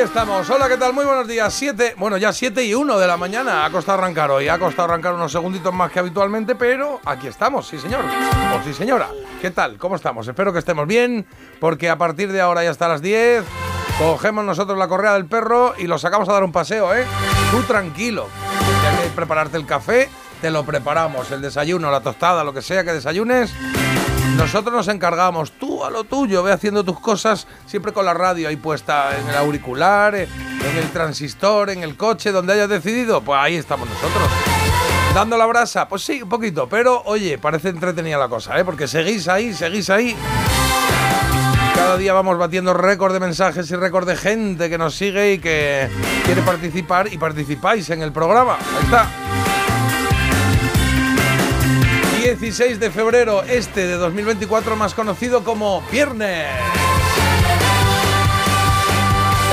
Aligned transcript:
Estamos. 0.00 0.48
Hola, 0.48 0.66
¿qué 0.66 0.78
tal? 0.78 0.94
Muy 0.94 1.04
buenos 1.04 1.28
días. 1.28 1.52
Siete, 1.52 1.94
bueno, 1.98 2.16
ya 2.16 2.32
7 2.32 2.64
y 2.64 2.74
1 2.74 2.98
de 2.98 3.06
la 3.06 3.18
mañana. 3.18 3.66
Ha 3.66 3.70
costado 3.70 3.98
arrancar 3.98 4.30
hoy. 4.30 4.48
Ha 4.48 4.58
costado 4.58 4.88
arrancar 4.88 5.12
unos 5.12 5.30
segunditos 5.30 5.74
más 5.74 5.92
que 5.92 5.98
habitualmente, 5.98 6.54
pero 6.54 7.00
aquí 7.04 7.26
estamos, 7.26 7.68
sí 7.68 7.78
señor. 7.78 8.04
O 8.04 8.64
sí 8.64 8.72
señora. 8.72 9.08
¿Qué 9.42 9.50
tal? 9.50 9.76
¿Cómo 9.76 9.96
estamos? 9.96 10.26
Espero 10.26 10.54
que 10.54 10.58
estemos 10.58 10.86
bien, 10.86 11.26
porque 11.60 11.90
a 11.90 11.98
partir 11.98 12.32
de 12.32 12.40
ahora 12.40 12.64
ya 12.64 12.70
hasta 12.70 12.88
las 12.88 13.02
10. 13.02 13.44
Cogemos 13.98 14.42
nosotros 14.44 14.78
la 14.78 14.88
correa 14.88 15.12
del 15.12 15.26
perro 15.26 15.74
y 15.76 15.86
lo 15.86 15.98
sacamos 15.98 16.28
a 16.30 16.32
dar 16.32 16.44
un 16.44 16.52
paseo, 16.52 16.94
¿eh? 16.94 17.04
Tú 17.50 17.62
tranquilo. 17.64 18.28
Ya 18.82 19.02
que 19.02 19.10
prepararte 19.10 19.58
el 19.58 19.66
café, 19.66 20.08
te 20.40 20.50
lo 20.50 20.64
preparamos. 20.64 21.30
El 21.30 21.42
desayuno, 21.42 21.90
la 21.90 22.00
tostada, 22.00 22.44
lo 22.44 22.52
que 22.52 22.62
sea 22.62 22.84
que 22.84 22.92
desayunes. 22.92 23.52
Nosotros 24.36 24.74
nos 24.74 24.88
encargamos, 24.88 25.52
tú 25.52 25.84
a 25.84 25.90
lo 25.90 26.04
tuyo, 26.04 26.42
ve 26.42 26.52
haciendo 26.52 26.82
tus 26.82 26.98
cosas 26.98 27.46
siempre 27.66 27.92
con 27.92 28.06
la 28.06 28.14
radio 28.14 28.48
ahí 28.48 28.56
puesta 28.56 29.18
en 29.18 29.28
el 29.28 29.36
auricular, 29.36 30.14
eh, 30.14 30.28
en 30.70 30.76
el 30.78 30.90
transistor, 30.90 31.68
en 31.68 31.82
el 31.82 31.96
coche, 31.96 32.32
donde 32.32 32.54
hayas 32.54 32.68
decidido, 32.68 33.20
pues 33.20 33.38
ahí 33.38 33.56
estamos 33.56 33.88
nosotros. 33.88 34.28
Dando 35.14 35.36
la 35.36 35.44
brasa, 35.44 35.88
pues 35.88 36.02
sí, 36.02 36.22
un 36.22 36.28
poquito, 36.28 36.68
pero 36.68 37.02
oye, 37.04 37.36
parece 37.36 37.68
entretenida 37.68 38.16
la 38.16 38.28
cosa, 38.28 38.58
¿eh? 38.58 38.64
porque 38.64 38.88
seguís 38.88 39.28
ahí, 39.28 39.52
seguís 39.52 39.90
ahí. 39.90 40.16
Cada 41.74 41.96
día 41.96 42.12
vamos 42.12 42.38
batiendo 42.38 42.72
récord 42.72 43.12
de 43.12 43.20
mensajes 43.20 43.70
y 43.70 43.76
récord 43.76 44.06
de 44.06 44.16
gente 44.16 44.70
que 44.70 44.78
nos 44.78 44.94
sigue 44.94 45.34
y 45.34 45.38
que 45.38 45.88
quiere 46.24 46.42
participar 46.42 47.12
y 47.12 47.18
participáis 47.18 47.90
en 47.90 48.02
el 48.02 48.12
programa. 48.12 48.54
Ahí 48.54 48.84
está. 48.84 49.49
16 52.36 52.78
de 52.78 52.90
febrero, 52.92 53.42
este 53.42 53.88
de 53.88 53.94
2024, 53.94 54.76
más 54.76 54.94
conocido 54.94 55.42
como 55.42 55.82
Viernes. 55.90 56.46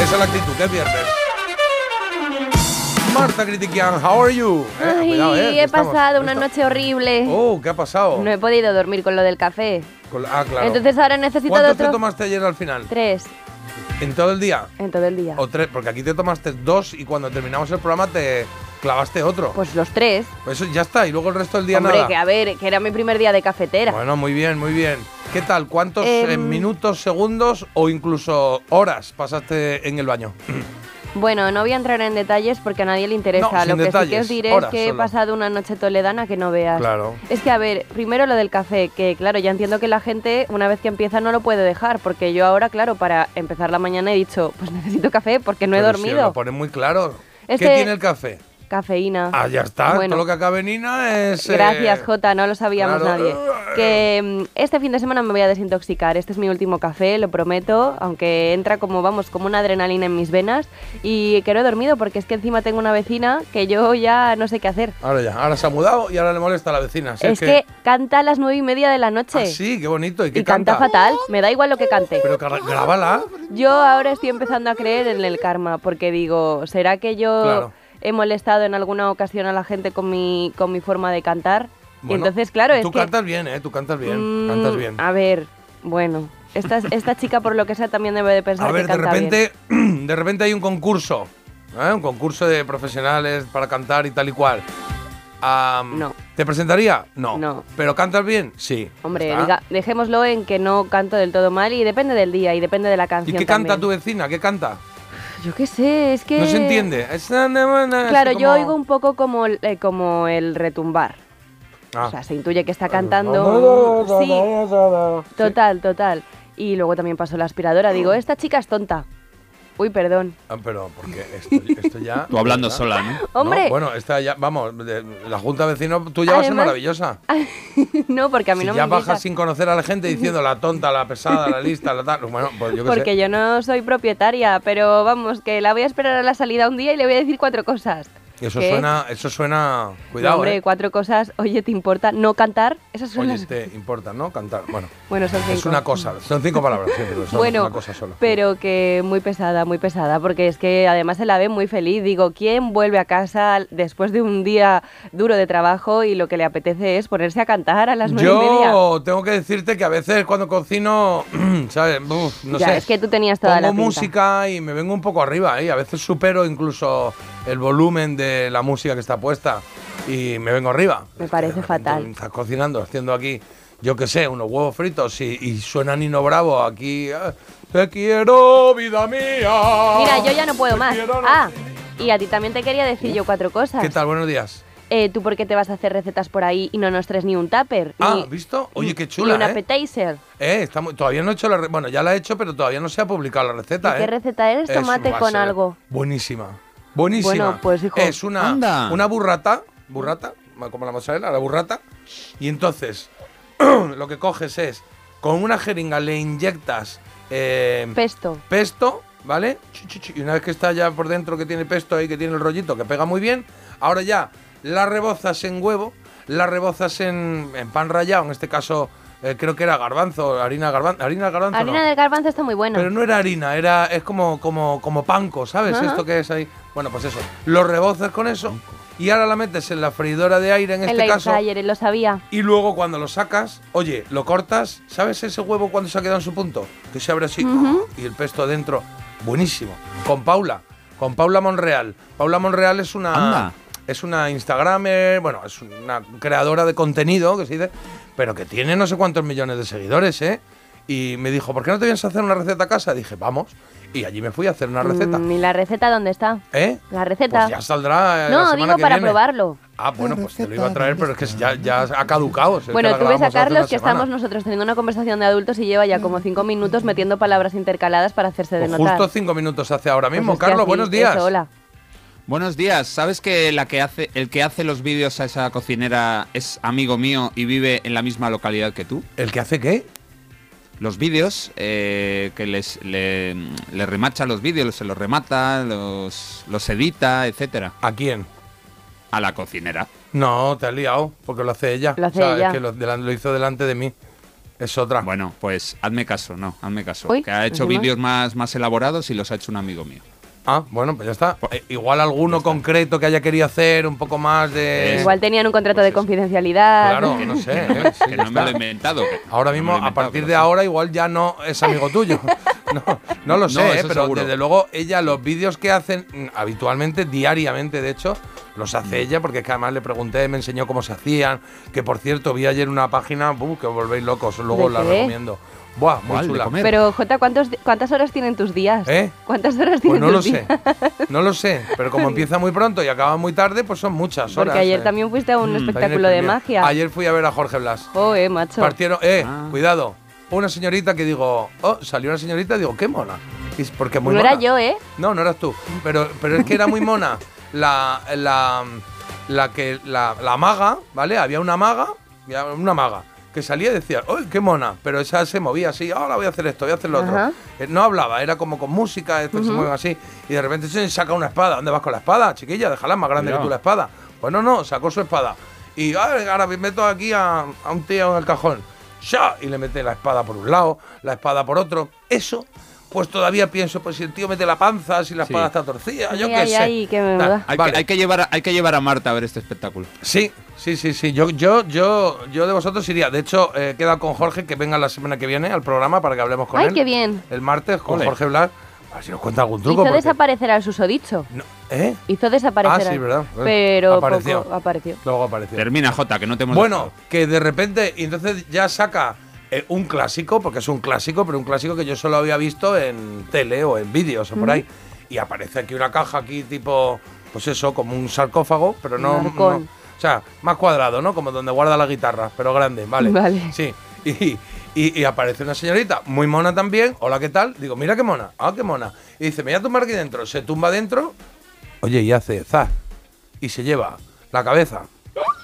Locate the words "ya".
20.71-20.81, 39.39-39.49, 49.47-49.61, 63.93-64.35, 65.21-65.41, 121.99-122.25, 124.19-124.35, 128.75-128.85, 162.59-162.67, 180.31-180.45, 191.89-192.03, 210.71-210.89, 214.01-214.31, 257.51-257.61, 261.25-261.55, 261.55-261.81, 265.85-265.99, 301.07-301.11, 310.91-311.09, 398.49-398.69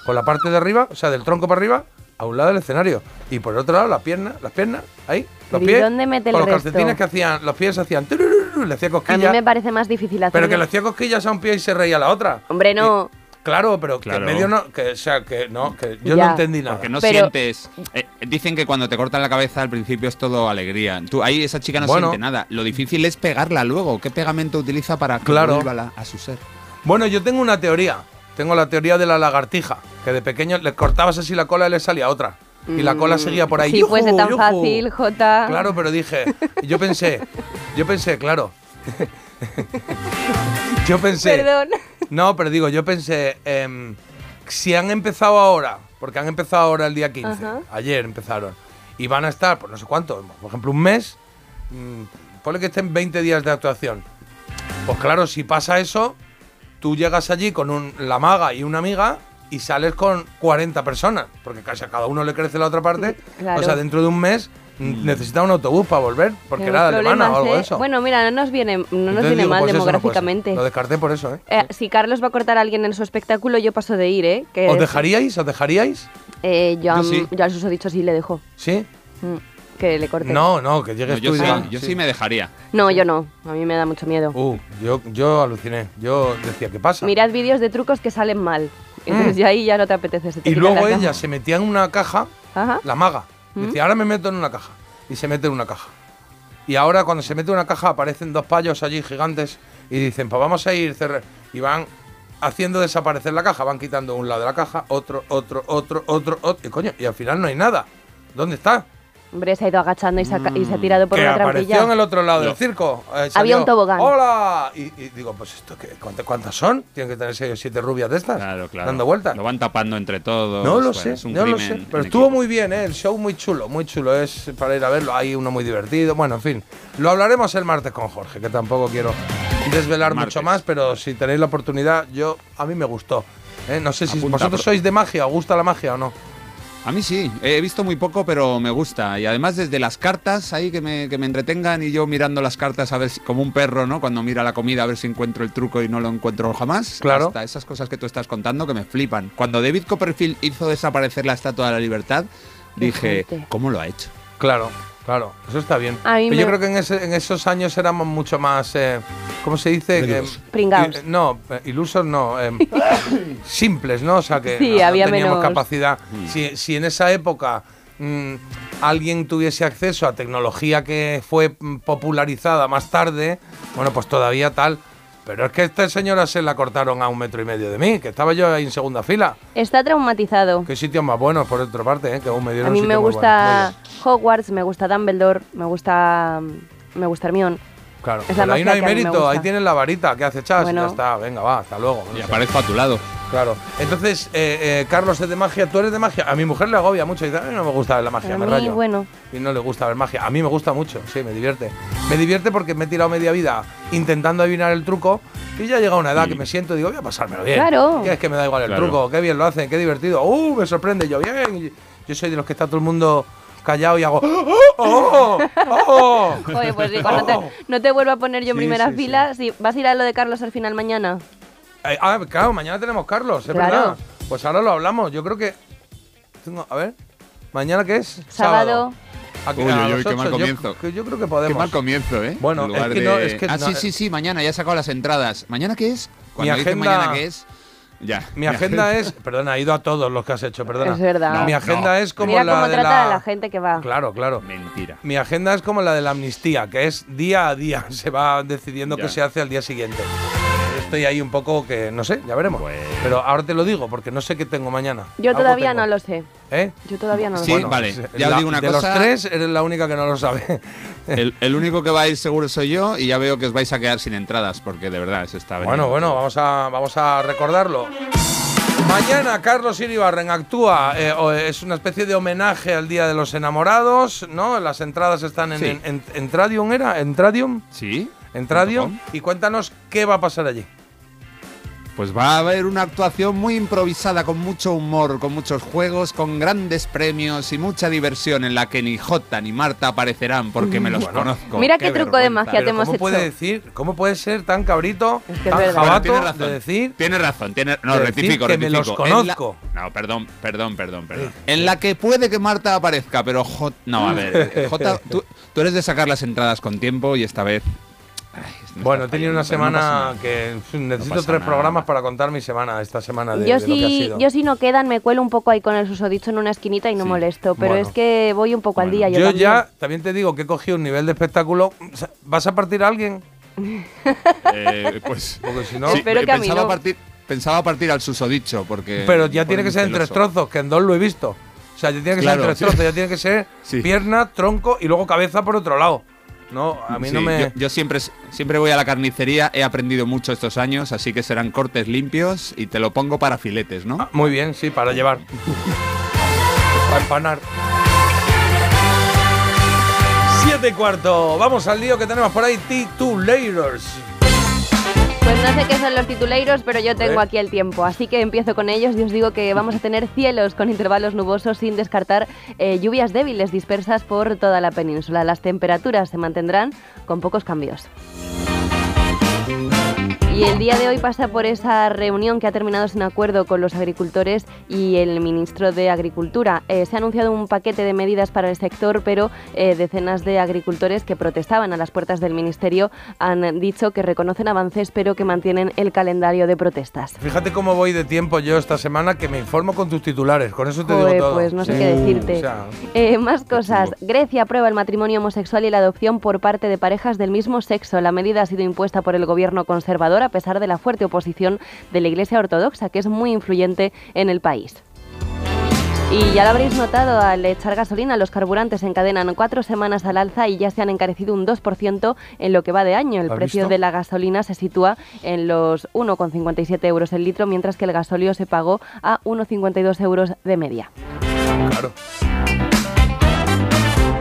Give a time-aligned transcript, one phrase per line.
[0.06, 1.84] con la parte de arriba, o sea, del tronco para arriba,
[2.18, 3.02] a un lado del escenario.
[3.30, 5.82] Y por el otro lado, las piernas, las piernas, ahí, los ¿Y pies.
[5.82, 6.64] dónde mete el con los resto?
[6.70, 8.06] calcetines que hacían, los pies hacían.
[8.06, 9.32] turururu, le hacía A mí cosquillas.
[9.32, 10.32] me parece más difícil hacer.
[10.32, 12.40] Pero que le hacía cosquillas a un pie y se reía a la otra.
[12.48, 13.10] Hombre, no.
[13.12, 14.26] Y- claro, pero que Claro.
[14.28, 14.70] en medio no.
[14.72, 16.24] Que, o sea, que no, que yo Ya.
[16.26, 16.76] no entendí nada.
[16.76, 17.68] Porque no Pero- sientes.
[17.92, 21.02] eh, dicen que cuando te cortan la cabeza al principio es todo alegría.
[21.10, 22.08] Tú, ahí esa chica no Bueno.
[22.08, 22.46] siente nada.
[22.48, 24.00] Lo difícil es pegarla luego.
[24.00, 25.56] ¿Qué pegamento utiliza para que Claro.
[25.56, 26.38] vuelva la- a su ser?
[26.84, 27.98] Bueno, yo tengo una teoría.
[28.36, 29.78] Tengo la teoría de la lagartija.
[30.04, 32.36] Que de pequeño le cortabas así la cola y le salía otra.
[32.66, 33.70] Y la cola seguía por ahí.
[33.70, 34.38] Si ¡Yujú, fuese tan yujú!
[34.38, 35.46] fácil, Jota.
[35.48, 37.20] Claro, pero dije, yo pensé,
[37.76, 38.50] yo pensé, claro.
[40.86, 41.36] yo pensé.
[41.38, 41.68] Perdón.
[42.10, 43.94] No, pero digo, yo pensé, em,
[44.46, 47.60] si han empezado ahora, porque han empezado ahora el día 15, Ajá.
[47.72, 48.54] ayer empezaron,
[48.98, 51.16] y van a estar, pues no sé cuánto, por ejemplo, un mes,
[51.70, 52.02] mm,
[52.42, 54.04] ponle que estén 20 días de actuación.
[54.86, 56.14] Pues claro, si pasa eso,
[56.80, 59.18] tú llegas allí con un- la maga y una amiga
[59.50, 63.16] y sales con 40 personas, porque casi a cada uno le crece la otra parte.
[63.38, 63.60] Claro.
[63.60, 64.48] O sea, dentro de un mes
[64.78, 67.78] mm, necesita un autobús para volver, porque Tenemos era alemana o algo de eso.
[67.78, 70.54] Bueno, mira, no nos viene, no nos viene digo, mal pues no demográficamente.
[70.54, 71.40] Lo descarté por eso, ¿eh?
[71.48, 74.24] Eh, si Carlos va a cortar a alguien en su espectáculo, yo paso de ir,
[74.24, 74.44] ¿eh?
[74.54, 75.36] Que ¿Os dejaríais?
[75.38, 76.08] ¿Os dejaríais?
[76.42, 77.26] Eh, yo, a- Yo sí.
[77.30, 78.40] yo al susodicho sí le dejo.
[78.56, 78.84] ¿Sí?
[79.22, 79.36] Mm,
[79.78, 80.32] que le corte.
[80.32, 82.50] No, no, que No, llegues yo tú sí, digas, yo sí me dejaría.
[82.72, 83.26] No, yo no.
[83.44, 84.30] A mí me da mucho miedo.
[84.34, 85.88] Uh, yo, yo aluciné.
[86.00, 87.04] Yo decía, ¿qué pasa?
[87.06, 88.70] Mirad vídeos de trucos que salen mal.
[89.06, 89.38] Entonces Mm.
[89.38, 90.32] ya ahí ya no te apetece.
[90.32, 92.80] se te y luego la ella se metía en una caja, Ajá.
[92.84, 93.24] la maga.
[93.54, 93.66] ¿Mm?
[93.66, 94.70] Decía, ahora me meto en una caja.
[95.08, 95.88] Y se mete en una caja.
[96.66, 99.58] Y ahora cuando se mete en una caja aparecen dos payos allí gigantes
[99.90, 101.22] y dicen, pues vamos a ir cerrar.
[101.52, 101.86] Y van
[102.40, 106.38] haciendo desaparecer la caja, van quitando un lado de la caja, otro, otro, otro, otro,
[106.42, 106.66] otro.
[106.66, 107.84] Y coño, y al final no hay nada.
[108.34, 108.86] ¿Dónde está?
[109.34, 111.24] Hombre, se ha ido agachando y se ha, ca- y se ha tirado por que
[111.24, 111.84] una apareció trampilla.
[111.84, 113.02] en el otro lado del circo.
[113.16, 113.98] Eh, Había un tobogán.
[114.00, 114.70] ¡Hola!
[114.76, 116.84] Y, y digo, pues esto, ¿qué, cuántas, ¿cuántas son?
[116.94, 118.36] Tienen que tener seis o siete rubias de estas.
[118.36, 118.86] Claro, claro.
[118.86, 119.36] Dando vueltas.
[119.36, 120.64] Lo van tapando entre todos.
[120.64, 121.82] No lo bueno, sé, es un no lo sé.
[121.90, 122.30] Pero estuvo equipo.
[122.36, 122.84] muy bien, ¿eh?
[122.84, 124.14] El show muy chulo, muy chulo.
[124.14, 125.12] Es para ir a verlo.
[125.16, 126.14] Hay uno muy divertido.
[126.14, 126.62] Bueno, en fin.
[126.98, 129.12] Lo hablaremos el martes con Jorge, que tampoco quiero
[129.72, 130.36] desvelar Martes.
[130.36, 133.24] mucho más, pero si tenéis la oportunidad, yo a mí me gustó.
[133.68, 133.80] ¿eh?
[133.82, 136.12] No sé si Apunta, vosotros sois de magia, ¿os gusta la magia o no?
[136.86, 139.18] A mí sí, he visto muy poco, pero me gusta.
[139.18, 142.58] Y además desde las cartas ahí que me, que me entretengan y yo mirando las
[142.58, 144.02] cartas a ver si, como un perro, ¿no?
[144.02, 146.98] Cuando mira la comida a ver si encuentro el truco y no lo encuentro jamás.
[147.00, 147.28] Claro.
[147.28, 149.32] Hasta esas cosas que tú estás contando que me flipan.
[149.34, 152.26] Cuando David Copperfield hizo desaparecer la Estatua de la Libertad,
[152.76, 153.24] dije.
[153.48, 154.10] ¿cómo lo ha hecho?
[154.36, 154.70] Claro,
[155.04, 155.32] claro.
[155.48, 155.98] Eso está bien.
[156.30, 158.74] Pero yo creo que en, ese- en esos años éramos mucho más.
[158.74, 159.00] eh,
[159.44, 160.00] ¿Cómo se dice?
[160.06, 160.22] Que-
[161.02, 162.40] i- no, eh, ilusos no.
[162.40, 162.50] eh,
[163.44, 164.16] simples, ¿no?
[164.16, 164.76] O sea que Sí, no,
[165.10, 165.98] teníamos menos- capacidad.
[166.28, 167.62] Si, si en esa época
[167.98, 168.34] mm,
[168.80, 173.38] alguien tuviese acceso a tecnología que fue mm, popularizada más tarde,
[173.76, 174.78] bueno, pues todavía tal.
[175.26, 177.98] Pero es que esta señora se la cortaron a un metro y medio de mí,
[177.98, 179.36] que estaba yo ahí en segunda fila.
[179.54, 180.64] Está traumatizado.
[180.66, 182.20] Qué sitios más buenos, por otra parte, ¿eh?
[182.20, 184.16] que aún me dieron A mí un me sitio gusta bueno.
[184.16, 186.40] Hogwarts, me gusta Dumbledore, me gusta
[186.94, 187.58] me gusta Hermione.
[188.04, 190.24] Claro, es la pero ahí no hay que a mérito, ahí tienes la varita que
[190.24, 190.82] hace chas, Bueno.
[190.82, 192.04] ya está, venga, va, hasta luego.
[192.12, 192.98] no Y aparezco a tu lado.
[193.30, 193.56] Claro.
[193.80, 196.24] Entonces, eh, eh, Carlos es de magia, tú eres de magia.
[196.30, 198.10] A mi mujer le agobia mucho y dice, a mí no me gusta ver la
[198.10, 198.74] magia, A me mí, rayo.
[198.74, 199.06] bueno.
[199.32, 200.24] Y no le gusta ver magia.
[200.24, 201.70] A mí me gusta mucho, sí, me divierte.
[202.10, 205.20] Me divierte porque me he tirado media vida intentando adivinar el truco
[205.58, 206.30] y ya llega una edad Sí.
[206.30, 207.58] que me siento y digo, voy a pasármelo bien.
[207.58, 208.02] Claro.
[208.04, 208.82] Que es que me da igual el Claro.
[208.84, 210.22] truco, qué bien lo hacen, qué divertido.
[210.22, 210.54] ¡Uh!
[210.54, 211.56] Me sorprende, yo bien.
[211.56, 211.72] Y
[212.06, 213.24] Yo soy de los que está todo el mundo
[213.64, 214.20] callado y hago,
[214.76, 215.38] ¡Oh!
[215.38, 215.38] ¡Oh!
[215.86, 216.34] ¡Oh!
[216.54, 218.96] Oye, pues digo, no te, no te vuelvo a poner yo en Sí, primera sí,
[218.96, 219.34] fila.
[219.34, 221.18] Sí, ¿Vas a ir a lo de Carlos al final mañana?
[221.84, 223.72] Eh, ah, claro, mañana tenemos Carlos, es Claro.
[223.76, 223.96] verdad.
[224.28, 225.10] Pues ahora lo hablamos.
[225.12, 225.54] Yo creo que.
[226.44, 226.94] tengo- a ver.
[227.52, 228.20] ¿Mañana qué es?
[228.28, 228.92] Sábado.
[229.46, 230.76] A, Uy, uy, uy, qué mal Yo- comienzo.
[230.80, 231.58] que Yo, creo que Qué podemos.
[231.58, 232.36] mal comienzo, ¿eh?
[232.40, 234.52] Bueno, es que de- no, es que ah, no- sí, sí, sí, mañana, ya he
[234.54, 235.44] sacado las entradas.
[235.48, 236.08] ¿Mañana qué es?
[236.34, 237.46] Cuando dice agenda- mañana qué es,
[238.00, 238.22] ya.
[238.34, 239.12] Mi agenda es.
[239.12, 240.92] Perdona, he ido a todos los que has hecho, perdona.
[240.94, 241.34] Es verdad.
[241.34, 243.04] No, Mi agenda es como Mira la cómo de trata la.
[243.06, 243.80] a la gente que va.
[243.80, 244.40] Claro, claro.
[244.40, 244.98] Mentira.
[245.02, 247.84] Mi agenda es como la de la amnistía, que es día a día.
[247.90, 249.02] Se va decidiendo Ya.
[249.04, 250.02] qué se hace al día siguiente.
[250.94, 251.90] Estoy ahí un poco que.
[251.90, 252.60] No sé, ya veremos.
[252.60, 252.78] Bueno.
[253.02, 255.04] Pero ahora te lo digo, porque no sé qué tengo mañana.
[255.18, 255.80] Yo todavía tengo.
[255.80, 256.22] no lo sé.
[256.52, 256.70] ¿Eh?
[256.88, 257.52] Yo todavía no lo Sí, sé.
[257.52, 258.88] Bueno, vale, es- ya os la- digo una de cosa.
[258.90, 260.60] los tres, eres la única que no lo sabe.
[261.08, 263.52] El, el único que va a ir seguro soy yo y ya veo que os
[263.52, 266.96] vais a quedar sin entradas porque de verdad se está Bueno, bueno, vamos a, vamos
[266.96, 267.88] a recordarlo.
[268.88, 271.12] Mañana Carlos Iribarren actúa, eh,
[271.48, 274.60] es una especie de homenaje al Día de los Enamorados, ¿no?
[274.60, 275.66] Las entradas están en, Sí.
[275.66, 277.00] en, en- en Tradium, ¿era?
[277.00, 277.60] ¿En Tradium?
[277.70, 278.10] ¿Sí?
[278.32, 278.98] En Tradium.
[279.12, 280.64] Y cuéntanos qué va a pasar allí.
[281.96, 286.40] Pues va a haber una actuación muy improvisada, con mucho humor, con muchos juegos, con
[286.40, 290.90] grandes premios y mucha diversión en la que ni Jota ni Marta aparecerán porque me
[290.90, 291.20] los Bueno.
[291.20, 291.58] conozco.
[291.58, 293.24] Mira qué truco de magia te Pero hemos ¿cómo puede hecho.
[293.26, 296.38] decir, cómo puede ser tan cabrito, Es que es tan jabato tiene razón.
[296.40, 299.36] de decir Tiene razón, tiene, no, de rectifico, que me los la-
[299.74, 301.32] no, perdón, perdón, perdón, perdón.
[301.46, 303.76] En la que puede que Marta aparezca, pero Jota...
[303.86, 305.22] No, a ver, Jota, tú,
[305.52, 307.62] tú eres de sacar las entradas con tiempo y esta vez...
[308.76, 311.44] Bueno, he tenido una no semana que necesito tres nada.
[311.46, 314.18] programas para contar mi semana, esta semana de, Yo de lo que ha sí, sido.
[314.18, 316.90] yo si no quedan, me cuelo un poco ahí con el susodicho en una esquinita
[316.90, 317.08] y no Sí.
[317.08, 317.54] molesto.
[317.54, 317.86] Pero Bueno.
[317.88, 319.08] es que voy un poco al día.
[319.08, 319.42] Yo, Yo también.
[319.42, 321.72] ya, también te digo que he cogido un nivel de espectáculo.
[322.22, 323.22] ¿Vas a partir a alguien?
[324.52, 325.38] Eh, pues...
[325.42, 325.88] Porque si no.
[325.90, 326.66] sí, Espero que a mí no.
[326.66, 329.04] partir, pensaba partir al susodicho porque...
[329.06, 331.30] Pero ya tiene que ser en tres trozos, que en dos lo he visto.
[331.74, 332.64] O sea, ya tiene que Claro, ser en tres sí.
[332.64, 333.80] trozos, ya tiene que ser Sí.
[333.82, 336.02] pierna, tronco y luego cabeza por otro lado.
[336.54, 337.40] No, a mí no me.
[337.40, 337.98] Yo, yo siempre,
[338.30, 342.54] siempre voy a la carnicería, he aprendido mucho estos años, así que serán cortes limpios
[342.56, 343.96] y te lo pongo para filetes, ¿no?
[344.00, 345.18] Ah, muy bien, sí, para llevar.
[346.90, 347.38] para empanar.
[350.44, 351.38] Siete y cuarto.
[351.38, 352.56] Vamos al lío que tenemos por ahí.
[352.68, 353.84] Titulators.
[355.24, 358.20] Pues no sé qué son los tituleiros, pero yo tengo aquí el tiempo, así que
[358.20, 361.76] empiezo con ellos y os digo que vamos a tener cielos con intervalos nubosos sin
[361.76, 362.28] descartar
[362.58, 365.24] eh, lluvias débiles dispersas por toda la península.
[365.24, 366.72] Las temperaturas se mantendrán
[367.06, 367.88] con pocos cambios.
[370.36, 373.60] Y el día de hoy pasa por esa reunión que ha terminado sin acuerdo con
[373.60, 376.64] los agricultores y el ministro de Agricultura.
[376.66, 380.40] Eh, se ha anunciado un paquete de medidas para el sector, pero eh, decenas de
[380.40, 385.24] agricultores que protestaban a las puertas del ministerio han dicho que reconocen avances, pero que
[385.24, 387.12] mantienen el calendario de protestas.
[387.20, 390.52] Fíjate cómo voy de tiempo yo esta semana que me informo con tus titulares.
[390.52, 391.34] Con eso te Joder, digo todo.
[391.34, 391.78] pues no sé Sí.
[391.78, 392.36] qué decirte.
[392.38, 392.64] O sea,
[392.94, 393.94] Eh, más cosas.
[394.00, 398.00] Grecia aprueba el matrimonio homosexual y la adopción por parte de parejas del mismo sexo.
[398.00, 401.60] La medida ha sido impuesta por el gobierno conservador a pesar de la fuerte oposición
[401.92, 404.82] de la Iglesia Ortodoxa, que es muy influyente en el país.
[406.12, 410.46] Y ya lo habréis notado, al echar gasolina, los carburantes encadenan cuatro semanas al alza
[410.46, 413.20] y ya se han encarecido un 2% en lo que va de año.
[413.20, 413.68] El ¿Lo has precio visto?
[413.70, 418.32] de la gasolina se sitúa en los 1,57 euros el litro, mientras que el gasóleo
[418.34, 420.90] se pagó a 1,52 euros de media.
[421.70, 421.90] claro.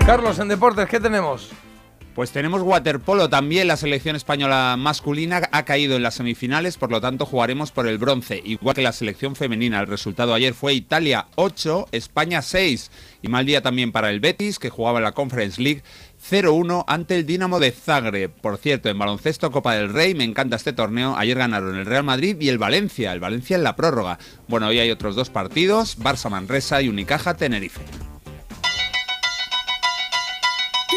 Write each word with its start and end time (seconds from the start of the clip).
Carlos, 0.06 0.40
en 0.40 0.48
deportes, 0.50 0.90
¿qué 0.90 1.00
tenemos? 1.00 1.52
Pues 2.16 2.30
tenemos 2.30 2.62
waterpolo 2.62 3.28
también, 3.28 3.68
la 3.68 3.76
selección 3.76 4.16
española 4.16 4.76
masculina 4.78 5.50
ha 5.52 5.66
caído 5.66 5.96
en 5.96 6.04
las 6.04 6.14
semifinales, 6.14 6.78
por 6.78 6.92
lo 6.92 7.02
tanto 7.02 7.26
jugaremos 7.26 7.72
por 7.72 7.88
el 7.88 7.98
bronce, 7.98 8.40
igual 8.46 8.76
que 8.76 8.84
la 8.84 8.92
selección 8.92 9.36
femenina. 9.36 9.80
El 9.80 9.88
resultado 9.88 10.36
ayer 10.36 10.54
fue 10.54 10.76
Italia 10.76 11.26
8, 11.36 11.88
España 11.92 12.44
6 12.44 12.92
y 13.24 13.30
mal 13.30 13.48
día 13.48 13.64
también 13.64 13.92
para 13.92 14.12
el 14.12 14.20
Betis, 14.20 14.60
que 14.60 14.70
jugaba 14.70 15.00
en 15.00 15.06
la 15.06 15.14
Conference 15.14 15.60
League 15.60 15.82
0-1 16.30 16.84
ante 16.86 17.16
el 17.16 17.26
Dinamo 17.26 17.60
de 17.60 17.72
Zagreb. 17.72 18.30
Por 18.30 18.58
cierto, 18.58 18.90
en 18.90 19.00
baloncesto 19.00 19.50
Copa 19.50 19.74
del 19.74 19.92
Rey, 19.92 20.14
me 20.14 20.24
encanta 20.24 20.56
este 20.56 20.72
torneo, 20.72 21.16
ayer 21.18 21.40
ganaron 21.40 21.76
el 21.80 21.88
Real 21.88 22.04
Madrid 22.04 22.38
y 22.40 22.50
el 22.50 22.60
Valencia, 22.60 23.12
el 23.12 23.22
Valencia 23.22 23.56
en 23.56 23.64
la 23.64 23.76
prórroga. 23.76 24.20
Bueno, 24.48 24.68
hoy 24.68 24.78
hay 24.78 24.92
otros 24.92 25.16
dos 25.16 25.32
partidos, 25.32 25.98
Barça 25.98 26.30
Manresa 26.30 26.80
y 26.80 26.90
Unicaja 26.90 27.34
Tenerife. 27.34 27.82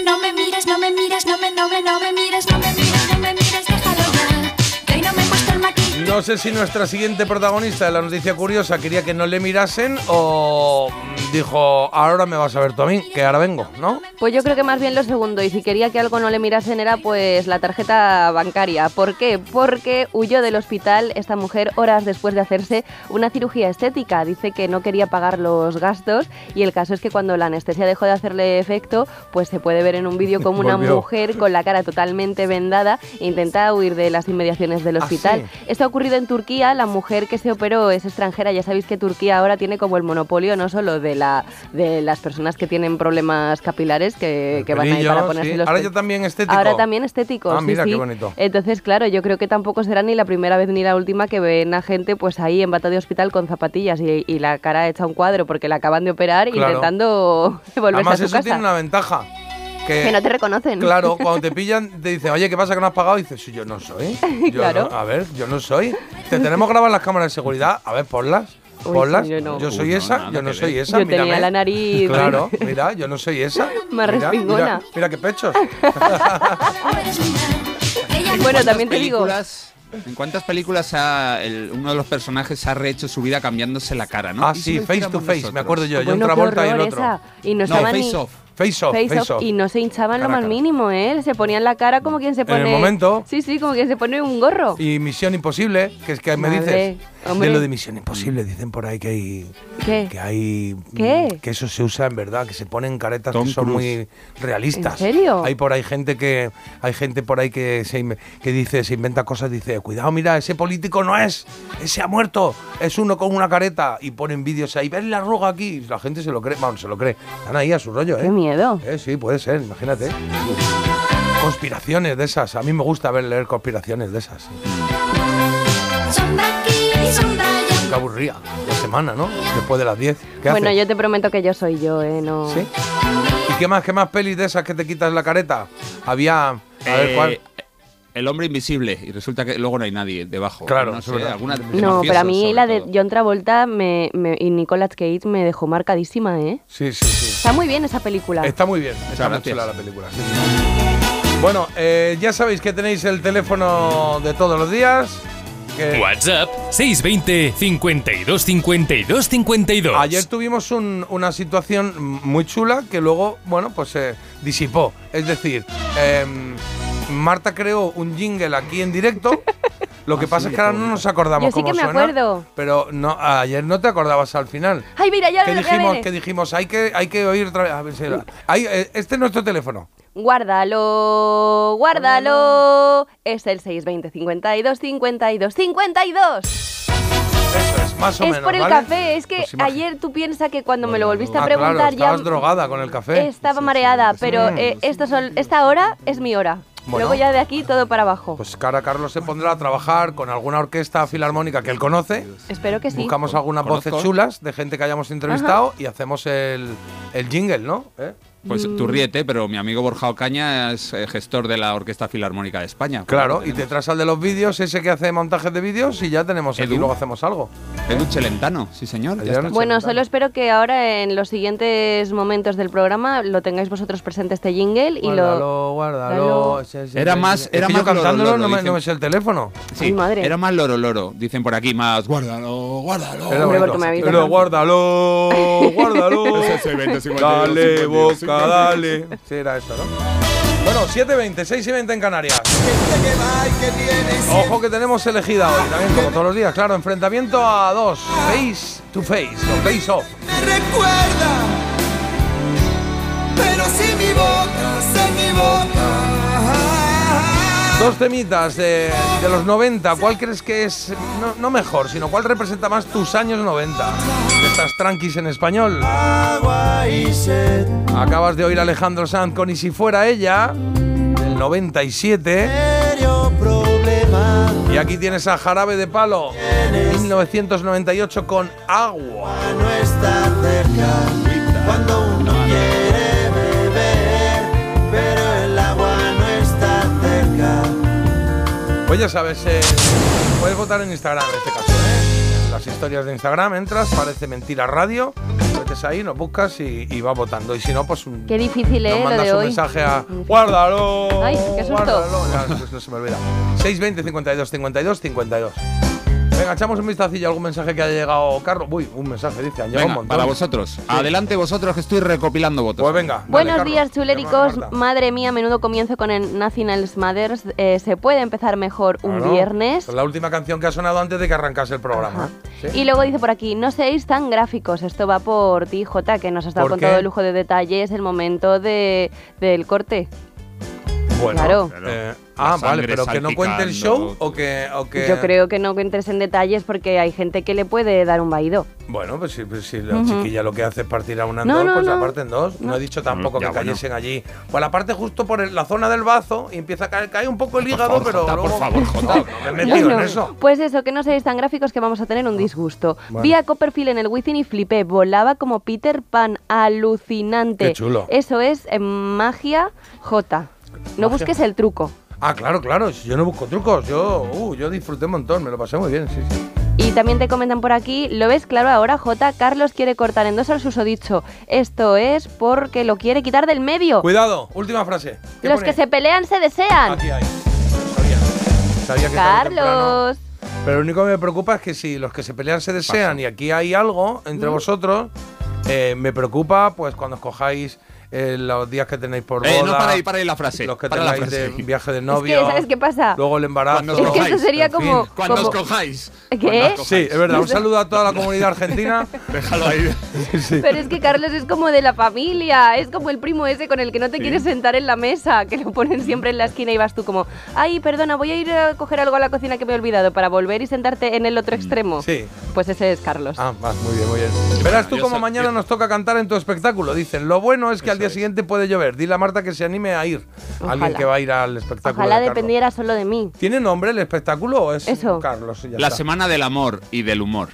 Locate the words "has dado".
326.47-326.67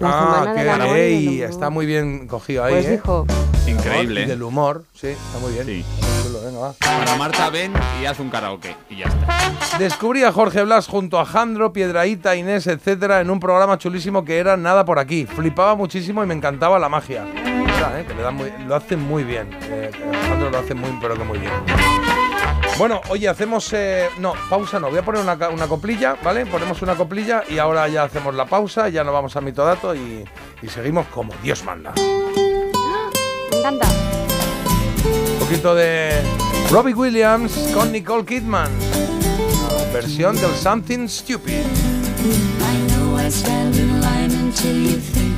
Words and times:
La 0.00 0.08
ah, 0.10 0.52
qué 0.54 0.62
del 0.62 1.42
está 1.42 1.70
muy 1.70 1.84
bien 1.84 2.28
cogido 2.28 2.62
ahí, 2.64 2.74
Pues 2.74 2.86
¿eh? 2.86 2.94
hijo, 2.94 3.26
Increíble. 3.66 4.20
Y 4.20 4.24
¿eh? 4.24 4.26
del 4.28 4.42
humor, 4.44 4.84
sí, 4.94 5.08
está 5.08 5.38
muy 5.40 5.52
bien. 5.52 5.66
Sí. 5.66 5.84
Muy 6.00 6.22
chulo, 6.24 6.40
venga, 6.44 6.58
va. 6.60 6.72
Para 6.78 7.16
Marta, 7.16 7.50
ven 7.50 7.72
y 8.00 8.06
haz 8.06 8.18
un 8.20 8.30
karaoke. 8.30 8.76
Y 8.88 8.98
ya 8.98 9.06
está. 9.06 9.78
Descubrí 9.78 10.22
a 10.22 10.32
Jorge 10.32 10.62
Blas 10.62 10.86
junto 10.86 11.18
a 11.18 11.24
Jandro, 11.26 11.72
Piedraíta, 11.72 12.36
Inés, 12.36 12.66
etcétera, 12.68 13.20
en 13.20 13.28
un 13.30 13.40
programa 13.40 13.76
chulísimo 13.76 14.24
que 14.24 14.38
era 14.38 14.56
Nada 14.56 14.84
por 14.84 14.98
aquí. 15.00 15.26
Flipaba 15.26 15.74
muchísimo 15.74 16.22
y 16.22 16.26
me 16.26 16.34
encantaba 16.34 16.78
la 16.78 16.88
magia. 16.88 17.24
Verdad, 17.78 18.00
¿eh? 18.00 18.04
que 18.06 18.14
le 18.14 18.22
dan 18.22 18.34
muy- 18.34 18.52
lo 18.66 18.74
hacen 18.74 19.00
muy 19.00 19.22
bien. 19.24 19.48
Eh, 19.62 19.90
Jandro 20.28 20.50
lo 20.50 20.58
hace 20.58 20.74
muy, 20.74 20.90
pero 21.00 21.16
que 21.16 21.22
muy 21.24 21.38
bien. 21.38 21.52
Bueno, 22.76 23.00
oye, 23.08 23.28
hacemos. 23.28 23.72
eh, 23.72 24.08
no, 24.18 24.34
pausa 24.50 24.78
no. 24.80 24.88
Voy 24.90 24.98
a 24.98 25.02
poner 25.04 25.22
una, 25.22 25.48
una 25.48 25.66
coplilla, 25.66 26.16
¿vale? 26.22 26.46
Ponemos 26.46 26.80
una 26.82 26.94
coplilla 26.94 27.42
y 27.48 27.58
ahora 27.58 27.86
ya 27.88 28.04
hacemos 28.04 28.34
la 28.34 28.46
pausa, 28.46 28.88
ya 28.88 29.04
nos 29.04 29.12
vamos 29.12 29.34
a 29.36 29.40
mitodato 29.40 29.94
y, 29.94 30.24
y 30.62 30.68
seguimos 30.68 31.06
como 31.08 31.32
Dios 31.42 31.64
manda. 31.64 31.92
me 33.50 33.58
encanta. 33.58 33.86
Un 35.32 35.38
poquito 35.40 35.74
de 35.74 36.20
Robbie 36.70 36.94
Williams 36.94 37.52
con 37.74 37.90
Nicole 37.92 38.24
Kidman. 38.24 38.70
Una 38.70 39.92
versión 39.92 40.36
del 40.36 40.50
Something 40.54 41.08
Stupid. 41.08 41.62
I 41.62 42.92
know 42.92 43.18
I 43.18 43.28
stand 43.30 43.74
in 43.76 44.00
line 44.00 44.32
until 44.34 44.76
you 44.76 44.98
think 45.00 45.37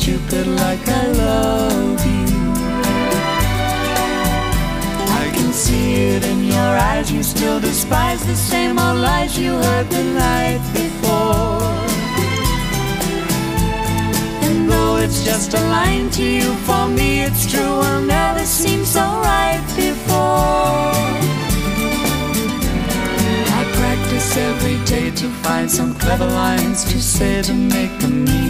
stupid 0.00 0.46
like 0.46 0.88
I 0.88 1.06
love 1.08 2.00
you. 2.16 2.36
I 5.22 5.24
can 5.34 5.52
see 5.52 5.88
it 6.14 6.24
in 6.24 6.44
your 6.44 6.72
eyes. 6.88 7.12
You 7.12 7.22
still 7.22 7.60
despise 7.60 8.24
the 8.24 8.34
same 8.34 8.78
old 8.78 8.98
lies 8.98 9.38
you 9.38 9.52
heard 9.52 9.88
the 9.90 10.04
night 10.26 10.62
before. 10.72 11.60
And 14.46 14.70
though 14.70 14.96
it's 15.04 15.22
just 15.22 15.52
a 15.52 15.62
line 15.76 16.08
to 16.16 16.24
you, 16.24 16.48
for 16.66 16.88
me 16.88 17.22
it's 17.26 17.44
true. 17.52 17.74
Will 17.82 18.02
never 18.02 18.44
seem 18.46 18.86
so 18.86 19.04
right 19.30 19.64
before. 19.76 20.94
I 23.58 23.62
practice 23.80 24.36
every 24.48 24.78
day 24.86 25.10
to 25.20 25.26
find 25.44 25.70
some 25.70 25.94
clever 25.94 26.26
lines 26.26 26.84
to 26.84 27.02
say 27.02 27.42
to 27.42 27.52
make 27.52 27.92
the 27.98 28.08
meaning 28.08 28.49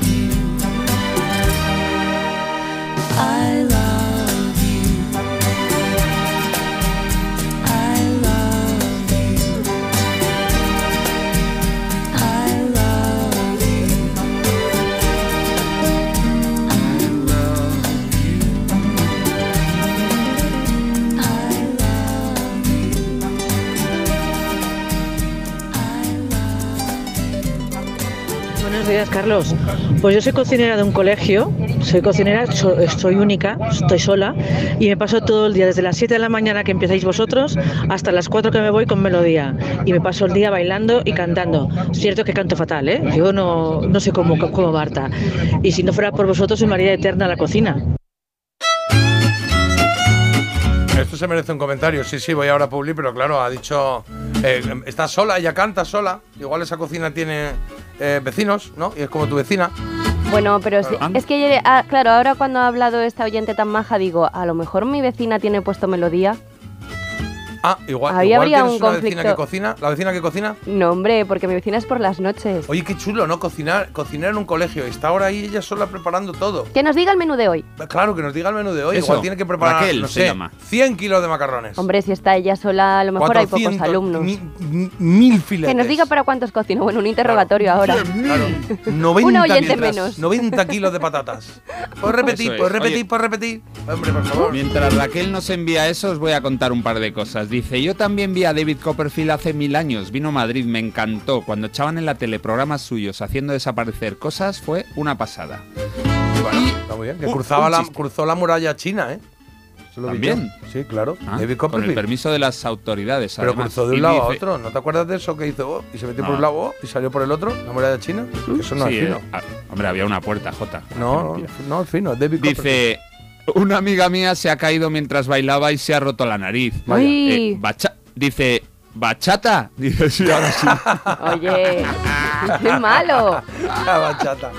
días, 28.91 29.09
Carlos. 29.09 29.55
Pues 30.01 30.15
yo 30.15 30.21
soy 30.21 30.33
cocinera 30.33 30.75
de 30.77 30.83
un 30.83 30.91
colegio, 30.91 31.51
soy 31.81 32.01
cocinera, 32.01 32.51
so- 32.51 32.75
soy 32.97 33.15
única, 33.15 33.57
estoy 33.71 33.99
sola 33.99 34.35
y 34.79 34.87
me 34.89 34.97
paso 34.97 35.21
todo 35.21 35.47
el 35.47 35.53
día, 35.53 35.65
desde 35.65 35.81
las 35.81 35.95
7 35.97 36.15
de 36.15 36.19
la 36.19 36.29
mañana 36.29 36.63
que 36.63 36.71
empezáis 36.71 37.03
vosotros 37.05 37.57
hasta 37.89 38.11
las 38.11 38.29
4 38.29 38.51
que 38.51 38.59
me 38.59 38.69
voy 38.69 38.85
con 38.85 39.01
melodía. 39.01 39.55
Y 39.85 39.93
me 39.93 40.01
paso 40.01 40.25
el 40.25 40.33
día 40.33 40.49
bailando 40.49 41.01
y 41.05 41.13
cantando. 41.13 41.69
Cierto 41.93 42.23
que 42.23 42.33
canto 42.33 42.55
fatal, 42.55 42.89
¿eh? 42.89 43.01
Yo 43.15 43.31
no, 43.33 43.81
no 43.81 43.99
sé 43.99 44.11
cómo, 44.11 44.37
cómo 44.51 44.71
Marta. 44.71 45.09
Y 45.63 45.71
si 45.71 45.83
no 45.83 45.93
fuera 45.93 46.11
por 46.11 46.27
vosotros, 46.27 46.59
soy 46.59 46.67
María 46.67 46.93
Eterna 46.93 47.27
la 47.27 47.37
cocina. 47.37 47.77
Esto 50.99 51.17
se 51.17 51.27
merece 51.27 51.51
un 51.51 51.57
comentario. 51.57 52.03
Sí, 52.03 52.19
sí, 52.19 52.33
voy 52.33 52.47
ahora 52.47 52.65
a 52.65 52.69
Publi, 52.69 52.93
pero 52.93 53.13
claro, 53.13 53.41
ha 53.41 53.49
dicho. 53.49 54.03
eh, 54.43 54.61
está 54.85 55.07
sola, 55.07 55.37
ella 55.37 55.53
canta 55.53 55.83
sola. 55.85 56.19
Igual 56.39 56.61
esa 56.61 56.77
cocina 56.77 57.11
tiene 57.11 57.49
eh, 58.01 58.19
vecinos, 58.23 58.73
¿no? 58.75 58.91
Y 58.97 59.01
es 59.03 59.09
como 59.09 59.27
tu 59.27 59.35
vecina. 59.35 59.69
Bueno, 60.31 60.59
pero 60.61 60.81
Claro. 60.81 61.11
es 61.13 61.25
que, 61.25 61.59
ah, 61.63 61.83
claro, 61.87 62.11
ahora 62.11 62.35
cuando 62.35 62.59
ha 62.59 62.67
hablado 62.67 63.01
esta 63.01 63.23
oyente 63.25 63.53
tan 63.53 63.67
maja, 63.67 63.97
digo, 63.97 64.29
a 64.33 64.45
lo 64.45 64.53
mejor 64.55 64.85
mi 64.85 65.01
vecina 65.01 65.39
tiene 65.39 65.61
puesto 65.61 65.87
melodía. 65.87 66.35
Ah, 67.63 67.77
igual, 67.87 68.17
Ahí 68.17 68.27
igual 68.29 68.41
habría 68.41 68.57
tienes 68.63 68.81
un 68.81 68.87
una 68.87 68.95
vecina 68.97 69.01
conflicto. 69.23 69.29
que 69.29 69.35
cocina. 69.35 69.75
¿La 69.81 69.89
vecina 69.89 70.11
que 70.13 70.21
cocina? 70.21 70.55
No, 70.65 70.89
hombre, 70.91 71.25
porque 71.25 71.47
mi 71.47 71.53
vecina 71.53 71.77
es 71.77 71.85
por 71.85 71.99
las 71.99 72.19
noches. 72.19 72.65
Oye, 72.67 72.83
qué 72.83 72.97
chulo, 72.97 73.27
¿no? 73.27 73.39
Cocinar, 73.39 73.91
cocinar 73.91 74.31
en 74.31 74.37
un 74.37 74.45
colegio. 74.45 74.85
Y 74.87 74.89
está 74.89 75.09
ahora 75.09 75.27
ahí 75.27 75.45
ella 75.45 75.61
sola 75.61 75.85
preparando 75.87 76.33
todo. 76.33 76.65
Que 76.73 76.81
nos 76.81 76.95
diga 76.95 77.11
el 77.11 77.17
menú 77.19 77.35
de 77.35 77.47
hoy. 77.49 77.65
Claro, 77.87 78.15
que 78.15 78.23
nos 78.23 78.33
diga 78.33 78.49
el 78.49 78.55
menú 78.55 78.71
de 78.73 78.83
hoy. 78.83 78.97
Eso, 78.97 79.05
Igual 79.07 79.21
tiene 79.21 79.37
que 79.37 79.45
preparar, 79.45 79.81
Raquel 79.81 80.01
no 80.01 80.07
se 80.07 80.21
sé, 80.21 80.25
llama. 80.27 80.51
100 80.69 80.97
kilos 80.97 81.21
de 81.21 81.27
macarrones. 81.27 81.77
Hombre, 81.77 82.01
si 82.01 82.11
está 82.11 82.35
ella 82.35 82.55
sola, 82.55 82.99
a 83.01 83.03
lo 83.03 83.11
mejor 83.11 83.37
hay 83.37 83.45
pocos 83.45 83.61
400, 83.61 83.87
alumnos. 83.87 84.21
mi- 84.23 84.39
mi- 84.59 84.91
mil 84.97 85.41
filetes. 85.41 85.73
Que 85.73 85.77
nos 85.77 85.87
diga 85.87 86.05
para 86.07 86.23
cuántos 86.23 86.51
cocina. 86.51 86.81
Bueno, 86.81 86.99
un 86.99 87.07
interrogatorio 87.07 87.71
ahora. 87.73 87.95
Claro. 88.23 88.45
90, 88.87 89.27
Una 89.27 89.41
oyente 89.43 89.61
mientras- 89.75 89.95
menos. 89.95 90.19
90 90.19 90.65
kilos 90.67 90.91
de 90.93 90.99
patatas. 90.99 91.61
¿Puedes 91.99 92.15
repetir? 92.15 92.45
Eso 92.47 92.53
es. 92.53 92.57
¿Puedes 92.57 92.73
repetir? 92.73 92.95
Oye. 92.97 93.05
¿Puedes 93.05 93.21
repetir? 93.21 93.61
Hombre, 93.87 94.11
por 94.13 94.23
favor. 94.25 94.51
Mientras 94.51 94.95
Raquel 94.95 95.31
nos 95.31 95.49
envía 95.49 95.87
eso, 95.89 96.09
os 96.11 96.17
voy 96.19 96.31
a 96.31 96.41
contar 96.41 96.71
un 96.71 96.81
par 96.81 96.99
de 96.99 97.13
cosas. 97.13 97.49
Dice, 97.51 97.81
yo 97.81 97.95
también 97.95 98.33
vi 98.33 98.45
a 98.45 98.53
David 98.53 98.77
Copperfield 98.81 99.31
hace 99.31 99.53
mil 99.53 99.75
años, 99.75 100.09
vino 100.11 100.29
a 100.29 100.31
Madrid, 100.31 100.63
me 100.65 100.79
encantó. 100.79 101.41
Cuando 101.41 101.67
echaban 101.67 101.97
en 101.97 102.05
la 102.05 102.15
tele 102.15 102.39
programas 102.39 102.81
suyos 102.81 103.21
haciendo 103.21 103.51
desaparecer 103.51 104.17
cosas, 104.17 104.61
fue 104.61 104.85
una 104.95 105.17
pasada. 105.17 105.61
Bueno, 106.41 106.67
está 106.81 106.95
muy 106.95 107.07
bien. 107.07 107.19
Que 107.19 107.25
Un- 107.27 107.33
cruzaba 107.33 107.65
un 107.65 107.71
la, 107.73 107.83
cruzó 107.93 108.25
la 108.25 108.35
muralla 108.35 108.75
china, 108.77 109.11
¿eh? 109.11 109.19
Lo 109.97 110.07
¿También? 110.07 110.49
Sí, 110.71 110.85
claro. 110.85 111.17
Ah, 111.27 111.31
David 111.37 111.39
con 111.39 111.49
el 111.49 111.57
Copperfield. 111.57 111.95
permiso 111.95 112.31
de 112.31 112.39
las 112.39 112.63
autoridades. 112.63 113.35
Pero 113.35 113.49
además. 113.49 113.65
cruzó 113.65 113.85
de 113.87 113.91
un 113.91 113.97
Y 113.97 114.01
lado 114.01 114.21
a 114.23 114.31
dice- 114.31 114.37
otro. 114.45 114.57
¿No 114.57 114.71
te 114.71 114.77
acuerdas 114.77 115.05
de 115.05 115.17
eso 115.17 115.35
que 115.35 115.47
hizo 115.47 115.69
oh, 115.69 115.83
y 115.93 115.97
se 115.97 116.07
metió 116.07 116.23
por 116.25 116.35
un 116.35 116.41
lado 116.41 116.53
oh, 116.55 116.73
y 116.81 116.87
salió 116.87 117.11
por 117.11 117.21
el 117.23 117.31
otro? 117.33 117.53
La 117.65 117.73
muralla 117.73 117.99
china. 117.99 118.25
Que 118.45 118.61
eso 118.61 118.75
no 118.75 118.87
Sí, 118.87 118.97
es 118.97 119.03
fino. 119.07 119.17
eh, 119.17 119.21
ah, 119.33 119.41
hombre, 119.69 119.87
había 119.89 120.05
una 120.05 120.21
puerta, 120.21 120.53
Jota. 120.53 120.83
No, 120.97 121.35
no, 121.37 121.43
no 121.67 121.81
es 121.81 121.89
fino. 121.89 122.15
David 122.15 122.39
Copperfield. 122.39 122.97
Una 123.55 123.77
amiga 123.77 124.09
mía 124.09 124.35
se 124.35 124.49
ha 124.49 124.57
caído 124.57 124.89
mientras 124.89 125.27
bailaba 125.27 125.71
y 125.71 125.77
se 125.77 125.93
ha 125.93 125.99
roto 125.99 126.25
la 126.25 126.37
nariz. 126.37 126.73
Eh, 126.97 127.55
bacha- 127.59 127.95
dice, 128.15 128.63
¿bachata? 128.93 129.69
Dice, 129.77 130.09
sí, 130.09 130.29
ahora 130.29 130.51
sí. 130.51 130.67
Oye, 131.33 131.85
qué 132.61 132.71
malo. 132.79 133.41
La 133.85 133.97
bachata. 133.97 134.51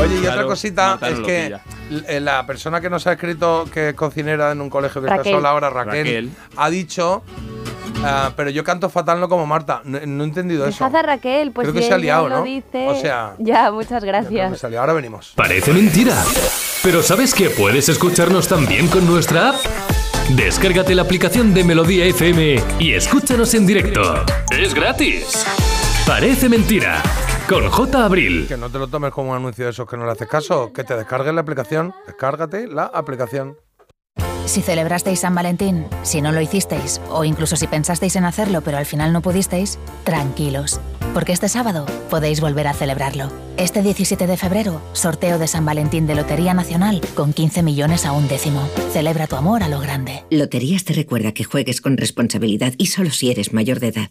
Oye, 0.00 0.14
y 0.16 0.18
otra 0.18 0.32
Claro, 0.34 0.48
cosita 0.48 0.88
Marta 0.90 1.10
no 1.10 1.16
es 1.16 1.20
que 1.26 1.44
pilla. 1.44 2.04
l- 2.08 2.20
la 2.20 2.46
persona 2.46 2.80
que 2.80 2.90
nos 2.90 3.06
ha 3.06 3.12
escrito 3.12 3.66
que 3.72 3.90
es 3.90 3.94
cocinera 3.94 4.52
en 4.52 4.60
un 4.60 4.68
colegio 4.68 5.00
que 5.00 5.06
está 5.06 5.16
Raquel. 5.18 5.32
sola 5.34 5.48
ahora, 5.50 5.70
Raquel, 5.70 6.04
Raquel. 6.06 6.30
ha 6.56 6.68
dicho, 6.68 7.22
ah, 8.04 8.30
pero 8.36 8.50
yo 8.50 8.62
canto 8.62 8.90
fatal 8.90 9.20
no 9.20 9.28
como 9.30 9.46
Marta. 9.46 9.80
No, 9.84 9.98
no 10.04 10.24
he 10.24 10.26
entendido 10.26 10.66
eso. 10.66 10.84
Dejad 10.84 10.96
a 10.96 11.02
Raquel, 11.02 11.52
pues 11.52 11.64
Creo 11.66 11.74
que 11.74 11.80
si 11.82 11.88
se 11.88 11.94
ha 11.94 11.98
liado, 11.98 12.28
lo 12.28 12.36
¿no? 12.38 12.44
dice. 12.44 12.86
O 12.88 12.94
sea- 13.00 13.34
Ya, 13.38 13.70
muchas 13.72 14.02
Yo 14.04 14.10
creo 14.10 14.20
que 14.22 14.34
gracias. 14.34 14.58
salió. 14.60 14.80
Ahora 14.80 14.92
venimos. 14.92 15.32
Parece 15.34 15.72
mentira. 15.72 16.14
Pero 16.86 17.02
¿sabes 17.02 17.34
que 17.34 17.50
puedes 17.50 17.88
escucharnos 17.88 18.46
también 18.46 18.86
con 18.86 19.08
nuestra 19.08 19.48
app? 19.48 19.56
Descárgate 20.36 20.94
la 20.94 21.02
aplicación 21.02 21.52
de 21.52 21.64
Melodía 21.64 22.04
FM 22.04 22.62
y 22.78 22.92
escúchanos 22.92 23.52
en 23.54 23.66
directo. 23.66 24.24
Es 24.56 24.72
gratis. 24.72 25.44
Parece 26.06 26.48
mentira. 26.48 27.02
Con 27.48 27.68
J. 27.68 28.04
Abril. 28.04 28.46
Que 28.46 28.56
no 28.56 28.70
te 28.70 28.78
lo 28.78 28.86
tomes 28.86 29.10
como 29.10 29.32
un 29.32 29.36
anuncio 29.36 29.64
de 29.64 29.72
esos 29.72 29.90
que 29.90 29.96
no 29.96 30.06
le 30.06 30.12
haces 30.12 30.28
caso. 30.28 30.72
Que 30.72 30.84
te 30.84 30.94
descargues 30.94 31.34
la 31.34 31.40
aplicación. 31.40 31.92
Descárgate 32.06 32.68
la 32.68 32.84
aplicación. 32.84 33.56
Si 34.44 34.62
celebrasteis 34.62 35.18
San 35.18 35.34
Valentín, 35.34 35.86
si 36.04 36.22
no 36.22 36.30
lo 36.30 36.40
hicisteis, 36.40 37.00
o 37.10 37.24
incluso 37.24 37.56
si 37.56 37.66
pensasteis 37.66 38.14
en 38.14 38.24
hacerlo 38.24 38.60
pero 38.60 38.78
al 38.78 38.86
final 38.86 39.12
no 39.12 39.22
pudisteis, 39.22 39.76
tranquilos, 40.04 40.80
porque 41.14 41.32
este 41.32 41.48
sábado 41.48 41.86
podéis 42.10 42.40
volver 42.40 42.66
a 42.66 42.74
celebrarlo. 42.74 43.30
Este 43.56 43.82
17 43.82 44.26
de 44.26 44.36
febrero, 44.36 44.82
sorteo 44.92 45.38
de 45.38 45.46
San 45.46 45.64
Valentín 45.64 46.06
de 46.06 46.14
Lotería 46.14 46.54
Nacional 46.54 47.00
con 47.14 47.32
15 47.32 47.62
millones 47.62 48.04
a 48.04 48.12
un 48.12 48.28
décimo. 48.28 48.68
Celebra 48.92 49.26
tu 49.26 49.36
amor 49.36 49.62
a 49.62 49.68
lo 49.68 49.80
grande. 49.80 50.24
Loterías 50.30 50.84
te 50.84 50.92
recuerda 50.92 51.32
que 51.32 51.44
juegues 51.44 51.80
con 51.80 51.96
responsabilidad 51.96 52.74
y 52.78 52.86
solo 52.86 53.10
si 53.10 53.30
eres 53.30 53.52
mayor 53.52 53.80
de 53.80 53.88
edad. 53.88 54.10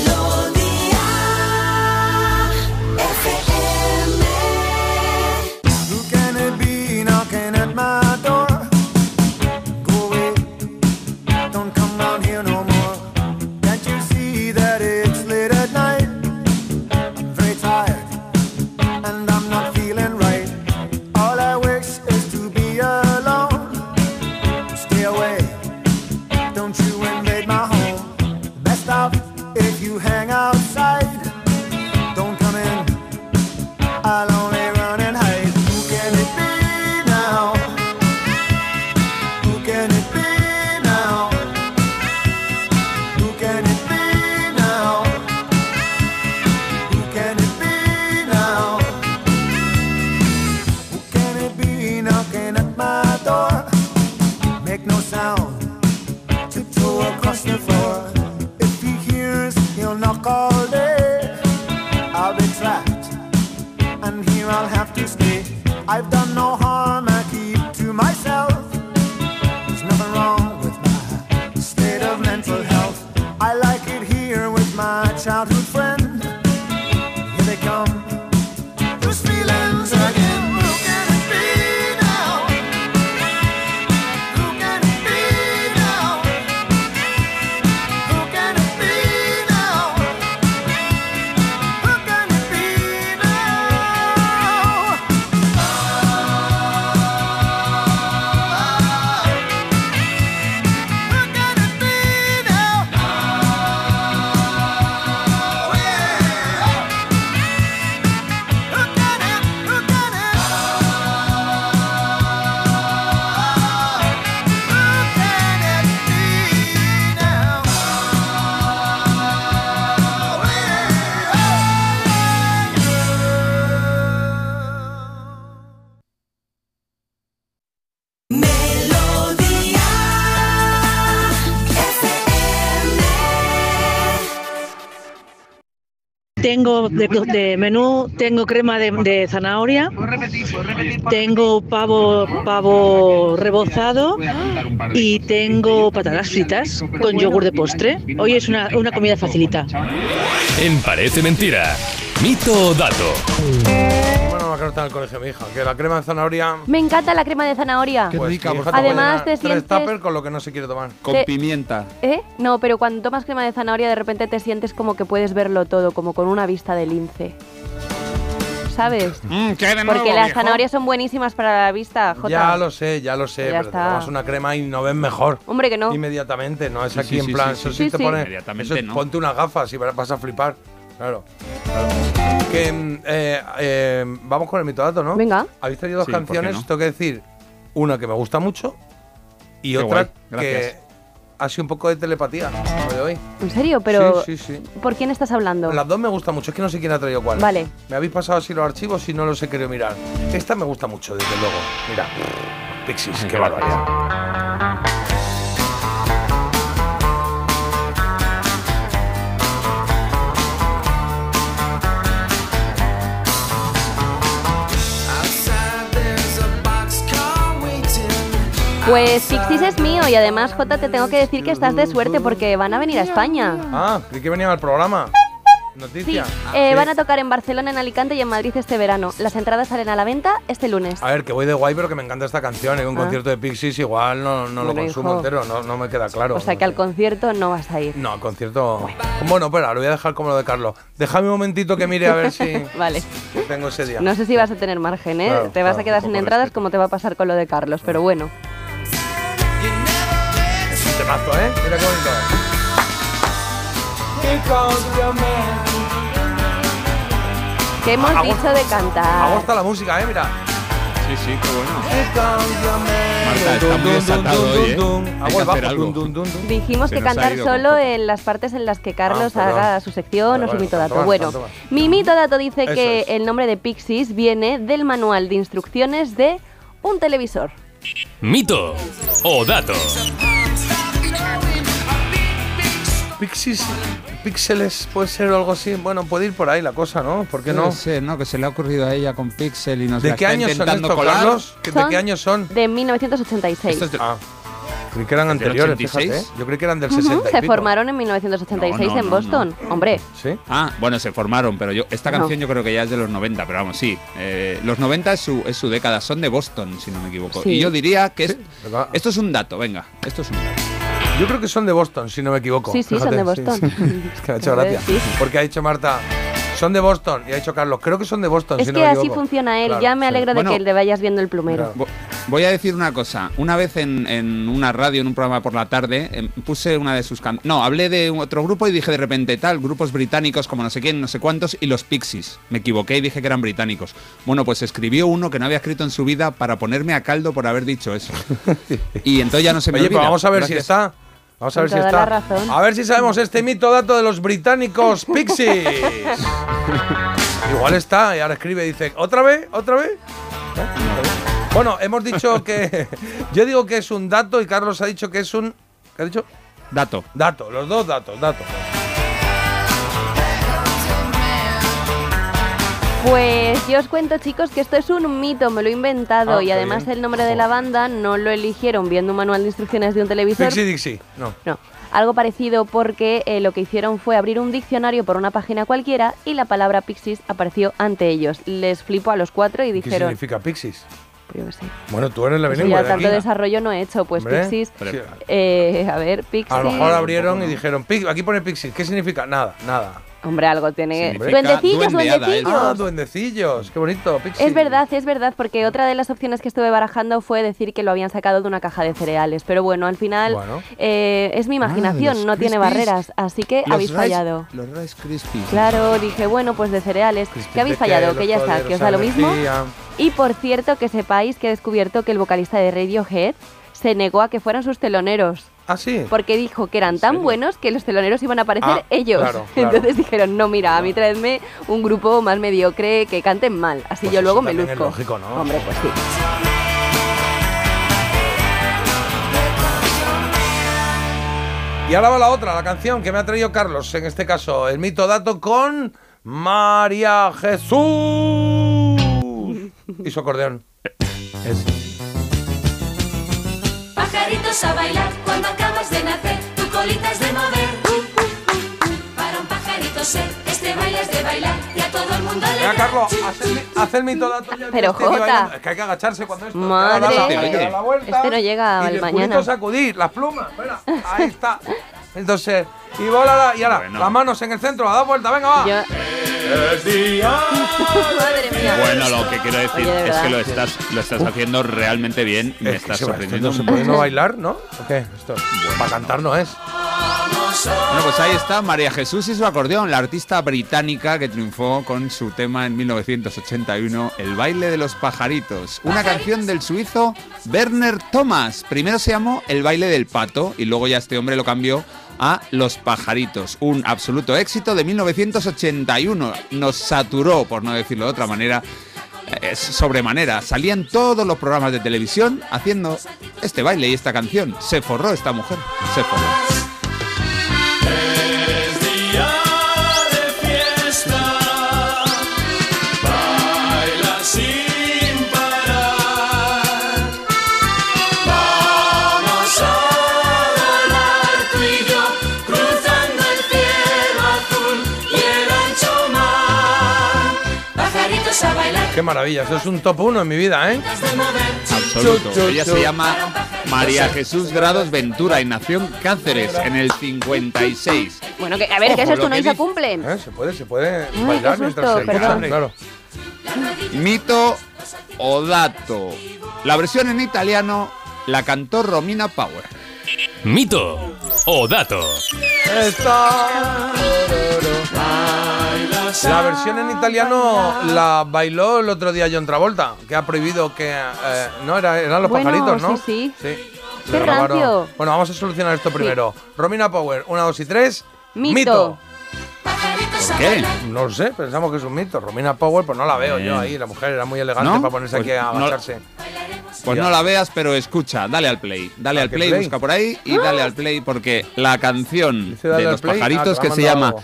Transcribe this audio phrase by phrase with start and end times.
[65.93, 68.71] I've done no harm, I keep to myself.
[68.71, 73.05] There's nothing wrong with my state of mental health.
[73.41, 75.50] I like it here with my childhood
[136.61, 139.89] Tengo de, menú, tengo crema de, de zanahoria,
[141.09, 144.19] tengo pavo, pavo rebozado
[144.93, 147.97] y tengo patatas fritas con yogur de postre.
[148.19, 149.65] Hoy es una, una comida facilita.
[150.61, 151.75] En Parece Mentira.
[152.21, 153.13] Mito o dato.
[154.29, 156.57] Bueno, va a estar en el colegio mi hija, que la crema de zanahoria...
[156.67, 158.09] Me encanta la crema de zanahoria.
[158.15, 160.51] pues, rica, por te puede Además, te Tres sientes- tuppers con lo que no se
[160.51, 160.91] quiere tomar.
[161.01, 161.85] Con Te- pimienta.
[162.01, 162.21] ¿Eh?
[162.37, 165.65] No, pero cuando tomas crema de zanahoria de repente te sientes como que puedes verlo
[165.65, 167.33] todo, como con una vista de lince.
[168.75, 169.19] ¿Sabes?
[169.23, 170.39] Mm, ¿qué de nuevo, Porque las viejo?
[170.39, 172.29] zanahorias son buenísimas para la vista, Jota.
[172.29, 173.87] Ya lo sé, ya lo sé, Ya pero te está.
[173.89, 175.39] tomas una crema y no ves mejor.
[175.45, 175.93] Hombre, que no.
[175.93, 177.75] Inmediatamente, no es Sí, aquí sí, en sí, plan, sí, eso sí.
[177.75, 178.03] sí, te Sí, sí.
[178.03, 178.21] pone.
[178.21, 178.93] Inmediatamente eso, no.
[178.93, 180.55] Ponte unas gafas y vas a flipar.
[181.01, 181.23] Claro.
[181.63, 181.87] claro.
[182.51, 185.15] Que, mm, eh, eh, vamos con el mitodato, ¿no?
[185.15, 185.47] Venga.
[185.59, 186.63] Habéis traído dos Sí, ¿por qué canciones, no?
[186.63, 187.23] tengo que decir
[187.73, 188.75] una que me gusta mucho
[189.63, 190.61] y Qué otra guay, gracias.
[190.73, 190.79] que
[191.39, 192.51] ha sido un poco de telepatía
[192.87, 193.17] lo de hoy.
[193.41, 193.81] ¿En serio?
[193.81, 194.63] Pero Sí, sí, sí.
[194.79, 195.71] ¿por quién estás hablando?
[195.73, 197.39] Las dos me gustan mucho, es que no sé quién ha traído cuál.
[197.39, 197.65] Vale.
[197.89, 199.95] Me habéis pasado así los archivos y no los he querido mirar.
[200.31, 201.55] Esta me gusta mucho, desde luego.
[201.89, 202.05] Mira,
[202.85, 204.10] Pixies, qué barbaridad.
[218.87, 222.19] Pues Pixies es mío y además, Jota, te tengo que decir que estás de suerte
[222.19, 223.55] porque van a venir a España.
[223.71, 225.05] Ah, creí que venían al programa.
[225.73, 226.25] Sí, Noticia.
[226.53, 226.75] eh, Sí.
[226.75, 229.13] van a tocar en Barcelona, en Alicante y en Madrid este verano.
[229.19, 231.01] Las entradas salen a la venta este lunes.
[231.01, 232.77] A ver, que voy de guay, pero que me encanta esta canción.
[232.79, 233.01] En un Ah.
[233.01, 235.17] concierto de Pixies igual no, no lo Bueno, consumo hijo.
[235.19, 236.35] entero, no, no me queda claro.
[236.35, 237.95] O sea que al concierto no vas a ir.
[237.95, 238.85] No, al concierto...
[239.27, 240.75] Bueno, espera, lo voy a dejar como lo de Carlos.
[240.97, 243.01] Déjame un momentito que mire a ver si Vale.
[243.47, 244.01] tengo ese día.
[244.01, 245.27] No sé si vas a tener margen, ¿eh?
[245.27, 247.35] Claro, te vas claro, a quedar sin entradas como te va a pasar con lo
[247.35, 248.29] de Carlos, pero bueno.
[251.11, 251.51] Temazo, ¿eh?
[251.65, 252.09] Mira qué bonito.
[257.83, 259.33] Que hemos dicho de Me cantar.
[259.35, 260.05] gusta la música, ¿eh?
[260.05, 260.29] Mira.
[261.09, 261.71] Sí, sí, qué bueno.
[263.25, 264.77] Marta, está muy desatado hoy, ¿eh?
[264.77, 264.79] Hay
[265.21, 265.51] Hago que el bajo.
[265.51, 265.83] hacer algo.
[265.85, 266.47] dun, dun, dun, dun.
[266.47, 269.49] Dijimos Se que cantar ido solo con- en las partes en las que Carlos Ah,
[269.49, 270.95] haga su sección Vale, o su vale, mito dato.
[270.95, 273.09] más, Bueno, tanto mi mito dato dice Eso que es.
[273.09, 276.39] el nombre de Pixies viene del manual de instrucciones de
[276.83, 277.51] un televisor.
[278.21, 278.75] Mito
[279.23, 279.73] o dato.
[283.21, 283.63] Pixies,
[284.23, 285.75] píxeles, puede ser algo así.
[285.75, 287.23] Bueno, puede ir por ahí la cosa, ¿no?
[287.29, 287.71] ¿Por qué no?
[287.71, 288.17] Ser, ¿no?
[288.17, 290.33] Que se le ha ocurrido a ella con Pixel y nos ¿De la qué está
[290.33, 291.05] años son estos.
[291.05, 291.55] Carlos?
[291.63, 292.47] ¿De Son qué años son?
[292.47, 293.73] De 1986.
[293.75, 294.15] Esto es de- Ah,
[294.91, 296.03] creí que eran ¿Del anteriores, 86?
[296.11, 296.25] fíjate.
[296.27, 296.35] ¿eh?
[296.39, 297.53] Yo creí que eran del Ujú, 60 y se pico.
[297.53, 299.55] formaron en 1986 No, no, en no, Boston.
[299.69, 300.29] Hombre, ¿Sí?
[300.49, 303.09] Ah, bueno, se formaron, pero yo esta canción yo creo que ya es de los
[303.09, 303.99] 90, pero vamos, sí.
[304.17, 307.43] eh, los 90 es su, es su década, son de Boston, si no me equivoco.
[307.43, 307.51] Sí.
[307.51, 308.89] Y yo diría que es- Sí, ¿verdad?
[308.93, 310.61] esto es un dato, venga, esto es un dato.
[311.21, 312.71] Yo creo que son de Boston, si no me equivoco.
[312.71, 313.59] Sí, sí, son de Boston.
[314.15, 314.81] Es que me ha hecho gracia.
[314.81, 315.09] sí, sí.
[315.19, 315.99] Porque ha dicho Marta,
[316.57, 317.21] son de Boston.
[317.29, 319.07] Y ha dicho Carlos, creo que son de Boston, es si que no me así
[319.09, 319.67] funciona él.
[319.67, 320.07] Claro, ya me sí.
[320.09, 320.49] alegro de Bueno.
[320.51, 321.73] que le vayas viendo el plumero.
[321.73, 321.91] Claro.
[322.27, 323.29] Voy a decir una cosa.
[323.37, 326.95] Una vez en, en una radio, en un programa por la tarde, em, puse una
[326.95, 327.45] de sus canciones.
[327.45, 330.81] No, hablé de otro grupo y dije de repente tal, grupos británicos como no sé
[330.81, 332.39] quién, no sé cuántos, y los Pixies.
[332.49, 333.93] Me equivoqué y dije que eran británicos.
[334.25, 337.31] Bueno, pues escribió uno que no había escrito en su vida para ponerme a caldo
[337.33, 338.11] por haber dicho eso.
[339.03, 339.99] y entonces ya no se me Oye, olvida.
[339.99, 340.93] pues vamos a ver si está.
[341.41, 342.05] Vamos a Con ver si está.
[342.05, 342.51] razón.
[342.51, 345.67] A ver si sabemos este mito dato de los británicos Pixies.
[347.51, 349.47] Igual está, y ahora escribe y dice, ¿otra vez?
[349.51, 349.89] ¿Otra vez?
[349.89, 350.67] ¿Eh?
[351.55, 352.87] Bueno, hemos dicho que.
[353.33, 355.51] Yo digo que es un dato y Carlos ha dicho que es un.
[355.97, 356.23] ¿Qué ha dicho?
[356.69, 357.03] Dato.
[357.15, 358.45] Dato, los dos datos, datos.
[363.05, 366.43] Pues yo os cuento, chicos, que esto es un mito, me lo he inventado Ah,
[366.43, 366.97] y qué además bien.
[366.97, 370.07] el nombre de la banda no lo eligieron viendo un manual de instrucciones de un
[370.07, 370.47] televisor.
[370.47, 370.99] Pixie Dixie.
[371.17, 371.33] No.
[371.45, 371.57] No,
[371.91, 376.13] algo parecido porque eh, lo que hicieron fue abrir un diccionario por una página cualquiera
[376.25, 378.39] y la palabra Pixies apareció ante ellos.
[378.45, 380.85] Les flipó a los cuatro y ¿Qué dijeron, significa Pixies?
[381.33, 384.05] yo qué sé, Bueno, tú eres la eso bilingüe ya tanto desarrollo no he hecho,
[384.05, 384.71] pues Hombre, Pixies,
[385.27, 388.73] eh, a ver, Pixies, A lo mejor abrieron y dijeron, "Pi- aquí pone Pixies.
[388.75, 389.25] ¿Qué significa?
[389.25, 390.01] Nada, nada.
[390.23, 391.13] Hombre, algo tiene...
[391.17, 391.89] Duendecillos, ¿eh?
[391.91, 392.53] duendecillos.
[392.53, 393.71] Ah, duendecillos.
[393.71, 394.21] Qué bonito.
[394.39, 397.83] Es verdad, es verdad, porque otra de las opciones que estuve barajando fue decir que
[397.83, 399.43] lo habían sacado de una caja de cereales.
[399.45, 400.61] Pero bueno, al final Bueno.
[400.77, 404.47] eh, es mi imaginación, los no tiene barreras, así que Los habéis Rice- fallado.
[404.53, 405.45] Los Rice Krispies.
[405.49, 407.29] Claro, dije, bueno, pues de cereales.
[407.29, 408.15] Crispy ¿Qué habéis fallado?
[408.17, 409.27] Que ya está, que os da lo mismo.
[409.97, 413.35] Y por cierto, que sepáis que he descubierto que el vocalista de Radiohead
[413.81, 415.45] se negó a que fueran sus teloneros.
[415.67, 416.05] Ah, sí.
[416.09, 419.21] Porque dijo que eran tan buenos que los teloneros iban a aparecer Ah, ellos.
[419.21, 419.69] claro, claro.
[419.69, 423.83] Entonces dijeron, no, mira, a mí traedme un grupo más mediocre que canten mal.
[423.89, 424.91] Así Pues yo eso luego me también es luzco.
[424.91, 425.41] lógico, ¿no?
[425.41, 425.87] Hombre, pues sí.
[431.89, 434.69] Y ahora va la otra, la canción que me ha traído Carlos, en este caso,
[434.69, 437.71] el mito dato con María Jesús.
[440.05, 440.63] Y su acordeón.
[441.45, 441.90] Es.
[444.11, 447.69] Pajaritos a bailar cuando acabas de nacer, tu colita es de mover.
[449.15, 452.65] Para un pajarito ser, este baile es de bailar y a todo el mundo le
[452.65, 452.73] da.
[452.75, 454.65] Carlos, haz el, mi- haz el mito dato ya.
[454.65, 455.51] que Pero, Jota.
[455.55, 456.57] Es que hay que agacharse cuando esto.
[456.57, 459.43] Madre, da la- da la vuelta este no llega y al el mañana.
[459.43, 460.47] sacudir, las plumas.
[460.57, 461.59] Mira, ahí está.
[462.15, 462.67] Entonces,
[462.99, 463.99] y bola, y ahora, Bueno.
[463.99, 465.65] las manos en el centro, a dar vuelta, venga, va.
[465.65, 465.83] Yo-
[468.19, 468.77] Madre mía.
[468.79, 472.23] Bueno, lo que quiero decir Oye, de es que lo estás, lo estás haciendo realmente
[472.23, 472.55] bien.
[472.59, 473.49] Me Es que estás se va, esto sorprendiendo.
[473.49, 474.49] no se puede no bailar, ¿no?
[474.51, 474.97] ¿O qué?
[475.17, 475.35] Esto,
[475.77, 476.49] para cantar no es.
[477.65, 482.09] Bueno, pues ahí está María Jesús y su acordeón, la artista británica que triunfó con
[482.09, 485.81] su tema en 1981, El baile de los pajaritos.
[485.83, 487.13] Una canción del suizo
[487.51, 488.63] Werner Thomas.
[488.69, 491.83] Primero se llamó El baile del pato y luego ya este hombre lo cambió
[492.19, 493.57] a Los pajaritos.
[493.59, 496.33] Un absoluto éxito de 1981.
[496.51, 498.63] Nos saturó, por no decirlo de otra manera.
[499.41, 502.97] eh, sobremanera, salían todos los programas de televisión haciendo
[503.41, 504.55] este baile y esta canción.
[504.59, 505.57] Se forró esta mujer,
[505.93, 506.70] se forró.
[529.01, 530.79] Qué maravilla, eso es un top 1 en mi vida, ¿eh?
[531.73, 532.29] Absoluto.
[532.29, 532.73] Chu, chu, Ella chu.
[532.73, 533.33] se llama
[533.65, 538.19] María Jesús Grados Ventura y nació en Cáceres en el 56.
[538.37, 539.23] Bueno, que, a ver, ¿qué es Ojo, esto?
[539.23, 540.07] lo No que se dice- cumplen.
[540.07, 540.19] ¿Eh?
[540.23, 542.43] Se puede, se puede qué bailar susto, mientras se perdón.
[542.43, 542.73] escucha, Claro.
[543.93, 544.57] Mito
[545.17, 546.11] o dato.
[546.63, 547.91] La versión en italiano
[548.27, 549.63] la cantó Romina Power.
[550.43, 552.01] mito o dato.
[552.85, 553.91] Esta-
[556.23, 560.91] La versión en italiano la bailó el otro día John Travolta, que ha prohibido que...
[560.91, 562.97] eh, no, era, eran los Bueno, pajaritos, ¿no?
[562.97, 563.71] sí, sí.
[564.05, 564.87] Se Qué rancio.
[564.97, 566.33] Bueno, vamos a solucionar esto primero.
[566.57, 568.03] Romina Power, una, dos y tres.
[568.33, 568.97] Mito.
[569.63, 570.63] ¿Por qué?
[570.87, 572.19] No lo sé, pensamos que es un mito.
[572.19, 573.45] Romina Power, pues no la veo Eh.
[573.45, 573.77] yo ahí.
[573.77, 574.81] La mujer era muy elegante ¿No?
[574.81, 575.99] para ponerse Pues aquí a no- agacharse.
[576.83, 578.91] Pues no la veas, pero escucha, dale al play.
[578.97, 579.61] Dale ¿A al play, play?
[579.61, 583.19] busca por ahí y dale al play porque la canción de los play.
[583.19, 584.15] pajaritos Ah, que se llama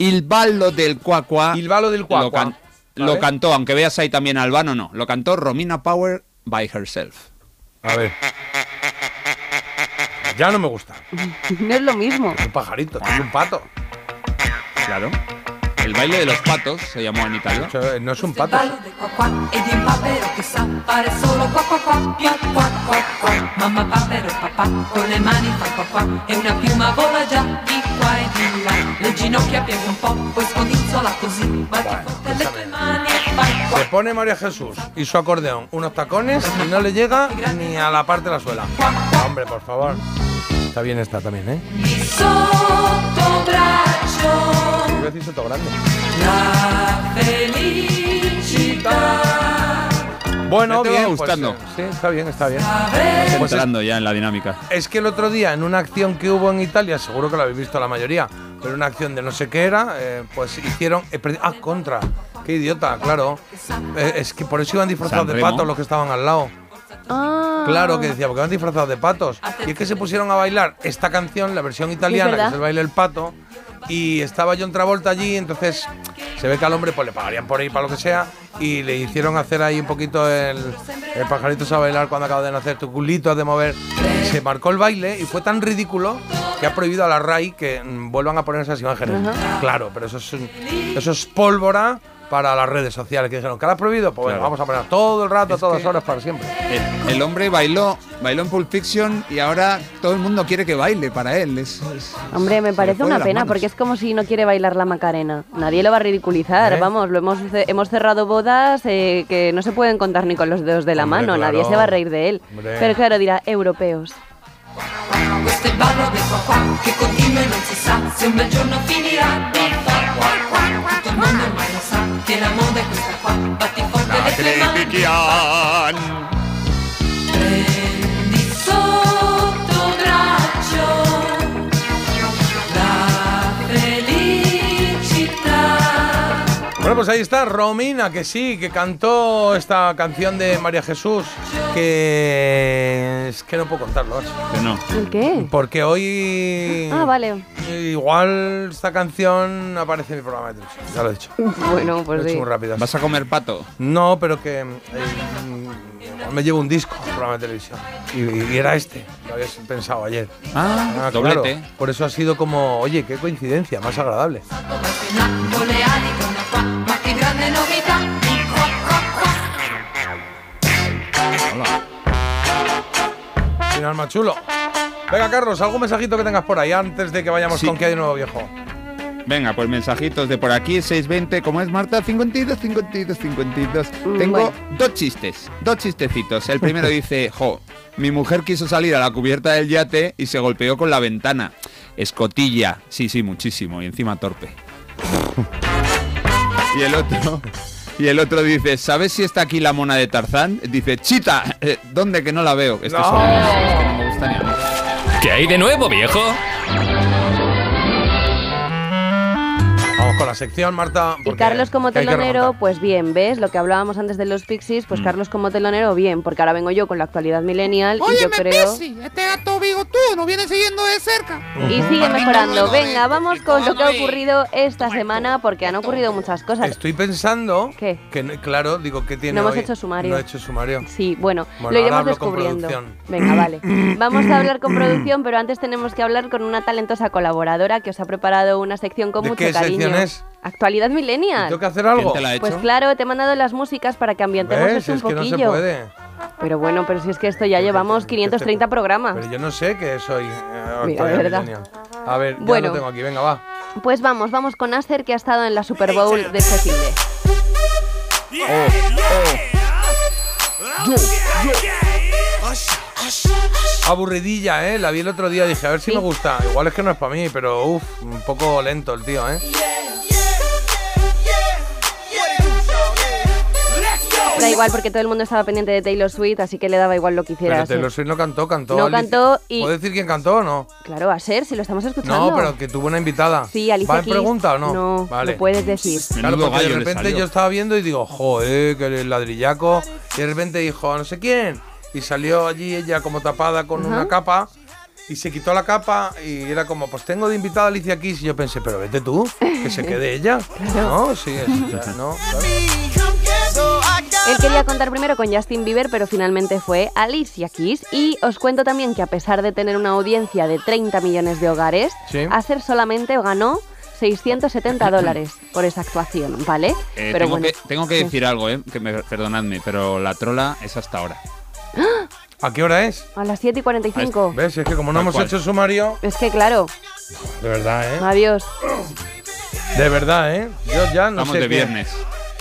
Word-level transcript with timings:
Il 0.00 0.22
ballo 0.22 0.70
del 0.70 0.98
cuacua. 0.98 1.52
Il 1.56 1.68
ballo 1.68 1.90
del 1.90 2.00
Lo, 2.00 2.06
cuacua. 2.08 2.30
can- 2.30 2.56
Vale. 2.96 3.12
lo 3.12 3.18
cantó, 3.20 3.52
aunque 3.52 3.74
veas 3.74 3.98
ahí 3.98 4.08
también 4.08 4.38
Albano, 4.38 4.74
no. 4.74 4.90
Lo 4.94 5.06
cantó 5.06 5.36
Romina 5.36 5.82
Power 5.82 6.24
by 6.46 6.70
herself. 6.72 7.28
A 7.82 7.96
ver. 7.96 8.10
Ya 10.38 10.50
no 10.50 10.58
me 10.58 10.68
gusta. 10.68 10.94
No 11.60 11.74
es 11.74 11.82
lo 11.82 11.94
mismo. 11.94 12.34
Un 12.38 12.50
pajarito, 12.52 12.98
es 13.00 13.20
un 13.20 13.30
pato. 13.30 13.62
Claro. 14.86 15.10
El 15.84 15.92
baile 15.92 16.18
de 16.18 16.26
los 16.26 16.38
patos 16.38 16.80
se 16.82 17.02
llamó 17.02 17.26
en 17.26 17.36
Italia. 17.36 17.68
No 18.00 18.12
es 18.12 18.22
un 18.22 18.34
pato. 18.34 18.56
e 18.56 18.60
e 18.60 18.70
e 33.10 33.26
e 33.26 33.34
fai 33.36 33.52
qua. 33.68 33.78
Se 33.78 33.84
pone 33.86 34.14
María 34.14 34.36
Jesús 34.36 34.76
y 34.96 35.04
su 35.04 35.18
acordeón 35.18 35.68
unos 35.70 35.94
tacones 35.94 36.44
y 36.64 36.68
no 36.68 36.80
le 36.80 36.92
llega 36.92 37.28
ni 37.56 37.76
a 37.76 37.90
la 37.90 38.04
parte 38.04 38.24
de 38.24 38.30
la 38.36 38.40
suela. 38.40 38.64
Hombre, 39.26 39.46
por 39.46 39.60
favor. 39.62 39.94
Está 40.66 40.82
bien 40.82 40.98
esta 40.98 41.20
también, 41.20 41.48
¿eh? 41.48 41.60
Iba 44.18 44.98
a 44.98 45.02
decir 45.04 45.22
soto 45.24 45.44
grande. 45.44 45.70
la 46.20 47.12
felicità. 47.14 49.20
Bueno, 50.48 50.78
Me 50.78 50.82
te 50.82 50.88
va 50.90 50.96
bien, 50.96 51.06
pues, 51.16 51.20
gustando. 51.20 51.50
eh, 51.50 51.54
sí, 51.76 51.82
está 51.82 52.08
bien, 52.10 52.26
está 52.26 52.48
bien. 52.48 52.60
Pues 52.90 53.36
es, 53.36 53.42
entrando 53.52 53.82
ya 53.82 53.98
en 53.98 54.04
la 54.04 54.12
dinámica. 54.12 54.56
es 54.70 54.88
que 54.88 54.98
el 54.98 55.06
otro 55.06 55.30
día, 55.30 55.52
en 55.52 55.62
una 55.62 55.78
acción 55.78 56.16
que 56.18 56.28
hubo 56.28 56.50
en 56.50 56.60
Italia, 56.60 56.98
seguro 56.98 57.30
que 57.30 57.36
lo 57.36 57.42
habéis 57.44 57.58
visto 57.58 57.78
la 57.78 57.86
mayoría, 57.86 58.26
pero 58.60 58.74
una 58.74 58.86
acción 58.86 59.14
de 59.14 59.22
no 59.22 59.30
sé 59.30 59.48
qué 59.48 59.62
era, 59.62 59.94
eh, 59.98 60.24
pues 60.34 60.58
hicieron. 60.58 61.02
eh, 61.12 61.20
ah, 61.40 61.52
contra. 61.60 62.00
Qué 62.44 62.54
idiota, 62.54 62.98
claro. 63.00 63.38
Eh, 63.96 64.14
es 64.16 64.34
que 64.34 64.44
por 64.44 64.60
eso 64.60 64.76
iban 64.76 64.88
disfrazados 64.88 65.28
de 65.28 65.40
patos 65.40 65.64
los 65.64 65.76
que 65.76 65.82
estaban 65.82 66.10
al 66.10 66.24
lado. 66.26 66.48
Ah. 67.08 67.62
Claro 67.66 68.00
que 68.00 68.08
decía, 68.08 68.26
porque 68.26 68.40
van 68.40 68.50
disfrazados 68.50 68.88
de 68.88 68.96
patos. 68.96 69.40
Y 69.66 69.70
es 69.70 69.76
que 69.78 69.86
se 69.86 69.94
pusieron 69.94 70.28
a 70.32 70.34
bailar 70.34 70.74
esta 70.82 71.10
canción, 71.10 71.54
la 71.54 71.62
versión 71.62 71.92
italiana, 71.92 72.36
que 72.36 72.46
es 72.48 72.52
el 72.54 72.60
baile 72.60 72.80
del 72.80 72.90
pato. 72.90 73.32
Y 73.88 74.20
estaba 74.20 74.54
John 74.58 74.72
Travolta 74.72 75.10
allí, 75.10 75.36
entonces 75.36 75.86
se 76.40 76.48
ve 76.48 76.58
que 76.58 76.64
al 76.64 76.72
hombre 76.72 76.92
pues 76.92 77.06
le 77.06 77.12
pagarían 77.12 77.46
por 77.46 77.60
ahí 77.60 77.68
para 77.70 77.82
lo 77.82 77.88
que 77.88 77.96
sea. 78.00 78.26
Y 78.60 78.82
le 78.82 78.96
hicieron 78.96 79.36
hacer 79.36 79.62
ahí 79.62 79.80
un 79.80 79.86
poquito 79.86 80.28
el, 80.30 80.58
el 81.14 81.26
pajarito 81.28 81.72
a 81.74 81.78
bailar 81.78 82.08
cuando 82.08 82.26
acaba 82.26 82.42
de 82.42 82.52
nacer, 82.52 82.76
tu 82.76 82.92
culito 82.92 83.30
has 83.30 83.36
de 83.36 83.44
mover. 83.44 83.74
Y 84.22 84.26
se 84.26 84.40
marcó 84.42 84.70
el 84.70 84.76
baile 84.78 85.18
y 85.18 85.24
fue 85.24 85.40
tan 85.40 85.60
ridículo 85.62 86.18
que 86.60 86.66
ha 86.66 86.74
prohibido 86.74 87.04
a 87.04 87.08
la 87.08 87.18
RAI 87.18 87.52
que 87.52 87.82
mm, 87.82 88.10
vuelvan 88.12 88.36
a 88.38 88.44
poner 88.44 88.62
esas 88.62 88.80
imágenes. 88.80 89.16
Claro, 89.60 89.90
pero 89.94 90.06
eso 90.06 90.18
es, 90.18 90.32
un- 90.34 90.50
eso 90.96 91.10
es 91.12 91.24
pólvora 91.26 92.00
para 92.30 92.54
las 92.54 92.68
redes 92.68 92.94
sociales 92.94 93.28
que 93.28 93.36
dijeron 93.36 93.58
que 93.58 93.66
la 93.66 93.72
has 93.72 93.78
prohibido, 93.78 94.14
pues 94.14 94.26
bueno, 94.26 94.40
vamos 94.40 94.58
a 94.60 94.64
poner 94.64 94.84
todo 94.84 95.24
el 95.24 95.30
rato, 95.30 95.54
Es 95.54 95.60
todas 95.60 95.82
que- 95.82 95.88
horas, 95.88 96.04
para 96.04 96.20
siempre. 96.20 96.46
El, 96.70 97.14
el 97.16 97.22
hombre 97.22 97.48
bailó, 97.48 97.98
bailó 98.22 98.42
en 98.42 98.48
Pulp 98.48 98.70
Fiction 98.70 99.24
y 99.28 99.40
ahora 99.40 99.80
todo 100.00 100.12
el 100.12 100.18
mundo 100.20 100.46
quiere 100.46 100.64
que 100.64 100.74
baile 100.76 101.10
para 101.10 101.36
él. 101.36 101.58
Es- 101.58 101.82
es- 101.96 102.14
Hombre, 102.32 102.60
me 102.60 102.72
parece 102.72 103.02
una 103.04 103.18
pena 103.18 103.44
porque 103.44 103.66
es 103.66 103.74
como 103.74 103.96
si 103.96 104.14
no 104.14 104.24
quiere 104.24 104.44
bailar 104.44 104.76
la 104.76 104.84
Macarena. 104.84 105.42
Nadie 105.56 105.82
lo 105.82 105.90
va 105.90 105.96
a 105.96 106.00
ridiculizar, 106.00 106.72
¿Eh? 106.72 106.78
vamos, 106.80 107.10
lo 107.10 107.18
hemos, 107.18 107.38
hemos 107.52 107.88
cerrado 107.90 108.26
bodas 108.26 108.82
eh, 108.84 109.26
que 109.28 109.52
no 109.52 109.62
se 109.62 109.72
pueden 109.72 109.98
contar 109.98 110.24
ni 110.24 110.36
con 110.36 110.48
los 110.48 110.62
dedos 110.64 110.84
de 110.84 110.94
la 110.94 111.04
Hombre, 111.04 111.20
mano, 111.22 111.34
claro. 111.36 111.52
nadie 111.52 111.68
se 111.68 111.76
va 111.76 111.82
a 111.82 111.86
reír 111.86 112.10
de 112.10 112.28
él. 112.28 112.42
Hombre. 112.50 112.76
Pero 112.78 112.94
claro, 112.94 113.18
dirá, 113.18 113.42
europeos. 113.44 114.14
Questo 115.42 115.66
è 115.66 115.70
il 115.70 115.76
ballo 115.76 116.10
del 116.10 116.22
qua 116.28 116.38
qua 116.46 116.56
che 116.82 116.94
continua 116.96 117.40
e 117.42 117.46
non 117.46 117.60
si 117.62 117.74
sa 117.74 118.00
se 118.14 118.26
un 118.26 118.34
bel 118.36 118.48
giorno 118.48 118.80
finirà. 118.84 119.50
Tutto 119.52 121.08
il 121.08 121.16
mondo 121.16 121.44
ormai 121.44 121.72
lo 121.72 121.80
sa 121.80 121.98
che 122.24 122.38
la 122.38 122.50
moda 122.50 122.80
è 122.80 122.86
questa 122.86 123.14
qua. 123.20 123.32
Batti 123.32 123.84
forte 123.90 124.42
le 124.42 124.86
tue 124.88 125.06
mani. 125.06 126.39
Bueno, 136.90 137.04
pues 137.04 137.08
ahí 137.08 137.20
está 137.20 137.44
Romina, 137.44 138.10
que 138.10 138.24
sí, 138.24 138.58
que 138.58 138.68
cantó 138.68 139.54
esta 139.54 139.94
canción 139.96 140.38
de 140.38 140.58
María 140.58 140.82
Jesús, 140.82 141.24
que 141.72 143.26
es 143.28 143.44
que 143.44 143.56
no 143.56 143.66
puedo 143.66 143.84
contarlo. 143.84 144.16
Que 144.52 144.60
no. 144.60 144.76
¿El 144.98 145.08
qué? 145.08 145.46
porque 145.52 145.84
hoy 145.84 146.90
Ah, 146.92 147.04
vale. 147.04 147.44
igual 147.70 148.70
esta 148.72 148.90
canción 148.92 149.78
aparece 149.78 150.14
en 150.14 150.18
mi 150.18 150.22
programa 150.24 150.48
de 150.48 150.54
televisión, 150.54 150.84
ya 150.92 151.02
lo 151.04 151.10
he 151.10 151.12
dicho. 151.12 151.30
Bueno, 151.70 151.98
Lo 151.98 152.02
pues 152.02 152.18
he 152.18 152.22
hecho 152.24 152.30
sí. 152.32 152.36
muy 152.38 152.48
rápido. 152.48 152.76
¿Vas 152.76 152.92
a 152.92 152.98
comer 152.98 153.24
pato? 153.26 153.64
No, 153.78 154.18
pero 154.20 154.42
que 154.42 154.58
eh, 154.62 154.64
me 156.32 156.42
llevo 156.42 156.58
un 156.58 156.68
disco 156.68 156.96
al 157.04 157.08
programa 157.10 157.32
de 157.34 157.38
televisión 157.38 157.78
y, 158.16 158.52
y 158.52 158.56
era 158.58 158.74
este, 158.74 159.04
lo 159.28 159.34
habías 159.34 159.50
pensado 159.68 160.04
ayer. 160.06 160.28
Ah, 160.56 161.08
claro, 161.12 161.38
doblete. 161.40 161.62
por 161.78 161.88
eso 161.88 162.04
ha 162.04 162.10
sido 162.10 162.36
como, 162.36 162.80
oye, 162.80 163.04
qué 163.04 163.14
coincidencia, 163.14 163.80
más 163.80 163.96
agradable. 163.96 164.42
Con 167.30 167.38
le 167.38 167.46
ali 167.46 167.82
con 167.82 167.94
la 167.94 167.94
qua, 167.94 167.94
ma 167.94 167.94
che 167.94 167.94
grande 167.94 167.94
novità. 167.94 167.96
Di 168.20 168.34
qua 168.50 168.66
qua 168.86 168.98
qua. 173.58 173.70
Final 173.74 173.94
más 173.94 174.08
chulo. 174.08 174.34
Venga, 175.10 175.30
Carlos, 175.30 175.60
algún 175.60 175.80
mensajito 175.80 176.16
que 176.16 176.24
tengas 176.24 176.44
por 176.44 176.58
ahí 176.58 176.72
antes 176.72 177.12
de 177.12 177.22
que 177.22 177.30
vayamos 177.30 177.60
Sí. 177.60 177.66
con 177.66 177.76
que 177.76 177.84
hay 177.84 177.90
de 177.90 177.96
nuevo 177.96 178.14
viejo. 178.14 178.48
Venga, 179.26 179.52
pues 179.54 179.68
mensajitos 179.68 180.28
de 180.28 180.38
por 180.38 180.50
aquí, 180.50 180.82
620, 180.82 181.40
¿cómo 181.42 181.60
es 181.60 181.68
Marta? 181.68 182.02
52, 182.02 182.58
52, 182.58 183.16
52. 183.18 183.86
Mm, 184.04 184.18
Tengo 184.18 184.40
bueno. 184.40 184.52
dos 184.76 184.94
chistes, 184.94 185.48
dos 185.60 185.76
chistecitos. 185.78 186.48
El 186.48 186.58
primero 186.58 186.88
dice, 186.98 187.30
jo, 187.30 187.60
mi 187.96 188.10
mujer 188.10 188.42
quiso 188.42 188.66
salir 188.66 188.94
a 188.96 188.98
la 189.00 189.10
cubierta 189.12 189.52
del 189.52 189.68
yate 189.68 190.14
y 190.16 190.26
se 190.26 190.38
golpeó 190.40 190.76
con 190.76 190.90
la 190.90 190.98
ventana. 190.98 191.52
Escotilla, 191.96 192.78
sí, 192.88 193.08
sí, 193.08 193.22
muchísimo, 193.22 193.82
y 193.82 193.86
encima 193.86 194.16
torpe. 194.16 194.48
y 196.78 196.82
el 196.82 196.94
otro... 196.94 197.40
Y 197.98 198.08
el 198.08 198.18
otro 198.18 198.42
dice, 198.42 198.78
¿sabes 198.78 199.12
si 199.12 199.24
está 199.24 199.42
aquí 199.42 199.60
la 199.60 199.74
mona 199.74 199.94
de 199.96 200.06
Tarzán? 200.06 200.58
Dice, 200.70 200.96
chita, 200.96 201.58
eh, 201.60 201.78
¿dónde 201.92 202.24
que 202.24 202.32
no 202.32 202.42
la 202.42 202.54
veo? 202.54 202.80
Esto 202.82 202.96
es 202.98 203.06
No. 203.06 203.22
es 203.22 203.78
que 203.78 203.84
no 203.84 203.92
me 203.98 204.06
gusta 204.08 204.26
ni 204.28 204.34
a 204.36 204.38
mí. 204.38 204.50
¿Qué 205.20 205.30
hay 205.30 205.46
de 205.46 205.58
nuevo, 205.58 205.86
viejo? 205.90 206.18
Con 210.20 210.26
la 210.28 210.34
sección, 210.34 210.74
Marta. 210.74 211.16
Y 211.24 211.32
Carlos 211.32 211.70
como 211.70 211.92
telonero, 211.92 212.54
pues 212.58 212.80
bien, 212.80 213.14
¿ves? 213.14 213.38
Lo 213.38 213.48
que 213.50 213.56
hablábamos 213.58 213.96
antes 213.98 214.16
de 214.18 214.26
los 214.26 214.44
Pixies, 214.44 214.84
pues 214.86 215.00
Carlos 215.00 215.28
como 215.30 215.50
telonero, 215.50 215.94
bien, 215.94 216.22
porque 216.22 216.42
ahora 216.42 216.52
vengo 216.52 216.70
yo 216.70 216.86
con 216.86 216.98
la 216.98 217.04
actualidad 217.04 217.40
millennial 217.42 217.98
y 217.98 218.22
yo 218.22 218.30
creo... 218.30 218.72
este 218.74 218.94
gato 219.24 219.58
bigotudo 219.58 220.16
nos 220.16 220.26
viene 220.26 220.46
siguiendo 220.46 220.84
de 220.84 221.00
cerca. 221.00 221.40
Y 221.70 221.82
sigue 221.88 222.08
mejorando. 222.10 222.70
Venga, 222.70 223.06
vamos 223.06 223.40
con 223.40 223.64
lo 223.64 223.74
que 223.74 223.82
ha 223.82 223.90
ocurrido 223.90 224.44
esta 224.52 224.90
semana, 224.90 225.40
porque 225.40 225.66
han 225.66 225.76
ocurrido 225.76 226.12
muchas 226.12 226.42
cosas. 226.42 226.68
Estoy 226.70 226.92
pensando 226.92 227.70
¿Qué? 227.78 227.98
que, 228.10 228.22
no- 228.22 228.38
claro, 228.42 228.78
digo 228.78 229.06
que 229.06 229.16
tiene 229.16 229.40
No 229.40 229.46
hemos 229.48 229.56
hecho 229.56 229.74
sumario. 229.74 230.10
No 230.10 230.18
he 230.18 230.20
hecho 230.20 230.38
sumario. 230.38 230.82
Sí, 230.86 231.16
bueno, 231.18 231.46
Bueno, 231.60 231.78
lo 231.78 231.80
iremos 231.86 232.04
descubriendo. 232.04 232.68
Venga, 233.08 233.34
vale. 233.34 233.60
Vamos 233.98 234.26
a 234.26 234.38
hablar 234.38 234.60
con 234.60 234.74
producción, 234.74 235.22
pero 235.22 235.38
antes 235.38 235.58
tenemos 235.58 235.94
que 235.94 236.02
hablar 236.02 236.28
con 236.28 236.42
una 236.42 236.62
talentosa 236.62 237.08
colaboradora 237.10 237.80
que 237.80 237.90
os 237.90 238.00
ha 238.00 238.04
preparado 238.04 238.60
una 238.60 238.76
sección 238.76 239.12
con 239.12 239.22
¿De 239.22 239.30
mucho 239.30 239.38
qué 239.44 239.52
cariño. 239.52 239.80
sección 239.82 240.00
es? 240.10 240.24
Actualidad 240.42 240.88
millennial. 240.90 241.48
¿Tengo 241.48 241.60
que 241.60 241.66
hacer 241.66 241.86
algo? 241.86 242.02
¿Quién 242.12 242.14
te 242.14 242.20
la 242.22 242.28
ha 242.30 242.34
hecho? 242.34 242.40
Pues 242.40 242.54
claro, 242.56 242.96
te 242.96 243.02
he 243.02 243.06
mandado 243.06 243.34
las 243.34 243.52
músicas 243.52 243.96
para 243.96 244.14
que 244.14 244.22
ambientemos 244.22 244.64
¿Ves? 244.64 244.88
esto 244.88 244.92
un 244.92 244.96
Es 244.98 245.02
que 245.04 245.10
no 245.10 245.16
poquillo. 245.18 245.36
se 245.38 245.46
puede. 245.46 245.84
Pero 246.40 246.58
bueno, 246.58 246.84
pero 246.86 247.00
si 247.02 247.10
es 247.10 247.18
que 247.18 247.28
esto 247.28 247.44
ya 247.44 247.60
llevamos 247.60 248.06
530 248.06 248.68
programas. 248.68 249.14
Pero 249.16 249.30
yo 249.30 249.38
no 249.38 249.50
sé 249.50 249.76
que 249.76 249.98
soy. 250.00 250.24
eh, 250.24 250.30
Mira, 250.86 251.04
verdad. 251.04 251.40
millennial. 251.42 251.70
A 252.06 252.16
ver, 252.16 252.38
ya 252.38 252.44
Bueno. 252.44 252.68
lo 252.68 252.74
tengo 252.74 252.86
aquí, 252.86 253.02
venga, 253.02 253.20
va. 253.20 253.42
Pues 253.82 254.00
vamos, 254.00 254.30
vamos 254.30 254.56
con 254.56 254.72
Acer 254.74 255.04
que 255.04 255.12
ha 255.12 255.16
estado 255.16 255.44
en 255.44 255.54
la 255.54 255.62
Super 255.62 255.92
Bowl 255.92 256.32
de 256.32 256.38
este 256.38 256.58
fin 256.58 256.72
de. 256.72 258.00
aburridilla, 263.88 264.68
¿eh? 264.68 264.78
La 264.78 264.90
vi 264.90 265.00
el 265.00 265.08
otro 265.08 265.28
día, 265.30 265.46
dije, 265.46 265.66
a 265.66 265.70
ver 265.70 265.80
si 265.80 265.90
Sí. 265.90 265.96
me 265.96 266.02
gusta. 266.02 266.38
Igual 266.48 266.66
es 266.68 266.74
que 266.74 266.82
no 266.82 266.90
es 266.92 266.96
para 266.96 267.12
mí, 267.12 267.28
pero 267.28 267.64
uff, 267.66 268.02
un 268.02 268.20
poco 268.22 268.62
lento 268.62 268.94
el 268.94 269.02
tío, 269.04 269.28
¿eh? 269.28 269.38
Da 274.40 274.50
igual 274.50 274.70
porque 274.70 274.90
todo 274.90 275.00
el 275.02 275.08
mundo 275.08 275.24
estaba 275.24 275.44
pendiente 275.44 275.72
de 275.72 275.82
Taylor 275.82 276.10
Swift, 276.10 276.40
así 276.40 276.58
que 276.58 276.68
le 276.68 276.76
daba 276.76 276.94
igual 276.96 277.14
lo 277.16 277.24
que 277.24 277.34
hiciera. 277.34 277.56
Pero. 277.56 277.66
Taylor 277.68 277.92
Swift 277.92 278.06
no 278.08 278.16
cantó, 278.16 278.48
cantó. 278.48 278.76
No 278.76 278.84
Alicia. 278.86 279.00
cantó 279.02 279.40
y- 279.48 279.60
¿Puedo 279.60 279.72
decir 279.76 279.92
quién 279.92 280.06
cantó 280.06 280.36
o 280.36 280.42
no? 280.42 280.66
Claro, 280.84 281.10
a 281.10 281.18
ser, 281.20 281.44
si 281.44 281.54
lo 281.56 281.62
estamos 281.62 281.84
escuchando. 281.84 282.30
No, 282.30 282.36
pero 282.36 282.56
que 282.56 282.68
tuvo 282.68 282.86
una 282.86 282.98
invitada. 282.98 283.46
Sí, 283.46 283.70
Alicia 283.70 283.92
¿Va 283.92 283.98
en 284.00 284.04
Keys. 284.04 284.14
pregunta 284.14 284.54
o 284.54 284.58
no? 284.58 284.72
No, 284.74 285.06
vale. 285.06 285.32
lo 285.32 285.38
puedes 285.38 285.64
decir. 285.66 286.00
Claro, 286.18 286.38
porque 286.38 286.68
de 286.68 286.74
repente 286.76 287.12
yo 287.12 287.24
estaba 287.24 287.48
viendo 287.48 287.76
y 287.76 287.82
digo, 287.82 288.06
joder, 288.06 288.76
que 288.76 288.86
el 288.86 289.08
ladrillaco. 289.10 289.82
Y 290.16 290.20
de 290.20 290.26
repente 290.26 290.58
dijo, 290.58 290.96
no 290.96 291.04
sé 291.04 291.18
quién. 291.18 291.60
Y 291.92 292.00
salió 292.02 292.46
allí 292.46 292.74
ella 292.76 293.00
como 293.00 293.20
tapada 293.20 293.66
con 293.66 293.80
Ajá. 293.84 293.88
una 293.94 294.08
capa. 294.08 294.48
Y 295.08 295.16
se 295.16 295.32
quitó 295.32 295.52
la 295.52 295.64
capa 295.64 296.12
y 296.24 296.42
era 296.42 296.66
como, 296.66 296.86
pues 296.88 297.04
tengo 297.04 297.28
de 297.28 297.34
invitada 297.34 297.66
a 297.66 297.68
Alicia 297.68 297.98
Keys. 297.98 298.22
Y 298.22 298.26
yo 298.26 298.36
pensé, 298.36 298.60
pero 298.60 298.78
vete 298.78 299.00
tú, 299.00 299.28
que 299.40 299.68
se 299.68 299.84
quede 299.86 300.14
ella. 300.14 300.38
No, 300.76 301.16
sí, 301.16 301.32
es- 301.34 301.46
ya, 301.48 301.92
no. 301.94 302.16
claro. 302.30 303.09
Él 304.28 304.36
quería 304.40 304.64
contar 304.64 304.90
primero 304.90 305.16
con 305.16 305.32
Justin 305.34 305.64
Bieber, 305.64 305.88
pero 305.90 306.06
finalmente 306.06 306.60
fue 306.60 306.90
Alicia 306.94 307.48
Keys. 307.48 307.84
Y 307.90 308.16
os 308.22 308.38
cuento 308.38 308.62
también 308.64 308.94
que 308.94 309.02
a 309.02 309.06
pesar 309.06 309.42
de 309.42 309.50
tener 309.52 309.76
una 309.76 309.90
audiencia 309.90 310.46
de 310.46 310.58
30 310.58 311.00
millones 311.00 311.40
de 311.40 311.48
hogares, 311.50 311.92
Sí. 312.10 312.26
Solamente 312.64 313.16
ganó 313.20 313.58
670 313.98 314.90
dólares 314.90 315.30
por 315.52 315.64
esa 315.64 315.80
actuación, 315.80 316.44
¿vale? 316.46 316.68
Eh, 316.96 317.10
pero 317.12 317.18
tengo, 317.26 317.30
bueno, 317.30 317.46
que, 317.46 317.54
tengo 317.68 317.88
que 317.88 318.04
decir 318.04 318.24
algo, 318.24 318.48
¿eh? 318.48 318.60
Que 318.72 318.78
me, 318.80 319.02
perdonadme, 319.02 319.60
pero 319.64 319.98
la 319.98 320.14
trola 320.14 320.56
es 320.62 320.76
hasta 320.76 320.98
ahora. 320.98 321.16
¿A 322.42 322.52
qué 322.52 322.62
hora 322.62 322.86
es? 322.86 323.04
A 323.16 323.24
las 323.24 323.40
7 323.40 323.60
y 323.60 323.62
45. 323.62 324.32
¿Ves? 324.34 324.56
Es 324.58 324.64
que 324.64 324.74
como 324.76 324.92
no 324.92 325.00
hemos 325.00 325.14
cual. 325.14 325.26
hecho 325.26 325.38
sumario, 325.40 325.98
Es 326.02 326.16
que 326.16 326.30
claro, 326.30 326.66
de 327.42 327.48
verdad, 327.48 327.94
¿eh? 327.94 327.98
adiós. 328.02 328.44
De 329.76 329.88
verdad, 329.88 330.34
¿eh? 330.34 330.48
Yo 330.66 330.84
ya 330.94 331.10
no 331.10 331.22
Estamos 331.22 331.28
sé 331.32 331.40
de 331.40 331.48
qué- 331.48 331.54
viernes. 331.56 331.88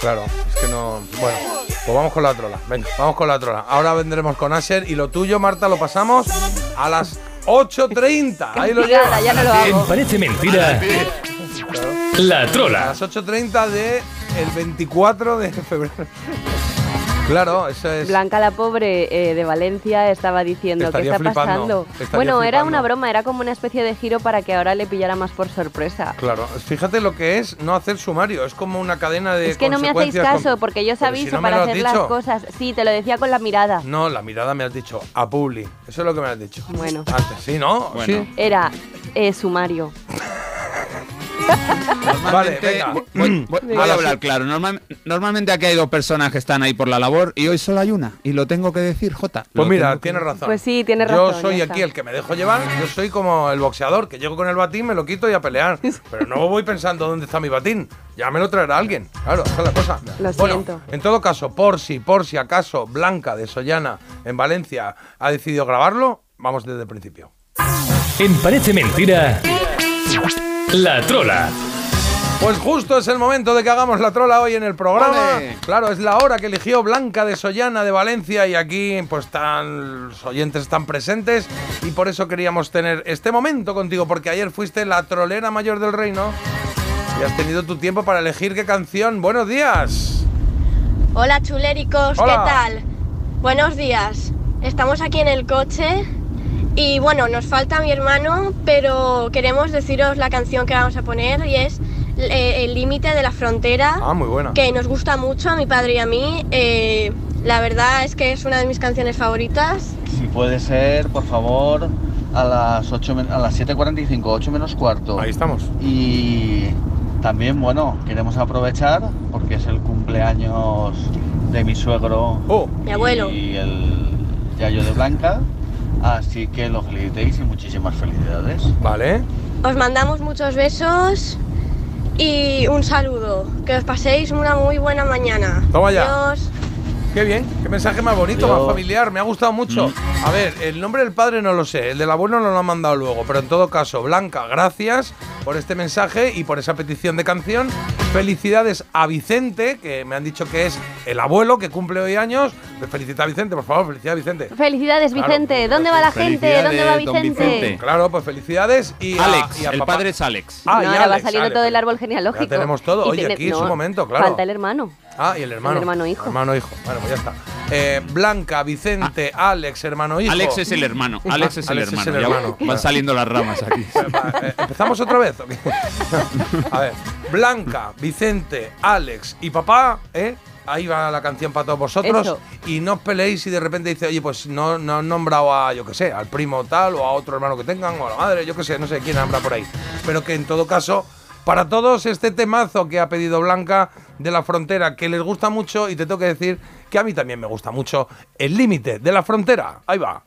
Claro, 0.01 0.23
es 0.49 0.55
que 0.61 0.67
no. 0.69 1.01
Bueno, 1.19 1.37
pues 1.85 1.93
vamos 1.95 2.13
con 2.13 2.23
la 2.23 2.33
trola. 2.33 2.57
Venga, 2.67 2.87
vamos 2.97 3.15
con 3.15 3.27
la 3.27 3.37
trola. 3.39 3.65
Ahora 3.67 3.93
vendremos 3.93 4.37
con 4.37 4.53
Asher 4.53 4.89
y 4.89 4.95
lo 4.95 5.09
tuyo, 5.09 5.39
Marta, 5.39 5.67
lo 5.67 5.77
pasamos 5.77 6.27
a 6.77 6.89
las 6.89 7.19
8.30. 7.45 8.51
Ahí 8.55 8.73
lo 8.73 8.85
llevas. 8.85 9.23
ya 9.23 9.33
no 9.33 9.43
lo 9.43 9.51
hago. 9.53 9.85
Parece 9.85 10.17
mentira. 10.17 10.79
La 12.17 12.41
A 12.43 12.47
trola. 12.47 12.85
las 12.87 13.01
8.30 13.01 13.67
de 13.69 13.97
el 14.37 14.49
24 14.55 15.37
de 15.37 15.51
febrero. 15.51 15.93
Claro, 17.29 17.67
eso 17.67 17.91
es. 17.91 18.07
Blanca 18.07 18.39
la 18.39 18.49
pobre 18.49 19.07
eh, 19.11 19.35
de 19.35 19.43
Valencia 19.43 20.09
estaba 20.09 20.43
diciendo 20.43 20.91
¿qué 20.91 21.01
está 21.01 21.19
flipando, 21.19 21.33
pasando? 21.33 21.85
estaría 21.91 22.15
Bueno, 22.15 22.41
era 22.41 22.63
una 22.63 22.81
broma, 22.81 23.07
era 23.07 23.21
como 23.21 23.41
una 23.41 23.51
especie 23.51 23.83
de 23.83 23.93
giro 23.93 24.19
para 24.19 24.41
que 24.41 24.55
ahora 24.55 24.73
le 24.73 24.87
pillara 24.87 25.15
más 25.15 25.29
por 25.31 25.47
sorpresa. 25.47 26.15
Claro, 26.17 26.47
fíjate 26.47 27.01
lo 27.01 27.15
que 27.15 27.37
es 27.37 27.59
no 27.61 27.75
hacer 27.75 27.99
sumario. 27.99 28.45
Es 28.45 28.55
como 28.55 28.79
una 28.79 28.97
cadena 28.97 29.35
de. 29.35 29.51
Es 29.51 29.57
que 29.57 29.69
no 29.69 29.77
me 29.77 29.89
hacéis 29.89 30.15
con- 30.15 30.23
caso 30.23 30.57
porque 30.57 30.83
yo 30.85 30.93
os 30.93 30.99
si 30.99 31.05
aviso 31.05 31.35
no 31.35 31.41
para 31.43 31.63
hacer 31.63 31.77
las 31.77 31.99
cosas. 31.99 32.45
Sí, 32.57 32.73
te 32.73 32.83
lo 32.83 32.89
decía 32.89 33.19
con 33.19 33.29
la 33.29 33.37
mirada. 33.37 33.81
No, 33.83 34.09
la 34.09 34.23
mirada 34.23 34.55
me 34.55 34.63
has 34.63 34.73
dicho 34.73 34.99
a 35.13 35.29
Publi. 35.29 35.67
Eso 35.87 36.01
es 36.01 36.05
lo 36.05 36.15
que 36.15 36.21
me 36.21 36.27
has 36.27 36.39
dicho. 36.39 36.63
Bueno. 36.69 37.03
Antes, 37.05 37.37
sí, 37.43 37.59
¿no? 37.59 37.91
Bueno. 37.93 38.23
Sí. 38.23 38.33
Era 38.37 38.71
eh, 39.13 39.33
sumario. 39.33 39.91
Vale, 42.31 42.59
venga. 42.61 42.93
Voy, 42.93 43.45
voy- 43.49 43.59
voy 43.63 43.77
A 43.89 43.93
hablar 43.93 44.19
claro. 44.19 44.45
Normal- 44.45 44.81
normalmente 45.05 45.51
aquí 45.51 45.65
hay 45.65 45.75
dos 45.75 45.89
personas 45.89 46.31
que 46.31 46.37
están 46.37 46.63
ahí 46.63 46.73
por 46.73 46.87
la 46.87 46.99
labor 46.99 47.33
y 47.35 47.47
hoy 47.47 47.57
solo 47.57 47.79
hay 47.79 47.91
una. 47.91 48.13
Y 48.23 48.33
lo 48.33 48.47
tengo 48.47 48.71
que 48.73 48.79
decir, 48.79 49.13
Jota. 49.13 49.45
Pues 49.53 49.67
mira, 49.67 49.93
que- 49.93 49.99
tienes 49.99 50.21
razón. 50.21 50.47
Pues 50.47 50.61
sí, 50.61 50.83
tienes 50.85 51.09
Yo 51.09 51.27
razón, 51.27 51.41
soy 51.41 51.57
ya 51.57 51.63
aquí 51.65 51.73
está. 51.73 51.85
el 51.85 51.93
que 51.93 52.03
me 52.03 52.11
dejo 52.11 52.33
llevar. 52.35 52.61
Yo 52.79 52.87
soy 52.87 53.09
como 53.09 53.51
el 53.51 53.59
boxeador, 53.59 54.07
que 54.09 54.19
llego 54.19 54.35
con 54.35 54.47
el 54.47 54.55
batín, 54.55 54.85
me 54.87 54.95
lo 54.95 55.05
quito 55.05 55.29
y 55.29 55.33
a 55.33 55.41
pelear. 55.41 55.79
Pero 56.11 56.25
no 56.27 56.47
voy 56.47 56.63
pensando 56.63 57.07
dónde 57.07 57.25
está 57.25 57.39
mi 57.39 57.49
batín. 57.49 57.89
Ya 58.17 58.29
me 58.31 58.39
lo 58.39 58.49
traerá 58.49 58.77
alguien. 58.77 59.07
Claro, 59.23 59.43
esa 59.45 59.57
es 59.61 59.65
la 59.67 59.71
cosa. 59.73 59.99
Lo 60.19 60.31
Bueno, 60.33 60.53
siento. 60.55 60.81
en 60.91 61.01
todo 61.01 61.21
caso, 61.21 61.55
por 61.55 61.79
si, 61.79 61.99
por 61.99 62.25
si 62.25 62.37
acaso 62.37 62.85
Blanca 62.85 63.35
de 63.35 63.47
Sollana 63.47 63.99
en 64.25 64.35
Valencia 64.37 64.95
ha 65.19 65.31
decidido 65.31 65.65
grabarlo, 65.65 66.23
vamos 66.37 66.65
desde 66.65 66.81
el 66.81 66.87
principio. 66.87 67.31
En 68.19 68.33
Parece 68.41 68.73
mentira. 68.73 69.41
La 70.73 71.01
trola. 71.01 71.49
Pues 72.39 72.57
justo 72.59 72.99
es 72.99 73.07
el 73.07 73.17
momento 73.17 73.55
de 73.55 73.63
que 73.63 73.69
hagamos 73.71 73.99
la 73.99 74.11
trola 74.11 74.39
hoy 74.39 74.53
en 74.53 74.63
el 74.63 74.75
programa. 74.75 75.37
Ole. 75.37 75.57
Claro, 75.61 75.91
es 75.91 75.97
la 75.97 76.17
hora 76.17 76.37
que 76.37 76.45
eligió 76.45 76.83
Blanca 76.83 77.25
de 77.25 77.35
Sollana 77.35 77.83
de 77.83 77.91
Valencia 77.91 78.45
y 78.45 78.53
aquí 78.53 78.99
pues 79.09 79.25
están 79.25 80.09
los 80.09 80.23
oyentes 80.25 80.61
están 80.61 80.85
presentes 80.85 81.47
y 81.81 81.89
por 81.89 82.07
eso 82.07 82.27
queríamos 82.27 82.69
tener 82.69 83.01
este 83.07 83.31
momento 83.31 83.73
contigo 83.73 84.07
porque 84.07 84.29
ayer 84.29 84.51
fuiste 84.51 84.85
la 84.85 85.03
trolera 85.03 85.49
mayor 85.49 85.79
del 85.79 85.91
reino 85.91 86.31
y 87.19 87.23
has 87.23 87.35
tenido 87.35 87.63
tu 87.63 87.77
tiempo 87.77 88.03
para 88.03 88.19
elegir 88.19 88.53
qué 88.53 88.63
canción. 88.63 89.21
Buenos 89.23 89.47
días. 89.47 90.23
Hola 91.15 91.41
chuléricos, 91.41 92.19
Hola. 92.19 92.43
¿qué 92.45 92.51
tal? 92.51 92.83
Buenos 93.41 93.75
días. 93.75 94.31
Estamos 94.61 95.01
aquí 95.01 95.19
en 95.19 95.27
el 95.29 95.47
coche 95.47 96.05
y 96.75 96.99
bueno, 96.99 97.27
nos 97.27 97.45
falta 97.45 97.81
mi 97.81 97.91
hermano, 97.91 98.53
pero 98.65 99.29
queremos 99.31 99.71
deciros 99.71 100.17
la 100.17 100.29
canción 100.29 100.65
que 100.65 100.73
vamos 100.73 100.95
a 100.97 101.01
poner 101.01 101.45
y 101.45 101.55
es 101.55 101.79
eh, 102.17 102.65
El 102.65 102.73
límite 102.73 103.13
de 103.13 103.21
la 103.23 103.31
frontera, 103.31 103.97
Ah, 104.01 104.13
muy 104.13 104.27
buena. 104.27 104.53
que 104.53 104.71
nos 104.71 104.87
gusta 104.87 105.17
mucho 105.17 105.49
a 105.49 105.55
mi 105.55 105.65
padre 105.65 105.93
y 105.95 105.97
a 105.99 106.05
mí. 106.05 106.45
Eh, 106.51 107.11
la 107.43 107.61
verdad 107.61 108.03
es 108.03 108.15
que 108.15 108.31
es 108.33 108.43
una 108.45 108.57
de 108.57 108.65
mis 108.65 108.79
canciones 108.79 109.15
favoritas. 109.17 109.93
Si 110.17 110.27
puede 110.27 110.59
ser, 110.59 111.07
por 111.07 111.23
favor, 111.23 111.87
a 112.33 112.43
las 112.43 112.91
8 112.91 113.15
men- 113.15 113.31
a 113.31 113.37
las 113.39 113.57
7.45, 113.57 114.21
8 114.25 114.51
menos 114.51 114.75
cuarto. 114.75 115.19
Ahí 115.19 115.29
estamos. 115.29 115.63
Y 115.81 116.65
también, 117.21 117.59
bueno, 117.61 117.97
queremos 118.05 118.35
aprovechar 118.37 119.01
porque 119.31 119.55
es 119.55 119.65
el 119.67 119.79
cumpleaños 119.79 120.97
de 121.51 121.63
mi 121.63 121.73
suegro 121.75 122.39
Oh, 122.49 122.67
Mi 122.83 122.91
abuelo. 122.91 123.29
y 123.31 123.55
el 123.55 124.09
yayo 124.59 124.83
de 124.83 124.91
Blanca. 124.91 125.39
Así 126.03 126.47
que 126.47 126.69
lo 126.69 126.81
felicitéis 126.81 127.39
y 127.39 127.43
muchísimas 127.43 127.95
felicidades. 127.95 128.63
Vale. 128.81 129.21
Os 129.63 129.75
mandamos 129.75 130.21
muchos 130.21 130.55
besos 130.55 131.37
y 132.17 132.67
un 132.67 132.83
saludo. 132.83 133.45
Que 133.65 133.75
os 133.75 133.83
paséis 133.83 134.31
una 134.31 134.55
muy 134.55 134.77
buena 134.77 135.05
mañana. 135.05 135.63
Toma 135.71 135.91
ya. 135.91 136.03
Adiós. 136.03 136.49
Qué 137.13 137.23
bien, 137.23 137.43
qué 137.63 137.69
mensaje 137.69 138.01
más 138.03 138.15
bonito, 138.15 138.45
Adiós. 138.45 138.59
más 138.59 138.67
familiar, 138.67 139.09
me 139.11 139.19
ha 139.19 139.23
gustado 139.23 139.51
mucho. 139.51 139.91
A 140.23 140.31
ver, 140.31 140.53
el 140.61 140.79
nombre 140.79 141.03
del 141.03 141.11
padre 141.11 141.41
no 141.41 141.53
lo 141.53 141.65
sé, 141.65 141.89
el 141.91 141.97
del 141.97 142.11
abuelo 142.11 142.39
no 142.39 142.51
lo 142.51 142.57
han 142.59 142.65
mandado 142.65 142.95
luego, 142.95 143.23
pero 143.25 143.39
en 143.39 143.47
todo 143.47 143.67
caso, 143.69 144.03
Blanca, 144.03 144.45
gracias 144.47 145.13
por 145.43 145.57
este 145.57 145.73
mensaje 145.73 146.31
y 146.35 146.43
por 146.43 146.59
esa 146.59 146.75
petición 146.75 147.17
de 147.17 147.23
canción. 147.23 147.67
Felicidades 148.13 148.85
a 148.93 149.07
Vicente, 149.07 149.79
que 149.81 150.05
me 150.05 150.15
han 150.15 150.23
dicho 150.23 150.45
que 150.49 150.67
es 150.67 150.77
el 151.07 151.19
abuelo 151.19 151.57
que 151.57 151.69
cumple 151.69 151.99
hoy 151.99 152.15
años. 152.15 152.53
Felicita 152.91 153.23
a 153.23 153.25
Vicente, 153.25 153.55
por 153.55 153.65
favor, 153.65 153.87
felicidad 153.87 154.13
a 154.13 154.15
Vicente. 154.15 154.49
Felicidades, 154.55 155.11
Claro, 155.11 155.27
Vicente. 155.27 155.67
¿Dónde 155.67 155.91
va 155.91 156.01
la 156.01 156.11
gente? 156.11 156.61
¿Dónde 156.61 156.83
va 156.83 156.93
Felicidades, 156.93 157.05
don 157.05 157.13
Vicente? 157.21 157.43
Vicente. 157.55 157.77
Claro, 157.77 158.09
pues 158.09 158.23
felicidades 158.23 158.95
y 158.99 159.17
a, 159.17 159.25
Alex, 159.25 159.61
y 159.61 159.65
a 159.65 159.69
el 159.71 159.79
papá. 159.79 159.93
padre 159.93 160.09
es 160.09 160.21
Alex. 160.21 160.61
Ah, 160.65 160.75
no, 160.77 160.83
y 160.83 160.85
ahora 160.85 160.99
va 160.99 161.05
Alex, 161.05 161.23
saliendo 161.23 161.45
Alex. 161.47 161.53
todo 161.55 161.63
el 161.65 161.75
árbol 161.75 161.97
genealógico. 161.99 162.43
Ya 162.45 162.49
tenemos 162.49 162.81
todo. 162.83 163.05
Y 163.07 163.09
Oye, 163.09 163.17
tiene- 163.19 163.33
aquí 163.33 163.45
es 163.47 163.51
no, 163.51 163.59
su 163.59 163.65
momento, 163.65 164.07
claro. 164.07 164.25
Falta 164.25 164.43
el 164.43 164.49
hermano. 164.51 164.91
Ah, 165.21 165.37
y 165.37 165.41
el 165.43 165.51
hermano. 165.51 165.75
El 165.75 165.81
hermano 165.83 166.05
hijo. 166.05 166.25
Hermano 166.27 166.55
hijo. 166.55 166.69
Bueno, 166.85 167.01
pues 167.01 167.11
ya 167.11 167.17
está. 167.17 167.33
Eh, 167.71 168.01
Blanca, 168.13 168.63
Vicente, 168.63 169.31
Alex, 169.35 169.83
hermano 169.83 170.21
hijo. 170.21 170.31
Alex 170.31 170.59
es 170.59 170.71
el 170.71 170.81
hermano. 170.81 171.21
Alex 171.29 171.57
es 171.57 171.69
el 171.69 171.77
Alex 171.77 171.91
es 171.91 172.07
hermano. 172.07 172.17
el 172.17 172.23
Ya 172.23 172.37
hermano. 172.37 172.57
Van 172.61 172.79
saliendo 172.79 173.13
las 173.13 173.27
ramas 173.27 173.61
aquí. 173.61 173.85
Va, 174.15 174.33
eh, 174.41 174.53
¿Empezamos 174.57 174.97
otra 175.01 175.17
vez? 175.17 175.35
A 176.71 176.79
ver, 176.79 176.93
Blanca, 177.31 177.91
Vicente, 177.99 178.71
Alex 178.81 179.35
y 179.41 179.49
papá, 179.49 179.99
¿eh? 180.13 180.35
Ahí 180.65 180.87
va 180.87 181.11
la 181.11 181.21
canción 181.21 181.51
para 181.51 181.65
todos 181.65 181.79
vosotros. 181.79 182.25
Eso. 182.25 182.39
Y 182.67 182.79
no 182.79 182.93
os 182.93 182.99
peleéis 182.99 183.41
si 183.41 183.49
de 183.49 183.59
repente 183.59 183.89
dice, 183.89 184.07
oye, 184.07 184.21
pues 184.21 184.45
no, 184.47 184.77
no 184.77 184.99
han 184.99 185.07
nombrado 185.07 185.53
a, 185.53 185.73
yo 185.73 185.83
qué 185.83 185.93
sé, 185.95 186.13
al 186.13 186.27
primo 186.27 186.63
tal 186.63 186.95
o 186.95 187.03
a 187.03 187.11
otro 187.11 187.33
hermano 187.35 187.57
que 187.57 187.63
tengan 187.65 187.99
o 187.99 188.07
a 188.07 188.11
la 188.11 188.15
madre, 188.15 188.45
yo 188.45 188.55
qué 188.55 188.63
sé, 188.63 188.79
no 188.79 188.87
sé 188.87 188.99
quién 188.99 189.17
habrá 189.17 189.39
por 189.39 189.53
ahí. 189.53 189.65
Pero 190.05 190.23
que 190.23 190.35
en 190.35 190.45
todo 190.45 190.67
caso, 190.67 191.05
para 191.43 191.67
todos 191.67 192.05
este 192.05 192.29
temazo 192.31 192.87
que 192.87 192.99
ha 192.99 193.09
pedido 193.09 193.41
Blanca 193.41 193.89
de 194.19 194.29
la 194.29 194.43
frontera, 194.43 194.95
que 194.95 195.09
les 195.09 195.21
gusta 195.21 195.49
mucho 195.49 195.89
y 195.89 195.95
te 195.95 196.05
tengo 196.05 196.19
que 196.19 196.25
decir 196.25 196.59
que 196.89 196.99
a 196.99 197.03
mí 197.03 197.13
también 197.13 197.39
me 197.39 197.47
gusta 197.47 197.71
mucho, 197.71 198.07
el 198.37 198.55
límite 198.55 198.99
de 198.99 199.11
la 199.11 199.23
frontera. 199.23 199.81
Ahí 199.87 199.97
va. 199.97 200.21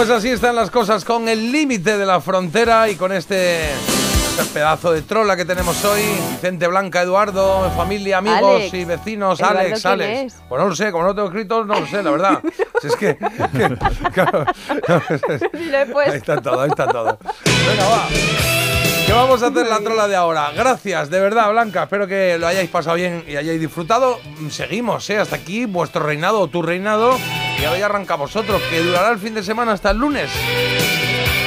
Pues 0.00 0.08
así 0.08 0.30
están 0.30 0.56
las 0.56 0.70
cosas 0.70 1.04
con 1.04 1.28
el 1.28 1.52
límite 1.52 1.98
de 1.98 2.06
la 2.06 2.22
frontera 2.22 2.88
y 2.88 2.94
con 2.96 3.12
este, 3.12 3.70
este 3.70 4.44
pedazo 4.54 4.92
de 4.92 5.02
trola 5.02 5.36
que 5.36 5.44
tenemos 5.44 5.84
hoy. 5.84 6.00
Vicente 6.30 6.66
Blanca, 6.68 7.02
Eduardo, 7.02 7.70
familia, 7.76 8.16
amigos 8.16 8.38
Alex. 8.62 8.72
y 8.72 8.84
vecinos. 8.86 9.40
Eduardo, 9.40 9.58
Alex, 9.58 9.82
¿quién 9.82 9.92
Alex. 9.92 10.32
es? 10.34 10.42
Pues 10.48 10.58
no 10.62 10.68
lo 10.70 10.74
sé, 10.74 10.90
como 10.90 11.04
no 11.04 11.14
tengo 11.14 11.28
escrito, 11.28 11.66
no 11.66 11.78
lo 11.80 11.86
sé, 11.86 12.02
la 12.02 12.10
verdad. 12.12 12.40
Si 12.80 12.86
es 12.86 12.96
que. 12.96 13.14
que- 13.18 13.76
claro, 14.14 14.46
ahí 16.06 16.16
está 16.16 16.40
todo, 16.40 16.62
ahí 16.62 16.70
está 16.70 16.86
todo. 16.88 17.18
Venga, 17.44 17.88
va. 17.90 18.08
¿Qué 19.06 19.12
vamos 19.12 19.42
a 19.42 19.48
hacer 19.48 19.66
la 19.66 19.80
trola 19.80 20.08
de 20.08 20.16
ahora? 20.16 20.50
Gracias, 20.56 21.10
de 21.10 21.20
verdad, 21.20 21.50
Blanca. 21.50 21.82
Espero 21.82 22.06
que 22.06 22.38
lo 22.38 22.46
hayáis 22.46 22.70
pasado 22.70 22.96
bien 22.96 23.22
y 23.28 23.36
hayáis 23.36 23.60
disfrutado. 23.60 24.18
Seguimos, 24.50 25.10
¿eh? 25.10 25.18
Hasta 25.18 25.36
aquí 25.36 25.66
vuestro 25.66 26.02
reinado 26.02 26.40
o 26.40 26.48
tu 26.48 26.62
reinado. 26.62 27.18
Y 27.60 27.64
ahora 27.64 27.86
arranca 27.86 28.14
vosotros, 28.14 28.62
que 28.70 28.80
durará 28.80 29.10
el 29.10 29.18
fin 29.18 29.34
de 29.34 29.42
semana 29.42 29.72
hasta 29.72 29.90
el 29.90 29.98
lunes. 29.98 30.30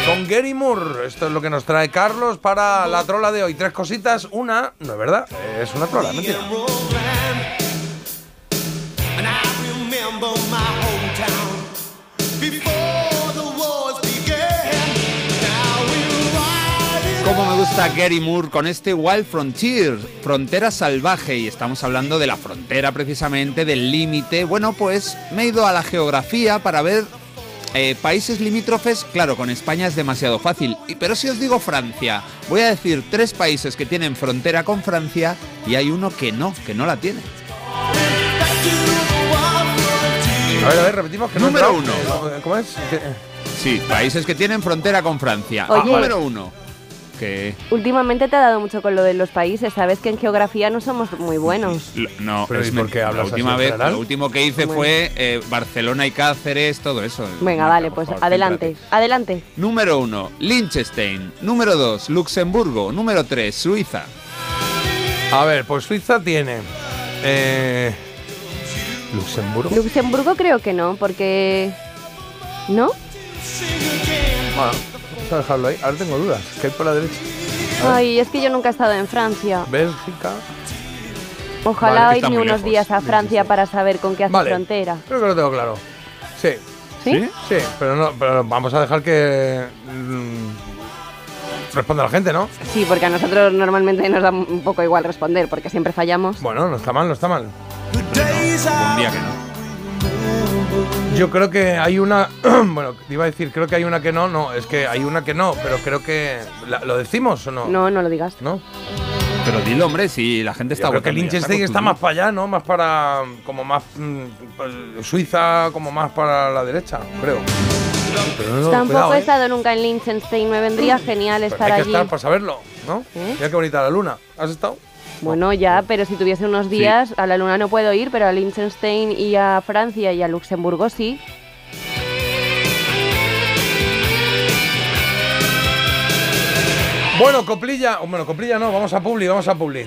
Con 0.05 0.27
Gary 0.27 0.53
Moore. 0.53 1.07
Esto 1.07 1.25
es 1.25 1.31
lo 1.31 1.41
que 1.41 1.49
nos 1.49 1.63
trae 1.63 1.89
Carlos 1.89 2.37
para 2.37 2.85
la 2.85 3.03
trola 3.03 3.31
de 3.31 3.43
hoy. 3.43 3.55
Tres 3.55 3.71
cositas. 3.71 4.27
Una, 4.29 4.73
no 4.79 4.93
es 4.93 4.99
verdad, 4.99 5.27
es 5.59 5.73
una 5.73 5.87
trola, 5.87 6.13
mentira. 6.13 6.37
Gusta 17.83 18.01
Gary 18.01 18.21
Moore 18.21 18.49
con 18.49 18.65
este 18.65 18.93
Wild 18.93 19.25
Frontier, 19.25 19.97
frontera 20.21 20.71
salvaje, 20.71 21.37
y 21.37 21.47
estamos 21.47 21.83
hablando 21.83 22.17
de 22.17 22.27
la 22.27 22.37
frontera 22.37 22.93
precisamente, 22.93 23.65
del 23.65 23.91
límite. 23.91 24.45
Bueno, 24.45 24.71
pues 24.71 25.17
me 25.33 25.43
he 25.43 25.47
ido 25.47 25.67
a 25.67 25.73
la 25.73 25.83
geografía 25.83 26.59
para 26.59 26.81
ver 26.81 27.03
eh, 27.73 27.97
países 28.01 28.39
limítrofes. 28.39 29.05
Claro, 29.11 29.35
con 29.35 29.49
España 29.49 29.85
es 29.85 29.97
demasiado 29.97 30.39
fácil, 30.39 30.77
pero 30.97 31.13
si 31.13 31.27
os 31.27 31.41
digo 31.41 31.59
Francia, 31.59 32.23
voy 32.47 32.61
a 32.61 32.69
decir 32.69 33.03
tres 33.11 33.33
países 33.33 33.75
que 33.75 33.85
tienen 33.85 34.15
frontera 34.15 34.63
con 34.63 34.81
Francia 34.81 35.35
y 35.67 35.75
hay 35.75 35.91
uno 35.91 36.09
que 36.09 36.31
no, 36.31 36.53
que 36.65 36.73
no 36.73 36.85
la 36.85 36.95
tiene. 36.95 37.19
A 40.63 40.69
ver, 40.69 40.79
a 40.79 40.83
ver, 40.83 40.95
repetimos 40.95 41.31
que 41.31 41.39
no 41.39 41.47
Número 41.47 41.73
uno. 41.73 41.91
¿Cómo 42.43 42.55
es? 42.55 42.75
Sí, 43.61 43.81
países 43.89 44.25
que 44.25 44.35
tienen 44.35 44.61
frontera 44.63 45.01
con 45.01 45.19
Francia. 45.19 45.65
Oye. 45.67 45.91
Número 45.91 46.19
uno. 46.19 46.62
Que... 47.23 47.55
Últimamente 47.71 48.27
te 48.27 48.35
ha 48.35 48.41
dado 48.41 48.59
mucho 48.59 48.81
con 48.81 48.95
lo 48.95 49.03
de 49.03 49.13
los 49.13 49.29
países. 49.29 49.71
Sabes 49.73 49.99
que 49.99 50.09
en 50.09 50.17
geografía 50.17 50.69
no 50.69 50.81
somos 50.81 51.11
muy 51.19 51.37
buenos. 51.37 51.91
L- 51.95 52.09
No, 52.19 52.45
Pero, 52.49 52.59
es 52.61 52.67
¿y 52.67 52.71
por 52.71 52.83
men- 52.83 52.91
qué 52.91 53.01
hablas 53.01 53.27
la 53.27 53.31
última 53.31 53.55
vez, 53.55 53.77
lo 53.77 53.97
último 53.99 54.29
que 54.29 54.45
hice 54.45 54.65
Bueno. 54.65 54.73
fue 54.81 55.11
eh, 55.15 55.41
Barcelona 55.49 56.05
y 56.05 56.11
Cáceres, 56.11 56.79
todo 56.81 57.01
eso. 57.03 57.25
Venga, 57.39 57.67
vale, 57.67 57.91
pues 57.91 58.07
favor, 58.09 58.23
adelante. 58.25 58.75
Adelante. 58.91 59.41
Número 59.55 59.99
uno, 59.99 60.31
Liechtenstein. 60.39 61.31
Número 61.41 61.77
dos, 61.77 62.09
Luxemburgo. 62.09 62.91
Número 62.91 63.23
tres, 63.23 63.55
Suiza. 63.55 64.03
A 65.31 65.45
ver, 65.45 65.63
pues 65.65 65.85
Suiza 65.85 66.19
tiene. 66.19 66.57
Eh, 67.23 67.93
Luxemburgo. 69.15 69.73
Luxemburgo 69.75 70.35
creo 70.35 70.59
que 70.59 70.73
no, 70.73 70.95
porque... 70.97 71.71
¿No? 72.67 72.91
Bueno, 74.55 74.71
dejarlo 75.37 75.67
ahí. 75.69 75.77
Ahora 75.83 75.97
tengo 75.97 76.17
dudas. 76.17 76.41
¿Qué 76.61 76.67
hay 76.67 76.73
por 76.73 76.85
la 76.85 76.93
derecha? 76.93 77.15
Ay, 77.85 78.19
es 78.19 78.29
que 78.29 78.41
yo 78.41 78.49
nunca 78.49 78.69
he 78.69 78.71
estado 78.71 78.93
en 78.93 79.07
Francia. 79.07 79.65
Bélgica. 79.69 80.31
Ojalá 81.65 82.05
Vale, 82.07 82.17
ir 82.17 82.23
está 82.23 82.29
ni 82.29 82.35
muy 82.35 82.43
unos 82.45 82.57
lejos. 82.59 82.71
días 82.71 82.91
a 82.91 83.01
Francia 83.01 83.43
para 83.45 83.65
saber 83.65 83.99
con 83.99 84.15
qué 84.15 84.25
hace 84.25 84.33
Vale. 84.33 84.49
frontera. 84.49 84.97
Creo 85.07 85.19
que 85.21 85.27
lo 85.27 85.35
tengo 85.35 85.51
claro. 85.51 85.75
Sí. 86.41 86.49
¿Sí? 87.03 87.29
Sí, 87.49 87.55
pero, 87.79 87.95
no, 87.95 88.11
pero 88.17 88.43
vamos 88.45 88.73
a 88.73 88.81
dejar 88.81 89.01
que. 89.03 89.65
mm, 89.85 91.75
responda 91.75 92.03
la 92.03 92.09
gente, 92.09 92.31
¿no? 92.31 92.47
Sí, 92.73 92.85
porque 92.87 93.05
a 93.05 93.09
nosotros 93.09 93.51
normalmente 93.51 94.07
nos 94.09 94.21
da 94.21 94.29
un 94.31 94.61
poco 94.63 94.83
igual 94.83 95.03
responder, 95.03 95.49
porque 95.49 95.69
siempre 95.69 95.91
fallamos. 95.91 96.39
Bueno, 96.41 96.69
no 96.69 96.75
está 96.77 96.93
mal, 96.93 97.07
no 97.07 97.13
está 97.13 97.27
mal. 97.27 97.43
Un 97.93 98.97
día 98.97 99.11
que 99.11 99.17
no. 99.19 99.52
Yo 101.15 101.29
creo 101.29 101.49
que 101.49 101.73
hay 101.77 101.99
una. 101.99 102.27
bueno, 102.65 102.93
te 103.07 103.13
iba 103.13 103.23
a 103.23 103.27
decir, 103.27 103.51
creo 103.51 103.67
que 103.67 103.75
hay 103.75 103.83
una 103.83 104.01
que 104.01 104.11
no. 104.11 104.27
No, 104.27 104.51
es 104.53 104.65
que 104.65 104.87
hay 104.87 105.03
una 105.03 105.23
que 105.23 105.33
no, 105.33 105.53
pero 105.61 105.77
creo 105.77 106.03
que. 106.03 106.39
¿la- 106.67 106.79
¿Lo 106.83 106.97
decimos 106.97 107.45
o 107.47 107.51
no? 107.51 107.67
No, 107.67 107.89
no 107.91 108.01
lo 108.01 108.09
digas. 108.09 108.37
¿No? 108.41 108.59
Pero 109.45 109.59
dilo, 109.61 109.85
hombre, 109.87 110.07
si 110.09 110.41
la 110.41 110.53
gente 110.53 110.73
está 110.73 110.87
Yo 110.87 110.91
creo 110.91 111.03
que 111.03 111.11
Liechtenstein 111.11 111.63
está 111.63 111.81
más 111.81 111.99
para 111.99 112.11
allá, 112.11 112.31
¿no? 112.31 112.47
Más 112.47 112.63
para. 112.63 113.21
Como 113.45 113.63
más. 113.63 113.83
mm, 113.95 114.23
pues, 114.57 115.05
Suiza, 115.05 115.69
como 115.71 115.91
más 115.91 116.11
para 116.11 116.49
la 116.49 116.63
derecha, 116.65 116.99
creo. 117.21 117.39
Pero 118.37 118.55
no, 118.55 118.69
Tampoco 118.69 118.87
cuidado, 118.93 119.13
he 119.13 119.17
¿eh? 119.17 119.19
estado 119.19 119.47
nunca 119.49 119.73
en 119.73 119.81
Liechtenstein, 119.81 120.49
me 120.49 120.61
vendría 120.61 120.97
genial 120.99 121.43
estar 121.43 121.63
hay 121.71 121.77
que 121.77 121.81
allí. 121.81 121.91
estar 121.91 122.05
para 122.07 122.19
saberlo, 122.19 122.59
¿no? 122.87 123.03
¿Eh? 123.15 123.33
Mira 123.35 123.49
qué 123.49 123.55
bonita 123.55 123.81
la 123.81 123.89
luna. 123.89 124.17
¿Has 124.37 124.49
estado? 124.51 124.77
Bueno, 125.21 125.53
ya, 125.53 125.83
pero 125.87 126.05
si 126.05 126.15
tuviese 126.15 126.45
unos 126.45 126.69
días, 126.69 127.13
a 127.17 127.25
la 127.27 127.37
Luna 127.37 127.57
no 127.57 127.69
puedo 127.69 127.93
ir, 127.93 128.09
pero 128.11 128.25
a 128.27 128.31
Liechtenstein 128.33 129.11
y 129.11 129.35
a 129.35 129.61
Francia 129.65 130.11
y 130.11 130.21
a 130.21 130.27
Luxemburgo 130.27 130.89
sí. 130.89 131.19
Bueno, 137.19 137.45
Coplilla. 137.45 137.99
oh, 138.01 138.07
Bueno, 138.07 138.25
Coplilla 138.25 138.59
no, 138.59 138.71
vamos 138.71 138.93
a 138.93 138.99
Publi, 139.01 139.27
vamos 139.27 139.47
a 139.47 139.55
Publi. 139.55 139.85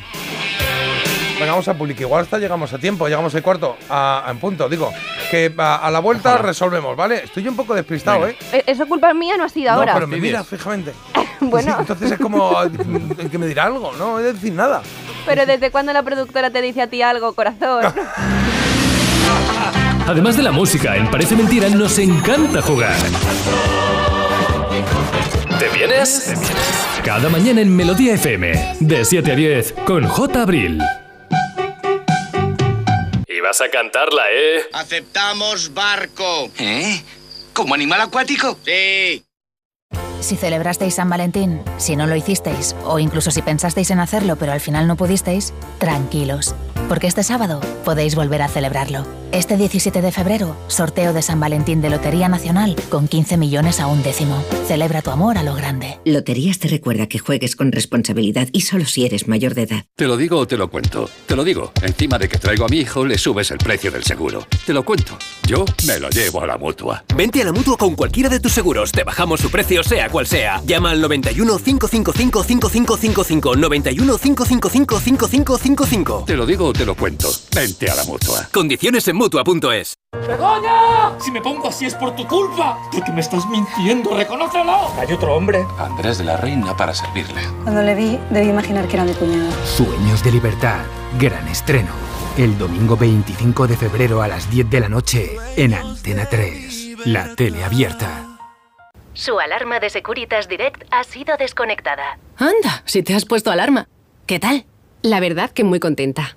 Venga, 1.39 1.51
vamos 1.53 1.69
a 1.69 1.75
Publi, 1.75 1.95
que 1.95 2.05
igual 2.05 2.23
hasta 2.23 2.39
llegamos 2.39 2.73
a 2.73 2.79
tiempo, 2.79 3.09
llegamos 3.09 3.35
al 3.35 3.43
cuarto, 3.43 3.77
a, 3.91 4.27
a- 4.27 4.31
en 4.31 4.39
punto. 4.39 4.69
Digo, 4.69 4.91
que 5.31 5.53
a, 5.59 5.77
a 5.77 5.91
la 5.91 5.99
vuelta 5.99 6.39
resolvemos, 6.39 6.97
¿vale? 6.97 7.25
Estoy 7.25 7.43
yo 7.43 7.51
un 7.51 7.57
poco 7.57 7.75
despistado, 7.75 8.21
Venga. 8.21 8.37
¿eh? 8.53 8.65
Eso 8.67 8.87
culpa 8.87 9.13
mía 9.13 9.37
no 9.37 9.45
ha 9.45 9.49
sido 9.49 9.73
No, 9.73 9.79
ahora. 9.79 9.95
pero 9.95 10.07
me 10.07 10.19
mira 10.19 10.45
fijamente. 10.45 10.93
bueno, 11.41 11.73
Sí, 11.73 11.81
entonces 11.81 12.13
es 12.13 12.19
como 12.19 12.57
que 13.31 13.39
me 13.39 13.47
dirá 13.49 13.65
algo, 13.65 13.93
no 13.99 14.13
voy 14.13 14.23
a 14.23 14.33
decir 14.33 14.53
nada. 14.53 14.83
Pero 15.27 15.45
¿desde 15.45 15.71
cuándo 15.71 15.93
la 15.93 16.03
productora 16.03 16.51
te 16.51 16.63
dice 16.63 16.81
a 16.83 16.87
ti 16.87 17.03
algo, 17.03 17.35
corazón? 17.35 17.85
Además 20.07 20.37
de 20.37 20.45
la 20.45 20.53
música, 20.53 20.97
en 20.97 21.11
Parece 21.11 21.35
Mentira 21.35 21.69
nos 21.69 21.99
encanta 21.99 22.63
jugar. 22.63 22.97
¿Te 25.59 25.69
vienes? 25.71 26.33
Cada 27.05 27.29
mañana 27.29 27.61
en 27.61 27.75
Melodía 27.75 28.15
FM, 28.15 28.77
de 28.81 29.05
7 29.05 29.33
a 29.33 29.35
10, 29.35 29.73
con 29.85 30.07
J. 30.07 30.43
Abril. 30.43 30.81
Y 33.27 33.41
vas 33.41 33.61
a 33.61 33.69
cantarla, 33.69 34.23
¿eh? 34.31 34.63
Aceptamos 34.73 35.75
barco. 35.75 36.51
¿Eh? 36.59 37.03
¿Como 37.53 37.75
animal 37.75 38.01
acuático? 38.03 38.59
Sí. 38.65 39.26
Si 40.21 40.37
celebrasteis 40.37 40.95
San 40.95 41.09
Valentín, 41.09 41.61
si 41.77 41.95
no 41.95 42.07
lo 42.07 42.17
hicisteis, 42.17 42.75
o 42.85 42.99
incluso 42.99 43.31
si 43.31 43.43
pensasteis 43.43 43.91
en 43.91 44.01
hacerlo 44.01 44.37
pero 44.37 44.53
al 44.53 44.61
final 44.61 44.87
no 44.87 44.97
pudisteis, 44.97 45.53
tranquilos, 45.79 46.55
porque 46.89 47.07
este 47.07 47.23
sábado 47.23 47.61
podéis 47.85 48.15
volver 48.15 48.43
a 48.43 48.49
celebrarlo. 48.49 49.05
Este 49.33 49.57
17 49.57 50.01
de 50.01 50.13
febrero, 50.13 50.57
sorteo 50.69 51.13
de 51.13 51.21
San 51.21 51.41
Valentín 51.41 51.83
de 51.83 51.91
Lotería 51.91 52.29
Nacional 52.29 52.77
con 52.89 53.09
15 53.09 53.37
millones 53.37 53.81
a 53.81 53.87
un 53.87 54.03
décimo. 54.03 54.43
Celebra 54.67 55.03
tu 55.03 55.11
amor 55.11 55.37
a 55.37 55.43
lo 55.43 55.55
grande. 55.55 55.99
Loterías 56.05 56.59
te 56.59 56.69
recuerda 56.69 57.07
que 57.07 57.19
juegues 57.19 57.57
con 57.57 57.73
responsabilidad 57.73 58.49
y 58.53 58.63
solo 58.63 58.87
si 58.87 59.05
eres 59.05 59.29
mayor 59.29 59.55
de 59.55 59.63
edad. 59.63 59.85
Te 59.97 60.07
lo 60.07 60.17
digo 60.17 60.39
o 60.39 60.47
te 60.47 60.57
lo 60.57 60.71
cuento. 60.71 61.11
Te 61.27 61.37
lo 61.37 61.45
digo. 61.45 61.73
Encima 61.83 62.19
de 62.19 62.29
que 62.29 62.39
traigo 62.39 62.65
a 62.65 62.69
mi 62.69 62.79
hijo, 62.79 63.05
le 63.05 63.19
subes 63.19 63.51
el 63.51 63.59
precio 63.59 63.91
del 63.91 64.05
seguro. 64.05 64.47
Te 64.65 64.73
lo 64.73 64.85
cuento. 64.85 65.19
Yo 65.47 65.65
me 65.87 65.99
lo 65.99 66.09
llevo 66.09 66.41
a 66.43 66.47
la 66.47 66.57
mutua. 66.57 67.05
Vente 67.15 67.43
a 67.43 67.45
la 67.45 67.53
mutua 67.53 67.77
con 67.77 67.95
cualquiera 67.95 68.29
de 68.29 68.41
tus 68.41 68.53
seguros. 68.53 68.93
Te 68.93 69.05
bajamos 69.05 69.41
su 69.41 69.51
precio, 69.51 69.83
sea 69.83 70.09
cual 70.09 70.27
sea. 70.27 70.63
Llama 70.65 70.93
al 70.93 71.01
91 71.01 71.59
555 71.59 72.43
5555. 72.45 73.57
91 73.57 74.19
555 74.19 75.01
5555. 75.01 76.25
Te 76.27 76.37
lo 76.37 76.47
digo 76.47 76.67
o 76.67 76.73
te 76.77 76.85
lo 76.85 76.95
cuento. 76.95 77.29
Vente 77.55 77.91
a 77.91 77.95
la 77.95 78.05
mutua. 78.05 78.49
Condiciones 78.53 79.07
en 79.09 79.17
mutua.es. 79.17 79.95
¡Begoña! 80.27 81.19
Si 81.19 81.31
me 81.31 81.41
pongo 81.41 81.69
así 81.69 81.87
es 81.87 81.95
por 81.95 82.15
tu 82.15 82.27
culpa. 82.27 82.79
Porque 82.93 83.13
me 83.13 83.21
estás 83.21 83.47
mintiendo, 83.49 84.17
reconócelo. 84.17 84.93
Hay 84.99 85.13
otro 85.13 85.35
hombre. 85.35 85.65
Andrés 85.79 86.19
de 86.19 86.25
la 86.25 86.37
Reina 86.37 86.77
para 86.77 86.95
servirle. 86.95 87.41
Cuando 87.63 87.83
le 87.83 87.95
vi, 87.95 88.19
debí 88.31 88.49
imaginar 88.49 88.87
que 88.87 88.95
era 88.95 89.05
mi 89.05 89.13
cuñado. 89.15 89.51
Sueños 89.65 90.23
de 90.23 90.33
libertad, 90.33 90.85
gran 91.19 91.47
estreno. 91.49 91.91
El 92.37 92.59
domingo 92.59 92.97
25 92.97 93.67
de 93.67 93.77
febrero 93.77 94.21
a 94.21 94.29
las 94.29 94.51
10 94.51 94.69
de 94.69 94.81
la 94.81 94.89
noche 94.91 95.37
en 95.57 95.73
Antena 95.73 96.27
3, 96.29 97.07
la 97.07 97.35
tele 97.35 97.65
abierta. 97.65 98.39
Su 99.15 99.41
alarma 99.41 99.81
de 99.81 99.89
Securitas 99.89 100.47
Direct 100.47 100.85
ha 100.91 101.03
sido 101.05 101.39
desconectada. 101.39 102.19
Anda, 102.37 102.83
si 102.85 103.03
te 103.03 103.15
has 103.15 103.25
puesto 103.25 103.51
alarma. 103.51 103.89
¿Qué 104.27 104.39
tal? 104.39 104.67
La 105.01 105.21
verdad 105.21 105.51
que 105.51 105.65
muy 105.65 105.81
contenta. 105.81 106.37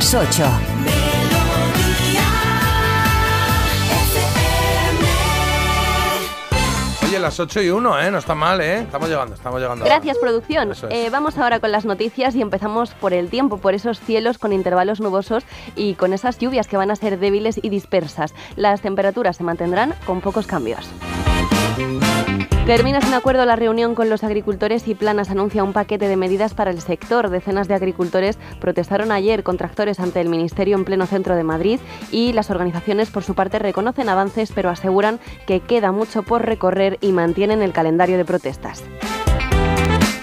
Las 0.00 0.14
8. 0.14 0.44
Oye, 7.04 7.18
las 7.18 7.38
8 7.38 7.60
y 7.60 7.68
1, 7.68 8.00
¿eh? 8.00 8.10
No 8.10 8.16
está 8.16 8.34
mal, 8.34 8.62
¿eh? 8.62 8.78
Estamos 8.78 9.10
llegando, 9.10 9.34
estamos 9.34 9.60
llegando. 9.60 9.84
Gracias, 9.84 10.16
producción. 10.16 10.72
Es. 10.72 10.84
Eh, 10.88 11.10
vamos 11.12 11.36
ahora 11.36 11.60
con 11.60 11.70
las 11.70 11.84
noticias 11.84 12.34
y 12.34 12.40
empezamos 12.40 12.94
por 12.94 13.12
el 13.12 13.28
tiempo, 13.28 13.58
por 13.58 13.74
esos 13.74 14.00
cielos 14.00 14.38
con 14.38 14.54
intervalos 14.54 15.02
nubosos 15.02 15.44
y 15.76 15.96
con 15.96 16.14
esas 16.14 16.38
lluvias 16.38 16.66
que 16.66 16.78
van 16.78 16.90
a 16.90 16.96
ser 16.96 17.18
débiles 17.18 17.60
y 17.62 17.68
dispersas. 17.68 18.32
Las 18.56 18.80
temperaturas 18.80 19.36
se 19.36 19.44
mantendrán 19.44 19.94
con 20.06 20.22
pocos 20.22 20.46
cambios. 20.46 20.88
Termina 22.70 23.00
sin 23.00 23.14
acuerdo 23.14 23.44
la 23.46 23.56
reunión 23.56 23.96
con 23.96 24.08
los 24.08 24.22
agricultores 24.22 24.86
y 24.86 24.94
Planas 24.94 25.30
anuncia 25.30 25.64
un 25.64 25.72
paquete 25.72 26.06
de 26.06 26.16
medidas 26.16 26.54
para 26.54 26.70
el 26.70 26.80
sector. 26.80 27.28
Decenas 27.28 27.66
de 27.66 27.74
agricultores 27.74 28.38
protestaron 28.60 29.10
ayer 29.10 29.42
con 29.42 29.56
tractores 29.56 29.98
ante 29.98 30.20
el 30.20 30.28
Ministerio 30.28 30.76
en 30.76 30.84
pleno 30.84 31.06
centro 31.06 31.34
de 31.34 31.42
Madrid 31.42 31.80
y 32.12 32.32
las 32.32 32.48
organizaciones 32.48 33.10
por 33.10 33.24
su 33.24 33.34
parte 33.34 33.58
reconocen 33.58 34.08
avances 34.08 34.52
pero 34.54 34.70
aseguran 34.70 35.18
que 35.48 35.58
queda 35.58 35.90
mucho 35.90 36.22
por 36.22 36.46
recorrer 36.46 36.96
y 37.00 37.10
mantienen 37.10 37.60
el 37.60 37.72
calendario 37.72 38.16
de 38.16 38.24
protestas. 38.24 38.84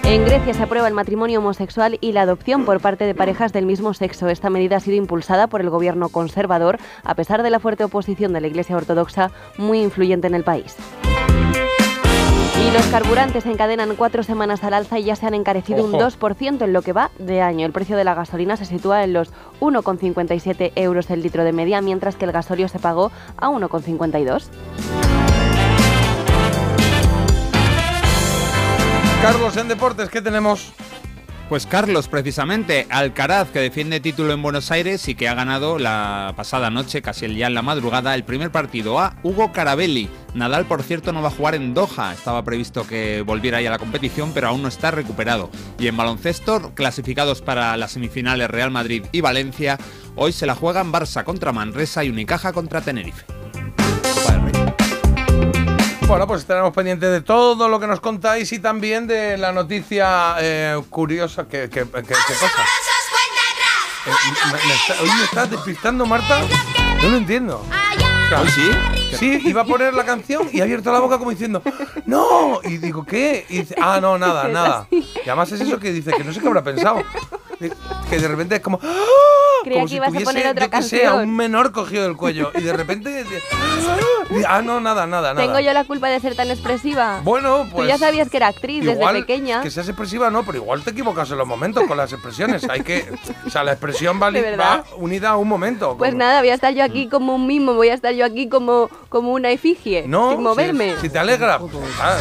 En 0.04 0.24
Grecia 0.24 0.54
se 0.54 0.64
aprueba 0.64 0.88
el 0.88 0.94
matrimonio 0.94 1.40
homosexual 1.40 1.98
y 2.00 2.14
la 2.14 2.22
adopción 2.22 2.64
por 2.64 2.80
parte 2.80 3.04
de 3.04 3.14
parejas 3.14 3.52
del 3.52 3.66
mismo 3.66 3.94
sexo. 3.94 4.30
Esta 4.30 4.50
medida 4.50 4.78
ha 4.78 4.80
sido 4.80 4.96
impulsada 4.96 5.48
por 5.48 5.60
el 5.60 5.70
gobierno 5.70 6.08
conservador, 6.08 6.80
a 7.04 7.14
pesar 7.14 7.44
de 7.44 7.50
la 7.50 7.60
fuerte 7.60 7.84
oposición 7.84 8.32
de 8.32 8.40
la 8.40 8.48
Iglesia 8.48 8.78
Ortodoxa, 8.78 9.32
muy 9.58 9.82
influyente 9.82 10.28
en 10.28 10.36
el 10.36 10.46
país. 10.46 10.78
Y 12.60 12.72
los 12.72 12.86
carburantes 12.88 13.46
encadenan 13.46 13.96
cuatro 13.96 14.24
semanas 14.24 14.64
al 14.64 14.74
alza 14.74 14.98
y 14.98 15.04
ya 15.04 15.16
se 15.16 15.28
han 15.28 15.36
encarecido 15.36 15.86
un 15.86 15.94
Ojo. 15.94 16.10
2% 16.10 16.64
en 16.64 16.74
lo 16.74 16.82
que 16.82 16.92
va 16.92 17.12
de 17.20 17.42
año. 17.42 17.66
El 17.66 17.72
precio 17.72 17.96
de 17.96 18.04
la 18.04 18.16
gasolina 18.16 18.58
se 18.58 18.66
sitúa 18.66 19.04
en 19.04 19.14
los 19.14 19.32
1,57 19.60 20.72
euros 20.76 21.10
el 21.12 21.22
litro 21.22 21.44
de 21.44 21.54
media, 21.54 21.82
mientras 21.82 22.16
que 22.16 22.26
el 22.26 22.32
gasolio 22.32 22.68
se 22.68 22.80
pagó 22.80 23.12
a 23.38 23.50
1,52. 23.50 24.50
Carlos, 29.22 29.58
en 29.58 29.68
deportes, 29.68 30.10
¿qué 30.10 30.22
tenemos? 30.22 30.74
Pues 31.50 31.66
Carlos, 31.66 32.10
precisamente, 32.10 32.88
Alcaraz, 32.90 33.52
que 33.52 33.60
defiende 33.60 34.02
título 34.02 34.34
en 34.34 34.42
Buenos 34.42 34.70
Aires 34.70 35.08
y 35.08 35.16
que 35.16 35.30
ha 35.30 35.34
ganado 35.34 35.80
la 35.80 36.34
pasada 36.36 36.70
noche, 36.70 37.02
casi 37.02 37.24
el 37.24 37.36
día 37.36 37.48
en 37.48 37.54
la 37.54 37.62
madrugada, 37.62 38.16
el 38.16 38.26
primer 38.26 38.52
partido 38.52 39.00
a 39.00 39.16
Hugo 39.24 39.54
Carabelli. 39.54 40.10
Nadal, 40.34 40.66
por 40.66 40.84
cierto, 40.84 41.14
no 41.14 41.22
va 41.22 41.30
a 41.30 41.32
jugar 41.32 41.56
en 41.56 41.74
Doha. 41.74 42.12
Estaba 42.12 42.44
previsto 42.44 42.86
que 42.86 43.22
volviera 43.22 43.60
a 43.60 43.62
la 43.62 43.80
competición, 43.80 44.34
pero 44.34 44.50
aún 44.50 44.62
no 44.62 44.68
está 44.68 44.92
recuperado. 44.92 45.50
Y 45.80 45.88
en 45.88 45.96
baloncesto, 45.96 46.74
clasificados 46.76 47.42
para 47.42 47.78
las 47.78 47.94
semifinales 47.94 48.50
Real 48.50 48.70
Madrid 48.70 49.06
y 49.14 49.22
Valencia, 49.22 49.78
hoy 50.18 50.34
se 50.34 50.48
la 50.48 50.54
juegan 50.54 50.92
Barça 50.92 51.24
contra 51.24 51.54
Manresa 51.54 52.04
y 52.04 52.10
Unicaja 52.10 52.52
contra 52.52 52.82
Tenerife. 52.82 53.24
Bueno, 56.08 56.26
pues 56.26 56.42
estaremos 56.42 56.74
pendientes 56.74 57.12
de 57.12 57.22
todo 57.22 57.68
lo 57.68 57.80
que 57.80 57.88
nos 57.88 58.00
contáis 58.00 58.52
y 58.54 58.60
también 58.60 59.08
de 59.08 59.38
la 59.38 59.52
noticia 59.52 60.36
eh, 60.40 60.82
curiosa 60.90 61.48
que, 61.48 61.70
que, 61.70 61.82
que- 61.82 62.02
que 62.02 62.14
pasa. 62.14 62.64
Eh, 64.06 64.12
me- 64.46 64.52
me 64.68 64.74
está- 64.74 65.02
hoy 65.04 65.10
me 65.18 65.24
estás 65.26 65.52
despistando, 65.52 66.06
Marta. 66.06 66.42
No 67.04 67.10
lo 67.10 67.18
entiendo. 67.18 67.62
O 67.62 68.30
sea, 68.30 68.42
¿Hoy 68.42 68.48
sí? 68.50 68.72
Sí, 69.18 69.42
iba 69.46 69.62
a 69.62 69.66
poner 69.66 69.94
la 69.94 70.06
canción 70.06 70.50
y 70.52 70.60
ha 70.60 70.64
abierto 70.64 70.92
la 70.92 71.00
boca 71.00 71.18
como 71.18 71.32
diciendo, 71.32 71.62
¡No! 72.06 72.60
Y 72.64 72.78
digo, 72.78 73.06
¿qué? 73.06 73.46
Y 73.50 73.60
dice, 73.60 73.76
ah, 73.82 74.00
no, 74.02 74.18
nada, 74.18 74.48
nada. 74.50 74.88
Y 74.92 75.06
además 75.26 75.52
es 75.52 75.62
eso 75.62 75.78
que 75.80 75.92
dice, 75.92 76.12
que 76.14 76.24
no 76.24 76.32
sé 76.34 76.40
qué 76.40 76.48
habrá 76.48 76.64
pensado. 76.64 77.04
Que 78.10 78.20
de 78.20 78.28
repente 78.28 78.56
es 78.56 78.62
como, 78.62 78.80
¡Ah! 78.84 78.96
Creía 79.64 79.80
como 79.80 79.86
que 79.86 79.90
si 79.90 79.96
ibas 79.96 80.08
a 80.08 80.12
tuviese, 80.12 80.26
poner 80.26 80.48
otra 80.48 80.66
yo 80.66 80.72
qué 80.72 80.82
sé, 80.84 80.98
a 80.98 81.10
canción. 81.10 81.30
un 81.30 81.36
menor 81.36 81.72
cogido 81.72 82.04
del 82.04 82.16
cuello. 82.16 82.52
Y 82.56 82.62
de 82.62 82.74
repente, 82.74 83.26
ah, 84.48 84.62
no, 84.62 84.80
nada, 84.80 85.08
nada, 85.08 85.34
nada. 85.34 85.46
¿Tengo 85.46 85.60
yo 85.60 85.74
la 85.74 85.84
culpa 85.84 86.10
de 86.10 86.20
ser 86.20 86.36
tan 86.36 86.50
expresiva? 86.50 87.22
Bueno, 87.24 87.64
Tú 87.64 87.78
pues. 87.78 87.88
ya 87.88 87.98
sabías 87.98 88.30
que 88.30 88.38
era 88.38 88.48
actriz 88.48 88.84
Igual 88.84 89.16
desde 89.16 89.26
pequeña. 89.26 89.62
Que 89.62 89.72
seas 89.72 89.88
expresiva, 89.88 90.30
no, 90.30 90.44
pero 90.44 90.60
igual 90.60 90.84
te 90.84 90.92
equivocas 90.92 91.30
en 91.32 91.38
los 91.38 91.48
momentos 91.48 91.84
con 91.86 91.98
las 91.98 92.14
expresiones. 92.14 92.68
Hay 92.70 92.82
que. 92.82 93.10
O 93.46 93.50
sea, 93.50 93.64
la 93.64 93.72
expresión 93.72 94.20
va, 94.22 94.84
unida 94.98 95.30
a 95.30 95.38
un 95.38 95.48
momento. 95.48 95.98
Pues 95.98 96.14
nada, 96.14 96.40
voy 96.40 96.50
a 96.50 96.54
estar 96.54 96.74
yo 96.74 96.84
aquí 96.84 97.08
como 97.08 97.36
un 97.36 97.48
mimo, 97.48 97.74
voy 97.74 97.90
a 97.90 97.94
estar 97.94 98.14
yo 98.14 98.26
aquí 98.26 98.48
como, 98.50 98.90
como 99.10 99.34
una 99.34 99.52
efigie, 99.52 100.06
no, 100.08 100.32
sin 100.32 100.44
moverme. 100.44 100.96
Si, 100.96 101.02
si 101.02 101.10
te 101.10 101.20
alegra. 101.20 101.60
pues, 101.60 101.74
ah, 102.02 102.18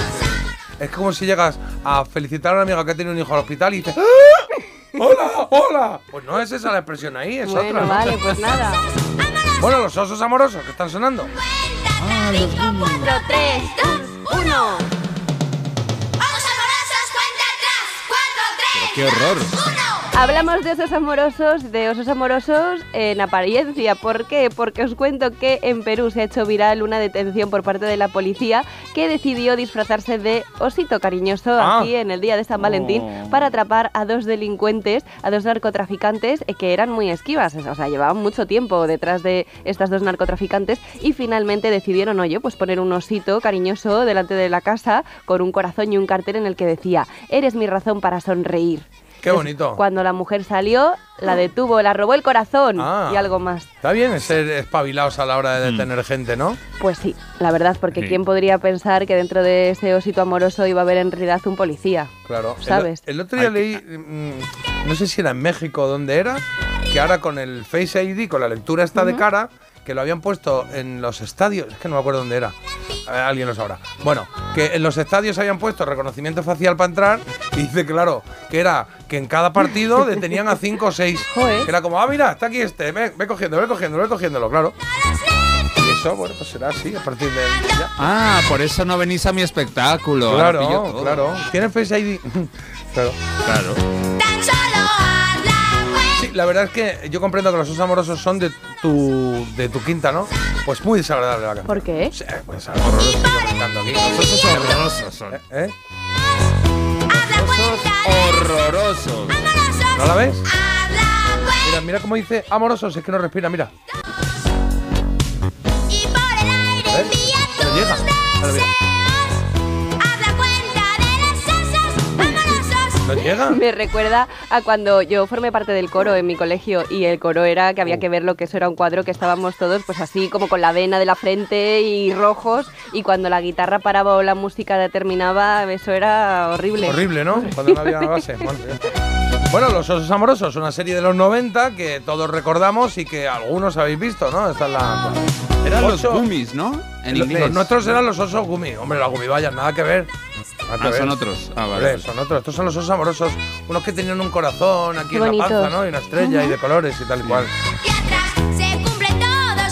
es 0.80 0.90
como 0.90 1.12
si 1.12 1.26
llegas 1.26 1.58
a 1.84 2.04
felicitar 2.04 2.52
a 2.52 2.56
una 2.56 2.62
amiga 2.62 2.84
que 2.84 2.90
ha 2.90 2.94
tenido 2.94 3.12
un 3.12 3.18
hijo 3.18 3.32
al 3.32 3.40
hospital 3.40 3.74
y 3.74 3.78
dices. 3.78 3.94
¡Ah! 3.96 4.55
¡Hola! 4.94 5.48
¡Hola! 5.50 6.00
Pues 6.10 6.24
no 6.24 6.40
es 6.40 6.52
esa 6.52 6.72
la 6.72 6.78
expresión 6.78 7.16
ahí, 7.16 7.38
es 7.38 7.50
bueno, 7.50 7.68
otra. 7.68 7.80
¿no? 7.82 7.88
vale, 7.88 8.18
pues 8.22 8.38
nada. 8.38 8.72
Bueno, 9.60 9.78
los 9.78 9.96
osos 9.96 10.20
amorosos 10.20 10.62
que 10.64 10.70
están 10.70 10.90
sonando. 10.90 11.26
4, 12.28 13.14
3, 13.28 13.62
2, 13.84 14.40
1. 14.44 14.78
¡Qué 18.94 19.04
horror! 19.04 19.75
Hablamos 20.18 20.64
de 20.64 20.72
osos 20.72 20.92
amorosos, 20.92 21.70
de 21.72 21.90
osos 21.90 22.08
amorosos 22.08 22.80
en 22.94 23.20
apariencia. 23.20 23.94
¿Por 23.94 24.26
qué? 24.26 24.48
Porque 24.54 24.82
os 24.82 24.94
cuento 24.94 25.30
que 25.30 25.58
en 25.62 25.82
Perú 25.84 26.10
se 26.10 26.22
ha 26.22 26.24
hecho 26.24 26.46
viral 26.46 26.82
una 26.82 26.98
detención 26.98 27.50
por 27.50 27.62
parte 27.62 27.84
de 27.84 27.98
la 27.98 28.08
policía 28.08 28.64
que 28.94 29.08
decidió 29.08 29.56
disfrazarse 29.56 30.16
de 30.16 30.42
osito 30.58 31.00
cariñoso 31.00 31.52
Ah. 31.60 31.80
aquí 31.80 31.94
en 31.96 32.10
el 32.10 32.22
día 32.22 32.36
de 32.38 32.44
San 32.44 32.62
Valentín 32.62 33.02
Oh. 33.02 33.28
para 33.30 33.46
atrapar 33.48 33.90
a 33.92 34.06
dos 34.06 34.24
delincuentes, 34.24 35.04
a 35.22 35.30
dos 35.30 35.44
narcotraficantes 35.44 36.44
eh, 36.46 36.54
que 36.54 36.72
eran 36.72 36.90
muy 36.90 37.10
esquivas, 37.10 37.54
o 37.54 37.74
sea, 37.74 37.88
llevaban 37.88 38.16
mucho 38.16 38.46
tiempo 38.46 38.86
detrás 38.86 39.22
de 39.22 39.46
estas 39.64 39.90
dos 39.90 40.00
narcotraficantes 40.00 40.80
y 41.02 41.12
finalmente 41.12 41.70
decidieron, 41.70 42.18
oye, 42.20 42.40
pues 42.40 42.56
poner 42.56 42.80
un 42.80 42.90
osito 42.92 43.42
cariñoso 43.42 44.06
delante 44.06 44.32
de 44.32 44.48
la 44.48 44.62
casa 44.62 45.04
con 45.26 45.42
un 45.42 45.52
corazón 45.52 45.92
y 45.92 45.98
un 45.98 46.06
cartel 46.06 46.36
en 46.36 46.46
el 46.46 46.56
que 46.56 46.64
decía, 46.64 47.06
eres 47.28 47.54
mi 47.54 47.66
razón 47.66 48.00
para 48.00 48.22
sonreír. 48.22 48.80
Qué 49.26 49.32
bonito. 49.32 49.74
Cuando 49.76 50.04
la 50.04 50.12
mujer 50.12 50.44
salió, 50.44 50.92
la 51.18 51.34
detuvo, 51.34 51.82
la 51.82 51.92
robó 51.92 52.14
el 52.14 52.22
corazón 52.22 52.76
Ah. 52.80 53.10
y 53.12 53.16
algo 53.16 53.40
más. 53.40 53.64
Está 53.74 53.90
bien 53.90 54.20
ser 54.20 54.48
espabilados 54.50 55.18
a 55.18 55.26
la 55.26 55.36
hora 55.36 55.58
de 55.58 55.72
detener 55.72 56.04
gente, 56.04 56.36
¿no? 56.36 56.56
Pues 56.80 56.98
sí, 56.98 57.16
la 57.40 57.50
verdad, 57.50 57.76
porque 57.80 58.02
Sí. 58.02 58.06
¿quién 58.08 58.24
podría 58.24 58.58
pensar 58.58 59.04
que 59.04 59.16
dentro 59.16 59.42
de 59.42 59.70
ese 59.70 59.94
osito 59.96 60.20
amoroso 60.22 60.64
iba 60.66 60.80
a 60.80 60.84
haber 60.84 60.98
en 60.98 61.10
realidad 61.10 61.40
un 61.46 61.56
policía? 61.56 62.06
Claro. 62.28 62.54
El- 62.58 62.64
¿Sabes? 62.64 63.02
El, 63.04 63.20
otro 63.20 63.40
día 63.40 63.50
leí, 63.50 63.76
mm, 63.76 64.88
no 64.88 64.94
sé 64.94 65.08
si 65.08 65.20
era 65.20 65.30
en 65.30 65.42
México 65.42 65.82
o 65.82 65.88
dónde 65.88 66.16
era, 66.18 66.36
que 66.92 67.00
ahora 67.00 67.20
con 67.20 67.38
el 67.40 67.64
Face 67.64 68.00
ID, 68.04 68.28
con 68.28 68.40
la 68.40 68.48
lectura 68.48 68.84
esta 68.84 69.04
de 69.04 69.10
Ujú. 69.12 69.18
cara, 69.18 69.48
que 69.86 69.94
lo 69.94 70.00
habían 70.00 70.20
puesto 70.20 70.66
en 70.74 71.00
los 71.00 71.20
estadios, 71.20 71.68
es 71.72 71.78
que 71.78 71.88
no 71.88 71.94
me 71.94 72.00
acuerdo 72.00 72.18
dónde 72.18 72.36
era, 72.36 72.52
A 73.06 73.12
ver, 73.12 73.20
alguien 73.20 73.46
lo 73.46 73.54
sabrá. 73.54 73.78
Bueno, 74.02 74.26
que 74.52 74.74
en 74.74 74.82
los 74.82 74.96
estadios 74.98 75.38
habían 75.38 75.60
puesto 75.60 75.84
reconocimiento 75.84 76.42
facial 76.42 76.76
para 76.76 76.88
entrar 76.88 77.20
y 77.52 77.62
dice, 77.62 77.86
claro, 77.86 78.24
que 78.50 78.58
era 78.58 78.88
que 79.08 79.16
en 79.16 79.26
cada 79.26 79.52
partido 79.52 80.04
detenían 80.04 80.48
a 80.48 80.56
cinco 80.56 80.86
o 80.86 80.92
seis. 80.92 81.20
Que 81.36 81.70
era 81.70 81.80
como, 81.80 82.00
ah, 82.00 82.06
mira, 82.08 82.32
está 82.32 82.46
aquí 82.46 82.60
este, 82.60 82.90
ve, 82.90 83.12
ve 83.16 83.26
cogiendo, 83.28 83.60
ve 83.60 83.68
cogiendo, 83.68 83.96
ve 83.98 84.08
cogiéndolo, 84.08 84.50
claro. 84.50 84.72
Y 85.76 85.90
eso, 86.00 86.16
bueno, 86.16 86.34
pues 86.36 86.50
será 86.50 86.70
así 86.70 86.94
a 86.96 87.04
partir 87.04 87.30
de 87.30 87.40
ya. 87.78 87.88
Ah, 87.96 88.40
por 88.48 88.60
eso 88.60 88.84
no 88.84 88.98
venís 88.98 89.24
a 89.26 89.32
mi 89.32 89.42
espectáculo. 89.42 90.32
Claro, 90.36 90.96
claro. 91.00 91.34
¿Tienes 91.52 91.72
Face 91.72 91.96
ID? 91.96 92.18
claro. 92.92 93.12
Claro. 93.44 93.74
La 96.36 96.44
verdad 96.44 96.64
es 96.64 96.70
que 96.70 97.08
yo 97.08 97.18
comprendo 97.18 97.50
que 97.50 97.56
los 97.56 97.66
osos 97.66 97.80
amorosos 97.80 98.20
son 98.20 98.38
de 98.38 98.52
tu, 98.82 99.46
de 99.56 99.70
tu 99.70 99.82
quinta, 99.82 100.12
¿no? 100.12 100.28
Pues 100.66 100.84
muy 100.84 100.98
desagradable 100.98 101.46
la 101.46 101.54
canción. 101.54 101.66
¿Por 101.66 101.82
qué? 101.82 102.10
Sí, 102.12 102.24
pues 102.44 102.68
horroroso 102.68 103.22
yo 103.22 103.46
cantando 103.46 103.80
aquí. 103.80 103.92
Los 103.94 104.18
osos 104.18 104.44
horrorosos 104.44 105.14
son. 105.14 105.34
¿Eh? 105.34 105.40
¿Eh? 105.50 105.70
Horrorosos. 108.28 109.28
¿No 109.96 110.06
la 110.06 110.14
ves? 110.14 110.36
Mira, 111.68 111.80
mira 111.80 112.00
cómo 112.00 112.16
dice 112.16 112.44
amorosos, 112.50 112.94
es 112.94 113.02
que 113.02 113.10
no 113.10 113.16
respira, 113.16 113.48
mira. 113.48 113.70
¿Ves? 116.84 117.32
No 117.64 117.74
llega. 117.74 117.96
Ahora 118.42 118.52
mira. 118.52 118.95
¿No 123.06 123.14
llega? 123.22 123.50
Me 123.50 123.72
recuerda 123.72 124.28
a 124.50 124.62
cuando 124.62 125.02
yo 125.02 125.26
formé 125.26 125.52
parte 125.52 125.72
del 125.72 125.90
coro 125.90 126.14
en 126.14 126.26
mi 126.26 126.36
colegio 126.36 126.84
y 126.90 127.04
el 127.04 127.18
coro 127.18 127.44
era 127.44 127.72
que 127.74 127.80
Uh. 127.80 127.82
había 127.82 127.98
que 128.00 128.08
ver 128.08 128.24
lo 128.24 128.34
que 128.34 128.44
eso 128.44 128.56
era 128.56 128.68
un 128.68 128.74
cuadro 128.76 129.04
que 129.04 129.10
estábamos 129.10 129.56
todos 129.56 129.82
pues 129.86 130.00
así 130.00 130.28
como 130.28 130.48
con 130.48 130.60
la 130.60 130.72
vena 130.72 130.98
de 130.98 131.06
la 131.06 131.14
frente 131.14 131.80
y 131.82 132.12
rojos 132.12 132.66
y 132.92 133.02
cuando 133.02 133.28
la 133.28 133.40
guitarra 133.40 133.78
paraba 133.78 134.16
o 134.16 134.22
la 134.22 134.34
música 134.34 134.88
terminaba 134.88 135.70
eso 135.72 135.92
era 135.92 136.48
horrible. 136.52 136.88
Horrible, 136.88 137.24
¿no? 137.24 137.42
Cuando 137.54 137.74
no 137.74 137.80
había 137.80 138.00
base. 138.00 138.36
Bueno, 139.52 139.68
Los 139.70 139.88
Osos 139.88 140.10
Amorosos, 140.10 140.56
una 140.56 140.72
serie 140.72 140.94
de 140.96 141.00
los 141.00 141.14
90 141.14 141.76
que 141.76 142.00
todos 142.04 142.28
recordamos 142.28 142.98
y 142.98 143.04
que 143.04 143.28
algunos 143.28 143.76
habéis 143.76 143.98
visto, 143.98 144.28
¿no? 144.32 144.50
Esta 144.50 144.66
es 144.66 144.72
la. 144.72 145.12
Eran 145.64 145.82
los 145.84 146.04
gummies, 146.04 146.52
¿no? 146.52 146.78
En 147.04 147.16
inglés. 147.16 147.40
Los 147.42 147.50
nuestros 147.52 147.86
eran 147.86 148.04
los 148.04 148.18
osos 148.18 148.44
gumi. 148.44 148.74
Hombre, 148.74 148.98
los 148.98 149.08
gumi 149.08 149.28
vaya, 149.28 149.52
nada 149.52 149.72
que 149.72 149.84
ver. 149.84 150.06
Ah, 150.70 150.90
son 150.96 151.10
otros. 151.10 151.52
Ah, 151.56 151.66
vale. 151.66 151.74
Hombre, 151.94 151.98
son 152.02 152.18
otros. 152.18 152.38
Estos 152.40 152.54
son 152.54 152.64
los 152.66 152.76
osos 152.76 152.90
amorosos. 152.90 153.32
Unos 153.68 153.82
que 153.82 153.92
tenían 153.92 154.20
un 154.20 154.30
corazón 154.30 154.98
aquí 154.98 155.10
Qué 155.10 155.16
en 155.16 155.22
la 155.22 155.44
panza, 155.44 155.58
bonitos. 155.60 155.72
¿no? 155.72 155.84
Y 155.86 155.88
una 155.88 155.98
estrella 155.98 156.44
y 156.44 156.48
de 156.48 156.56
colores 156.58 156.96
y 157.00 157.04
tal 157.08 157.20
y 157.20 157.22
cual. 157.22 157.46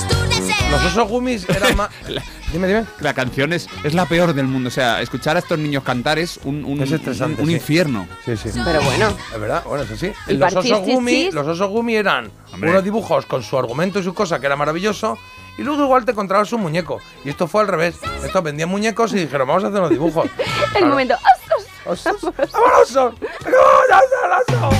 Tus 0.09 0.29
deseos. 0.29 0.71
Los 0.71 0.85
osos 0.87 1.09
gumis 1.09 1.49
eran 1.49 1.77
más. 1.77 1.91
Dime, 2.53 2.69
dime. 2.69 2.85
La 3.01 3.15
canción 3.15 3.53
es, 3.53 3.67
es 3.83 3.95
la 3.95 4.07
peor 4.07 4.33
del 4.33 4.47
mundo. 4.47 4.69
O 4.69 4.71
sea, 4.71 5.01
escuchar 5.03 5.35
a 5.35 5.41
estos 5.41 5.59
niños 5.59 5.83
cantar 5.83 6.21
es 6.21 6.39
un, 6.45 6.65
un, 6.65 6.81
Es 6.81 6.93
estresante, 6.93 7.43
un 7.43 7.49
sí. 7.49 7.55
infierno. 7.55 8.07
Sí, 8.25 8.37
sí. 8.37 8.51
Pero 8.65 8.81
bueno. 8.83 9.09
Es 9.35 9.41
verdad, 9.41 9.65
bueno, 9.67 9.83
eso 9.83 9.97
sí. 9.97 10.13
Los 10.29 10.55
osos, 10.55 10.79
gumi, 10.83 11.33
los 11.33 11.49
osos 11.49 11.69
gumi 11.69 11.97
eran 11.97 12.31
Hombre. 12.53 12.71
unos 12.71 12.85
dibujos 12.85 13.27
con 13.27 13.43
su 13.43 13.59
argumento 13.59 13.99
y 13.99 14.05
su 14.05 14.15
cosa, 14.15 14.39
que 14.39 14.47
era 14.47 14.55
maravilloso. 14.55 15.19
Y 15.57 15.63
luego 15.63 15.85
igual 15.85 16.05
te 16.05 16.13
encontrabas 16.13 16.53
un 16.53 16.63
muñeco. 16.63 17.01
Y 17.25 17.31
esto 17.31 17.47
fue 17.47 17.63
al 17.63 17.69
revés. 17.69 17.99
Estos 18.25 18.43
vendían 18.43 18.69
muñecos 18.69 19.13
y 19.13 19.21
dijeron, 19.21 19.47
vamos 19.47 19.65
a 19.65 19.69
hacer 19.69 19.79
unos 19.79 19.91
dibujos. 19.91 20.27
El 20.37 20.71
Claro. 20.71 20.87
momento. 20.89 21.15
¡Osos! 21.87 22.17
¡Amorosos! 22.53 23.15
¡Amorosos! 23.45 24.75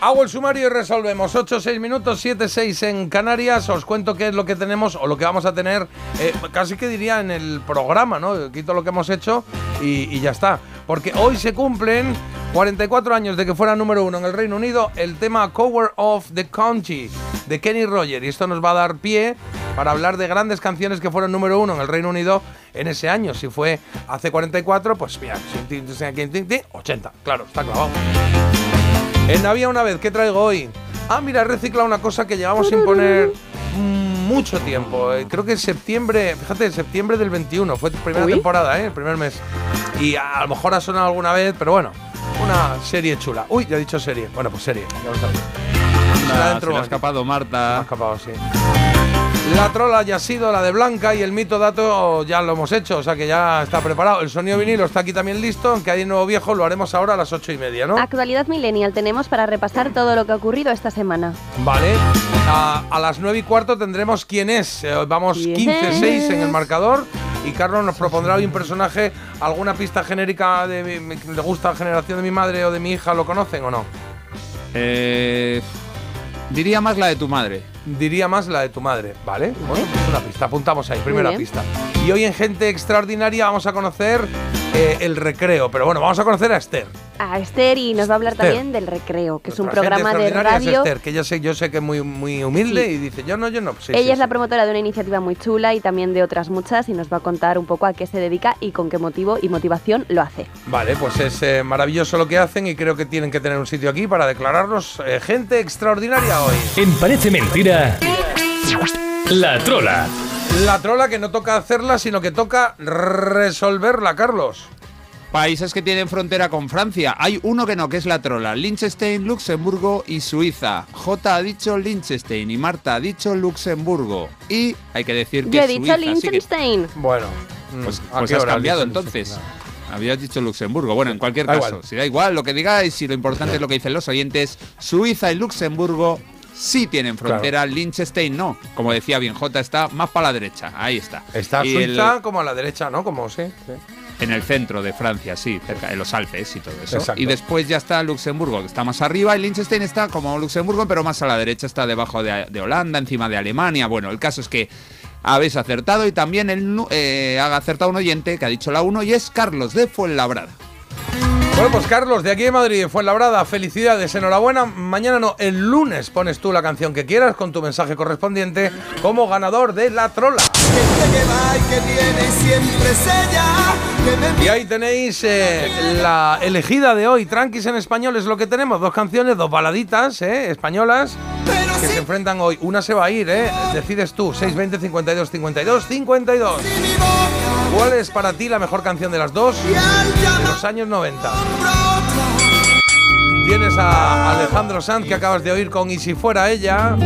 Hago 0.00 0.22
el 0.22 0.28
sumario 0.28 0.66
y 0.66 0.70
resolvemos. 0.70 1.34
8, 1.34 1.60
6 1.60 1.80
minutos, 1.80 2.20
7, 2.20 2.48
6 2.48 2.82
en 2.84 3.08
Canarias. 3.10 3.68
Os 3.68 3.84
cuento 3.84 4.14
qué 4.14 4.28
es 4.28 4.34
lo 4.34 4.44
que 4.44 4.54
tenemos 4.54 4.94
o 4.94 5.08
lo 5.08 5.16
que 5.16 5.24
vamos 5.24 5.44
a 5.44 5.52
tener, 5.52 5.88
eh, 6.20 6.32
casi 6.52 6.76
que 6.76 6.86
diría 6.86 7.18
en 7.20 7.32
el 7.32 7.60
programa, 7.66 8.20
¿no? 8.20 8.52
Quito 8.52 8.74
lo 8.74 8.84
que 8.84 8.90
hemos 8.90 9.10
hecho 9.10 9.42
y, 9.82 10.04
y 10.16 10.20
ya 10.20 10.30
está. 10.30 10.60
Porque 10.88 11.12
hoy 11.14 11.36
se 11.36 11.52
cumplen 11.52 12.14
44 12.54 13.14
años 13.14 13.36
de 13.36 13.44
que 13.44 13.54
fuera 13.54 13.76
número 13.76 14.04
uno 14.04 14.16
en 14.16 14.24
el 14.24 14.32
Reino 14.32 14.56
Unido 14.56 14.90
el 14.96 15.16
tema 15.16 15.52
Cover 15.52 15.90
of 15.96 16.30
the 16.32 16.48
Country 16.48 17.10
de 17.46 17.60
Kenny 17.60 17.84
Roger. 17.84 18.24
Y 18.24 18.28
esto 18.28 18.46
nos 18.46 18.64
va 18.64 18.70
a 18.70 18.74
dar 18.74 18.96
pie 18.96 19.36
para 19.76 19.90
hablar 19.90 20.16
de 20.16 20.26
grandes 20.26 20.62
canciones 20.62 20.98
que 20.98 21.10
fueron 21.10 21.30
número 21.30 21.60
uno 21.60 21.74
en 21.74 21.82
el 21.82 21.88
Reino 21.88 22.08
Unido 22.08 22.40
en 22.72 22.88
ese 22.88 23.10
año. 23.10 23.34
Si 23.34 23.48
fue 23.48 23.78
hace 24.08 24.30
44, 24.30 24.96
pues 24.96 25.20
mira, 25.20 25.36
80. 26.72 27.12
Claro, 27.22 27.44
está 27.44 27.64
clavado. 27.64 27.90
En 29.28 29.44
Había 29.44 29.68
una 29.68 29.82
vez, 29.82 29.98
¿qué 29.98 30.10
traigo 30.10 30.42
hoy? 30.42 30.70
Ah, 31.10 31.20
mira, 31.20 31.42
he 31.42 31.44
reciclado 31.44 31.84
una 31.84 31.98
cosa 31.98 32.26
que 32.26 32.38
llevamos 32.38 32.70
sin 32.70 32.82
poner 32.82 33.34
mucho 34.28 34.60
tiempo. 34.60 35.12
Eh, 35.14 35.26
Creo 35.28 35.44
que 35.44 35.52
en 35.52 35.58
septiembre, 35.58 36.36
fíjate, 36.36 36.70
septiembre 36.70 37.16
del 37.16 37.30
21, 37.30 37.76
fue 37.76 37.90
primera 37.90 38.26
Uy. 38.26 38.32
temporada, 38.34 38.78
¿eh? 38.78 38.86
El 38.86 38.92
primer 38.92 39.16
mes. 39.16 39.40
Y 40.00 40.14
a, 40.16 40.42
lo 40.42 40.48
mejor 40.48 40.74
ha 40.74 40.80
sonado 40.80 41.06
alguna 41.06 41.32
vez, 41.32 41.54
pero 41.58 41.72
bueno, 41.72 41.90
una 42.42 42.76
serie 42.84 43.18
chula. 43.18 43.46
Uy, 43.48 43.66
ya 43.66 43.76
he 43.76 43.80
dicho 43.80 43.98
serie. 43.98 44.28
Bueno, 44.34 44.50
pues 44.50 44.62
serie, 44.62 44.84
ya 45.02 45.10
lo 45.10 45.16
sabéis. 45.16 45.77
Dentro 46.32 46.70
se 46.70 46.74
le 46.74 46.78
ha 46.78 46.82
escapado 46.82 47.24
Me 47.24 47.30
ha 47.30 47.38
Marta. 47.38 47.80
escapado, 47.82 48.18
sí. 48.18 48.30
La 49.56 49.70
trola 49.72 50.02
ya 50.02 50.16
ha 50.16 50.18
sido 50.18 50.52
la 50.52 50.60
de 50.60 50.70
Blanca 50.72 51.14
y 51.14 51.22
el 51.22 51.32
mito 51.32 51.58
dato 51.58 52.22
ya 52.24 52.42
lo 52.42 52.52
hemos 52.52 52.70
hecho, 52.70 52.98
o 52.98 53.02
sea 53.02 53.16
que 53.16 53.26
ya 53.26 53.62
está 53.62 53.80
preparado. 53.80 54.20
El 54.20 54.28
sonido 54.28 54.58
vinilo 54.58 54.84
está 54.84 55.00
aquí 55.00 55.14
también 55.14 55.40
listo, 55.40 55.70
aunque 55.70 55.90
hay 55.90 56.04
nuevo 56.04 56.26
viejo, 56.26 56.54
lo 56.54 56.66
haremos 56.66 56.94
ahora 56.94 57.14
a 57.14 57.16
las 57.16 57.32
ocho 57.32 57.50
y 57.50 57.56
media, 57.56 57.86
¿no? 57.86 57.96
Actualidad 57.98 58.46
Millennial 58.46 58.92
tenemos 58.92 59.26
para 59.28 59.46
repasar 59.46 59.90
todo 59.94 60.14
lo 60.16 60.26
que 60.26 60.32
ha 60.32 60.36
ocurrido 60.36 60.70
esta 60.70 60.90
semana. 60.90 61.32
Vale. 61.64 61.94
A, 62.50 62.82
a 62.90 62.98
las 63.00 63.18
9 63.20 63.38
y 63.38 63.42
cuarto 63.42 63.78
tendremos 63.78 64.26
quién 64.26 64.50
es. 64.50 64.84
Eh, 64.84 64.94
vamos 65.06 65.38
¿Quién 65.38 65.56
15-6 65.70 66.30
en 66.34 66.40
el 66.42 66.48
marcador. 66.50 67.06
Y 67.46 67.52
Carlos 67.52 67.82
nos 67.84 67.96
propondrá 67.96 68.34
hoy 68.34 68.44
un 68.44 68.52
personaje, 68.52 69.12
alguna 69.40 69.72
pista 69.72 70.04
genérica 70.04 70.66
de 70.66 71.00
mi- 71.00 71.16
le 71.16 71.40
gusta 71.40 71.70
la 71.70 71.76
generación 71.76 72.18
de 72.18 72.22
mi 72.22 72.30
madre 72.30 72.66
o 72.66 72.70
de 72.70 72.80
mi 72.80 72.92
hija, 72.92 73.14
¿lo 73.14 73.24
conocen 73.24 73.64
o 73.64 73.70
no? 73.70 73.84
Eh, 74.74 75.62
diría 76.50 76.80
más 76.80 76.98
la 76.98 77.06
de 77.06 77.16
tu 77.16 77.28
madre. 77.28 77.62
Diría 77.84 78.28
más 78.28 78.48
la 78.48 78.60
de 78.60 78.68
tu 78.68 78.80
madre, 78.80 79.14
¿vale? 79.24 79.52
Bueno, 79.68 79.86
pues 79.92 80.08
una 80.08 80.20
pista, 80.20 80.44
apuntamos 80.46 80.90
ahí, 80.90 81.00
primera 81.00 81.36
pista. 81.36 81.62
Y 82.06 82.10
hoy 82.10 82.24
en 82.24 82.34
Gente 82.34 82.68
Extraordinaria 82.68 83.46
vamos 83.46 83.66
a 83.66 83.72
conocer 83.72 84.26
eh, 84.74 84.98
el 85.00 85.16
recreo, 85.16 85.70
pero 85.70 85.84
bueno, 85.86 86.00
vamos 86.00 86.18
a 86.18 86.24
conocer 86.24 86.52
a 86.52 86.56
Esther. 86.56 86.86
A 87.18 87.38
Esther 87.40 87.78
y 87.78 87.94
nos 87.94 88.08
va 88.08 88.12
a 88.12 88.16
hablar 88.16 88.34
Esther. 88.34 88.46
también 88.52 88.72
del 88.72 88.86
Recreo, 88.86 89.40
que 89.40 89.50
es 89.50 89.58
un 89.58 89.68
programa 89.68 90.14
de 90.14 90.28
extraordinaria 90.28 90.50
es 90.58 90.64
radio. 90.64 90.78
Esther, 90.84 91.00
que 91.00 91.12
yo 91.12 91.24
sé, 91.24 91.40
yo 91.40 91.52
sé 91.54 91.70
que 91.70 91.78
es 91.78 91.82
muy, 91.82 92.00
muy 92.02 92.44
humilde 92.44 92.84
Sí. 92.86 92.92
y 92.92 92.98
dice, 92.98 93.24
yo 93.26 93.36
no, 93.36 93.48
yo 93.48 93.60
no. 93.60 93.74
Sí, 93.80 93.92
Ella 93.92 94.02
sí, 94.04 94.10
es 94.12 94.18
la 94.18 94.28
promotora 94.28 94.64
de 94.64 94.70
una 94.70 94.78
iniciativa 94.78 95.18
muy 95.18 95.34
chula 95.34 95.74
y 95.74 95.80
también 95.80 96.14
de 96.14 96.22
otras 96.22 96.48
muchas 96.48 96.88
y 96.88 96.92
nos 96.92 97.12
va 97.12 97.16
a 97.16 97.20
contar 97.20 97.58
un 97.58 97.66
poco 97.66 97.86
a 97.86 97.92
qué 97.92 98.06
se 98.06 98.18
dedica 98.20 98.56
y 98.60 98.70
con 98.70 98.88
qué 98.88 98.98
motivo 98.98 99.36
y 99.42 99.48
motivación 99.48 100.04
lo 100.08 100.22
hace. 100.22 100.46
Vale, 100.66 100.94
pues 100.96 101.18
es 101.18 101.42
eh, 101.42 101.62
maravilloso 101.64 102.16
lo 102.18 102.28
que 102.28 102.38
hacen 102.38 102.66
y 102.68 102.76
creo 102.76 102.94
que 102.94 103.04
tienen 103.06 103.30
que 103.32 103.40
tener 103.40 103.58
un 103.58 103.66
sitio 103.66 103.90
aquí 103.90 104.06
para 104.06 104.26
declararnos 104.26 105.02
eh, 105.04 105.18
gente 105.20 105.58
extraordinaria 105.58 106.40
hoy. 106.42 106.54
En 106.76 106.92
Parece 106.98 107.30
Mentira, 107.32 107.98
La 109.30 109.58
Trola. 109.58 110.06
La 110.64 110.80
trola 110.80 111.08
que 111.08 111.18
no 111.18 111.30
toca 111.30 111.56
hacerla, 111.56 111.98
sino 111.98 112.20
que 112.20 112.30
toca 112.30 112.74
resolverla, 112.78 114.16
Carlos. 114.16 114.64
Países 115.30 115.72
que 115.74 115.82
tienen 115.82 116.08
frontera 116.08 116.48
con 116.48 116.68
Francia. 116.68 117.14
Hay 117.18 117.38
uno 117.42 117.66
que 117.66 117.76
no, 117.76 117.88
que 117.88 117.98
es 117.98 118.06
la 118.06 118.20
trola. 118.20 118.56
Liechtenstein, 118.56 119.24
Luxemburgo 119.26 120.02
y 120.06 120.20
Suiza. 120.20 120.86
J 120.92 121.34
ha 121.36 121.42
dicho 121.42 121.76
Liechtenstein 121.78 122.50
y 122.50 122.56
Marta 122.56 122.96
ha 122.96 123.00
dicho 123.00 123.34
Luxemburgo. 123.34 124.28
Y 124.48 124.74
hay 124.94 125.04
que 125.04 125.14
decir 125.14 125.44
que 125.48 125.56
Yo 125.58 125.62
he 125.62 125.66
dicho 125.68 125.84
que- 125.84 125.98
Liechtenstein. 125.98 126.86
Bueno, 126.96 127.26
Pues, 127.84 128.00
¿a 128.12 128.18
pues 128.20 128.32
has 128.32 128.42
hora 128.42 128.54
cambiado 128.54 128.82
entonces. 128.82 129.38
Habías 129.92 130.20
dicho 130.20 130.40
Luxemburgo. 130.40 130.94
Bueno, 130.94 131.10
en 131.12 131.18
cualquier 131.18 131.46
Da 131.46 131.54
caso, 131.54 131.68
igual. 131.68 131.84
si 131.84 131.96
da 131.96 132.04
igual 132.04 132.34
lo 132.34 132.42
que 132.42 132.52
digáis, 132.54 132.94
si 132.94 133.06
lo 133.06 133.14
importante 133.14 133.54
es 133.54 133.60
lo 133.60 133.68
que 133.68 133.74
dicen 133.74 133.92
los 133.92 134.08
oyentes, 134.08 134.58
Suiza 134.78 135.30
y 135.30 135.34
Luxemburgo 135.36 136.18
sí 136.58 136.86
tienen 136.86 137.16
frontera, 137.16 137.64
Liechtenstein 137.66 138.36
no. 138.36 138.58
Como 138.74 138.92
decía 138.92 139.18
bien, 139.18 139.34
J 139.34 139.60
está 139.60 139.88
más 139.88 140.10
para 140.10 140.28
la 140.28 140.32
derecha. 140.32 140.72
Ahí 140.76 140.96
está. 140.98 141.22
Está 141.32 141.64
Y 141.64 141.76
el- 141.76 141.90
Suiza 141.94 142.20
como 142.22 142.40
a 142.40 142.44
la 142.44 142.54
derecha, 142.54 142.90
¿no? 142.90 143.04
Como 143.04 143.28
sí. 143.28 143.44
sí. 143.66 143.72
en 144.20 144.32
el 144.32 144.42
centro 144.42 144.82
de 144.82 144.92
Francia, 144.92 145.36
sí, 145.36 145.60
cerca 145.64 145.88
de 145.88 145.96
los 145.96 146.12
Alpes 146.12 146.56
y 146.56 146.60
todo 146.60 146.74
eso. 146.82 146.96
Exacto. 146.98 147.22
Y 147.22 147.26
después 147.26 147.68
ya 147.68 147.76
está 147.76 148.02
Luxemburgo, 148.02 148.60
que 148.60 148.66
está 148.66 148.82
más 148.82 149.00
arriba, 149.00 149.36
y 149.36 149.40
Liechtenstein 149.40 149.82
está 149.82 150.08
como 150.08 150.36
Luxemburgo, 150.38 150.86
pero 150.88 151.04
más 151.04 151.22
a 151.22 151.26
la 151.26 151.38
derecha, 151.38 151.66
está 151.66 151.86
debajo 151.86 152.22
de, 152.24 152.46
de 152.50 152.60
Holanda, 152.60 152.98
encima 152.98 153.28
de 153.28 153.36
Alemania. 153.36 153.86
Bueno, 153.86 154.10
el 154.10 154.18
caso 154.18 154.40
es 154.40 154.48
que 154.48 154.68
habéis 155.22 155.54
acertado 155.56 156.04
y 156.06 156.10
también 156.12 156.50
el, 156.50 156.80
eh, 156.90 157.38
ha 157.40 157.56
acertado 157.56 157.90
un 157.92 157.96
oyente 157.96 158.38
que 158.38 158.44
ha 158.44 158.48
dicho 158.48 158.72
la 158.72 158.82
1 158.82 159.04
y 159.04 159.12
es 159.12 159.30
Carlos 159.30 159.72
de 159.74 159.86
Fuenlabrada. 159.86 160.50
Bueno, 161.58 161.72
pues 161.72 161.88
Carlos, 161.88 162.22
de 162.22 162.30
aquí 162.30 162.44
de 162.44 162.52
Madrid, 162.52 162.82
de 162.82 162.88
Fuenlabrada, 162.88 163.44
felicidades, 163.44 164.14
enhorabuena. 164.14 164.64
Mañana 164.64 165.18
no, 165.18 165.34
el 165.40 165.58
lunes 165.58 166.08
pones 166.08 166.38
tú 166.38 166.52
la 166.52 166.62
canción 166.62 166.94
que 166.94 167.04
quieras 167.04 167.34
con 167.34 167.50
tu 167.50 167.60
mensaje 167.60 167.96
correspondiente 167.96 168.70
como 169.02 169.26
ganador 169.26 169.74
de 169.74 169.90
la 169.90 170.08
trola. 170.10 170.40
Y 174.42 174.48
ahí 174.48 174.64
tenéis 174.64 175.22
eh, 175.24 175.68
la 176.00 176.38
elegida 176.40 176.94
de 176.94 177.06
hoy, 177.06 177.26
Tranquis 177.26 177.66
en 177.66 177.76
español 177.76 178.16
es 178.16 178.24
lo 178.24 178.36
que 178.36 178.46
tenemos, 178.46 178.80
dos 178.80 178.92
canciones, 178.92 179.36
dos 179.36 179.50
baladitas 179.50 180.22
eh, 180.22 180.50
españolas 180.50 181.16
que 181.80 181.86
se 181.86 181.98
enfrentan 181.98 182.40
hoy. 182.40 182.58
Una 182.62 182.80
se 182.80 182.94
va 182.94 183.06
a 183.06 183.10
ir, 183.10 183.28
¿eh? 183.28 183.50
decides 183.74 184.14
tú, 184.14 184.32
620 184.32 184.78
52 184.78 185.30
52 185.30 185.84
52. 185.84 186.62
¿Cuál 187.76 187.92
es 187.92 188.10
para 188.10 188.32
ti 188.32 188.48
la 188.48 188.58
mejor 188.58 188.82
canción 188.82 189.12
de 189.12 189.18
las 189.18 189.32
dos 189.32 189.56
de 189.62 190.48
los 190.48 190.64
años 190.64 190.88
90? 190.88 191.32
Tienes 193.46 193.76
a 193.78 194.38
Alejandro 194.38 194.80
Sanz 194.80 195.06
que 195.06 195.14
acabas 195.14 195.42
de 195.44 195.52
oír 195.52 195.70
con 195.70 195.90
Y 195.90 195.98
si 195.98 196.14
fuera 196.14 196.50
ella. 196.50 196.96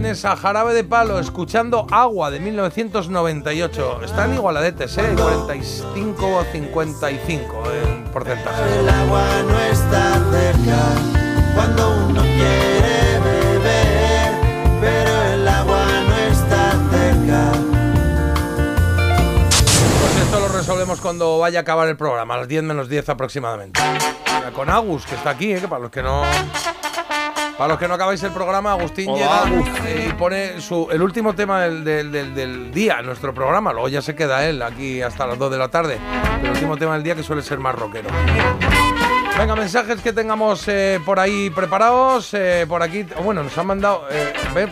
Tienes 0.00 0.24
a 0.24 0.36
Jarabe 0.36 0.74
de 0.74 0.84
Palo 0.84 1.18
escuchando 1.18 1.84
Agua 1.90 2.30
de 2.30 2.38
1998. 2.38 4.02
Están 4.04 4.32
igualadetes, 4.32 4.96
¿eh? 4.96 5.12
45 5.20 6.36
o 6.36 6.44
55 6.44 7.62
en 7.72 8.04
porcentaje. 8.04 8.78
El 8.78 8.88
agua 8.88 9.24
no 9.42 9.58
está 9.58 10.12
cerca 10.30 10.78
cuando 11.52 12.06
uno 12.06 12.22
quiere 12.22 13.18
beber, 13.24 14.34
pero 14.80 15.22
el 15.34 15.48
agua 15.48 15.84
no 16.06 16.16
está 16.16 16.70
cerca. 16.92 17.52
Pues 20.00 20.16
esto 20.22 20.38
lo 20.38 20.46
resolvemos 20.46 21.00
cuando 21.00 21.40
vaya 21.40 21.58
a 21.58 21.62
acabar 21.62 21.88
el 21.88 21.96
programa, 21.96 22.34
a 22.34 22.38
las 22.38 22.46
10 22.46 22.62
menos 22.62 22.88
10 22.88 23.08
aproximadamente. 23.08 23.80
Con 24.54 24.70
Agus, 24.70 25.06
que 25.06 25.16
está 25.16 25.30
aquí, 25.30 25.52
¿eh? 25.52 25.60
que 25.60 25.66
para 25.66 25.82
los 25.82 25.90
que 25.90 26.04
no. 26.04 26.22
Para 27.58 27.70
los 27.70 27.78
que 27.80 27.88
no 27.88 27.94
acabáis 27.94 28.22
el 28.22 28.30
programa, 28.30 28.70
Agustín 28.70 29.08
Hola, 29.10 29.44
llega 29.46 29.88
eh, 29.88 30.06
y 30.10 30.12
pone 30.12 30.60
su, 30.60 30.88
el 30.92 31.02
último 31.02 31.34
tema 31.34 31.60
del, 31.62 31.82
del- 31.82 32.12
del- 32.12 32.32
del 32.34 32.70
día 32.72 32.98
en 33.00 33.06
nuestro 33.06 33.34
programa. 33.34 33.72
Luego 33.72 33.88
ya 33.88 34.00
se 34.00 34.14
queda 34.14 34.46
él 34.48 34.62
aquí 34.62 35.02
hasta 35.02 35.26
las 35.26 35.36
2 35.38 35.50
de 35.50 35.58
la 35.58 35.68
tarde. 35.68 35.98
El 36.40 36.50
último 36.50 36.76
tema 36.76 36.94
del 36.94 37.02
día 37.02 37.16
que 37.16 37.24
suele 37.24 37.42
ser 37.42 37.58
más 37.58 37.74
rockero. 37.74 38.10
Venga, 39.38 39.54
mensajes 39.54 40.00
que 40.00 40.12
tengamos 40.12 40.66
eh, 40.66 40.98
por 41.06 41.20
ahí 41.20 41.48
preparados. 41.50 42.34
eh, 42.34 42.66
por 42.68 42.82
aquí, 42.82 43.04
bueno, 43.22 43.44
nos 43.44 43.56
han 43.56 43.68
mandado. 43.68 44.02
eh, 44.10 44.32
ve, 44.52 44.68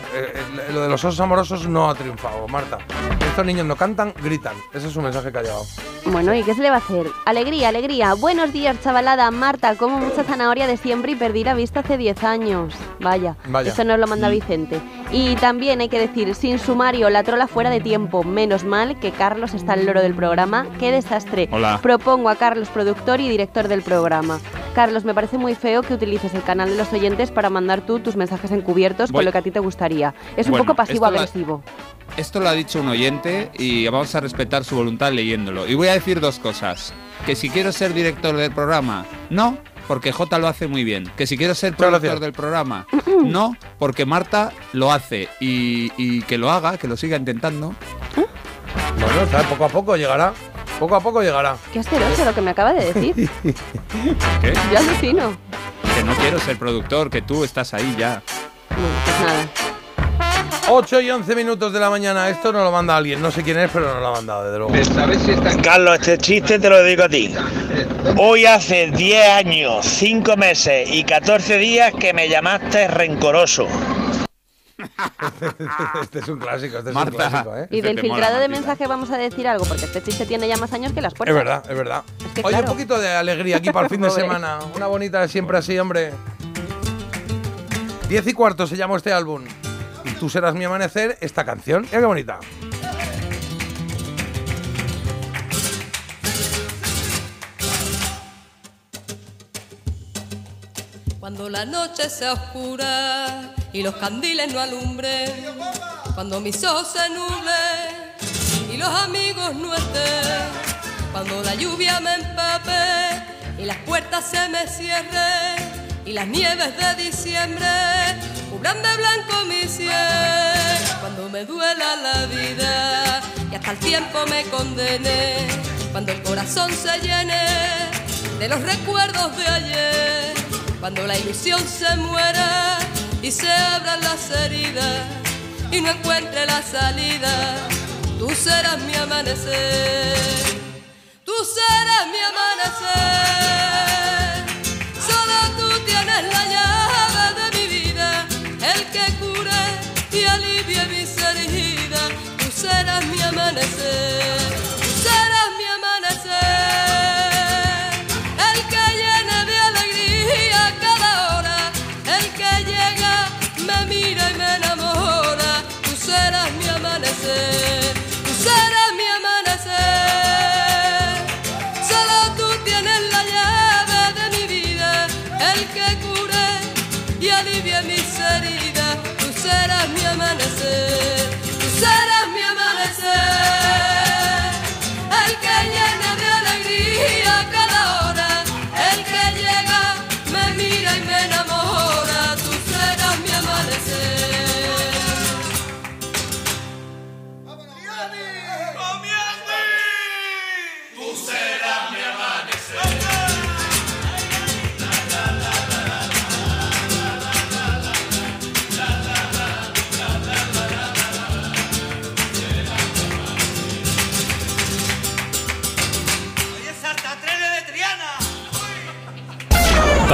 lo 0.73 0.81
de 0.81 0.89
los 0.89 1.03
osos 1.05 1.19
amorosos 1.21 1.67
no 1.69 1.89
ha 1.89 1.95
triunfado, 1.95 2.45
Marta. 2.49 2.77
estos 3.29 3.45
niños 3.45 3.65
no 3.65 3.77
cantan, 3.77 4.13
gritan. 4.21 4.55
Ese 4.73 4.87
es 4.87 4.95
un 4.97 5.05
mensaje 5.05 5.31
que 5.31 5.37
ha 5.37 5.41
llegado. 5.41 5.63
Bueno, 6.07 6.33
¿y 6.33 6.43
qué 6.43 6.53
se 6.53 6.61
le 6.61 6.69
va 6.69 6.75
a 6.75 6.79
hacer? 6.79 7.07
Alegría, 7.25 7.69
alegría. 7.69 8.13
Buenos 8.15 8.51
días, 8.51 8.75
chavalada. 8.83 9.31
Marta, 9.31 9.75
como 9.75 9.99
mucha 9.99 10.25
zanahoria 10.25 10.67
de 10.67 10.75
siempre 10.75 11.13
y 11.13 11.15
perdí 11.15 11.45
la 11.45 11.53
vista 11.53 11.79
hace 11.79 11.97
10 11.97 12.23
años. 12.25 12.73
Vaya, 12.99 13.37
Vaya. 13.47 13.69
esto 13.69 13.85
nos 13.85 13.97
lo 13.99 14.07
manda 14.07 14.27
Vicente. 14.27 14.81
Y 15.09 15.35
también 15.37 15.79
hay 15.79 15.87
que 15.87 15.99
decir, 15.99 16.35
sin 16.35 16.59
sumario, 16.59 17.09
la 17.09 17.23
trola 17.23 17.47
fuera 17.47 17.69
de 17.69 17.79
tiempo. 17.79 18.23
Menos 18.25 18.65
mal 18.65 18.99
que 18.99 19.11
Carlos 19.11 19.53
está 19.53 19.73
al 19.73 19.85
loro 19.85 20.01
del 20.01 20.13
programa. 20.13 20.67
¡Qué 20.79 20.91
desastre! 20.91 21.47
Hola. 21.49 21.79
Propongo 21.81 22.27
a 22.29 22.35
Carlos, 22.35 22.67
productor 22.67 23.21
y 23.21 23.29
director 23.29 23.69
del 23.69 23.83
programa. 23.83 24.39
Carlos, 24.75 25.05
me 25.05 25.13
parece 25.13 25.37
muy 25.37 25.55
feo 25.55 25.81
que 25.81 25.93
utilices 25.93 26.33
el 26.33 26.43
canal 26.43 26.69
de 26.69 26.75
los 26.75 26.91
oyentes 26.91 27.31
para 27.31 27.49
mandar 27.49 27.81
tú 27.81 27.99
tus 27.99 28.17
mensajes 28.17 28.51
encubiertos 28.51 29.07
con 29.09 29.19
Voy- 29.19 29.25
lo 29.25 29.31
que 29.31 29.37
a 29.37 29.41
ti 29.41 29.49
te 29.49 29.59
gustaría. 29.59 30.13
Es 30.35 30.47
un 30.47 30.57
poco 30.57 30.75
pasivo-agresivo. 30.75 31.63
Esto 32.17 32.39
lo 32.41 32.49
ha 32.49 32.53
dicho 32.53 32.81
un 32.81 32.89
oyente 32.89 33.49
y 33.57 33.87
vamos 33.87 34.13
a 34.13 34.19
respetar 34.19 34.65
su 34.65 34.75
voluntad 34.75 35.13
leyéndolo. 35.13 35.67
Y 35.67 35.75
voy 35.75 35.87
a 35.87 35.93
decir 35.93 36.19
dos 36.19 36.37
cosas. 36.37 36.93
Que 37.25 37.35
si 37.35 37.49
quiero 37.49 37.71
ser 37.71 37.93
director 37.93 38.35
del 38.35 38.51
programa, 38.51 39.05
no, 39.29 39.57
porque 39.87 40.11
J 40.11 40.37
lo 40.39 40.47
hace 40.47 40.67
muy 40.67 40.83
bien. 40.83 41.11
Que 41.15 41.27
si 41.27 41.37
quiero 41.37 41.55
ser 41.55 41.75
productor 41.75 42.19
del 42.19 42.33
programa, 42.33 42.87
no, 43.23 43.55
porque 43.79 44.05
Marta 44.05 44.51
lo 44.73 44.91
hace. 44.91 45.29
Y, 45.39 45.91
y 45.97 46.21
que 46.23 46.37
lo 46.37 46.51
haga, 46.51 46.77
que 46.77 46.87
lo 46.87 46.97
siga 46.97 47.17
intentando. 47.17 47.73
Bueno, 48.99 49.21
está, 49.21 49.43
poco 49.43 49.65
a 49.65 49.69
poco 49.69 49.95
llegará. 49.95 50.33
Poco 50.79 50.95
a 50.95 50.99
poco 50.99 51.21
llegará. 51.21 51.57
Qué 51.73 51.79
asqueroso 51.79 52.23
lo 52.25 52.35
que 52.35 52.41
me 52.41 52.51
acaba 52.51 52.73
de 52.73 52.93
decir. 52.93 53.29
¿Qué? 54.41 54.53
Yo 54.71 54.77
alucino. 54.77 55.37
Que 55.95 56.03
no 56.03 56.13
quiero 56.15 56.39
ser 56.39 56.57
productor, 56.57 57.09
que 57.09 57.21
tú 57.21 57.43
estás 57.43 57.73
ahí 57.73 57.95
ya. 57.97 58.21
Pues 58.69 59.19
nada. 59.21 59.76
8 60.69 61.01
y 61.01 61.09
11 61.11 61.35
minutos 61.35 61.71
de 61.73 61.79
la 61.79 61.89
mañana. 61.89 62.29
Esto 62.29 62.51
nos 62.51 62.63
lo 62.63 62.71
manda 62.71 62.95
alguien. 62.97 63.21
No 63.21 63.31
sé 63.31 63.43
quién 63.43 63.57
es, 63.59 63.69
pero 63.71 63.85
nos 63.93 64.01
lo 64.01 64.07
ha 64.07 64.11
mandado, 64.11 64.43
desde 64.45 64.57
luego. 64.59 65.61
Carlos, 65.61 65.95
este 65.99 66.17
chiste 66.17 66.59
te 66.59 66.69
lo 66.69 66.83
digo 66.83 67.03
a 67.03 67.09
ti. 67.09 67.33
Hoy 68.17 68.45
hace 68.45 68.87
10 68.91 69.29
años, 69.29 69.85
5 69.85 70.35
meses 70.37 70.89
y 70.91 71.03
14 71.03 71.57
días 71.57 71.93
que 71.93 72.13
me 72.13 72.27
llamaste 72.29 72.87
rencoroso. 72.87 73.67
este 76.01 76.19
es 76.19 76.27
un 76.27 76.37
clásico, 76.39 76.77
este 76.77 76.89
es 76.89 76.95
Marta. 76.95 77.11
un 77.11 77.15
clásico, 77.29 77.57
¿eh? 77.57 77.67
Y 77.71 77.81
del 77.81 77.99
filtrado 77.99 78.37
de 78.39 78.47
mensaje 78.47 78.85
vamos 78.87 79.09
a 79.09 79.17
decir 79.17 79.47
algo, 79.47 79.65
porque 79.65 79.85
este 79.85 80.03
chiste 80.03 80.25
tiene 80.25 80.47
ya 80.47 80.57
más 80.57 80.71
años 80.73 80.93
que 80.93 81.01
las 81.01 81.13
Es 81.13 81.17
puertas. 81.17 81.35
verdad, 81.35 81.63
es 81.69 81.75
verdad. 81.77 82.03
que 82.35 82.41
Oye, 82.41 82.49
claro. 82.49 82.65
un 82.67 82.71
poquito 82.73 82.99
de 82.99 83.09
alegría 83.09 83.57
aquí 83.57 83.71
para 83.71 83.85
el 83.85 83.89
fin 83.89 84.01
de 84.01 84.09
semana. 84.11 84.59
Una 84.75 84.87
bonita 84.87 85.27
siempre 85.27 85.57
así, 85.57 85.77
hombre. 85.79 86.11
10 88.09 88.27
y 88.27 88.33
cuarto 88.33 88.67
se 88.67 88.77
llama 88.77 88.95
este 88.97 89.11
álbum. 89.11 89.43
Tú 90.19 90.29
serás 90.29 90.55
mi 90.55 90.65
amanecer, 90.65 91.17
esta 91.21 91.45
canción. 91.45 91.83
Mira 91.83 91.99
qué 91.99 92.05
bonita. 92.05 92.39
Cuando 101.19 101.49
la 101.49 101.65
noche 101.65 102.09
sea 102.09 102.33
oscura 102.33 103.53
y 103.73 103.83
los 103.83 103.95
candiles 103.97 104.51
no 104.51 104.59
alumbren, 104.59 105.31
cuando 106.15 106.39
mis 106.39 106.63
ojos 106.63 106.93
se 106.93 107.09
nublen 107.09 108.73
y 108.73 108.77
los 108.77 108.89
amigos 108.89 109.53
no 109.53 109.75
estén, 109.75 110.47
cuando 111.11 111.43
la 111.43 111.53
lluvia 111.53 111.99
me 111.99 112.15
empape 112.15 113.61
y 113.61 113.65
las 113.65 113.77
puertas 113.79 114.25
se 114.25 114.49
me 114.49 114.65
cierren 114.67 115.66
y 116.07 116.13
las 116.13 116.27
nieves 116.27 116.71
de 116.77 117.03
diciembre 117.03 117.67
cubran 118.49 118.81
de 118.81 118.95
blanco 118.95 119.45
mi 119.45 119.67
cielo, 119.67 119.91
cuando 121.01 121.27
me 121.29 121.43
duela 121.43 121.97
la 121.97 122.25
vida 122.27 123.21
y 123.51 123.55
hasta 123.55 123.71
el 123.71 123.77
tiempo 123.79 124.25
me 124.29 124.43
condene, 124.45 125.47
cuando 125.91 126.13
el 126.13 126.23
corazón 126.23 126.71
se 126.71 126.97
llene 127.01 127.43
de 128.39 128.47
los 128.47 128.61
recuerdos 128.61 129.35
de 129.35 129.47
ayer, 129.47 130.33
cuando 130.79 131.05
la 131.05 131.17
ilusión 131.17 131.59
se 131.67 131.93
muera 131.97 132.79
y 133.21 133.29
se 133.29 133.51
abran 133.51 133.99
las 133.99 134.31
heridas 134.31 135.01
y 135.73 135.81
no 135.81 135.91
encuentre 135.91 136.45
la 136.45 136.61
salida, 136.61 137.67
tú 138.17 138.29
serás 138.29 138.79
mi 138.79 138.95
amanecer, 138.95 140.15
tú 141.25 141.33
serás 141.33 142.07
mi 142.13 142.19
amanecer, 142.19 142.46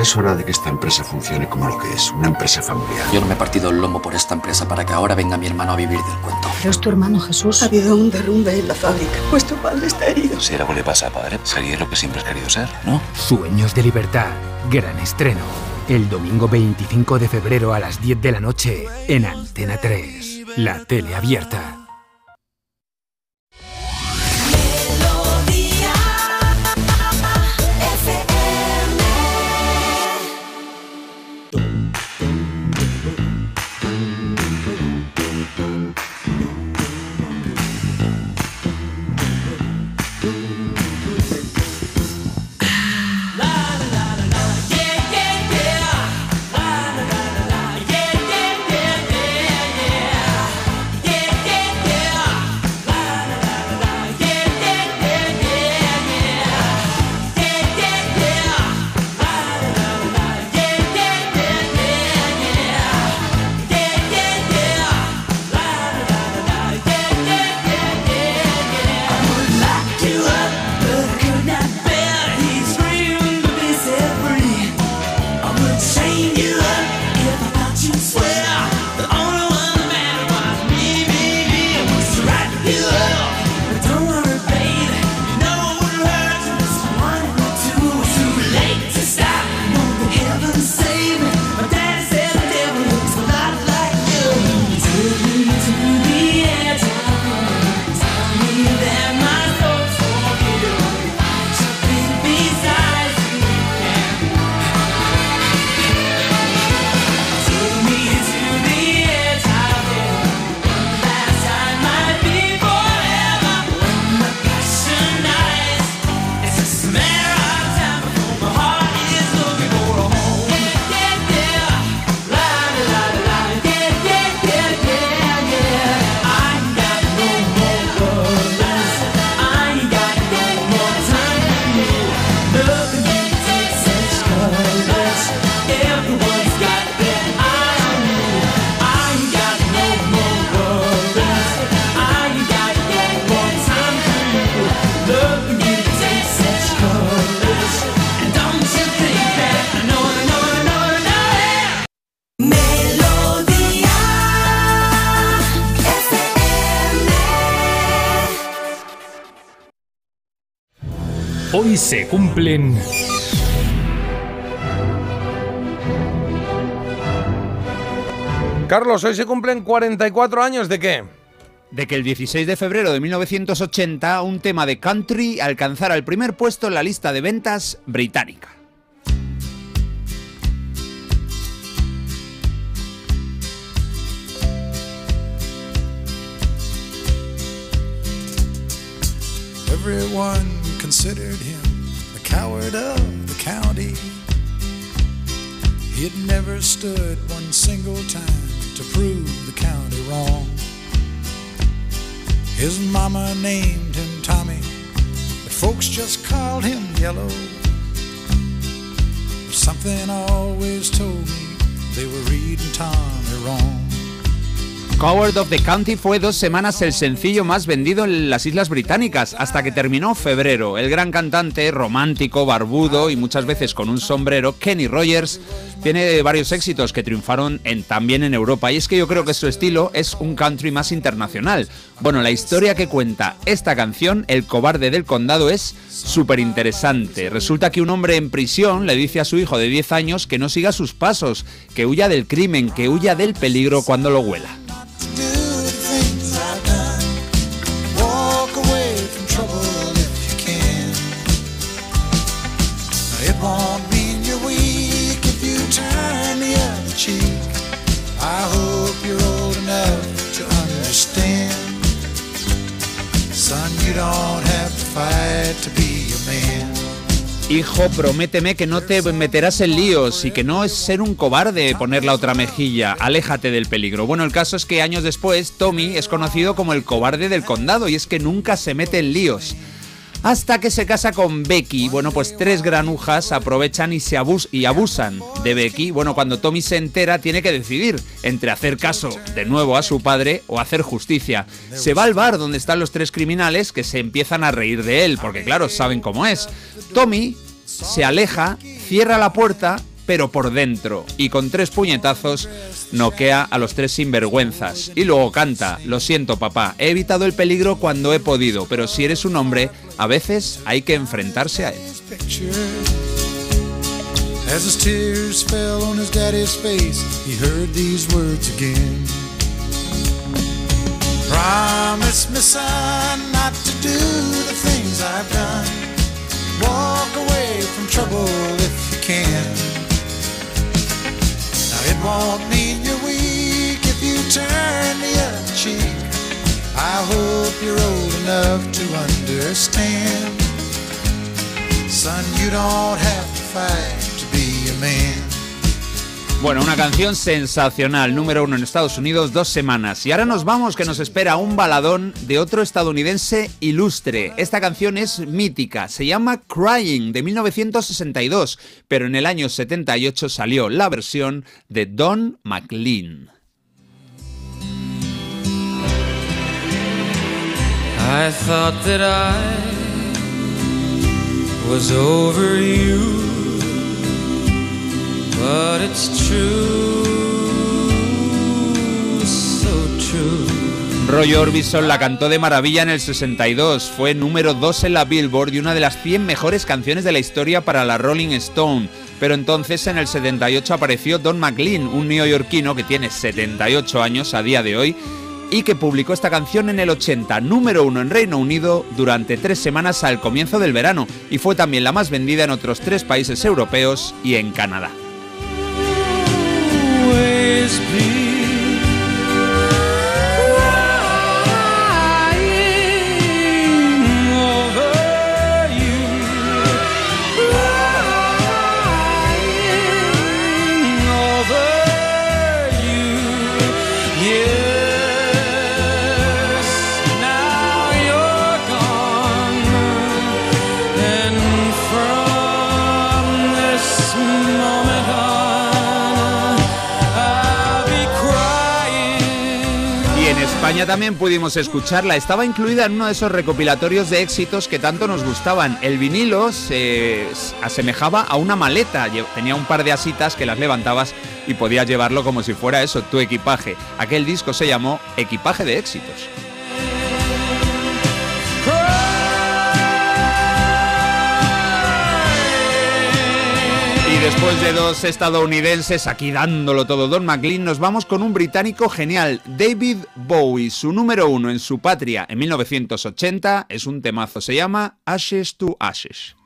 es 0.00 0.16
hora 0.16 0.36
de 0.36 0.44
que 0.44 0.52
esta 0.52 0.68
empresa 0.68 1.02
funcione 1.02 1.48
como 1.48 1.66
lo 1.66 1.76
que 1.78 1.92
es, 1.92 2.12
una 2.12 2.28
empresa 2.28 2.62
familiar. 2.62 3.04
Yo 3.12 3.20
no 3.20 3.26
me 3.26 3.34
he 3.34 3.36
partido 3.36 3.70
el 3.70 3.78
lomo 3.78 4.00
por 4.00 4.14
esta 4.14 4.34
empresa 4.34 4.68
para 4.68 4.86
que 4.86 4.92
ahora 4.92 5.16
venga 5.16 5.36
mi 5.36 5.48
hermano 5.48 5.72
a 5.72 5.76
vivir 5.76 5.98
del 5.98 6.18
cuento. 6.18 6.48
Pero 6.58 6.70
es 6.70 6.80
tu 6.80 6.90
hermano 6.90 7.18
Jesús. 7.18 7.64
Ha 7.64 7.66
habido 7.66 7.96
un 7.96 8.12
derrumbe 8.12 8.56
en 8.56 8.68
la 8.68 8.76
fábrica. 8.76 9.18
Pues 9.30 9.44
tu 9.44 9.56
padre 9.56 9.88
está 9.88 10.06
herido. 10.06 10.38
Si 10.38 10.54
algo 10.54 10.72
le 10.74 10.84
pasa 10.84 11.08
a 11.08 11.10
padre, 11.10 11.40
sería 11.42 11.76
lo 11.76 11.90
que 11.90 11.96
siempre 11.96 12.20
has 12.20 12.26
querido 12.28 12.48
ser, 12.48 12.68
¿no? 12.84 13.00
Sueños 13.16 13.74
de 13.74 13.82
libertad. 13.82 14.28
Gran 14.70 14.96
estreno. 15.00 15.73
El 15.88 16.08
domingo 16.08 16.48
25 16.48 17.18
de 17.18 17.28
febrero 17.28 17.74
a 17.74 17.78
las 17.78 18.00
10 18.00 18.22
de 18.22 18.32
la 18.32 18.40
noche 18.40 18.86
en 19.06 19.26
Antena 19.26 19.76
3. 19.76 20.56
La 20.56 20.82
tele 20.86 21.14
abierta. 21.14 21.83
Hoy 161.74 161.78
se 161.78 162.06
cumplen... 162.06 162.78
Carlos, 168.68 169.02
hoy 169.02 169.16
se 169.16 169.26
cumplen 169.26 169.62
44 169.64 170.44
años 170.44 170.68
de 170.68 170.78
qué? 170.78 171.04
De 171.72 171.88
que 171.88 171.96
el 171.96 172.04
16 172.04 172.46
de 172.46 172.54
febrero 172.54 172.92
de 172.92 173.00
1980 173.00 174.22
un 174.22 174.38
tema 174.38 174.66
de 174.66 174.78
country 174.78 175.40
alcanzara 175.40 175.96
el 175.96 176.04
primer 176.04 176.36
puesto 176.36 176.68
en 176.68 176.74
la 176.74 176.84
lista 176.84 177.12
de 177.12 177.20
ventas 177.22 177.80
británica. 177.86 178.50
Everyone 189.72 190.63
considered 190.84 191.36
him 191.36 191.62
the 192.12 192.20
coward 192.22 192.74
of 192.74 193.26
the 193.26 193.42
county. 193.42 193.94
He'd 195.94 196.12
never 196.26 196.60
stood 196.60 197.16
one 197.30 197.50
single 197.52 197.96
time 198.04 198.48
to 198.76 198.82
prove 198.92 199.46
the 199.46 199.58
county 199.58 200.02
wrong. 200.10 200.44
His 202.56 202.78
mama 202.92 203.34
named 203.36 203.96
him 203.96 204.22
Tommy, 204.22 204.60
but 205.44 205.52
folks 205.52 205.88
just 205.88 206.22
called 206.26 206.64
him 206.64 206.82
Yellow. 206.96 207.30
Something 209.50 210.10
always 210.10 210.90
told 210.90 211.26
me 211.26 211.46
they 211.94 212.04
were 212.04 212.24
reading 212.28 212.72
Tommy 212.74 213.46
wrong. 213.46 213.83
Coward 214.98 215.36
of 215.36 215.50
the 215.50 215.58
County 215.58 215.96
fue 215.96 216.18
dos 216.18 216.36
semanas 216.36 216.80
el 216.80 216.92
sencillo 216.92 217.44
más 217.44 217.66
vendido 217.66 218.04
en 218.04 218.30
las 218.30 218.46
Islas 218.46 218.68
Británicas, 218.68 219.34
hasta 219.38 219.62
que 219.62 219.72
terminó 219.72 220.14
febrero. 220.14 220.78
El 220.78 220.88
gran 220.88 221.10
cantante, 221.10 221.70
romántico, 221.70 222.46
barbudo 222.46 223.10
y 223.10 223.16
muchas 223.16 223.44
veces 223.44 223.74
con 223.74 223.88
un 223.88 224.00
sombrero, 224.00 224.58
Kenny 224.58 224.86
Rogers, 224.86 225.40
tiene 225.82 226.22
varios 226.22 226.52
éxitos 226.52 226.92
que 226.92 227.02
triunfaron 227.02 227.60
también 227.86 228.22
en 228.22 228.34
Europa. 228.34 228.72
Y 228.72 228.76
es 228.76 228.88
que 228.88 228.96
yo 228.96 229.06
creo 229.06 229.24
que 229.24 229.34
su 229.34 229.46
estilo 229.46 229.90
es 229.94 230.14
un 230.18 230.36
country 230.36 230.70
más 230.70 230.92
internacional. 230.92 231.68
Bueno, 232.00 232.22
la 232.22 232.30
historia 232.30 232.74
que 232.74 232.88
cuenta 232.88 233.36
esta 233.44 233.76
canción, 233.76 234.24
El 234.28 234.44
cobarde 234.44 234.90
del 234.90 235.04
condado, 235.04 235.50
es 235.50 235.74
súper 235.90 236.40
interesante. 236.40 237.30
Resulta 237.30 237.70
que 237.70 237.82
un 237.82 237.90
hombre 237.90 238.16
en 238.16 238.30
prisión 238.30 238.86
le 238.86 238.96
dice 238.96 239.20
a 239.20 239.24
su 239.24 239.38
hijo 239.38 239.58
de 239.58 239.68
10 239.68 239.92
años 239.92 240.26
que 240.26 240.38
no 240.38 240.48
siga 240.48 240.72
sus 240.72 240.94
pasos, 240.94 241.44
que 241.74 241.84
huya 241.84 242.08
del 242.08 242.26
crimen, 242.26 242.70
que 242.70 242.88
huya 242.88 243.14
del 243.14 243.34
peligro 243.34 243.82
cuando 243.82 244.10
lo 244.10 244.20
huela. 244.20 244.63
Hijo, 267.50 267.88
prométeme 267.90 268.54
que 268.54 268.66
no 268.66 268.80
te 268.80 269.02
meterás 269.12 269.60
en 269.60 269.76
líos 269.76 270.24
y 270.24 270.30
que 270.30 270.44
no 270.44 270.64
es 270.64 270.72
ser 270.72 271.02
un 271.02 271.14
cobarde 271.14 271.74
poner 271.76 272.04
la 272.04 272.14
otra 272.14 272.34
mejilla. 272.34 272.96
Aléjate 272.98 273.50
del 273.50 273.66
peligro. 273.66 274.06
Bueno, 274.06 274.24
el 274.24 274.32
caso 274.32 274.56
es 274.56 274.64
que 274.64 274.82
años 274.82 275.02
después, 275.02 275.52
Tommy 275.58 275.96
es 275.96 276.08
conocido 276.08 276.54
como 276.54 276.72
el 276.72 276.84
cobarde 276.84 277.28
del 277.28 277.44
condado 277.44 277.88
y 277.88 277.96
es 277.96 278.06
que 278.06 278.18
nunca 278.18 278.56
se 278.56 278.74
mete 278.74 278.98
en 278.98 279.12
líos. 279.12 279.56
Hasta 280.24 280.58
que 280.58 280.70
se 280.70 280.86
casa 280.86 281.12
con 281.12 281.42
Becky, 281.42 281.90
bueno, 281.90 282.10
pues 282.10 282.34
tres 282.38 282.62
granujas 282.62 283.30
aprovechan 283.30 283.92
y 283.92 284.00
se 284.00 284.16
abusan 284.16 285.20
de 285.44 285.52
Becky. 285.52 285.90
Bueno, 285.90 286.14
cuando 286.14 286.38
Tommy 286.38 286.62
se 286.62 286.78
entera, 286.78 287.18
tiene 287.18 287.42
que 287.42 287.52
decidir 287.52 288.00
entre 288.22 288.50
hacer 288.50 288.78
caso 288.78 289.10
de 289.34 289.44
nuevo 289.44 289.76
a 289.76 289.82
su 289.82 290.00
padre 290.00 290.42
o 290.46 290.58
hacer 290.58 290.80
justicia. 290.80 291.46
Se 291.74 291.92
va 291.92 292.04
al 292.04 292.14
bar 292.14 292.38
donde 292.38 292.56
están 292.56 292.80
los 292.80 292.90
tres 292.90 293.12
criminales 293.12 293.70
que 293.70 293.84
se 293.84 293.98
empiezan 293.98 294.44
a 294.44 294.50
reír 294.50 294.82
de 294.82 295.04
él, 295.04 295.18
porque 295.20 295.44
claro, 295.44 295.68
saben 295.68 296.00
cómo 296.00 296.24
es. 296.24 296.48
Tommy 296.94 297.36
se 297.66 298.02
aleja, 298.02 298.56
cierra 298.88 299.18
la 299.18 299.34
puerta 299.34 299.76
pero 300.06 300.30
por 300.30 300.52
dentro. 300.52 301.04
Y 301.16 301.28
con 301.28 301.50
tres 301.50 301.70
puñetazos 301.70 302.48
noquea 302.92 303.42
a 303.42 303.58
los 303.58 303.74
tres 303.74 303.92
sinvergüenzas. 303.92 304.92
Y 304.94 305.04
luego 305.04 305.32
canta, 305.32 305.78
lo 305.84 306.00
siento 306.00 306.36
papá, 306.38 306.74
he 306.78 306.90
evitado 306.90 307.24
el 307.24 307.32
peligro 307.32 307.76
cuando 307.76 308.12
he 308.12 308.20
podido, 308.20 308.66
pero 308.66 308.86
si 308.86 309.04
eres 309.04 309.24
un 309.24 309.36
hombre, 309.36 309.70
a 309.98 310.06
veces 310.06 310.60
hay 310.64 310.82
que 310.82 310.94
enfrentarse 310.94 311.66
a 311.66 311.70
él. 311.70 311.80
As 314.54 314.64
his 314.64 314.76
tears 314.76 315.42
fell 315.42 315.82
on 315.82 315.98
his 315.98 316.10
daddy's 316.10 316.54
face, 316.54 317.02
he 317.26 317.34
heard 317.34 317.72
these 317.74 318.06
words 318.14 318.54
again. 318.54 319.04
Promise 321.28 322.30
me, 322.30 322.36
son, 322.36 323.32
not 323.32 323.52
to 323.52 323.72
do 323.82 323.98
the 324.46 324.54
things 324.54 325.02
I've 325.02 325.28
done. 325.32 325.66
Walk 326.62 327.16
away 327.16 327.62
from 327.62 327.88
trouble 327.88 328.28
if 328.60 328.92
you 328.92 329.00
can. 329.02 329.73
Won't 332.04 332.46
mean 332.50 332.84
you're 332.84 333.02
weak 333.02 333.80
if 333.80 334.02
you 334.02 334.16
turn 334.30 335.00
the 335.00 335.14
other 335.26 335.54
cheek. 335.56 335.96
I 336.76 337.00
hope 337.08 337.54
you're 337.64 337.80
old 337.80 338.14
enough 338.22 338.70
to 338.72 338.84
understand. 338.94 340.38
Son, 341.90 342.22
you 342.36 342.50
don't 342.50 342.98
have 342.98 343.28
to 343.36 343.42
fight 343.54 344.00
to 344.18 344.26
be 344.36 344.68
a 344.68 344.74
man. 344.80 345.23
Bueno, 346.44 346.60
una 346.60 346.76
canción 346.76 347.16
sensacional, 347.16 348.14
número 348.14 348.44
uno 348.44 348.54
en 348.54 348.62
Estados 348.62 348.98
Unidos, 348.98 349.32
dos 349.32 349.48
semanas. 349.48 350.04
Y 350.04 350.12
ahora 350.12 350.26
nos 350.26 350.44
vamos, 350.44 350.76
que 350.76 350.84
nos 350.84 351.00
espera 351.00 351.38
un 351.38 351.56
baladón 351.56 352.12
de 352.26 352.38
otro 352.38 352.60
estadounidense 352.60 353.50
ilustre. 353.60 354.34
Esta 354.36 354.60
canción 354.60 354.98
es 354.98 355.20
mítica, 355.20 355.88
se 355.88 356.04
llama 356.04 356.42
Crying, 356.42 357.12
de 357.14 357.22
1962, 357.22 358.58
pero 358.88 359.06
en 359.06 359.14
el 359.14 359.24
año 359.24 359.48
78 359.48 360.28
salió 360.28 360.68
la 360.68 360.90
versión 360.90 361.46
de 361.70 361.86
Don 361.86 362.38
McLean. 362.42 363.30
But 375.38 375.80
it's 375.82 376.08
true, 376.28 377.04
so 379.24 379.70
true. 379.98 380.54
Orbison 381.36 381.86
la 381.86 381.98
cantó 381.98 382.28
de 382.28 382.38
maravilla 382.38 382.82
en 382.82 382.90
el 382.90 383.00
62, 383.00 383.90
fue 383.96 384.14
número 384.14 384.54
2 384.54 384.84
en 384.84 384.94
la 384.94 385.04
Billboard 385.04 385.54
y 385.54 385.58
una 385.58 385.74
de 385.74 385.80
las 385.80 386.02
100 386.02 386.26
mejores 386.26 386.66
canciones 386.66 387.04
de 387.04 387.12
la 387.12 387.18
historia 387.18 387.60
para 387.64 387.84
la 387.84 387.98
Rolling 387.98 388.30
Stone. 388.30 388.88
Pero 389.20 389.34
entonces 389.34 389.86
en 389.86 389.96
el 389.96 390.06
78 390.06 390.74
apareció 390.74 391.18
Don 391.18 391.38
McLean, 391.38 391.86
un 391.86 392.08
neoyorquino 392.08 392.74
que 392.74 392.82
tiene 392.82 393.10
78 393.10 394.02
años 394.02 394.34
a 394.34 394.42
día 394.42 394.62
de 394.62 394.76
hoy 394.76 394.96
y 395.50 395.62
que 395.62 395.76
publicó 395.76 396.12
esta 396.12 396.30
canción 396.30 396.68
en 396.68 396.80
el 396.80 396.90
80, 396.90 397.40
número 397.40 397.84
uno 397.84 398.00
en 398.00 398.10
Reino 398.10 398.38
Unido 398.38 398.84
durante 398.96 399.36
tres 399.36 399.58
semanas 399.58 400.02
al 400.02 400.20
comienzo 400.20 400.58
del 400.58 400.72
verano 400.72 401.06
y 401.30 401.38
fue 401.38 401.54
también 401.54 401.84
la 401.84 401.92
más 401.92 402.10
vendida 402.10 402.44
en 402.44 402.50
otros 402.50 402.80
tres 402.80 403.04
países 403.04 403.44
europeos 403.44 404.14
y 404.24 404.34
en 404.34 404.50
Canadá. 404.50 404.90
Always 407.64 407.78
be 407.78 408.23
España 440.74 440.92
también 440.92 441.14
pudimos 441.14 441.56
escucharla. 441.56 442.16
Estaba 442.16 442.44
incluida 442.44 442.86
en 442.86 442.94
uno 442.94 443.06
de 443.06 443.12
esos 443.12 443.30
recopilatorios 443.30 444.10
de 444.10 444.22
éxitos 444.22 444.66
que 444.66 444.80
tanto 444.80 445.06
nos 445.06 445.22
gustaban. 445.22 445.78
El 445.82 445.98
vinilo 445.98 446.50
se 446.50 447.28
asemejaba 447.62 448.22
a 448.22 448.34
una 448.34 448.56
maleta. 448.56 449.08
Tenía 449.36 449.54
un 449.54 449.66
par 449.66 449.84
de 449.84 449.92
asitas 449.92 450.34
que 450.34 450.46
las 450.46 450.58
levantabas 450.58 451.14
y 451.46 451.54
podías 451.54 451.86
llevarlo 451.86 452.24
como 452.24 452.42
si 452.42 452.54
fuera 452.54 452.82
eso, 452.82 453.02
tu 453.02 453.20
equipaje. 453.20 453.76
Aquel 453.98 454.26
disco 454.26 454.52
se 454.52 454.66
llamó 454.66 454.98
Equipaje 455.16 455.64
de 455.64 455.78
Éxitos. 455.78 456.28
Después 464.24 464.58
de 464.62 464.72
dos 464.72 465.04
estadounidenses 465.04 466.06
aquí 466.06 466.30
dándolo 466.30 466.86
todo, 466.86 467.08
Don 467.08 467.26
McLean, 467.26 467.62
nos 467.62 467.78
vamos 467.78 468.06
con 468.06 468.22
un 468.22 468.32
británico 468.32 468.88
genial, 468.88 469.42
David 469.44 469.98
Bowie. 470.14 470.70
Su 470.70 470.94
número 470.94 471.28
uno 471.28 471.50
en 471.50 471.58
su 471.58 471.78
patria 471.78 472.24
en 472.26 472.38
1980 472.38 473.66
es 473.68 473.86
un 473.86 474.00
temazo, 474.00 474.40
se 474.40 474.54
llama 474.54 474.96
Ashes 475.04 475.58
to 475.58 475.76
Ashes. 475.78 476.36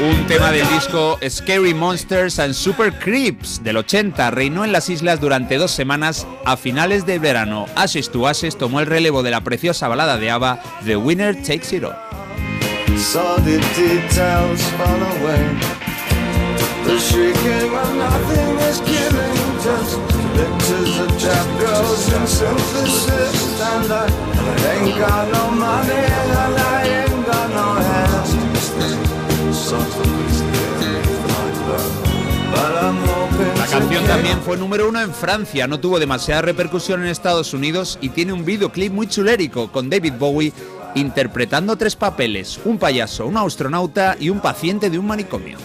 Un 0.00 0.26
tema 0.26 0.50
del 0.50 0.68
disco 0.68 1.16
Scary 1.28 1.74
Monsters 1.74 2.40
and 2.40 2.54
Super 2.54 2.92
Creeps 2.98 3.62
del 3.62 3.76
80 3.76 4.32
reinó 4.32 4.64
en 4.64 4.72
las 4.72 4.90
islas 4.90 5.20
durante 5.20 5.58
dos 5.58 5.70
semanas 5.70 6.26
a 6.44 6.56
finales 6.56 7.06
de 7.06 7.20
verano. 7.20 7.66
Ashes 7.76 8.10
to 8.10 8.26
Ashes 8.26 8.58
tomó 8.58 8.80
el 8.80 8.86
relevo 8.86 9.22
de 9.22 9.30
la 9.30 9.42
preciosa 9.42 9.86
balada 9.86 10.18
de 10.18 10.32
ABBA 10.32 10.60
The 10.84 10.96
Winner 10.96 11.40
Takes 11.40 11.72
It 11.72 11.84
All. 11.84 11.94
Pictures 20.36 20.98
of 20.98 21.18
trap 21.18 21.46
girls 21.58 22.04
synthesis. 22.28 23.60
And 23.62 23.90
I 23.90 24.04
ain't 24.74 24.98
got 24.98 25.32
no 25.32 25.50
money 25.50 25.94
and 25.94 26.58
I 26.58 26.95
también 34.16 34.40
fue 34.40 34.56
número 34.56 34.88
uno 34.88 34.98
en 35.02 35.12
Francia, 35.12 35.66
no 35.66 35.78
tuvo 35.78 35.98
demasiada 35.98 36.40
repercusión 36.40 37.02
en 37.02 37.08
Estados 37.08 37.52
Unidos 37.52 37.98
y 38.00 38.08
tiene 38.08 38.32
un 38.32 38.46
videoclip 38.46 38.90
muy 38.90 39.08
chulérico 39.08 39.70
con 39.70 39.90
David 39.90 40.14
Bowie 40.18 40.54
interpretando 40.94 41.76
tres 41.76 41.96
papeles, 41.96 42.58
un 42.64 42.78
payaso, 42.78 43.26
un 43.26 43.36
astronauta 43.36 44.16
y 44.18 44.30
un 44.30 44.40
paciente 44.40 44.88
de 44.88 44.98
un 44.98 45.06
manicomio. 45.06 45.58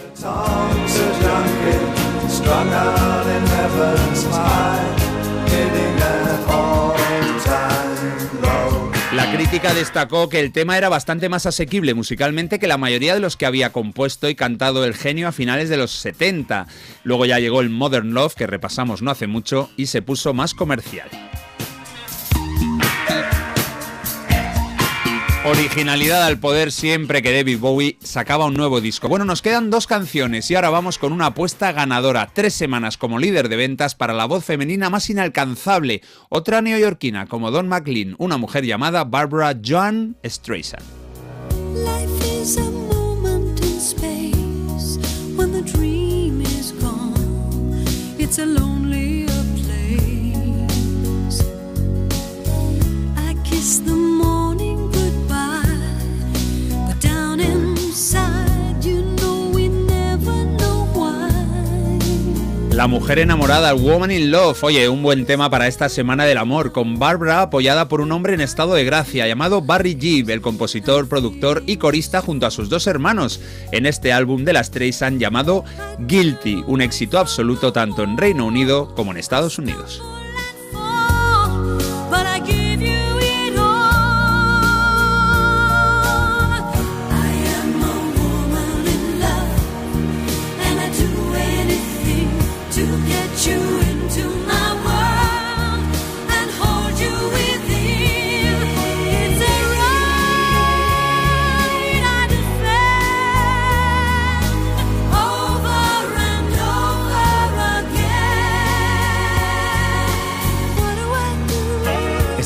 La 9.14 9.30
crítica 9.30 9.74
destacó 9.74 10.30
que 10.30 10.40
el 10.40 10.52
tema 10.52 10.78
era 10.78 10.88
bastante 10.88 11.28
más 11.28 11.44
asequible 11.44 11.92
musicalmente 11.92 12.58
que 12.58 12.66
la 12.66 12.78
mayoría 12.78 13.12
de 13.12 13.20
los 13.20 13.36
que 13.36 13.44
había 13.44 13.70
compuesto 13.70 14.26
y 14.26 14.34
cantado 14.34 14.86
el 14.86 14.94
genio 14.94 15.28
a 15.28 15.32
finales 15.32 15.68
de 15.68 15.76
los 15.76 15.90
70. 15.90 16.66
Luego 17.04 17.26
ya 17.26 17.38
llegó 17.38 17.60
el 17.60 17.68
Modern 17.68 18.14
Love, 18.14 18.34
que 18.34 18.46
repasamos 18.46 19.02
no 19.02 19.10
hace 19.10 19.26
mucho, 19.26 19.68
y 19.76 19.86
se 19.86 20.00
puso 20.00 20.32
más 20.32 20.54
comercial. 20.54 21.10
Originalidad 25.44 26.22
al 26.22 26.38
poder 26.38 26.70
siempre 26.70 27.20
que 27.20 27.34
David 27.34 27.58
Bowie 27.58 27.98
sacaba 28.00 28.46
un 28.46 28.54
nuevo 28.54 28.80
disco. 28.80 29.08
Bueno, 29.08 29.24
nos 29.24 29.42
quedan 29.42 29.70
dos 29.70 29.88
canciones 29.88 30.48
y 30.48 30.54
ahora 30.54 30.70
vamos 30.70 30.98
con 30.98 31.12
una 31.12 31.26
apuesta 31.26 31.72
ganadora. 31.72 32.30
Tres 32.32 32.54
semanas 32.54 32.96
como 32.96 33.18
líder 33.18 33.48
de 33.48 33.56
ventas 33.56 33.96
para 33.96 34.12
la 34.12 34.26
voz 34.26 34.44
femenina 34.44 34.88
más 34.88 35.10
inalcanzable. 35.10 36.02
Otra 36.28 36.62
neoyorquina 36.62 37.26
como 37.26 37.50
Don 37.50 37.66
McLean, 37.66 38.14
una 38.18 38.36
mujer 38.36 38.64
llamada 38.64 39.02
Barbara 39.02 39.58
Joan 39.64 40.16
Streisand. 40.24 40.86
The 53.64 53.91
La 62.72 62.86
mujer 62.86 63.18
enamorada, 63.18 63.74
Woman 63.74 64.10
in 64.10 64.30
Love. 64.30 64.64
Oye, 64.64 64.88
un 64.88 65.02
buen 65.02 65.26
tema 65.26 65.50
para 65.50 65.68
esta 65.68 65.90
semana 65.90 66.24
del 66.24 66.38
amor, 66.38 66.72
con 66.72 66.98
Barbara 66.98 67.42
apoyada 67.42 67.86
por 67.86 68.00
un 68.00 68.10
hombre 68.12 68.32
en 68.32 68.40
estado 68.40 68.72
de 68.72 68.84
gracia 68.84 69.28
llamado 69.28 69.60
Barry 69.60 69.94
Gibb, 70.00 70.30
el 70.30 70.40
compositor, 70.40 71.06
productor 71.06 71.62
y 71.66 71.76
corista 71.76 72.22
junto 72.22 72.46
a 72.46 72.50
sus 72.50 72.70
dos 72.70 72.86
hermanos, 72.86 73.40
en 73.72 73.84
este 73.84 74.10
álbum 74.10 74.44
de 74.44 74.54
las 74.54 74.68
Streisand 74.68 75.20
llamado 75.20 75.64
Guilty, 75.98 76.64
un 76.66 76.80
éxito 76.80 77.18
absoluto 77.18 77.74
tanto 77.74 78.04
en 78.04 78.16
Reino 78.16 78.46
Unido 78.46 78.94
como 78.94 79.10
en 79.10 79.18
Estados 79.18 79.58
Unidos. 79.58 80.02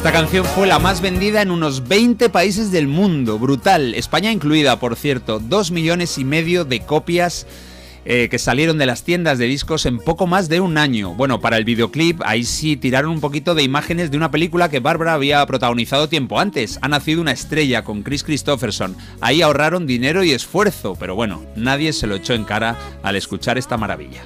Esta 0.06 0.20
canción 0.20 0.44
fue 0.44 0.68
la 0.68 0.78
más 0.78 1.00
vendida 1.00 1.42
en 1.42 1.50
unos 1.50 1.88
20 1.88 2.28
países 2.28 2.70
del 2.70 2.86
mundo, 2.86 3.40
brutal. 3.40 3.92
España 3.96 4.30
incluida, 4.30 4.78
por 4.78 4.94
cierto, 4.94 5.40
2 5.40 5.72
millones 5.72 6.16
y 6.16 6.24
medio 6.24 6.64
de 6.64 6.78
copias 6.78 7.44
eh, 8.04 8.28
que 8.30 8.38
salieron 8.38 8.78
de 8.78 8.86
las 8.86 9.02
tiendas 9.02 9.36
de 9.38 9.46
discos 9.46 9.84
en 9.84 9.98
poco 9.98 10.28
más 10.28 10.48
de 10.48 10.60
un 10.60 10.78
año. 10.78 11.14
Bueno, 11.14 11.40
para 11.40 11.56
el 11.56 11.64
videoclip, 11.64 12.22
ahí 12.24 12.44
sí 12.44 12.76
tiraron 12.76 13.10
un 13.10 13.20
poquito 13.20 13.56
de 13.56 13.64
imágenes 13.64 14.12
de 14.12 14.16
una 14.16 14.30
película 14.30 14.68
que 14.68 14.78
Bárbara 14.78 15.12
había 15.12 15.44
protagonizado 15.44 16.08
tiempo 16.08 16.38
antes. 16.38 16.78
Ha 16.82 16.88
nacido 16.88 17.20
una 17.20 17.32
estrella 17.32 17.82
con 17.82 18.04
Chris 18.04 18.22
Christopherson. 18.22 18.96
Ahí 19.20 19.42
ahorraron 19.42 19.88
dinero 19.88 20.22
y 20.22 20.30
esfuerzo, 20.30 20.94
pero 20.94 21.16
bueno, 21.16 21.42
nadie 21.56 21.92
se 21.92 22.06
lo 22.06 22.14
echó 22.14 22.32
en 22.32 22.44
cara 22.44 22.78
al 23.02 23.16
escuchar 23.16 23.58
esta 23.58 23.76
maravilla. 23.76 24.22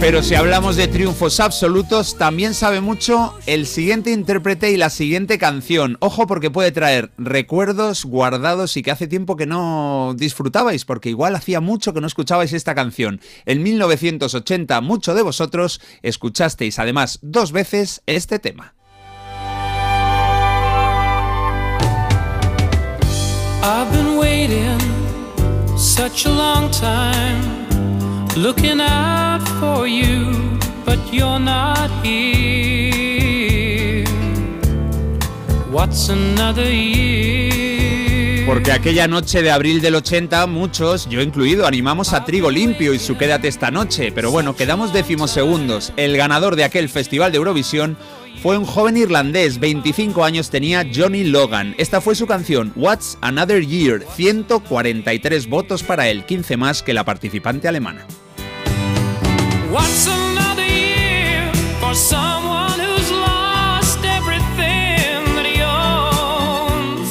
Pero 0.00 0.22
si 0.22 0.36
hablamos 0.36 0.76
de 0.76 0.86
triunfos 0.86 1.40
absolutos, 1.40 2.16
también 2.16 2.54
sabe 2.54 2.80
mucho 2.80 3.34
el 3.46 3.66
siguiente 3.66 4.12
intérprete 4.12 4.70
y 4.70 4.76
la 4.76 4.90
siguiente 4.90 5.38
canción. 5.38 5.96
Ojo 5.98 6.28
porque 6.28 6.52
puede 6.52 6.70
traer 6.70 7.10
recuerdos 7.18 8.04
guardados 8.04 8.76
y 8.76 8.82
que 8.82 8.92
hace 8.92 9.08
tiempo 9.08 9.36
que 9.36 9.46
no 9.46 10.14
disfrutabais, 10.16 10.84
porque 10.84 11.08
igual 11.10 11.34
hacía 11.34 11.60
mucho 11.60 11.92
que 11.92 12.00
no 12.00 12.06
escuchabais 12.06 12.52
esta 12.52 12.76
canción. 12.76 13.20
En 13.44 13.64
1980, 13.64 14.80
muchos 14.82 15.16
de 15.16 15.22
vosotros 15.22 15.80
escuchasteis 16.02 16.78
además 16.78 17.18
dos 17.20 17.50
veces 17.50 18.02
este 18.06 18.38
tema. 18.38 18.74
Looking 28.42 28.80
out 28.80 29.42
for 29.58 29.88
you, 29.88 30.58
but 30.84 30.98
you're 31.12 31.40
not 31.40 31.90
here. 32.04 34.04
What's 35.70 36.08
another 36.08 36.70
year? 36.70 38.46
Porque 38.46 38.72
aquella 38.72 39.08
noche 39.08 39.42
de 39.42 39.50
abril 39.50 39.82
del 39.82 39.96
80, 39.96 40.46
muchos, 40.46 41.08
yo 41.08 41.20
incluido, 41.20 41.66
animamos 41.66 42.12
a 42.12 42.24
Trigo 42.24 42.50
Limpio 42.50 42.94
y 42.94 42.98
su 42.98 43.18
Quédate 43.18 43.48
esta 43.48 43.70
noche. 43.70 44.12
Pero 44.12 44.30
bueno, 44.30 44.56
quedamos 44.56 44.92
decimosegundos. 44.92 45.92
El 45.96 46.16
ganador 46.16 46.56
de 46.56 46.64
aquel 46.64 46.88
festival 46.88 47.32
de 47.32 47.38
Eurovisión 47.38 47.98
fue 48.40 48.56
un 48.56 48.64
joven 48.64 48.96
irlandés, 48.96 49.58
25 49.58 50.24
años 50.24 50.48
tenía 50.48 50.86
Johnny 50.94 51.24
Logan. 51.24 51.74
Esta 51.76 52.00
fue 52.00 52.14
su 52.14 52.28
canción, 52.28 52.72
What's 52.76 53.18
Another 53.20 53.66
Year, 53.66 54.04
143 54.14 55.48
votos 55.48 55.82
para 55.82 56.08
él, 56.08 56.24
15 56.24 56.56
más 56.56 56.84
que 56.84 56.94
la 56.94 57.04
participante 57.04 57.66
alemana. 57.66 58.06
What's 59.78 60.08
another 60.08 60.66
year 60.66 61.52
for 61.78 61.94
someone 61.94 62.80
who's 62.80 63.10
lost 63.12 64.00
everything 64.04 65.22
that 65.36 65.46
he 65.52 65.58
owns? 65.62 67.10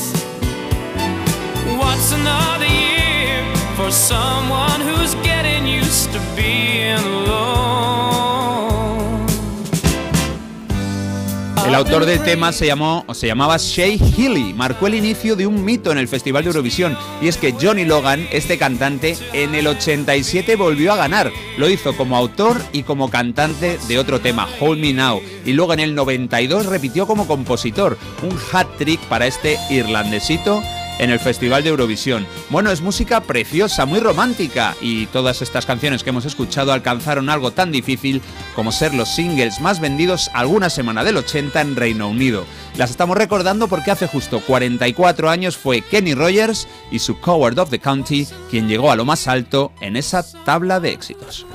What's 1.80 2.11
another 2.11 2.72
year 2.85 3.39
for 3.77 3.89
someone 3.89 4.81
who's 4.81 5.15
getting 5.23 5.65
used 5.65 6.11
to 6.11 6.19
being 6.35 6.99
alone? 6.99 7.66
El 11.68 11.76
autor 11.76 12.06
del 12.06 12.23
tema 12.23 12.53
se 12.53 12.65
llamó 12.65 13.06
se 13.14 13.27
llamaba 13.27 13.57
Shay 13.57 13.99
Healy, 13.99 14.53
marcó 14.53 14.88
el 14.88 14.95
inicio 14.95 15.35
de 15.35 15.45
un 15.45 15.65
mito 15.65 15.91
en 15.91 15.98
el 15.98 16.07
Festival 16.07 16.45
de 16.45 16.52
Eurovisión. 16.52 16.98
Y 17.22 17.27
es 17.27 17.35
que 17.35 17.52
Johnny 17.52 17.84
Logan, 17.84 18.26
este 18.31 18.57
cantante, 18.57 19.18
en 19.34 19.53
el 19.53 19.68
87 19.68 20.56
volvió 20.56 20.94
a 20.94 20.95
ganar. 20.95 21.30
Lo 21.57 21.69
hizo 21.69 21.94
como 21.98 22.15
autor 22.15 22.56
y 22.72 22.84
como 22.84 23.10
cantante 23.10 23.80
de 23.85 23.99
otro 23.99 24.22
tema, 24.22 24.48
Hold 24.61 24.80
Me 24.80 24.94
Now, 24.94 25.22
y 25.45 25.52
luego 25.52 25.73
en 25.73 25.81
el 25.81 25.94
92 25.94 26.68
repitió 26.68 27.06
como 27.06 27.27
compositor, 27.27 27.98
un 28.23 28.39
hat 28.53 28.68
trick 28.77 29.02
para 29.02 29.27
este 29.27 29.57
irlandesito 29.69 30.64
en 30.99 31.10
el 31.10 31.19
Festival 31.19 31.64
de 31.64 31.69
Eurovisión. 31.69 32.26
Bueno, 32.49 32.72
es 32.72 32.82
música 32.82 33.22
preciosa, 33.22 33.86
muy 33.86 33.99
romántica 33.99 34.76
y 34.82 35.06
todas 35.07 35.41
estas 35.41 35.65
canciones 35.65 36.03
que 36.03 36.10
hemos 36.10 36.26
escuchado 36.26 36.74
alcanzaron 36.74 37.30
algo 37.30 37.52
tan 37.52 37.72
difícil 37.72 38.22
como 38.56 38.72
ser 38.72 38.94
los 38.94 39.10
singles 39.10 39.60
más 39.61 39.80
vendidos 39.80 40.30
alguna 40.34 40.69
semana 40.69 41.03
del 41.03 41.18
80 41.18 41.61
en 41.61 41.76
Reino 41.76 42.10
Unido. 42.10 42.45
Las 42.76 42.91
estamos 42.91 43.18
recordando 43.18 43.68
porque 43.68 43.91
hace 43.91 44.07
justo 44.07 44.41
44 44.41 45.30
años 45.30 45.57
fue 45.57 45.82
Kenny 45.82 46.14
Rogers 46.14 46.68
y 46.91 46.99
su 46.99 47.19
Coward 47.19 47.60
of 47.60 47.69
the 47.69 47.80
County 47.80 48.28
quien 48.49 48.68
llegó 48.68 48.91
a 48.91 48.95
lo 48.95 49.06
más 49.06 49.28
alto 49.28 49.72
en 49.82 49.95
esa 49.95 50.26
tabla 50.44 50.80
de 50.80 50.91
éxitos. 50.91 51.45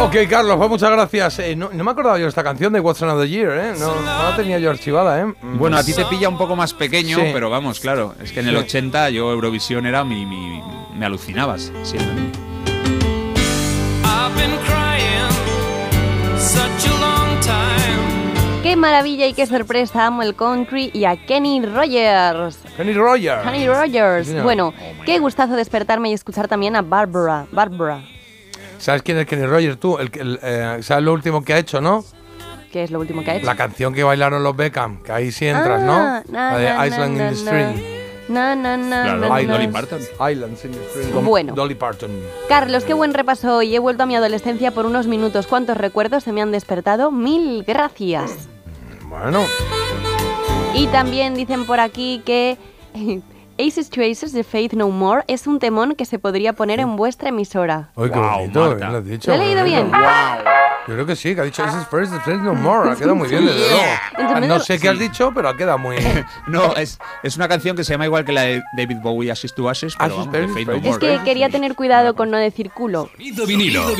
Ok, 0.00 0.16
Carlos, 0.28 0.56
pues 0.56 0.68
muchas 0.70 0.90
gracias. 0.90 1.38
Eh, 1.40 1.56
no, 1.56 1.70
no 1.72 1.84
me 1.84 1.90
acordaba 1.90 2.16
yo 2.18 2.24
de 2.24 2.28
esta 2.28 2.42
canción 2.42 2.72
de 2.72 2.80
What's 2.80 3.02
Another 3.02 3.28
Year, 3.28 3.50
¿eh? 3.58 3.72
No, 3.78 3.94
no 4.00 4.02
la 4.30 4.36
tenía 4.36 4.58
yo 4.58 4.70
archivada, 4.70 5.20
¿eh? 5.20 5.34
Bueno, 5.42 5.76
a 5.76 5.84
ti 5.84 5.92
te 5.92 6.04
pilla 6.06 6.28
un 6.28 6.38
poco 6.38 6.56
más 6.56 6.74
pequeño, 6.74 7.16
Sí. 7.16 7.30
pero 7.32 7.50
vamos, 7.50 7.80
claro, 7.80 8.14
es 8.22 8.32
que 8.32 8.40
en 8.40 8.48
el 8.48 8.56
Sí. 8.56 8.62
80 8.62 9.10
yo 9.10 9.30
Eurovisión 9.32 9.86
era 9.86 10.04
mi... 10.04 10.26
mi- 10.26 10.62
me 10.94 11.06
alucinabas 11.06 11.72
siendo 11.82 12.12
Qué 18.74 18.80
maravilla 18.80 19.28
y 19.28 19.34
qué 19.34 19.46
sorpresa, 19.46 20.06
amo 20.06 20.22
el 20.24 20.34
country 20.34 20.90
y 20.92 21.04
a 21.04 21.14
Kenny 21.16 21.64
Rogers. 21.64 22.58
Kenny 22.76 22.92
Rogers. 22.92 23.44
Kenny 23.44 23.68
Rogers. 23.68 24.26
Sí. 24.26 24.34
Bueno, 24.42 24.74
qué 25.06 25.20
gustazo 25.20 25.54
despertarme 25.54 26.10
y 26.10 26.12
escuchar 26.12 26.48
también 26.48 26.74
a 26.74 26.82
Barbara. 26.82 27.46
Barbara, 27.52 28.02
¿Sabes 28.78 29.02
quién 29.02 29.16
es 29.18 29.26
Kenny 29.26 29.46
Rogers 29.46 29.78
tú? 29.78 29.96
El, 29.98 30.10
que- 30.10 30.18
el, 30.22 30.40
eh, 30.42 30.78
¿Sabes 30.82 31.04
lo 31.04 31.12
último 31.12 31.44
que 31.44 31.54
ha 31.54 31.58
hecho, 31.58 31.80
no? 31.80 32.04
que 32.72 32.82
es 32.82 32.90
lo 32.90 32.98
último 32.98 33.22
que 33.22 33.30
ha 33.30 33.34
hecho. 33.36 33.46
La 33.46 33.54
canción 33.54 33.94
que 33.94 34.02
bailaron 34.02 34.42
los 34.42 34.56
Beckham, 34.56 35.04
que 35.04 35.12
ahí 35.12 35.30
sí 35.30 35.46
entras, 35.46 35.80
Ah, 35.80 36.22
¿no? 36.26 36.32
na, 36.32 36.52
la 36.52 36.58
de 36.58 36.64
na, 36.74 36.86
Island 36.88 37.16
na, 37.16 37.22
in 37.22 37.30
the 37.30 37.36
Stream. 37.36 37.74
Claro, 38.26 38.56
na, 38.56 39.40
y 39.40 39.46
na. 39.46 39.52
Dolly 39.52 39.68
Parton. 39.68 40.00
Islands 40.32 40.64
in 40.64 40.72
the 40.72 40.78
Stream. 40.90 41.24
Bueno. 41.24 41.54
Dolly 41.54 41.76
Parton. 41.76 42.10
Carlos, 42.48 42.82
qué 42.82 42.92
buen 42.94 43.14
repaso 43.14 43.58
hoy. 43.58 43.72
He 43.72 43.78
vuelto 43.78 44.02
a 44.02 44.06
mi 44.06 44.16
adolescencia 44.16 44.72
por 44.72 44.84
unos 44.84 45.06
minutos. 45.06 45.46
¿Cuántos 45.46 45.76
recuerdos 45.76 46.24
se 46.24 46.32
me 46.32 46.42
han 46.42 46.50
despertado? 46.50 47.12
Mil 47.12 47.62
gracias. 47.64 48.48
Bueno, 49.20 49.44
Y 50.74 50.86
también 50.88 51.34
dicen 51.34 51.66
por 51.66 51.78
aquí 51.78 52.20
que 52.26 52.58
Aces 53.58 53.88
to 53.90 54.00
Aces 54.02 54.32
de 54.32 54.42
Faith 54.42 54.72
No 54.72 54.88
More 54.90 55.22
es 55.28 55.46
un 55.46 55.60
temón 55.60 55.94
que 55.94 56.04
se 56.04 56.18
podría 56.18 56.52
poner 56.52 56.80
en 56.80 56.96
vuestra 56.96 57.28
emisora. 57.28 57.90
Oye, 57.94 58.10
qué 58.10 58.18
bonito, 58.18 58.60
Marta. 58.60 58.74
bien 58.76 58.92
lo 58.92 58.98
has 58.98 59.04
dicho. 59.06 59.30
¿Lo 59.30 59.36
he 59.36 59.46
leído 59.46 59.64
bien? 59.64 59.88
Guau. 59.88 60.53
Yo 60.86 60.92
creo 60.94 61.06
que 61.06 61.16
sí, 61.16 61.34
que 61.34 61.40
ha 61.40 61.44
dicho 61.44 61.64
This 61.64 61.74
is 61.74 61.86
first, 61.88 62.12
the 62.12 62.20
first 62.20 62.42
no 62.42 62.54
more. 62.54 62.90
Ha 62.90 62.94
quedado 62.96 63.14
muy 63.14 63.28
bien, 63.28 63.46
desde 63.46 63.60
luego. 63.70 64.40
No 64.46 64.60
sé 64.60 64.78
qué 64.78 64.90
has 64.90 64.98
dicho, 64.98 65.32
pero 65.34 65.48
ha 65.48 65.56
quedado 65.56 65.78
muy. 65.78 65.96
No, 66.46 66.74
es, 66.76 66.98
es 67.22 67.36
una 67.36 67.48
canción 67.48 67.74
que 67.76 67.84
se 67.84 67.92
llama 67.92 68.04
igual 68.04 68.24
que 68.24 68.32
la 68.32 68.42
de 68.42 68.62
David 68.76 68.98
Bowie, 69.02 69.30
Ashes 69.30 69.54
to 69.54 69.68
Ashes, 69.68 69.94
pero 69.98 70.16
vamos, 70.18 70.32
de 70.32 70.48
Faith 70.48 70.66
No 70.68 70.72
pero- 70.74 70.76
Es 70.76 70.84
More. 70.84 71.18
que 71.18 71.24
quería 71.24 71.48
tener 71.48 71.74
cuidado 71.74 72.14
con 72.14 72.30
no 72.30 72.36
decir 72.36 72.70
culo. 72.70 73.08
Sonido 73.16 73.46
vinilo. 73.46 73.82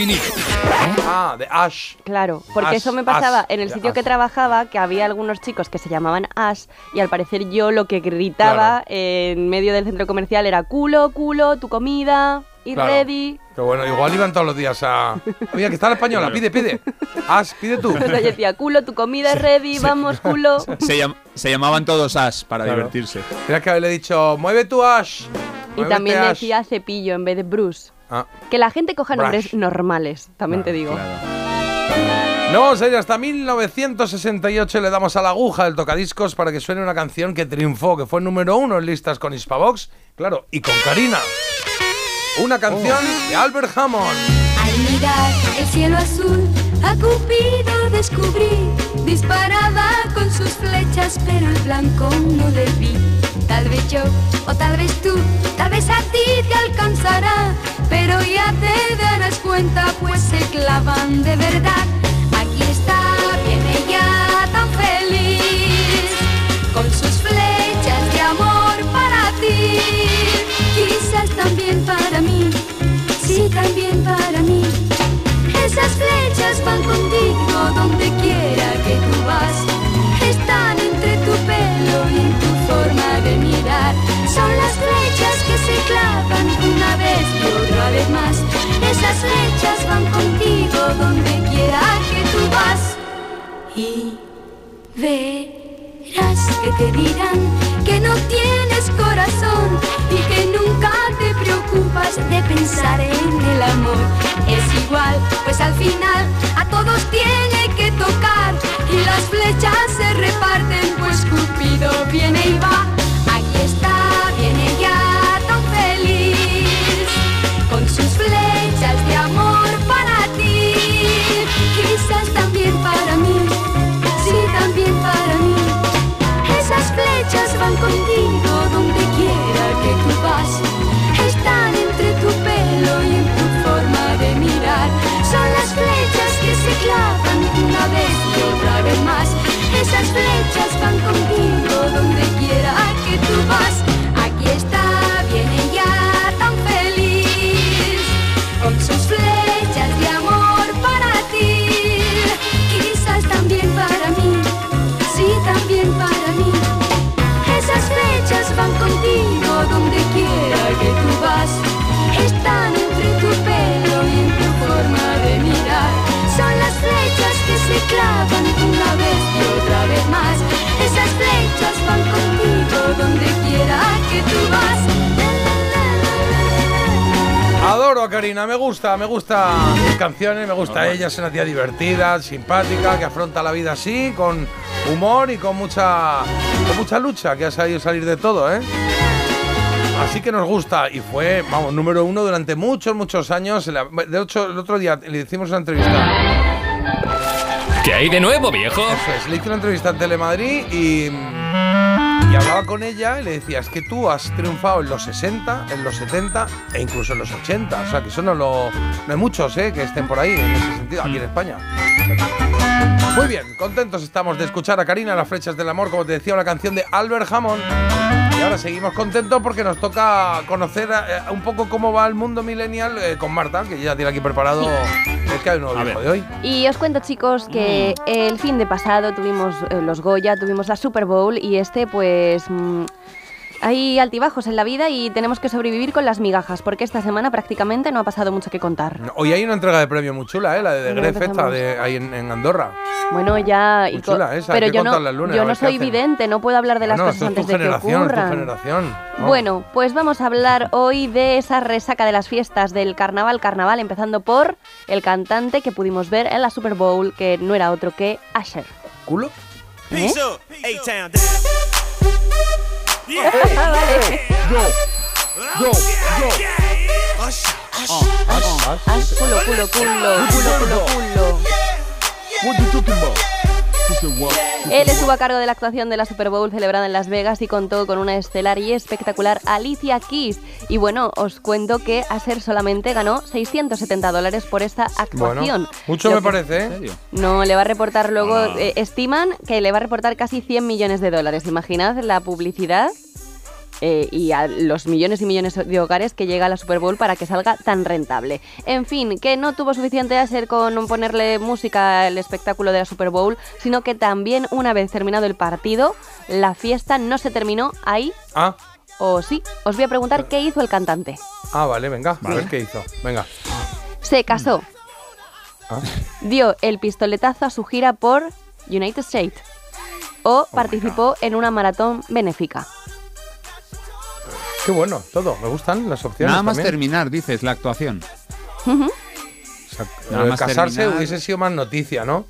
Ah, 1.07 1.37
de 1.39 1.47
Ash. 1.51 1.95
Claro, 2.05 2.43
porque 2.53 2.71
Ash, 2.71 2.77
eso 2.77 2.93
me 2.93 3.05
pasaba 3.05 3.41
Ash, 3.41 3.47
en 3.49 3.61
el 3.61 3.71
sitio 3.73 3.93
que 3.93 4.01
Ash. 4.01 4.05
trabajaba, 4.05 4.67
que 4.67 4.79
había 4.79 5.05
algunos 5.07 5.41
chicos 5.41 5.69
que 5.69 5.79
se 5.79 5.89
llamaban 5.89 6.27
Ash 6.35 6.65
y 6.95 7.01
al 7.01 7.09
parecer 7.09 7.49
yo 7.51 7.71
lo 7.71 7.87
que 7.87 8.01
gritaba 8.01 8.83
en 8.87 9.49
medio 9.49 9.73
del 9.73 9.85
centro 9.85 10.07
comercial 10.07 10.47
era 10.47 10.63
culo, 10.65 11.11
culo, 11.13 11.57
tu 11.59 11.69
comida. 11.69 12.43
y 12.67 12.73
Claro. 12.75 12.91
ready. 12.91 13.39
Pero 13.55 13.67
bueno, 13.67 13.87
igual 13.87 14.13
iban 14.15 14.33
todos 14.33 14.47
los 14.47 14.57
días 14.57 14.83
a. 14.83 15.17
Mira, 15.53 15.69
que 15.69 15.75
está 15.75 15.89
la 15.89 15.95
española, 15.95 16.31
pide, 16.33 16.51
pide. 16.51 16.81
As, 17.29 17.55
pide 17.55 17.79
tú. 17.79 17.93
Yo 17.97 18.09
decía, 18.09 18.55
culo, 18.55 18.83
tu 18.85 18.95
comida 18.95 19.33
es 19.33 19.41
ready, 19.41 19.79
vamos, 19.79 20.21
culo. 20.21 20.59
Se, 20.61 20.99
llam- 20.99 21.15
se 21.35 21.51
llamaban 21.51 21.85
todos 21.85 22.17
Ash 22.17 22.43
para 22.45 22.65
Claro. 22.65 22.79
divertirse. 22.79 23.21
Tienes 23.47 23.63
que 23.63 23.71
haberle 23.71 23.89
dicho, 23.91 24.37
mueve 24.39 24.65
tu 24.65 24.83
Ash. 24.83 25.23
Y 25.77 25.81
Muévete, 25.81 25.95
también 25.95 26.19
Ash". 26.19 26.29
decía 26.41 26.65
cepillo 26.65 27.15
en 27.15 27.25
vez 27.25 27.37
de 27.37 27.43
Bruce. 27.45 27.91
Ah. 28.11 28.27
Que 28.51 28.59
la 28.59 28.71
gente 28.71 28.95
coja 28.95 29.15
nombres 29.17 29.55
normales, 29.55 30.31
también 30.37 30.63
te 30.65 30.73
digo. 30.73 30.97
No 32.53 32.61
vamos 32.61 32.83
a 32.83 32.87
ir 32.89 32.95
hasta 32.97 33.19
1968 33.19 34.79
y 34.79 34.81
le 34.81 34.91
damos 34.91 35.17
a 35.17 35.23
la 35.23 35.31
aguja 35.31 35.65
del 35.65 35.75
tocadiscos 35.75 36.35
para 36.35 36.53
que 36.53 36.61
suene 36.61 36.83
una 36.83 36.95
canción 36.95 37.35
que 37.35 37.47
triunfó, 37.47 37.97
que 37.97 38.07
fue 38.07 38.21
número 38.21 38.57
uno 38.57 38.79
en 38.79 38.87
listas 38.87 39.19
con 39.19 39.33
Hispavox, 39.35 39.91
claro, 40.17 40.47
y 40.53 40.61
con 40.61 40.75
Karina. 40.85 41.19
Una 42.39 42.59
canción 42.59 42.99
de 43.29 43.37
Albert 43.37 43.77
Hammond. 43.79 44.05
Al 44.61 44.93
mirar 44.93 45.33
el 45.57 45.67
cielo 45.67 45.97
azul, 45.97 46.49
a 46.83 46.95
Cupido 46.95 47.91
descubrí. 47.91 48.71
Disparaba 49.05 49.89
con 50.15 50.29
sus 50.33 50.51
flechas, 50.51 51.19
pero 51.25 51.49
el 51.49 51.59
blanco 51.63 52.11
no 52.11 52.49
le 52.51 52.65
vi. 52.81 52.97
Tal 53.47 53.69
vez 53.69 53.89
yo, 53.89 54.03
o 54.49 54.55
tal 54.55 54.77
vez 54.77 54.93
tú, 55.01 55.17
tal 55.57 55.71
vez 55.71 55.89
a 55.89 56.01
ti 56.11 56.43
te 56.49 56.55
alcanzará. 56.55 57.55
Pero 57.89 58.21
ya 58.23 58.53
te 58.61 58.97
darás 58.97 59.37
cuenta, 59.39 59.95
pues 60.01 60.21
se 60.21 60.39
clavan 60.49 61.23
de 61.23 61.37
verdad. 61.37 61.87
Aquí 62.37 62.63
está, 62.69 63.01
viene 63.47 63.85
ya 63.89 64.49
tan 64.53 64.69
feliz, 64.71 66.11
con 66.73 66.91
sus 66.91 67.23
flechas 67.23 68.13
de 68.13 68.21
amor 68.21 68.75
para 68.93 69.31
ti. 69.41 69.79
Quizás 70.75 71.31
también 71.37 71.85
para 71.85 72.14
también 73.55 74.03
para 74.05 74.41
mí. 74.43 74.63
Esas 75.65 75.93
flechas 75.93 76.65
van 76.65 76.83
contigo 76.83 77.59
donde 77.75 78.07
quiera 78.23 78.69
que 78.85 78.95
tú 79.07 79.17
vas. 79.27 79.57
Están 80.29 80.79
entre 80.79 81.17
tu 81.25 81.33
pelo 81.49 81.99
y 82.11 82.25
tu 82.43 82.51
forma 82.69 83.21
de 83.27 83.37
mirar. 83.37 83.95
Son 84.29 84.51
las 84.63 84.75
flechas 84.83 85.37
que 85.47 85.57
se 85.67 85.77
clavan 85.89 86.47
una 86.73 86.97
vez 86.97 87.25
y 87.41 87.47
otra 87.63 87.91
vez 87.91 88.09
más. 88.11 88.37
Esas 88.91 89.17
flechas 89.25 89.79
van 89.89 90.05
contigo 90.07 90.81
donde 90.99 91.33
quiera 91.51 91.83
que 92.11 92.21
tú 92.33 92.41
vas. 92.51 92.97
Y 93.77 94.19
verás 96.15 96.39
que 96.63 96.71
te 96.73 96.93
dirán 96.93 97.41
que 97.85 98.01
no 98.01 98.15
tienes 98.29 98.91
corazón 98.97 99.79
y 100.11 100.17
que 100.33 100.47
nunca 100.57 100.93
te 101.19 101.35
preocupas 101.43 102.17
de 102.17 102.43
pensar 102.55 103.01
en 103.01 103.41
el 103.41 103.63
amor. 103.63 103.99
Es 104.49 104.85
igual, 104.85 105.17
pues 105.45 105.61
al 105.61 105.75
final 105.75 106.27
a 106.57 106.65
todos 106.67 107.01
tiene 107.11 107.75
que 107.77 107.91
tocar 107.93 108.55
y 108.91 109.05
las 109.05 109.23
flechas 109.25 109.77
se 109.97 110.15
reparten, 110.15 110.95
pues 110.99 111.25
Cupido 111.27 111.93
viene 112.11 112.41
y 112.47 112.59
va. 112.59 113.04
Contigo 141.05 141.77
donde 141.97 142.23
quiera 142.39 142.75
que 143.05 143.15
tú 143.27 143.35
vas. 143.49 143.77
Aquí 144.25 144.47
está, 144.49 144.85
viene 145.31 145.61
ya 145.73 145.93
tan 146.39 146.55
feliz 146.69 148.01
con 148.63 148.75
sus 148.81 149.03
flechas 149.11 149.91
de 150.01 150.09
amor 150.09 150.67
para 150.87 151.13
ti. 151.33 151.53
Quizás 152.73 153.23
también 153.29 153.69
para 153.83 154.09
mí, 154.19 154.33
sí, 155.15 155.27
también 155.45 155.93
para 155.93 156.29
mí. 156.39 156.53
Esas 157.59 157.85
flechas 157.93 158.57
van 158.57 158.73
contigo 158.83 159.53
donde 159.71 159.99
quiera 160.15 160.63
que 160.81 160.91
tú 161.01 161.11
vas. 161.25 161.53
Están 162.27 162.73
entre 162.85 163.09
tu 163.21 163.31
pelo 163.49 163.97
y 164.13 164.15
en 164.25 164.31
tu 164.39 164.47
forma 164.63 165.07
de 165.25 165.33
mirar. 165.47 165.93
Son 166.37 166.53
las 166.63 166.75
flechas 166.83 167.37
que 167.47 167.57
se 167.67 167.79
clavan 167.91 168.44
donde 172.99 173.27
quiera 173.47 173.81
que 174.11 174.21
tú 174.23 174.51
vas. 174.51 174.85
Adoro 177.67 178.03
a 178.03 178.11
Karina, 178.11 178.47
me 178.47 178.57
gusta, 178.57 178.97
me 178.97 179.07
gusta 179.07 179.51
sus 179.87 179.97
canciones, 179.97 180.47
me 180.47 180.53
gusta 180.53 180.87
ella, 180.91 181.07
es 181.07 181.19
una 181.19 181.31
tía 181.31 181.45
divertida, 181.45 182.21
simpática, 182.21 182.99
que 182.99 183.05
afronta 183.05 183.43
la 183.43 183.53
vida 183.53 183.73
así, 183.73 184.13
con 184.15 184.47
humor 184.93 185.31
y 185.31 185.39
con 185.39 185.57
mucha, 185.57 186.19
con 186.69 186.77
mucha 186.77 186.99
lucha, 186.99 187.37
que 187.37 187.47
ha 187.47 187.51
sabido 187.51 187.81
salir 187.81 188.05
de 188.05 188.19
todo, 188.19 188.53
¿eh? 188.55 188.61
Así 190.01 190.21
que 190.21 190.31
nos 190.31 190.47
gusta 190.47 190.91
y 190.91 191.01
fue, 191.01 191.43
vamos, 191.51 191.73
número 191.73 192.05
uno 192.05 192.23
durante 192.23 192.55
muchos, 192.55 192.95
muchos 192.95 193.31
años. 193.31 193.65
De 193.65 194.23
hecho, 194.23 194.47
el 194.51 194.59
otro 194.59 194.79
día 194.79 195.01
le 195.07 195.21
hicimos 195.21 195.49
una 195.49 195.59
entrevista. 195.59 196.09
¿Qué 197.85 197.95
hay 197.95 198.09
de 198.09 198.21
nuevo, 198.21 198.51
viejo? 198.51 198.83
Eso 198.83 199.13
es, 199.17 199.29
le 199.29 199.37
hice 199.37 199.47
una 199.47 199.57
entrevista 199.57 199.91
en 199.91 199.99
Telemadrid 199.99 200.73
y, 200.73 201.11
y 202.31 202.37
hablaba 202.37 202.65
con 202.65 202.83
ella 202.83 203.21
y 203.21 203.25
le 203.25 203.31
decía, 203.33 203.61
es 203.61 203.69
que 203.69 203.83
tú 203.83 204.09
has 204.09 204.35
triunfado 204.37 204.81
en 204.81 204.89
los 204.89 205.05
60, 205.05 205.67
en 205.71 205.85
los 205.85 205.97
70 205.97 206.47
e 206.75 206.83
incluso 206.83 207.13
en 207.13 207.21
los 207.21 207.33
80. 207.33 207.81
O 207.81 207.91
sea, 207.91 208.03
que 208.03 208.09
eso 208.09 208.23
no 208.23 208.35
lo... 208.35 208.71
No 208.71 209.13
hay 209.13 209.17
muchos, 209.17 209.57
¿eh? 209.57 209.73
Que 209.73 209.83
estén 209.83 210.09
por 210.09 210.19
ahí 210.19 210.33
en 210.33 210.51
ese 210.51 210.77
sentido, 210.77 211.03
aquí 211.03 211.17
en 211.17 211.25
España. 211.25 211.59
Muy 213.17 213.29
bien, 213.29 213.55
contentos 213.57 214.03
estamos 214.03 214.37
de 214.39 214.45
escuchar 214.45 214.81
a 214.81 214.85
Karina 214.85 215.15
Las 215.15 215.29
Flechas 215.29 215.57
del 215.57 215.69
Amor, 215.69 215.91
como 215.91 216.05
te 216.05 216.13
decía, 216.13 216.35
una 216.35 216.45
canción 216.45 216.75
de 216.75 216.85
Albert 216.91 217.31
Hammond. 217.33 217.63
Y 218.37 218.43
ahora 218.43 218.59
seguimos 218.59 218.93
contentos 218.93 219.41
porque 219.41 219.63
nos 219.63 219.79
toca 219.79 220.43
conocer 220.49 220.91
eh, 220.91 221.21
un 221.31 221.41
poco 221.41 221.69
cómo 221.69 221.93
va 221.93 222.07
el 222.09 222.15
mundo 222.15 222.43
millennial 222.43 222.99
eh, 222.99 223.17
con 223.17 223.33
Marta, 223.33 223.63
que 223.63 223.81
ya 223.81 223.95
tiene 223.95 224.11
aquí 224.11 224.21
preparado 224.21 224.69
el 224.69 225.41
que 225.41 225.51
hay 225.51 225.57
un 225.59 225.63
nuevo 225.63 225.85
viejo 225.85 226.01
de 226.01 226.11
hoy. 226.11 226.25
Y 226.43 226.67
os 226.67 226.77
cuento, 226.77 226.99
chicos, 226.99 227.49
que 227.49 227.95
el 228.07 228.39
fin 228.39 228.59
de 228.59 228.67
pasado 228.67 229.15
tuvimos 229.15 229.55
eh, 229.71 229.81
los 229.81 230.01
Goya, 230.01 230.37
tuvimos 230.37 230.67
la 230.67 230.75
Super 230.75 231.05
Bowl 231.05 231.39
y 231.39 231.57
este, 231.57 231.87
pues. 231.87 232.14
Mm, 232.49 232.85
hay 233.61 233.99
altibajos 233.99 234.47
en 234.47 234.57
la 234.57 234.65
vida 234.65 234.91
y 234.91 235.09
tenemos 235.11 235.41
que 235.41 235.49
sobrevivir 235.49 235.93
con 235.93 236.05
las 236.05 236.21
migajas, 236.21 236.61
porque 236.61 236.85
esta 236.85 237.01
semana 237.01 237.31
prácticamente 237.31 237.93
no 237.93 238.01
ha 238.01 238.05
pasado 238.05 238.31
mucho 238.31 238.51
que 238.51 238.61
contar. 238.61 239.01
Hoy 239.15 239.33
hay 239.33 239.43
una 239.43 239.55
entrega 239.55 239.79
de 239.79 239.89
premio 239.89 240.13
muy 240.13 240.27
chula, 240.27 240.59
¿eh? 240.59 240.63
La 240.63 240.73
de 240.75 240.93
No 240.93 241.01
Gref 241.01 241.21
esta, 241.23 241.49
de, 241.49 241.79
ahí 241.79 241.97
en, 241.97 242.13
en 242.13 242.31
Andorra. 242.31 242.73
Bueno, 243.13 243.39
ya. 243.39 243.87
Muy 243.91 243.99
y 243.99 244.03
chula 244.03 244.37
esa, 244.37 244.53
hay 244.53 244.61
pero 244.61 244.71
que 244.71 244.77
yo 244.77 244.85
no, 244.85 244.97
el 244.97 245.17
lunes, 245.17 245.37
yo 245.37 245.45
no 245.47 245.55
soy 245.55 245.79
vidente, 245.79 246.29
no 246.29 246.41
puedo 246.41 246.59
hablar 246.59 246.79
de 246.79 246.89
las 246.89 246.99
Bueno, 246.99 247.13
cosas 247.13 247.29
antes 247.29 247.47
de 247.47 247.57
que 247.59 247.65
es 247.65 247.81
tu 247.81 247.89
ocurran. 247.89 248.31
generación. 248.31 248.97
¿no? 249.19 249.27
Bueno, 249.27 249.65
pues 249.73 249.95
vamos 249.95 250.21
a 250.21 250.27
hablar 250.27 250.69
hoy 250.73 251.07
de 251.07 251.39
esa 251.39 251.61
resaca 251.61 252.05
de 252.05 252.13
las 252.13 252.29
fiestas 252.29 252.75
del 252.75 252.95
carnaval, 252.95 253.41
carnaval, 253.41 253.81
empezando 253.81 254.21
por 254.21 254.57
el 254.89 255.01
cantante 255.01 255.63
que 255.63 255.73
pudimos 255.73 256.11
ver 256.11 256.27
en 256.27 256.43
la 256.43 256.51
Super 256.51 256.75
Bowl, 256.75 257.15
que 257.15 257.39
no 257.39 257.55
era 257.55 257.71
otro 257.71 257.93
que 257.97 258.19
Asher. 258.35 258.67
¿Culo? 259.07 259.31
¿Eh? 259.91 260.13
Peace 263.07 263.19
up, 263.19 263.35
A-Town 263.35 263.73
down. 263.73 264.13
Yeah. 264.51 264.71
Yo, 265.61 265.67
yo, 265.67 265.73
yo. 266.19 266.29
Ash, 268.87 269.15
culo, 269.19 269.37
culo, 269.45 269.65
culo, 269.69 270.11
culo, 270.31 270.81
culo, 272.41 272.85
culo. 272.85 273.34
Él 274.71 274.89
estuvo 274.89 275.11
a 275.11 275.19
cargo 275.19 275.37
de 275.39 275.47
la 275.47 275.53
actuación 275.53 275.91
de 275.91 275.97
la 275.97 276.07
Super 276.07 276.31
Bowl 276.31 276.51
celebrada 276.51 276.87
en 276.87 276.93
Las 276.93 277.09
Vegas 277.09 277.43
y 277.43 277.49
contó 277.49 277.87
con 277.87 277.99
una 277.99 278.17
estelar 278.17 278.59
y 278.59 278.73
espectacular 278.73 279.41
Alicia 279.45 280.01
Keys. 280.01 280.39
Y 280.69 280.79
bueno, 280.79 281.11
os 281.17 281.41
cuento 281.41 281.79
que 281.79 282.05
Asher 282.09 282.41
solamente 282.41 282.93
ganó 282.95 283.21
670 283.21 284.11
dólares 284.13 284.45
por 284.45 284.63
esta 284.63 284.85
actuación. 284.97 285.63
Bueno, 285.65 285.69
mucho 285.87 286.09
Lo 286.09 286.17
me 286.17 286.23
parece, 286.23 286.65
¿eh? 286.67 286.91
No, 287.13 287.45
le 287.45 287.55
va 287.55 287.61
a 287.63 287.65
reportar 287.65 288.11
luego, 288.11 288.35
Ah. 288.35 288.55
eh, 288.59 288.73
estiman 288.77 289.31
que 289.47 289.61
le 289.61 289.71
va 289.71 289.79
a 289.79 289.81
reportar 289.81 290.17
casi 290.17 290.41
100 290.41 290.67
millones 290.67 291.01
de 291.01 291.11
dólares. 291.11 291.45
Imaginad 291.47 291.99
la 292.03 292.21
publicidad 292.21 292.89
eh, 293.81 294.09
y 294.11 294.33
a 294.33 294.47
los 294.47 294.87
millones 294.87 295.21
y 295.21 295.27
millones 295.27 295.55
de 295.55 295.81
hogares 295.81 296.15
que 296.15 296.27
llega 296.27 296.47
a 296.47 296.49
la 296.49 296.57
Super 296.57 296.79
Bowl 296.79 296.97
para 296.97 297.17
que 297.17 297.27
salga 297.27 297.57
tan 297.57 297.85
rentable. 297.85 298.41
En 298.67 298.87
fin, 298.87 299.19
que 299.19 299.37
no 299.37 299.53
tuvo 299.55 299.75
suficiente 299.75 300.19
a 300.19 300.27
ser 300.27 300.47
con 300.49 300.87
ponerle 300.87 301.39
música 301.39 302.07
al 302.07 302.19
espectáculo 302.19 302.73
de 302.73 302.79
la 302.81 302.85
Super 302.85 303.11
Bowl, 303.11 303.37
sino 303.61 303.83
que 303.83 303.95
también 303.95 304.47
una 304.51 304.73
vez 304.73 304.91
terminado 304.91 305.27
el 305.27 305.35
partido, 305.35 305.95
la 306.29 306.55
fiesta 306.55 306.99
no 306.99 307.19
se 307.19 307.31
terminó 307.31 307.73
ahí. 307.85 308.13
Ah. 308.35 308.57
o 308.99 309.23
sí. 309.23 309.43
Os 309.65 309.75
voy 309.75 309.85
a 309.85 309.89
preguntar 309.89 310.29
qué 310.29 310.41
hizo 310.41 310.61
el 310.61 310.69
cantante. 310.69 311.17
Ah, 311.53 311.67
vale, 311.67 311.89
venga, 311.89 312.17
Vale. 312.21 312.37
a 312.37 312.39
ver 312.41 312.49
qué 312.49 312.61
hizo. 312.61 312.83
Venga. 313.03 313.27
Se 314.01 314.23
casó, 314.25 314.63
Ah. 315.69 315.81
dio 316.21 316.55
el 316.61 316.79
pistoletazo 316.79 317.47
a 317.47 317.51
su 317.51 317.65
gira 317.65 317.95
por 317.95 318.23
United 318.69 319.01
States 319.01 319.41
o 320.23 320.47
participó 320.53 321.17
en 321.23 321.35
una 321.35 321.51
maratón 321.51 322.03
benéfica. 322.09 322.67
Qué 324.65 324.73
bueno, 324.73 325.03
todo. 325.13 325.37
Me 325.43 325.49
gustan 325.49 325.89
las 325.91 326.05
opciones. 326.05 326.31
Nada 326.33 326.43
más 326.43 326.57
también. 326.57 326.73
terminar, 326.73 327.11
dices, 327.11 327.43
la 327.43 327.51
actuación. 327.53 328.01
Ujú. 328.67 328.85
O 328.85 329.75
sea, 329.77 329.87
Nada 330.11 330.19
lo 330.19 330.25
de 330.25 330.31
más 330.31 330.41
casarse 330.41 330.77
terminar. 330.77 330.97
hubiese 330.99 331.21
sido 331.21 331.39
más 331.39 331.53
noticia, 331.53 332.05
¿no? 332.05 332.27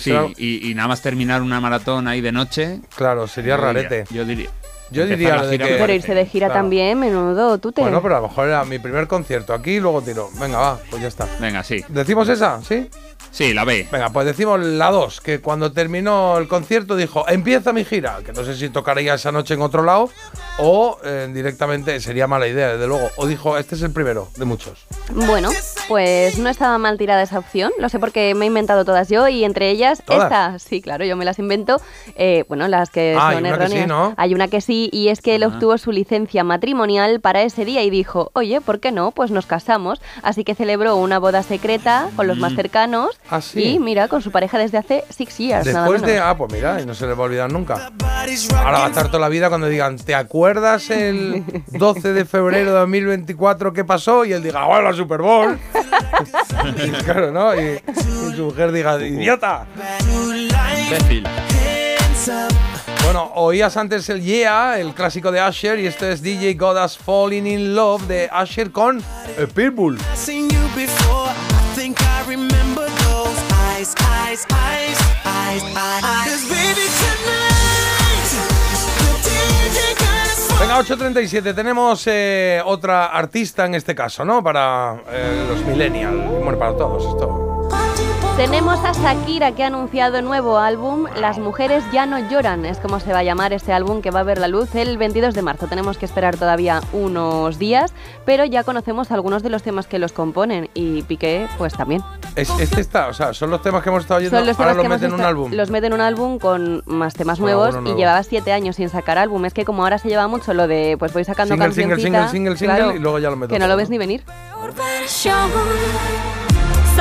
Sí, 0.00 0.14
y, 0.36 0.70
y 0.70 0.74
nada 0.74 0.88
más 0.88 1.02
terminar 1.02 1.42
una 1.42 1.60
maratón 1.60 2.08
ahí 2.08 2.20
de 2.20 2.32
noche. 2.32 2.80
Claro, 2.96 3.26
sería 3.28 3.56
yo 3.56 3.66
diría- 3.66 3.88
rarete. 3.88 4.04
Yo 4.14 4.24
diría. 4.24 4.50
Yo 4.90 5.06
diría 5.06 5.36
la 5.36 5.42
lo 5.42 5.46
de 5.48 5.58
que- 5.58 5.64
parece. 5.76 5.94
irse 5.96 6.14
de 6.14 6.26
gira 6.26 6.46
Claro. 6.48 6.60
también, 6.60 6.98
menudo, 6.98 7.58
tú 7.58 7.72
te... 7.72 7.80
Bueno, 7.80 8.00
pero 8.02 8.16
a 8.16 8.20
lo 8.20 8.28
mejor 8.28 8.48
era 8.48 8.64
mi 8.64 8.78
primer 8.78 9.06
concierto 9.06 9.52
aquí 9.54 9.72
y 9.72 9.80
luego 9.80 10.02
tiro. 10.02 10.28
Venga, 10.38 10.58
va, 10.58 10.78
pues 10.90 11.02
ya 11.02 11.08
está. 11.08 11.26
Venga, 11.40 11.62
sí. 11.64 11.82
¿Decimos 11.88 12.28
esa? 12.28 12.60
¿Sí? 12.62 12.88
Sí, 13.30 13.52
la 13.52 13.64
B. 13.64 13.88
Venga, 13.90 14.10
pues 14.10 14.26
decimos 14.26 14.60
la 14.60 14.90
2, 14.92 15.20
que 15.20 15.40
cuando 15.40 15.72
terminó 15.72 16.38
el 16.38 16.46
concierto 16.46 16.94
dijo, 16.94 17.28
empieza 17.28 17.72
mi 17.72 17.84
gira, 17.84 18.18
que 18.24 18.32
no 18.32 18.44
sé 18.44 18.54
si 18.54 18.68
tocaría 18.68 19.14
esa 19.14 19.32
noche 19.32 19.54
en 19.54 19.62
otro 19.62 19.82
lado 19.82 20.08
o 20.58 20.98
eh, 21.04 21.28
directamente 21.34 21.98
sería 21.98 22.28
mala 22.28 22.46
idea, 22.46 22.68
desde 22.74 22.86
luego. 22.86 23.08
O 23.16 23.26
dijo, 23.26 23.58
este 23.58 23.74
es 23.74 23.82
el 23.82 23.90
primero 23.90 24.28
de 24.36 24.44
muchos. 24.44 24.86
Bueno, 25.10 25.50
pues 25.88 26.38
no 26.38 26.48
estaba 26.48 26.78
mal 26.78 26.96
tirada 26.96 27.22
esa 27.22 27.40
opción. 27.40 27.72
Lo 27.78 27.88
sé 27.88 27.98
porque 27.98 28.34
me 28.36 28.44
he 28.44 28.48
inventado 28.48 28.84
todas 28.84 29.08
yo 29.08 29.26
y 29.26 29.42
entre 29.44 29.68
ellas 29.70 30.00
¿Todas? 30.06 30.24
esta. 30.24 30.58
Sí, 30.60 30.80
claro, 30.80 31.04
yo 31.04 31.16
me 31.16 31.24
las 31.24 31.40
invento. 31.40 31.80
Eh, 32.14 32.44
bueno, 32.46 32.68
las 32.68 32.90
que 32.90 33.16
Ah, 33.18 33.30
hay 33.30 33.34
son 33.38 33.46
una 33.46 33.58
que 33.58 33.66
sí, 33.66 33.72
erróneas. 33.78 33.88
¿no? 33.88 34.14
Hay 34.16 34.32
una 34.34 34.46
que 34.46 34.60
sí 34.60 34.73
y 34.92 35.08
es 35.08 35.20
que 35.20 35.34
él 35.34 35.44
obtuvo 35.44 35.76
su 35.78 35.92
licencia 35.92 36.44
matrimonial 36.44 37.20
para 37.20 37.42
ese 37.42 37.64
día 37.64 37.82
y 37.82 37.90
dijo, 37.90 38.30
oye, 38.34 38.60
¿por 38.60 38.80
qué 38.80 38.92
no? 38.92 39.10
Pues 39.10 39.30
nos 39.30 39.46
casamos. 39.46 40.00
Así 40.22 40.44
que 40.44 40.54
celebró 40.54 40.96
una 40.96 41.18
boda 41.18 41.42
secreta 41.42 42.08
con 42.16 42.26
los 42.26 42.38
más 42.38 42.52
Mm. 42.52 42.56
cercanos 42.56 43.20
Ah, 43.30 43.40
sí. 43.40 43.62
y 43.74 43.78
mira, 43.78 44.08
con 44.08 44.22
su 44.22 44.30
pareja 44.30 44.58
desde 44.58 44.78
hace 44.78 45.04
six 45.10 45.38
years. 45.38 45.66
nada 45.66 45.80
Después 45.82 46.02
de, 46.02 46.18
ah, 46.18 46.36
pues 46.36 46.52
mira, 46.52 46.80
y 46.80 46.86
no 46.86 46.94
se 46.94 47.06
le 47.06 47.14
va 47.14 47.24
a 47.24 47.26
olvidar 47.26 47.52
nunca. 47.52 47.90
Ahora 48.56 48.78
va 48.78 48.84
a 48.86 48.88
estar 48.88 49.06
toda 49.08 49.18
la 49.20 49.28
vida 49.28 49.48
cuando 49.48 49.66
digan, 49.68 49.96
¿te 49.98 50.14
acuerdas 50.14 50.90
el 50.90 51.44
12 51.72 52.12
de 52.12 52.24
febrero 52.24 52.72
de 52.72 52.78
2024 52.80 53.72
qué 53.72 53.84
pasó? 53.84 54.24
Y 54.24 54.32
él 54.32 54.42
diga, 54.42 54.66
¡oh, 54.66 54.80
la 54.80 54.92
Super 54.92 55.20
Bowl! 55.22 55.58
y 56.76 56.90
claro, 57.04 57.32
¿no? 57.32 57.54
Y, 57.54 57.80
y 58.32 58.36
su 58.36 58.44
mujer 58.44 58.72
diga, 58.72 58.98
¡idiota! 59.04 59.66
Imbécil. 60.86 61.24
Bueno, 63.04 63.30
oías 63.34 63.76
antes 63.76 64.08
el 64.08 64.22
Yeah, 64.22 64.78
el 64.78 64.94
clásico 64.94 65.30
de 65.30 65.46
Usher, 65.46 65.78
y 65.78 65.86
este 65.86 66.10
es 66.12 66.22
DJ 66.22 66.54
Godas 66.54 66.96
Falling 66.96 67.46
in 67.46 67.74
Love 67.74 68.02
de 68.06 68.30
Usher 68.42 68.70
con 68.72 68.98
eh, 68.98 69.46
Pitbull. 69.54 69.98
Venga, 80.58 80.80
8.37, 80.80 81.54
tenemos 81.54 82.06
eh, 82.06 82.62
otra 82.64 83.06
artista 83.06 83.66
en 83.66 83.74
este 83.74 83.94
caso, 83.94 84.24
¿no? 84.24 84.42
Para 84.42 84.96
eh, 85.10 85.44
los 85.46 85.62
millennials, 85.66 86.26
bueno, 86.42 86.58
para 86.58 86.74
todos 86.74 87.04
esto. 87.04 87.53
Tenemos 88.36 88.80
a 88.84 88.90
Shakira 88.90 89.52
que 89.52 89.62
ha 89.62 89.68
anunciado 89.68 90.20
nuevo 90.20 90.58
álbum, 90.58 91.06
Las 91.20 91.38
mujeres 91.38 91.84
ya 91.92 92.04
no 92.04 92.18
lloran, 92.18 92.64
es 92.66 92.78
como 92.78 92.98
se 92.98 93.12
va 93.12 93.20
a 93.20 93.22
llamar 93.22 93.52
este 93.52 93.72
álbum 93.72 94.02
que 94.02 94.10
va 94.10 94.20
a 94.20 94.22
ver 94.24 94.38
la 94.38 94.48
luz 94.48 94.74
el 94.74 94.98
22 94.98 95.34
de 95.34 95.42
marzo. 95.42 95.68
Tenemos 95.68 95.98
que 95.98 96.04
esperar 96.04 96.36
todavía 96.36 96.80
unos 96.92 97.60
días, 97.60 97.94
pero 98.24 98.44
ya 98.44 98.64
conocemos 98.64 99.12
algunos 99.12 99.44
de 99.44 99.50
los 99.50 99.62
temas 99.62 99.86
que 99.86 100.00
los 100.00 100.12
componen 100.12 100.68
y 100.74 101.02
Piqué 101.02 101.46
pues 101.58 101.74
también. 101.74 102.02
Es, 102.34 102.50
este 102.58 102.80
está, 102.80 103.06
o 103.06 103.14
sea, 103.14 103.32
son 103.32 103.50
los 103.50 103.62
temas 103.62 103.84
que 103.84 103.90
hemos 103.90 104.02
estado 104.02 104.18
oyendo, 104.18 104.36
Son 104.36 104.46
los 104.48 104.58
ahora 104.58 104.72
temas 104.72 104.76
los 104.76 104.82
que 104.82 104.86
hemos 104.86 105.00
meten 105.00 105.14
en 105.14 105.20
un 105.20 105.26
álbum. 105.26 105.52
Los 105.52 105.70
meten 105.70 105.92
en 105.92 105.94
un 105.94 106.00
álbum 106.00 106.38
con 106.40 106.82
más 106.86 107.14
temas 107.14 107.38
Con 107.38 107.46
nuevos 107.46 107.66
alguno 107.68 107.82
y 107.82 107.84
nuevo. 107.84 107.98
llevaba 107.98 108.22
siete 108.24 108.50
años 108.50 108.74
sin 108.74 108.88
sacar 108.88 109.16
álbum. 109.16 109.44
Es 109.44 109.54
que 109.54 109.64
como 109.64 109.84
ahora 109.84 109.98
se 109.98 110.08
lleva 110.08 110.26
mucho 110.26 110.54
lo 110.54 110.66
de 110.66 110.96
pues 110.98 111.12
voy 111.12 111.22
sacando 111.22 111.54
Single, 111.54 111.72
single, 111.72 111.90
cancioncita, 111.94 112.28
single, 112.28 112.56
single, 112.56 112.56
single, 112.56 112.76
claro, 112.76 112.96
y 112.96 112.98
luego 112.98 113.20
ya 113.20 113.30
lo 113.30 113.36
meto 113.36 113.52
Que 113.52 113.60
no 113.60 113.66
todo, 113.66 113.74
lo 113.74 113.76
ves 113.76 113.90
ni 113.90 113.98
venir. 113.98 114.24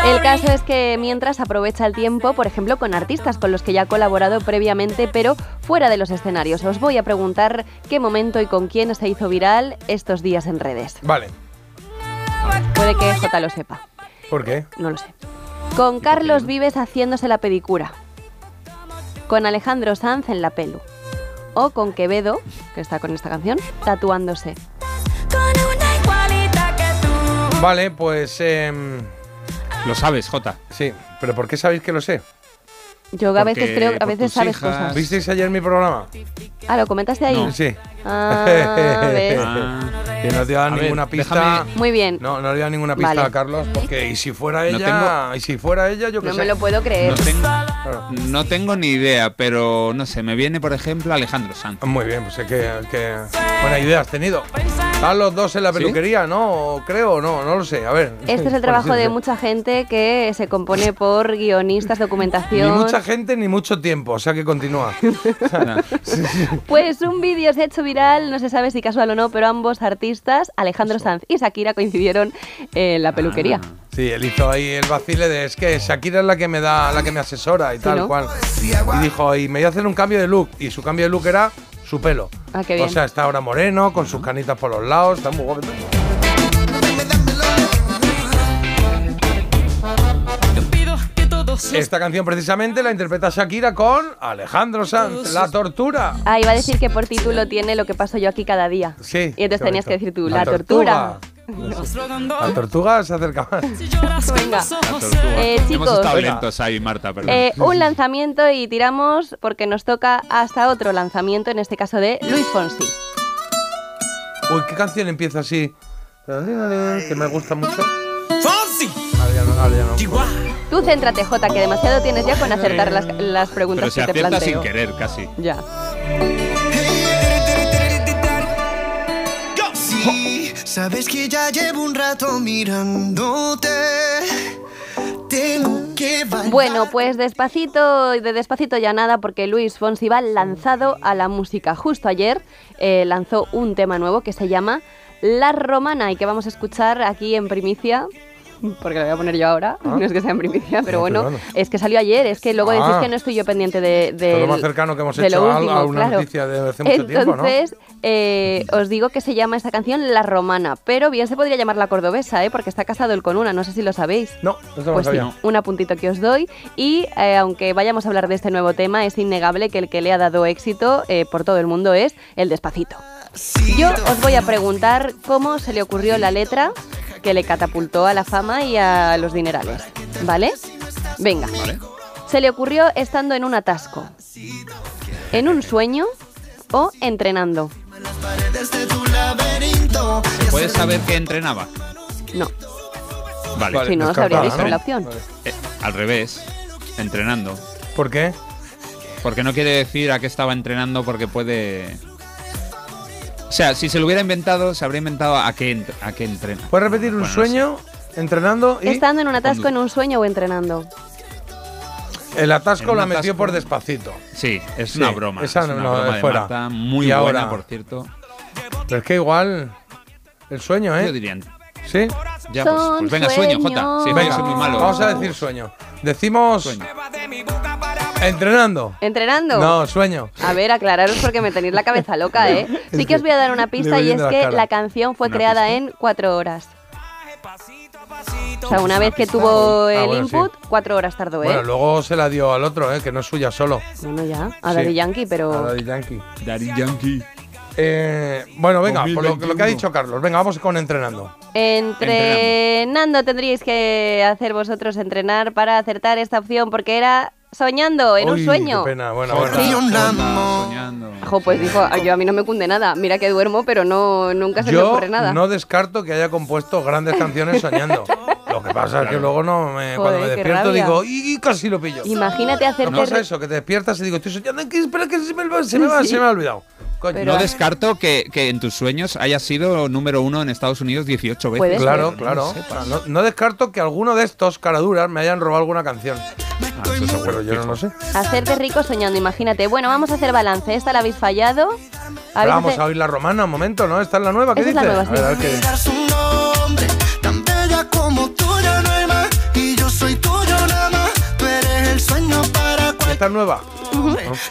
El 0.05 0.21
caso 0.21 0.51
es 0.51 0.61
que 0.63 0.97
mientras 0.99 1.39
aprovecha 1.39 1.85
el 1.85 1.93
tiempo, 1.93 2.33
por 2.33 2.45
ejemplo, 2.45 2.77
con 2.77 2.93
artistas 2.93 3.37
con 3.37 3.51
los 3.51 3.63
que 3.63 3.73
ya 3.73 3.83
ha 3.83 3.85
colaborado 3.85 4.41
previamente, 4.41 5.07
pero 5.07 5.35
fuera 5.61 5.89
de 5.89 5.97
los 5.97 6.09
escenarios. 6.11 6.63
Os 6.65 6.79
voy 6.79 6.97
a 6.97 7.03
preguntar 7.03 7.65
qué 7.89 7.99
momento 7.99 8.41
y 8.41 8.45
con 8.45 8.67
quién 8.67 8.93
se 8.95 9.07
hizo 9.07 9.29
viral 9.29 9.77
estos 9.87 10.21
días 10.21 10.45
en 10.45 10.59
redes. 10.59 10.97
Vale, 11.03 11.27
Puede 12.75 12.95
que 12.95 13.13
J 13.15 13.39
lo 13.39 13.49
sepa, 13.49 13.87
¿por 14.29 14.43
qué? 14.43 14.65
no 14.77 14.91
lo 14.91 14.97
sé. 14.97 15.05
Con 15.77 16.01
Carlos 16.01 16.45
Vives 16.45 16.75
haciéndose 16.75 17.27
la 17.29 17.37
pedicura. 17.37 17.93
Con 19.27 19.45
Alejandro 19.45 19.95
Sanz 19.95 20.27
en 20.29 20.41
la 20.41 20.49
pelu. 20.49 20.81
O 21.53 21.69
con 21.69 21.93
Quevedo, 21.93 22.41
que 22.75 22.81
está 22.81 22.99
con 22.99 23.13
esta 23.13 23.29
canción, 23.29 23.57
tatuándose. 23.85 24.55
Vale, 27.61 27.91
pues... 27.91 28.41
em, 28.41 28.99
Lo 29.85 29.95
sabes, 29.95 30.29
Jota. 30.29 30.55
sí, 30.69 30.93
pero 31.19 31.35
¿por 31.35 31.47
qué 31.47 31.57
sabéis 31.57 31.81
que 31.81 31.91
lo 31.91 32.01
sé? 32.01 32.21
Yo 33.11 33.37
a 33.37 33.43
veces 33.43 33.71
creo, 33.75 33.91
a 33.95 33.99
por 33.99 34.07
veces 34.07 34.25
tus 34.27 34.33
sabes 34.33 34.55
hijas- 34.57 34.75
cosas. 34.77 34.95
¿Visteis 34.95 35.29
ayer 35.29 35.49
mi 35.49 35.61
programa? 35.61 36.07
Ah, 36.67 36.77
¿lo 36.77 36.87
comentaste 36.87 37.25
ahí? 37.25 37.51
Sí. 37.51 37.75
Ah, 38.05 38.43
ves. 38.45 39.39
Ah. 39.41 39.79
Que 40.23 40.29
no 40.31 40.45
te 40.45 40.53
da 40.53 40.69
ver, 40.69 40.83
ninguna 40.83 41.05
pista. 41.07 41.35
déjame- 41.35 41.75
Muy 41.75 41.91
bien. 41.91 42.17
No, 42.21 42.39
no 42.39 42.53
le 42.53 42.59
da 42.61 42.69
ninguna 42.69 42.95
pista 42.95 43.09
Vale. 43.09 43.21
a 43.23 43.29
Carlos, 43.29 43.67
porque 43.73 44.07
y 44.07 44.15
si 44.15 44.31
fuera 44.31 44.59
No 44.61 44.77
ella, 44.77 45.31
y 45.35 45.41
si 45.41 45.57
fuera 45.57 45.89
ella, 45.89 46.07
yo 46.07 46.21
qué 46.21 46.27
No 46.29 46.33
sé. 46.33 46.39
me 46.39 46.45
lo 46.45 46.55
puedo 46.55 46.81
creer. 46.81 47.09
No 47.11 47.17
tengo, 47.17 47.41
Claro. 47.41 48.07
no 48.29 48.45
tengo 48.45 48.77
ni 48.77 48.87
idea, 48.91 49.31
pero 49.35 49.91
no 49.93 50.05
sé, 50.05 50.23
me 50.23 50.35
viene, 50.35 50.61
por 50.61 50.71
ejemplo, 50.71 51.13
Alejandro 51.13 51.53
Sanz. 51.53 51.83
Muy 51.83 52.05
bien, 52.05 52.23
pues 52.23 52.39
es 52.39 52.47
que, 52.47 52.69
que 52.89 53.17
buena 53.63 53.79
idea 53.79 53.99
has 53.99 54.07
tenido. 54.07 54.43
Están 54.93 55.19
los 55.19 55.35
dos 55.35 55.53
en 55.57 55.63
la 55.63 55.73
¿Sí? 55.73 55.79
peluquería, 55.79 56.25
¿no? 56.25 56.81
Creo, 56.87 57.19
no, 57.19 57.43
no 57.43 57.57
lo 57.57 57.65
sé. 57.65 57.85
A 57.85 57.91
ver. 57.91 58.13
Este 58.25 58.47
es 58.47 58.53
el 58.53 58.61
trabajo 58.61 58.93
de 58.93 59.09
mucha 59.09 59.35
gente 59.35 59.85
que 59.89 60.31
se 60.33 60.47
compone 60.47 60.93
por 60.93 61.35
guionistas, 61.35 61.99
Ni 61.99 62.03
documentación. 62.05 62.71
mucha 62.79 63.01
gente 63.01 63.35
ni 63.35 63.49
mucho 63.49 63.81
tiempo, 63.81 64.13
o 64.13 64.19
sea 64.19 64.33
que 64.33 64.45
continúa. 64.45 64.93
Pues 66.67 67.01
un 67.01 67.19
vídeo 67.21 67.51
se 67.53 67.61
ha 67.61 67.65
hecho 67.65 67.83
viral, 67.93 68.31
no 68.31 68.39
se 68.39 68.49
sabe 68.49 68.71
si 68.71 68.81
casual 68.81 69.11
o 69.11 69.15
no, 69.15 69.29
pero 69.29 69.45
ambos 69.47 69.83
artistas, 69.83 70.51
Alejandro 70.55 70.97
Sanz 70.97 71.23
y 71.27 71.37
Shakira, 71.37 71.75
coincidieron 71.75 72.33
en 72.73 73.03
la 73.03 73.11
peluquería. 73.11 73.61
Sí, 73.95 74.09
él 74.09 74.25
hizo 74.25 74.49
ahí 74.49 74.67
el 74.69 74.85
vacile 74.87 75.29
de 75.29 75.45
es 75.45 75.55
que 75.55 75.77
Shakira 75.77 76.21
es 76.21 76.25
la 76.25 76.35
que 76.35 76.47
me 76.47 76.59
da, 76.59 76.91
la 76.91 77.03
que 77.03 77.11
me 77.11 77.19
asesora 77.19 77.75
y 77.75 77.77
Sí, 77.77 77.83
tal 77.83 77.99
¿no? 77.99 78.07
cual. 78.07 78.25
Y 78.63 79.03
dijo, 79.03 79.35
y 79.35 79.47
me 79.47 79.59
voy 79.59 79.65
a 79.65 79.69
hacer 79.69 79.85
un 79.85 79.93
cambio 79.93 80.19
de 80.19 80.27
look. 80.27 80.49
Y 80.57 80.71
su 80.71 80.81
cambio 80.81 81.05
de 81.05 81.09
look 81.09 81.27
era 81.27 81.51
su 81.85 82.01
pelo. 82.01 82.29
Ah, 82.53 82.63
qué 82.65 82.73
bien. 82.75 82.87
O 82.87 82.91
sea, 82.91 83.05
está 83.05 83.23
ahora 83.23 83.41
moreno, 83.41 83.93
con 83.93 84.07
sus 84.07 84.21
canitas 84.21 84.57
por 84.57 84.71
los 84.71 84.83
lados, 84.83 85.19
está 85.19 85.29
muy 85.29 85.43
guapo. 85.43 85.61
Esta 91.53 91.99
canción 91.99 92.25
precisamente 92.25 92.81
la 92.81 92.91
interpreta 92.91 93.29
Shakira 93.29 93.73
con 93.75 94.05
Alejandro 94.19 94.85
Sanz, 94.85 95.33
La 95.33 95.49
Tortura. 95.49 96.15
Ah, 96.25 96.39
iba 96.39 96.51
a 96.51 96.55
decir 96.55 96.79
que 96.79 96.89
por 96.89 97.05
título 97.05 97.47
tiene 97.47 97.75
lo 97.75 97.85
que 97.85 97.93
paso 97.93 98.17
yo 98.17 98.29
aquí 98.29 98.43
cada 98.43 98.67
día. 98.69 98.95
Sí. 99.01 99.33
Y 99.37 99.43
entonces 99.43 99.65
tenías 99.65 99.85
que 99.85 99.93
decir 99.93 100.13
tú, 100.13 100.29
la, 100.29 100.45
tortura. 100.45 101.19
La 101.47 102.53
tortuga 102.53 103.03
se 103.03 103.13
acerca 103.13 103.47
más. 103.51 103.61
Venga. 104.33 104.63
Eh, 105.37 105.55
Hemos 105.57 105.67
chicos. 105.69 105.91
estado 105.93 106.15
Venga. 106.15 106.31
lentos 106.31 106.59
ahí, 106.59 106.79
Marta, 106.79 107.13
perdón. 107.13 107.29
Eh, 107.29 107.53
un 107.57 107.77
lanzamiento 107.77 108.49
y 108.49 108.67
tiramos 108.67 109.35
porque 109.39 109.67
nos 109.67 109.83
toca 109.83 110.21
hasta 110.29 110.69
otro 110.69 110.91
lanzamiento, 110.91 111.51
en 111.51 111.59
este 111.59 111.77
caso 111.77 111.97
de 111.97 112.17
Luis 112.23 112.47
Fonsi. 112.47 112.83
Uy, 114.53 114.61
¿qué 114.67 114.75
canción 114.75 115.07
empieza 115.07 115.39
así? 115.39 115.73
Que 116.25 117.13
me 117.15 117.27
gusta 117.27 117.53
mucho. 117.55 117.83
Fonsi, 118.41 118.89
ya 119.33 119.43
no, 119.43 119.53
ahora 119.61 119.75
ya 119.75 119.83
no. 119.85 119.95
Chihuahua. 119.95 120.27
Tú 120.69 120.81
céntrate, 120.81 121.23
Jota, 121.23 121.47
que 121.49 121.59
demasiado 121.59 122.01
tienes 122.01 122.25
ya 122.25 122.39
con 122.39 122.51
acertar 122.51 122.91
las, 122.91 123.05
las 123.19 123.49
Pero 123.49 123.55
preguntas 123.55 123.93
se 123.93 123.99
que 124.01 124.05
te 124.05 124.11
acierta 124.11 124.29
planteo. 124.29 124.53
sin 124.53 124.61
querer, 124.61 124.93
casi. 124.97 125.29
Ya. 125.37 125.57
Sí, 129.73 130.51
sabes 130.65 131.07
que 131.07 131.27
ya 131.29 131.49
llevo 131.49 131.83
un 131.83 131.95
rato 131.95 132.39
mirándote. 132.39 133.69
Tengo 135.29 135.95
que 135.95 136.25
bailar. 136.25 136.51
Bueno, 136.51 136.89
pues 136.91 137.17
despacito 137.17 138.13
y 138.15 138.19
de 138.19 138.33
despacito 138.33 138.77
ya 138.77 138.93
nada, 138.93 139.17
porque 139.19 139.47
Luis 139.47 139.77
Fonsi 139.77 140.09
va 140.09 140.21
lanzado 140.21 140.97
a 141.01 141.15
la 141.15 141.27
música. 141.27 141.75
Justo 141.75 142.07
ayer 142.07 142.41
eh, 142.77 143.03
lanzó 143.05 143.47
un 143.51 143.75
tema 143.75 143.97
nuevo 143.99 144.21
que 144.21 144.33
se 144.33 144.47
llama 144.47 144.81
La 145.21 145.51
Romana 145.51 146.11
y 146.11 146.15
que 146.15 146.25
vamos 146.25 146.45
a 146.45 146.49
escuchar 146.49 147.01
aquí 147.01 147.35
en 147.35 147.47
primicia 147.47 148.07
porque 148.81 148.99
lo 148.99 149.05
voy 149.05 149.13
a 149.13 149.17
poner 149.17 149.35
yo 149.37 149.47
ahora, 149.47 149.77
Ah. 149.83 149.95
no 149.99 150.05
es 150.05 150.11
que 150.13 150.21
sea 150.21 150.31
en 150.31 150.37
primicia, 150.37 150.81
pero 150.83 150.97
No, 150.97 151.01
bueno, 151.01 151.19
pero 151.23 151.31
bueno. 151.37 151.45
es 151.53 151.69
que 151.69 151.77
salió 151.77 151.99
ayer, 151.99 152.25
es 152.27 152.39
que 152.41 152.53
luego 152.53 152.71
Ah. 152.71 152.75
decís 152.87 152.95
que 153.01 153.09
no 153.09 153.15
estoy 153.15 153.35
yo 153.35 153.45
pendiente 153.45 153.81
de, 153.81 154.13
de 154.13 154.31
Todo 154.31 154.39
lo 154.41 154.47
más 154.47 154.61
cercano 154.61 154.95
que 154.95 155.01
hemos 155.01 155.15
de 155.17 155.23
lo 155.23 155.27
hecho 155.37 155.51
a- 155.51 155.55
a 155.55 155.59
último, 155.59 155.83
una 155.85 155.99
claro. 156.01 156.17
noticia 156.19 156.47
de 156.47 156.69
hace 156.69 156.83
mucho 156.83 157.05
tiempo, 157.05 157.35
¿no? 157.35 157.45
Entonces, 157.47 157.75
eh, 158.01 158.65
os 158.71 158.89
digo 158.89 159.09
que 159.09 159.21
se 159.21 159.33
llama 159.35 159.57
esta 159.57 159.71
canción 159.71 160.13
La 160.13 160.23
Romana, 160.23 160.75
pero 160.83 161.09
bien 161.09 161.27
se 161.27 161.35
podría 161.35 161.55
llamar 161.55 161.77
La 161.77 161.87
Cordobesa, 161.87 162.43
¿eh? 162.43 162.51
porque 162.51 162.69
está 162.69 162.85
casado 162.85 163.13
él 163.13 163.23
con 163.23 163.37
una, 163.37 163.53
no 163.53 163.63
sé 163.63 163.71
si 163.73 163.81
lo 163.81 163.93
sabéis. 163.93 164.31
No, 164.41 164.57
eso 164.73 164.81
no 164.81 164.85
lo 164.85 164.93
Pues 164.93 165.07
sí, 165.07 165.17
un 165.43 165.55
apuntito 165.55 165.95
que 165.95 166.09
os 166.09 166.19
doy. 166.19 166.49
Y 166.75 167.05
eh, 167.17 167.37
aunque 167.37 167.73
vayamos 167.73 168.05
a 168.05 168.09
hablar 168.09 168.27
de 168.27 168.35
este 168.35 168.51
nuevo 168.51 168.73
tema, 168.73 169.05
es 169.05 169.17
innegable 169.17 169.69
que 169.69 169.79
el 169.79 169.89
que 169.89 170.01
le 170.01 170.11
ha 170.11 170.17
dado 170.17 170.45
éxito 170.45 171.03
eh, 171.07 171.25
por 171.29 171.43
todo 171.43 171.57
el 171.59 171.67
mundo 171.67 171.93
es 171.93 172.15
el 172.35 172.49
despacito. 172.49 172.95
Yo 173.77 173.89
os 173.89 174.21
voy 174.21 174.35
a 174.35 174.43
preguntar 174.43 175.13
cómo 175.25 175.57
se 175.57 175.73
le 175.73 175.81
ocurrió 175.81 176.17
la 176.19 176.29
letra 176.29 176.71
que 177.23 177.33
le 177.33 177.43
catapultó 177.43 178.05
a 178.05 178.13
la 178.13 178.23
fama 178.23 178.63
y 178.63 178.77
a 178.77 179.17
los 179.17 179.33
dinerales. 179.33 179.81
¿Vale? 180.23 180.51
Venga. 181.17 181.47
Se 182.27 182.41
le 182.41 182.49
ocurrió 182.49 182.87
estando 182.95 183.33
en 183.33 183.43
un 183.43 183.55
atasco, 183.55 184.07
en 185.31 185.47
un 185.47 185.63
sueño 185.63 186.05
o 186.71 186.91
entrenando. 187.01 187.71
¿Puedes 190.51 190.73
saber 190.73 190.99
que 191.01 191.15
entrenaba? 191.15 191.67
No. 192.33 192.47
Vale. 193.57 193.85
si 193.87 193.95
no, 193.95 194.09
os 194.09 194.17
habría 194.17 194.41
dicho 194.41 194.67
la 194.67 194.77
opción. 194.77 195.07
Eh, 195.45 195.53
al 195.81 195.93
revés, 195.93 196.43
entrenando. 196.97 197.57
¿Por 197.95 198.09
qué? 198.09 198.33
Porque 199.21 199.43
no 199.43 199.53
quiere 199.53 199.69
decir 199.69 200.11
a 200.11 200.19
qué 200.19 200.27
estaba 200.27 200.53
entrenando 200.53 201.03
porque 201.03 201.27
puede... 201.27 201.97
O 203.53 203.55
sea, 203.55 203.75
si 203.75 203.87
se 203.87 203.99
lo 203.99 204.07
hubiera 204.07 204.19
inventado, 204.19 204.73
se 204.73 204.83
habría 204.83 204.97
inventado 204.97 205.37
a 205.37 205.53
qué, 205.53 205.85
a 206.01 206.11
qué 206.11 206.25
entrena. 206.25 206.63
¿Puedes 206.71 206.89
repetir 206.89 207.13
un 207.13 207.19
Bueno, 207.19 207.27
no 207.27 207.33
sueño 207.35 207.77
entrenando 208.15 208.79
y 208.81 208.87
Estando 208.87 209.21
en 209.21 209.27
un 209.27 209.35
atasco, 209.35 209.67
en 209.67 209.77
un 209.77 209.89
sueño 209.89 210.19
o 210.21 210.25
entrenando. 210.25 210.87
el 212.35 212.51
atasco 212.51 212.95
la 212.95 213.05
metió 213.05 213.19
atasco. 213.19 213.37
por 213.37 213.51
despacito? 213.51 214.11
Sí, 214.33 214.59
es 214.75 214.93
Sí, 214.93 214.97
una 214.97 215.11
broma. 215.11 215.43
esa 215.43 215.59
es 215.61 215.67
no- 215.67 215.73
una 215.75 215.83
no, 215.83 215.91
broma 215.93 216.07
es 216.07 216.13
de 216.15 216.21
fuera. 216.21 216.39
Marta, 216.39 216.69
muy 216.69 217.05
Y 217.05 217.09
buena, 217.13 217.41
ahora- 217.41 217.49
por 217.51 217.61
cierto. 217.61 218.07
Pero 218.87 218.97
es 218.97 219.03
que 219.03 219.13
igual 219.15 219.71
el 220.49 220.59
sueño, 220.59 220.97
¿eh? 220.97 221.05
Yo 221.05 221.11
diría... 221.13 221.37
¿Sí? 221.85 222.07
Ya, 222.53 222.63
pues, 222.63 222.75
pues 222.99 223.11
venga, 223.11 223.29
sueño, 223.29 223.59
Jota. 223.61 223.99
Sí, 224.03 224.13
Venga, 224.13 224.35
soy 224.35 224.43
muy 224.45 224.55
malo. 224.55 224.79
Vamos 224.79 224.99
a 224.99 225.13
decir 225.13 225.33
sueño. 225.35 225.71
Decimos 226.01 226.65
entrenando. 228.27 228.95
¿Entrenando? 229.01 229.59
No, 229.59 229.87
sueño. 229.87 230.29
A 230.43 230.53
ver, 230.53 230.71
aclararos 230.71 231.17
porque 231.17 231.41
me 231.41 231.51
tenéis 231.51 231.73
la 231.73 231.83
cabeza 231.83 232.17
loca, 232.17 232.49
¿eh? 232.51 232.67
Sí 232.91 233.05
que 233.05 233.15
os 233.15 233.21
voy 233.21 233.31
a 233.31 233.37
dar 233.37 233.51
una 233.51 233.67
pista 233.67 233.99
y 234.01 234.11
es 234.11 234.19
la 234.21 234.29
que 234.29 234.39
cara. 234.41 234.51
la 234.51 234.67
canción 234.67 235.15
fue 235.15 235.27
¿Una 235.27 235.37
creada 235.37 235.61
pista? 235.67 235.75
en 235.77 235.93
cuatro 235.97 236.35
horas. 236.37 236.67
O 238.63 238.67
sea, 238.69 238.79
una 238.81 238.97
vez 238.99 239.13
que 239.13 239.27
tuvo 239.27 239.87
Ah, 239.87 239.93
el 239.93 240.07
bueno, 240.07 240.27
sí. 240.27 240.35
input, 240.35 240.53
cuatro 240.69 240.95
horas 240.95 241.17
tardó, 241.17 241.43
¿eh? 241.43 241.47
Bueno, 241.47 241.63
luego 241.63 242.01
se 242.01 242.15
la 242.15 242.29
dio 242.29 242.53
al 242.53 242.63
otro, 242.63 242.93
¿eh? 242.93 243.01
Que 243.01 243.11
no 243.11 243.19
es 243.19 243.25
suya 243.25 243.51
solo. 243.51 243.81
Bueno, 244.01 244.23
ya, 244.25 244.49
a 244.61 244.69
Sí. 244.71 244.77
Daddy 244.77 244.93
Yankee, 244.93 245.25
pero... 245.25 245.51
A 245.51 245.61
Daddy 245.63 245.83
Yankee. 245.83 246.21
Daddy 246.45 246.67
Yankee. 246.77 247.23
Eh, 247.75 248.45
bueno, 248.57 248.81
venga, 248.81 249.01
por 249.13 249.23
lo, 249.23 249.31
lo 249.31 249.37
que 249.37 249.45
ha 249.45 249.47
2021. 249.47 249.65
dicho 249.67 249.91
Carlos. 249.91 250.21
Venga, 250.21 250.37
vamos 250.37 250.59
con 250.59 250.77
entrenando. 250.77 251.35
Entrenando 251.53 253.23
tendríais 253.23 253.63
que 253.63 254.23
hacer 254.25 254.53
vosotros 254.53 254.95
entrenar 254.97 255.53
para 255.53 255.77
acertar 255.79 256.17
esta 256.19 256.39
opción 256.39 256.69
porque 256.69 256.97
era 256.97 257.33
soñando, 257.53 258.17
en 258.17 258.29
un 258.29 258.35
Uy, 258.35 258.45
sueño. 258.45 258.83
Qué 258.83 258.91
pena, 258.91 259.11
bueno, 259.11 259.35
bueno. 259.35 259.55
Soñando. 259.55 261.11
Jo, 261.25 261.39
pues 261.39 261.59
dijo, 261.59 261.79
"Ah, 261.79 261.97
yo 261.97 262.13
a 262.13 262.17
mí 262.17 262.25
no 262.25 262.33
me 262.33 262.43
cunde 262.43 262.67
nada. 262.67 262.95
Mira 262.95 263.17
que 263.17 263.29
duermo, 263.29 263.63
pero 263.63 263.85
no 263.85 264.33
nunca 264.33 264.61
se 264.63 264.71
me 264.71 264.77
Yo 264.77 264.91
ocurre 264.91 265.09
nada. 265.09 265.33
no 265.33 265.47
descarto 265.47 266.03
que 266.03 266.13
haya 266.13 266.29
compuesto 266.29 266.83
grandes 266.83 267.15
canciones 267.15 267.61
soñando. 267.61 268.03
Lo 268.51 268.61
que 268.61 268.71
pasa 268.73 269.03
es 269.03 269.09
que 269.09 269.15
luego 269.17 269.41
no 269.41 269.73
me, 269.73 269.95
cuando 269.95 270.19
me 270.19 270.25
Joder, 270.25 270.35
despierto 270.35 270.71
digo, 270.73 271.03
y, 271.03 271.33
y 271.33 271.39
casi 271.39 271.69
lo 271.69 271.81
pillo. 271.81 272.03
Imagínate 272.05 272.67
hacerte... 272.67 272.91
No 272.91 272.97
pasa 272.99 273.17
eso, 273.19 273.39
que 273.39 273.47
te 273.47 273.55
despiertas 273.55 273.99
y 273.99 274.03
digo, 274.03 274.17
estoy 274.17 274.31
soñando, 274.31 274.67
que 274.69 274.77
espera 274.77 275.07
que 275.07 275.19
se 275.19 275.33
me, 275.33 275.47
va- 275.47 275.63
se 275.63 275.79
me, 275.79 275.87
va- 275.87 276.01
Sí. 276.03 276.09
se 276.09 276.19
me 276.19 276.25
ha 276.25 276.29
olvidado. 276.31 276.63
Coño. 277.03 277.25
No 277.25 277.37
descarto 277.37 277.95
que, 277.95 278.29
que 278.31 278.47
en 278.47 278.61
tus 278.61 278.73
sueños 278.75 279.17
hayas 279.17 279.43
sido 279.43 279.89
número 279.89 280.21
uno 280.21 280.41
en 280.41 280.47
Estados 280.47 280.79
Unidos 280.79 281.05
18 281.05 281.51
veces. 281.51 281.81
Claro, 281.81 282.11
No 282.11 282.17
claro. 282.17 282.53
No, 282.87 283.01
no 283.07 283.23
descarto 283.23 283.73
que 283.73 283.81
alguno 283.81 284.15
de 284.15 284.23
estos 284.23 284.57
caraduras 284.57 285.09
me 285.09 285.19
hayan 285.19 285.41
robado 285.41 285.59
alguna 285.59 285.83
canción. 285.83 286.17
Ah, 286.17 286.83
eso 286.95 287.05
seguro, 287.05 287.23
Pero 287.25 287.41
yo 287.41 287.55
no 287.55 287.65
lo 287.65 287.75
sé. 287.75 287.91
Hacerte 288.13 288.55
rico 288.55 288.83
soñando, 288.83 289.19
imagínate. 289.19 289.67
Bueno, 289.67 289.89
vamos 289.89 290.11
a 290.11 290.13
hacer 290.13 290.31
balance. 290.31 290.73
Esta 290.73 290.93
la 290.93 290.99
habéis 290.99 291.17
fallado. 291.17 291.71
Pero 291.71 292.19
Habéis 292.35 292.55
vamos 292.55 292.79
a 292.79 292.85
oír 292.85 292.95
la 292.95 293.07
romana 293.07 293.43
un 293.43 293.51
momento, 293.51 293.85
¿no? 293.85 293.99
Esta 293.99 294.15
es 294.15 294.23
la 294.23 294.31
nueva, 294.31 294.55
¿qué 294.55 294.61
Esa 294.61 294.69
es 294.69 294.75
la 294.75 294.81
dices? 294.83 294.95
nueva, 294.95 295.05
sí. 295.05 295.21
A 295.21 295.25
ver, 295.25 295.25
a 295.25 295.29
ver 295.29 295.37
qué 295.39 295.61
no 302.29 303.11
¿Esta 303.11 303.25
es 303.25 303.31
nueva? 303.31 303.61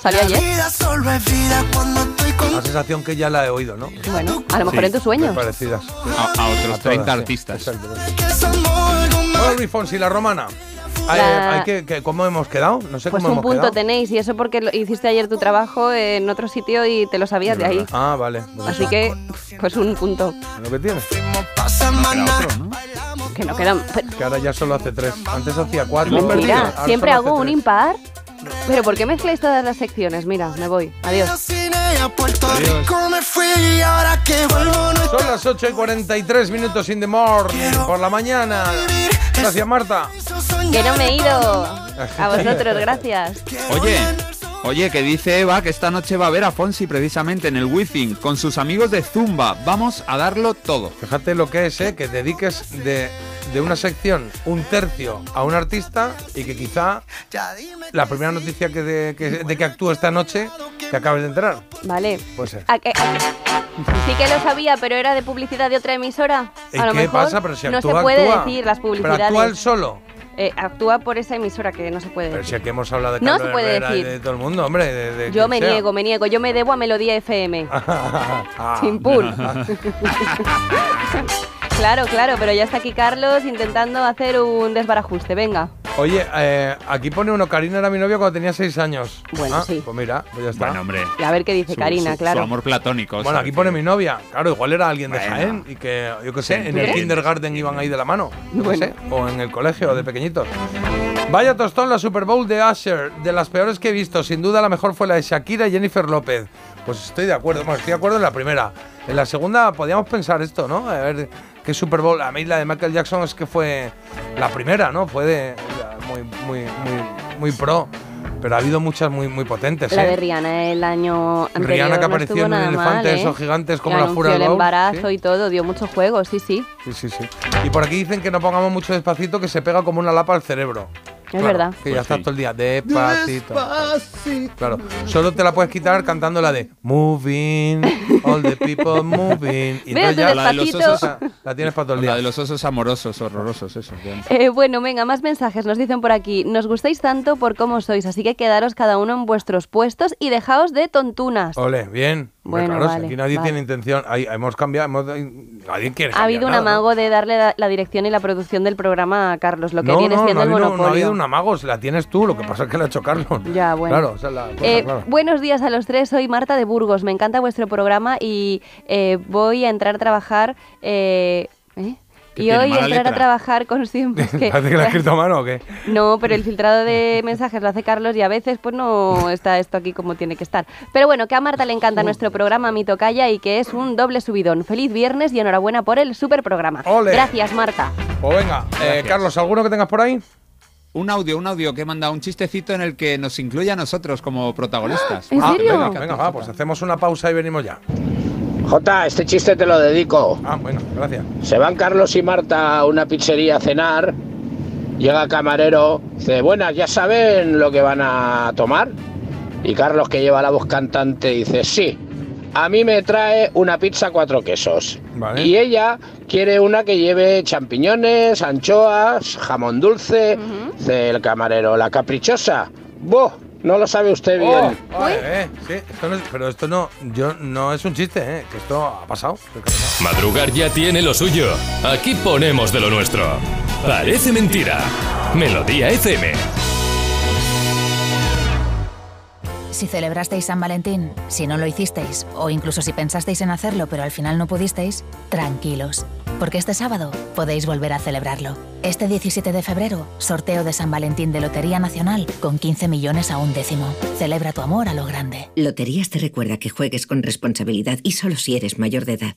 Salió 0.02 0.20
La 0.20 0.26
ayer. 0.26 0.38
La 2.52 2.60
sensación 2.62 3.02
que 3.02 3.16
ya 3.16 3.30
la 3.30 3.46
he 3.46 3.50
oído, 3.50 3.76
¿no? 3.76 3.90
Bueno, 4.10 4.42
a 4.52 4.58
lo 4.58 4.64
mejor 4.66 4.80
Sí, 4.80 4.86
en 4.86 4.92
tus 4.92 5.02
sueños. 5.02 5.34
Parecidas. 5.34 5.82
A, 6.18 6.24
a 6.42 6.48
otros 6.48 6.78
A 6.78 6.82
30 6.82 6.82
todas, 6.82 7.04
sí. 7.06 7.10
artistas. 7.20 7.70
Luis 9.56 9.70
Fonsi, 9.70 9.98
la 9.98 10.08
romana. 10.08 10.46
La- 11.06 11.54
hay 11.54 11.62
que, 11.64 11.84
que- 11.84 12.02
¿Cómo 12.02 12.24
hemos 12.26 12.46
quedado? 12.48 12.78
No 12.90 13.00
sé 13.00 13.10
Pues 13.10 13.22
cómo 13.22 13.28
un 13.28 13.32
hemos 13.38 13.42
punto 13.42 13.60
quedado. 13.62 13.72
tenéis 13.72 14.10
y 14.12 14.18
eso 14.18 14.36
porque 14.36 14.60
lo- 14.60 14.70
hiciste 14.72 15.08
ayer 15.08 15.28
tu 15.28 15.36
trabajo 15.36 15.92
en 15.92 16.28
otro 16.30 16.46
sitio 16.48 16.86
y 16.86 17.06
te 17.10 17.18
lo 17.18 17.26
sabías 17.26 17.58
de 17.58 17.64
ahí. 17.64 17.86
Ah, 17.92 18.16
vale. 18.18 18.42
Pues 18.56 18.68
Así 18.68 18.86
que, 18.86 19.12
pues 19.60 19.76
un 19.76 19.94
punto. 19.96 20.32
Lo 20.62 20.70
que 20.70 20.78
tiene. 20.78 21.00
Pasan 21.56 21.94
Era 21.94 22.02
maná. 22.02 22.38
otro, 22.38 22.56
¿no? 23.18 23.34
Que 23.34 23.44
no 23.44 23.56
quedan. 23.56 23.82
pero- 23.94 24.08
Que 24.16 24.24
ahora 24.24 24.38
ya 24.38 24.52
solo 24.52 24.74
hace 24.74 24.92
tres. 24.92 25.12
Antes 25.26 25.56
hacía 25.58 25.84
cuatro. 25.86 26.22
Mentira, 26.22 26.72
siempre 26.84 27.10
hago 27.12 27.34
un 27.34 27.48
impar. 27.48 27.96
Pero 28.66 28.82
¿por 28.82 28.96
qué 28.96 29.06
mezcláis 29.06 29.40
todas 29.40 29.64
las 29.64 29.76
secciones? 29.76 30.26
Mira, 30.26 30.48
me 30.58 30.68
voy. 30.68 30.92
Adiós. 31.02 31.28
Son 35.10 35.26
las 35.26 35.46
8 35.46 35.68
y 35.68 35.72
43 35.72 36.50
minutos 36.50 36.88
in 36.88 37.00
the 37.00 37.06
morning 37.06 37.72
por 37.86 38.00
la 38.00 38.08
mañana. 38.10 38.64
Gracias, 39.34 39.66
Marta. 39.66 40.08
Que 40.70 40.82
no 40.82 40.96
me 40.96 41.08
he 41.08 41.16
ido. 41.16 41.64
A 42.18 42.28
vosotros, 42.28 42.76
gracias. 42.78 43.42
Oye, 43.70 43.98
oye, 44.64 44.90
que 44.90 45.02
dice 45.02 45.40
Eva 45.40 45.62
que 45.62 45.68
esta 45.68 45.90
noche 45.90 46.16
va 46.16 46.26
a 46.28 46.30
ver 46.30 46.44
a 46.44 46.50
Fonsi 46.50 46.86
precisamente 46.86 47.48
en 47.48 47.56
el 47.56 47.66
Wizzing 47.66 48.14
con 48.14 48.36
sus 48.36 48.58
amigos 48.58 48.90
de 48.90 49.02
Zumba. 49.02 49.56
Vamos 49.64 50.02
a 50.06 50.16
darlo 50.16 50.54
todo. 50.54 50.90
Fíjate 50.90 51.34
lo 51.34 51.50
que 51.50 51.66
es, 51.66 51.80
¿eh? 51.80 51.94
Que 51.94 52.08
dediques 52.08 52.70
de, 52.84 53.10
de 53.52 53.60
una 53.60 53.76
sección 53.76 54.30
un 54.46 54.62
tercio 54.64 55.20
a 55.34 55.44
un 55.44 55.54
artista 55.54 56.12
y 56.34 56.44
que 56.44 56.56
quizá 56.56 57.02
la 57.92 58.06
primera 58.06 58.32
noticia 58.32 58.68
que 58.70 58.82
de, 58.82 59.14
que, 59.16 59.30
de 59.30 59.56
que 59.56 59.64
actúa 59.64 59.92
esta 59.92 60.10
noche 60.10 60.48
te 60.90 60.96
acabes 60.96 61.22
de 61.22 61.28
enterar. 61.28 61.62
Vale. 61.84 62.18
Puede 62.36 62.48
ser. 62.48 62.64
¿A 62.68 62.78
que- 62.78 62.90
a- 62.90 63.62
Sí 64.06 64.12
que 64.18 64.28
lo 64.28 64.38
sabía, 64.42 64.76
pero 64.78 64.96
era 64.96 65.14
de 65.14 65.22
publicidad 65.22 65.70
de 65.70 65.76
otra 65.78 65.94
emisora. 65.94 66.52
¿Y 66.74 66.78
A 66.78 66.84
lo 66.86 66.92
qué 66.92 66.98
mejor 66.98 67.22
pasa? 67.24 67.40
Pero 67.40 67.56
si 67.56 67.68
no 67.68 67.80
se 67.80 67.88
puede 67.88 68.28
actúa. 68.28 68.44
decir 68.44 68.66
las 68.66 68.78
Pero 68.78 68.88
publicidades. 68.88 69.20
actúa 69.22 69.44
él 69.46 69.56
solo. 69.56 69.98
Eh, 70.36 70.50
actúa 70.56 70.98
por 70.98 71.16
esa 71.18 71.36
emisora 71.36 71.72
que 71.72 71.90
no 71.90 72.00
se 72.00 72.08
puede 72.08 72.28
Pero 72.30 72.42
si 72.42 72.48
decir. 72.52 72.60
aquí 72.60 72.68
hemos 72.70 72.90
hablado 72.92 73.14
de 73.14 73.20
No 73.20 73.38
se 73.38 73.44
puede 73.46 73.76
Herrera 73.76 73.90
decir. 73.90 74.06
de 74.06 74.20
todo 74.20 74.32
el 74.32 74.38
mundo, 74.38 74.66
hombre. 74.66 74.92
de- 74.92 75.12
de 75.16 75.32
Yo 75.32 75.48
me 75.48 75.58
sea. 75.58 75.70
niego, 75.70 75.92
me 75.94 76.02
niego. 76.02 76.26
Yo 76.26 76.40
me 76.40 76.52
debo 76.52 76.72
a 76.72 76.76
Melodía 76.76 77.14
FM. 77.16 77.66
Ah. 77.70 78.80
Claro, 81.78 82.04
claro, 82.06 82.34
pero 82.38 82.52
ya 82.52 82.64
está 82.64 82.76
aquí 82.76 82.92
Carlos 82.92 83.44
intentando 83.44 84.02
hacer 84.04 84.40
un 84.40 84.72
desbarajuste. 84.72 85.34
Venga. 85.34 85.68
Oye, 85.98 86.24
eh, 86.36 86.74
aquí 86.88 87.10
pone 87.10 87.32
uno, 87.32 87.48
Karina 87.48 87.78
era 87.78 87.90
mi 87.90 87.98
novia 87.98 88.16
cuando 88.18 88.32
tenía 88.34 88.52
seis 88.52 88.78
años. 88.78 89.22
Bueno, 89.36 89.56
Ah, 89.56 89.64
sí. 89.66 89.82
Pues 89.84 89.94
mira, 89.96 90.24
pues 90.32 90.44
ya 90.44 90.50
está. 90.50 90.66
Bueno, 90.66 90.80
hombre. 90.82 91.02
Y 91.18 91.22
a 91.22 91.30
ver 91.32 91.44
qué 91.44 91.52
dice 91.52 91.74
Su- 91.74 91.78
Karina, 91.78 92.12
su- 92.12 92.18
claro. 92.18 92.38
Su 92.38 92.44
amor 92.44 92.62
platónico. 92.62 93.22
Bueno, 93.22 93.38
aquí 93.40 93.50
que- 93.50 93.56
pone 93.56 93.70
mi 93.72 93.82
novia. 93.82 94.18
Claro, 94.30 94.50
igual 94.50 94.72
era 94.72 94.88
alguien 94.88 95.10
de 95.10 95.18
Bueno. 95.18 95.34
Jaén 95.34 95.64
y 95.68 95.74
que, 95.76 96.10
yo 96.24 96.32
qué 96.32 96.42
sé, 96.42 96.68
en 96.68 96.78
el 96.78 96.92
kindergarten 96.92 97.54
iban 97.56 97.78
ahí 97.78 97.88
de 97.88 97.96
la 97.96 98.04
mano. 98.04 98.30
yo 98.54 98.62
qué 98.62 98.68
Bueno. 98.68 98.86
sé, 98.86 98.94
o 99.10 99.28
en 99.28 99.40
el 99.40 99.50
colegio 99.50 99.94
de 99.94 100.04
pequeñitos. 100.04 100.46
Vaya 101.30 101.56
tostón 101.56 101.90
la 101.90 101.98
Super 101.98 102.24
Bowl 102.24 102.46
de 102.46 102.62
Usher, 102.62 103.10
de 103.24 103.32
las 103.32 103.48
peores 103.50 103.78
que 103.78 103.88
he 103.88 103.92
visto. 103.92 104.22
Sin 104.22 104.40
duda 104.40 104.62
la 104.62 104.68
mejor 104.68 104.94
fue 104.94 105.06
la 105.06 105.14
de 105.16 105.22
Shakira 105.22 105.66
y 105.68 105.72
Jennifer 105.72 106.08
López. 106.08 106.46
Pues 106.86 107.04
estoy 107.06 107.26
de 107.26 107.32
acuerdo, 107.32 107.62
bueno, 107.64 107.74
estoy 107.78 107.90
de 107.92 107.96
acuerdo 107.96 108.16
en 108.16 108.22
la 108.22 108.30
primera. 108.30 108.72
En 109.06 109.16
la 109.16 109.26
segunda 109.26 109.72
podíamos 109.72 110.08
pensar 110.08 110.40
esto, 110.42 110.66
¿no? 110.68 110.88
A 110.88 110.98
ver 111.00 111.28
qué 111.64 111.74
Super 111.74 112.00
Bowl. 112.00 112.20
A 112.20 112.32
mí 112.32 112.44
la 112.44 112.58
de 112.58 112.64
Michael 112.64 112.92
Jackson 112.92 113.22
es 113.22 113.34
que 113.34 113.46
fue 113.46 113.92
la 114.38 114.48
primera, 114.48 114.92
¿no? 114.92 115.06
Fue 115.06 115.24
de, 115.24 115.54
muy, 116.08 116.22
muy, 116.46 116.60
muy, 116.60 117.38
muy 117.38 117.52
pro. 117.52 117.88
Pero 118.40 118.56
ha 118.56 118.58
habido 118.58 118.80
muchas 118.80 119.08
muy, 119.08 119.28
muy 119.28 119.44
potentes. 119.44 119.92
La 119.92 120.04
¿eh? 120.04 120.10
de 120.10 120.16
Rihanna 120.16 120.64
el 120.72 120.82
año 120.82 121.44
anterior 121.44 121.68
Rihanna 121.68 121.98
que 122.00 122.04
apareció 122.04 122.44
en 122.44 122.50
nada 122.50 122.68
elefantes 122.68 123.04
mal, 123.04 123.06
¿eh? 123.06 123.20
esos 123.20 123.36
gigantes 123.36 123.80
como 123.80 123.96
Que 123.96 124.02
la 124.02 124.08
Fura 124.08 124.32
del 124.32 124.42
el 124.42 124.50
embarazo 124.50 125.08
¿sí? 125.08 125.14
y 125.14 125.18
todo, 125.18 125.48
dio 125.48 125.62
mucho 125.62 125.86
juego, 125.86 126.24
sí, 126.24 126.40
sí. 126.40 126.64
Sí, 126.84 126.92
sí, 126.92 127.08
sí. 127.08 127.28
Y 127.64 127.70
por 127.70 127.84
aquí 127.84 127.94
dicen 127.96 128.20
que 128.20 128.32
no 128.32 128.40
pongamos 128.40 128.72
mucho 128.72 128.92
despacito, 128.92 129.38
que 129.38 129.46
se 129.46 129.62
pega 129.62 129.84
como 129.84 130.00
una 130.00 130.10
lapa 130.10 130.34
al 130.34 130.42
cerebro. 130.42 130.88
Es 131.32 131.42
verdad. 131.42 131.74
Que 131.82 131.90
ya 131.90 131.96
Pues 131.96 132.02
estás 132.02 132.16
sí. 132.18 132.22
todo 132.22 132.30
el 132.32 132.36
día 132.36 132.52
despacito. 132.52 133.54
Claro. 134.56 134.78
Solo 135.06 135.32
te 135.32 135.42
la 135.44 135.52
puedes 135.52 135.70
quitar 135.70 136.02
cantando 136.04 136.40
la 136.40 136.52
de 136.52 136.70
Moving. 136.82 137.82
All 138.24 138.42
the 138.42 138.56
people 138.56 139.02
moving. 139.02 139.80
Y 139.84 139.90
entonces 139.90 140.16
ya 140.16 140.34
La 140.34 140.48
de 140.48 140.54
los 140.54 140.64
despacito. 140.72 140.94
osos, 140.94 141.30
la 141.44 141.54
tienes 141.54 141.74
para 141.74 141.86
todo 141.86 141.94
el 141.94 142.00
la 142.04 142.12
día. 142.12 142.16
de 142.16 142.22
los 142.22 142.38
osos 142.38 142.64
amorosos, 142.64 143.20
horrorosos, 143.20 143.76
eso. 143.76 143.94
Eh, 144.30 144.48
bueno, 144.48 144.80
venga, 144.80 145.04
más 145.04 145.22
mensajes. 145.22 145.66
Nos 145.66 145.78
dicen 145.78 146.00
por 146.00 146.12
aquí. 146.12 146.44
Nos 146.44 146.66
gustáis 146.66 147.00
tanto 147.00 147.36
por 147.36 147.56
cómo 147.56 147.80
sois, 147.80 148.06
así 148.06 148.22
que 148.22 148.34
quedaros 148.34 148.74
cada 148.74 148.98
uno 148.98 149.14
en 149.14 149.26
vuestros 149.26 149.66
puestos 149.66 150.14
y 150.18 150.30
dejaos 150.30 150.72
de 150.72 150.88
tontunas. 150.88 151.56
Ole, 151.56 151.84
bien. 151.84 152.30
Bueno, 152.44 152.66
claro, 152.70 152.82
si 152.82 152.88
vale, 152.88 153.06
aquí 153.06 153.16
nadie 153.16 153.36
vale. 153.36 153.46
tiene 153.46 153.58
intención. 153.60 154.02
ahí 154.06 154.26
hemos 154.28 154.56
cambiado. 154.56 154.86
hemos- 154.86 155.06
nadie 155.06 155.92
quiere 155.92 156.12
Ha 156.12 156.24
habido 156.24 156.48
un 156.48 156.54
amago 156.54 156.96
de 156.96 157.08
darle 157.08 157.38
la, 157.38 157.54
la 157.56 157.68
dirección 157.68 158.04
y 158.04 158.10
la 158.10 158.18
producción 158.18 158.64
del 158.64 158.74
programa 158.74 159.32
a 159.32 159.38
Carlos, 159.38 159.72
lo 159.72 159.82
que 159.82 159.92
no, 159.92 159.98
viene 159.98 160.16
no, 160.16 160.26
el 160.28 160.36
habido, 160.36 160.58
no 160.58 160.64
ha 160.64 160.68
monopolio. 160.70 160.90
habido 160.92 161.10
un 161.12 161.20
amago, 161.20 161.56
si 161.56 161.66
la 161.68 161.78
tienes 161.78 162.08
tú, 162.08 162.26
lo 162.26 162.36
que 162.36 162.42
pasa 162.44 162.64
es 162.64 162.68
que 162.70 162.78
la 162.78 162.84
ha 162.84 162.86
hecho 162.88 163.00
Carlos. 163.00 163.42
Ya, 163.54 163.74
bueno. 163.76 163.94
Claro, 163.96 164.14
esa 164.16 164.28
es 164.28 164.34
la 164.34 164.46
cosa, 164.48 164.66
Eh, 164.66 164.82
claro. 164.82 165.04
Buenos 165.06 165.40
días 165.40 165.62
a 165.62 165.70
los 165.70 165.86
tres, 165.86 166.08
soy 166.08 166.26
Marta 166.26 166.56
de 166.56 166.64
Burgos. 166.64 167.04
Me 167.04 167.12
encanta 167.12 167.38
vuestro 167.38 167.68
programa 167.68 168.16
y 168.20 168.60
eh, 168.88 169.18
voy 169.28 169.64
a 169.64 169.70
entrar 169.70 169.94
a 169.94 169.98
trabajar. 169.98 170.56
eh, 170.82 171.46
¿eh? 171.76 171.94
Y 172.34 172.50
hoy 172.50 172.72
entrar 172.72 173.06
a 173.06 173.14
trabajar 173.14 173.66
con 173.66 173.86
siempre. 173.86 174.26
que- 174.38 174.50
Parece 174.50 174.70
que 174.70 174.76
la 174.76 174.84
ha 174.84 174.86
escrito 174.86 175.10
a 175.10 175.16
mano 175.16 175.40
o 175.40 175.44
qué. 175.44 175.60
No, 175.86 176.18
pero 176.20 176.34
el 176.34 176.42
filtrado 176.44 176.84
de 176.84 177.20
mensajes 177.24 177.60
lo 177.62 177.68
hace 177.68 177.82
Carlos 177.82 178.16
y 178.16 178.22
a 178.22 178.28
veces 178.28 178.58
pues 178.60 178.74
no 178.74 179.28
está 179.30 179.58
esto 179.58 179.76
aquí 179.76 179.92
como 179.92 180.14
tiene 180.14 180.36
que 180.36 180.44
estar. 180.44 180.66
Pero 180.92 181.06
bueno, 181.06 181.26
que 181.28 181.34
a 181.34 181.40
Marta 181.40 181.64
le 181.64 181.72
encanta 181.72 182.02
nuestro 182.02 182.30
programa 182.30 182.72
Mi 182.72 182.84
Tocaya 182.84 183.28
y 183.28 183.38
que 183.38 183.60
es 183.60 183.72
un 183.74 183.96
doble 183.96 184.20
subidón. 184.20 184.64
Feliz 184.64 184.92
viernes 184.92 185.32
y 185.32 185.40
enhorabuena 185.40 185.82
por 185.82 185.98
el 185.98 186.14
super 186.14 186.42
programa. 186.42 186.82
Ole. 186.86 187.12
Gracias, 187.12 187.52
Marta. 187.52 187.90
Pues 188.20 188.36
venga, 188.38 188.64
eh, 188.82 189.04
Carlos, 189.06 189.36
¿alguno 189.36 189.62
que 189.62 189.70
tengas 189.70 189.88
por 189.88 190.00
ahí? 190.00 190.20
Un 190.94 191.08
audio, 191.10 191.38
un 191.38 191.46
audio 191.46 191.72
que 191.74 191.82
he 191.82 191.84
mandado, 191.86 192.12
un 192.12 192.20
chistecito 192.20 192.74
en 192.74 192.82
el 192.82 192.96
que 192.96 193.16
nos 193.18 193.38
incluye 193.38 193.70
a 193.70 193.76
nosotros 193.76 194.20
como 194.20 194.54
protagonistas. 194.54 195.32
¿En 195.32 195.42
Ah, 195.42 195.52
serio? 195.52 195.72
venga, 195.78 196.00
venga, 196.00 196.16
va, 196.16 196.32
pues 196.32 196.48
hacemos 196.48 196.82
una 196.82 196.96
pausa 196.98 197.30
y 197.30 197.34
venimos 197.34 197.64
ya. 197.64 197.78
Jota, 198.72 199.04
este 199.06 199.26
chiste 199.26 199.54
te 199.54 199.66
lo 199.66 199.78
dedico. 199.78 200.40
Ah, 200.46 200.56
bueno, 200.56 200.80
gracias. 200.96 201.22
Se 201.42 201.58
van 201.58 201.74
Carlos 201.74 202.16
y 202.16 202.22
Marta 202.22 202.78
a 202.78 202.86
una 202.86 203.04
pizzería 203.04 203.56
a 203.56 203.60
cenar. 203.60 204.14
Llega 204.98 205.24
el 205.24 205.28
camarero, 205.28 206.00
dice, 206.16 206.40
buenas, 206.40 206.74
¿ya 206.74 206.86
saben 206.86 207.58
lo 207.58 207.70
que 207.70 207.82
van 207.82 208.00
a 208.00 208.50
tomar? 208.56 208.88
Y 209.62 209.74
Carlos, 209.74 210.08
que 210.08 210.22
lleva 210.22 210.40
la 210.40 210.48
voz 210.48 210.64
cantante, 210.64 211.28
dice, 211.28 211.64
sí, 211.64 211.98
a 212.54 212.70
mí 212.70 212.82
me 212.82 213.02
trae 213.02 213.50
una 213.52 213.76
pizza 213.76 214.10
cuatro 214.10 214.40
quesos. 214.40 214.98
Y 215.36 215.54
ella 215.54 215.98
quiere 216.26 216.58
una 216.58 216.82
que 216.82 216.96
lleve 216.96 217.42
champiñones, 217.44 218.40
anchoas, 218.40 219.36
jamón 219.36 219.80
dulce. 219.80 220.38
Dice 220.78 221.10
el 221.10 221.20
camarero, 221.20 221.76
la 221.76 221.90
caprichosa. 221.90 222.70
¡Boh! 223.02 223.34
No 223.62 223.78
lo 223.78 223.86
sabe 223.86 224.10
usted 224.10 224.38
bien. 224.40 224.76
Oh, 224.92 225.08
eh, 225.08 225.20
eh, 225.22 225.48
sí, 225.68 225.74
esto 225.74 226.08
no 226.08 226.16
es- 226.16 226.22
pero 226.32 226.48
esto 226.48 226.66
no, 226.66 226.90
yo, 227.14 227.34
no 227.34 227.72
es 227.72 227.84
un 227.84 227.94
chiste, 227.94 228.20
eh, 228.40 228.44
que 228.50 228.56
esto 228.58 228.84
ha 228.84 229.06
pasado. 229.06 229.38
Madrugar 230.00 230.50
ya 230.50 230.68
tiene 230.70 231.00
lo 231.00 231.14
suyo. 231.14 231.46
Aquí 231.84 232.14
ponemos 232.16 232.72
de 232.72 232.80
lo 232.80 232.90
nuestro. 232.90 233.24
Parece 233.86 234.32
mentira. 234.32 234.80
Melodía 235.34 235.90
FM. 235.90 236.32
Si 239.70 239.86
celebrasteis 239.86 240.44
San 240.44 240.60
Valentín, 240.60 241.12
si 241.28 241.46
no 241.46 241.56
lo 241.56 241.66
hicisteis, 241.66 242.26
o 242.36 242.50
incluso 242.50 242.82
si 242.82 242.92
pensasteis 242.92 243.40
en 243.40 243.50
hacerlo 243.50 243.86
pero 243.86 244.02
al 244.02 244.10
final 244.10 244.38
no 244.38 244.46
pudisteis, 244.46 245.02
tranquilos, 245.28 246.04
porque 246.38 246.58
este 246.58 246.74
sábado 246.74 247.10
podéis 247.34 247.66
volver 247.66 247.92
a 247.92 247.98
celebrarlo. 247.98 248.56
Este 248.82 249.08
17 249.08 249.52
de 249.52 249.62
febrero, 249.62 250.06
sorteo 250.18 250.64
de 250.64 250.72
San 250.72 250.90
Valentín 250.90 251.32
de 251.32 251.40
Lotería 251.40 251.78
Nacional 251.78 252.26
con 252.40 252.58
15 252.58 252.88
millones 252.88 253.30
a 253.30 253.38
un 253.38 253.52
décimo. 253.52 253.92
Celebra 254.18 254.52
tu 254.52 254.60
amor 254.60 254.88
a 254.88 254.94
lo 254.94 255.04
grande. 255.04 255.50
Loterías 255.56 256.10
te 256.10 256.18
recuerda 256.18 256.58
que 256.58 256.70
juegues 256.70 257.06
con 257.06 257.22
responsabilidad 257.22 257.98
y 258.02 258.12
solo 258.12 258.36
si 258.36 258.56
eres 258.56 258.78
mayor 258.78 259.04
de 259.04 259.14
edad. 259.14 259.36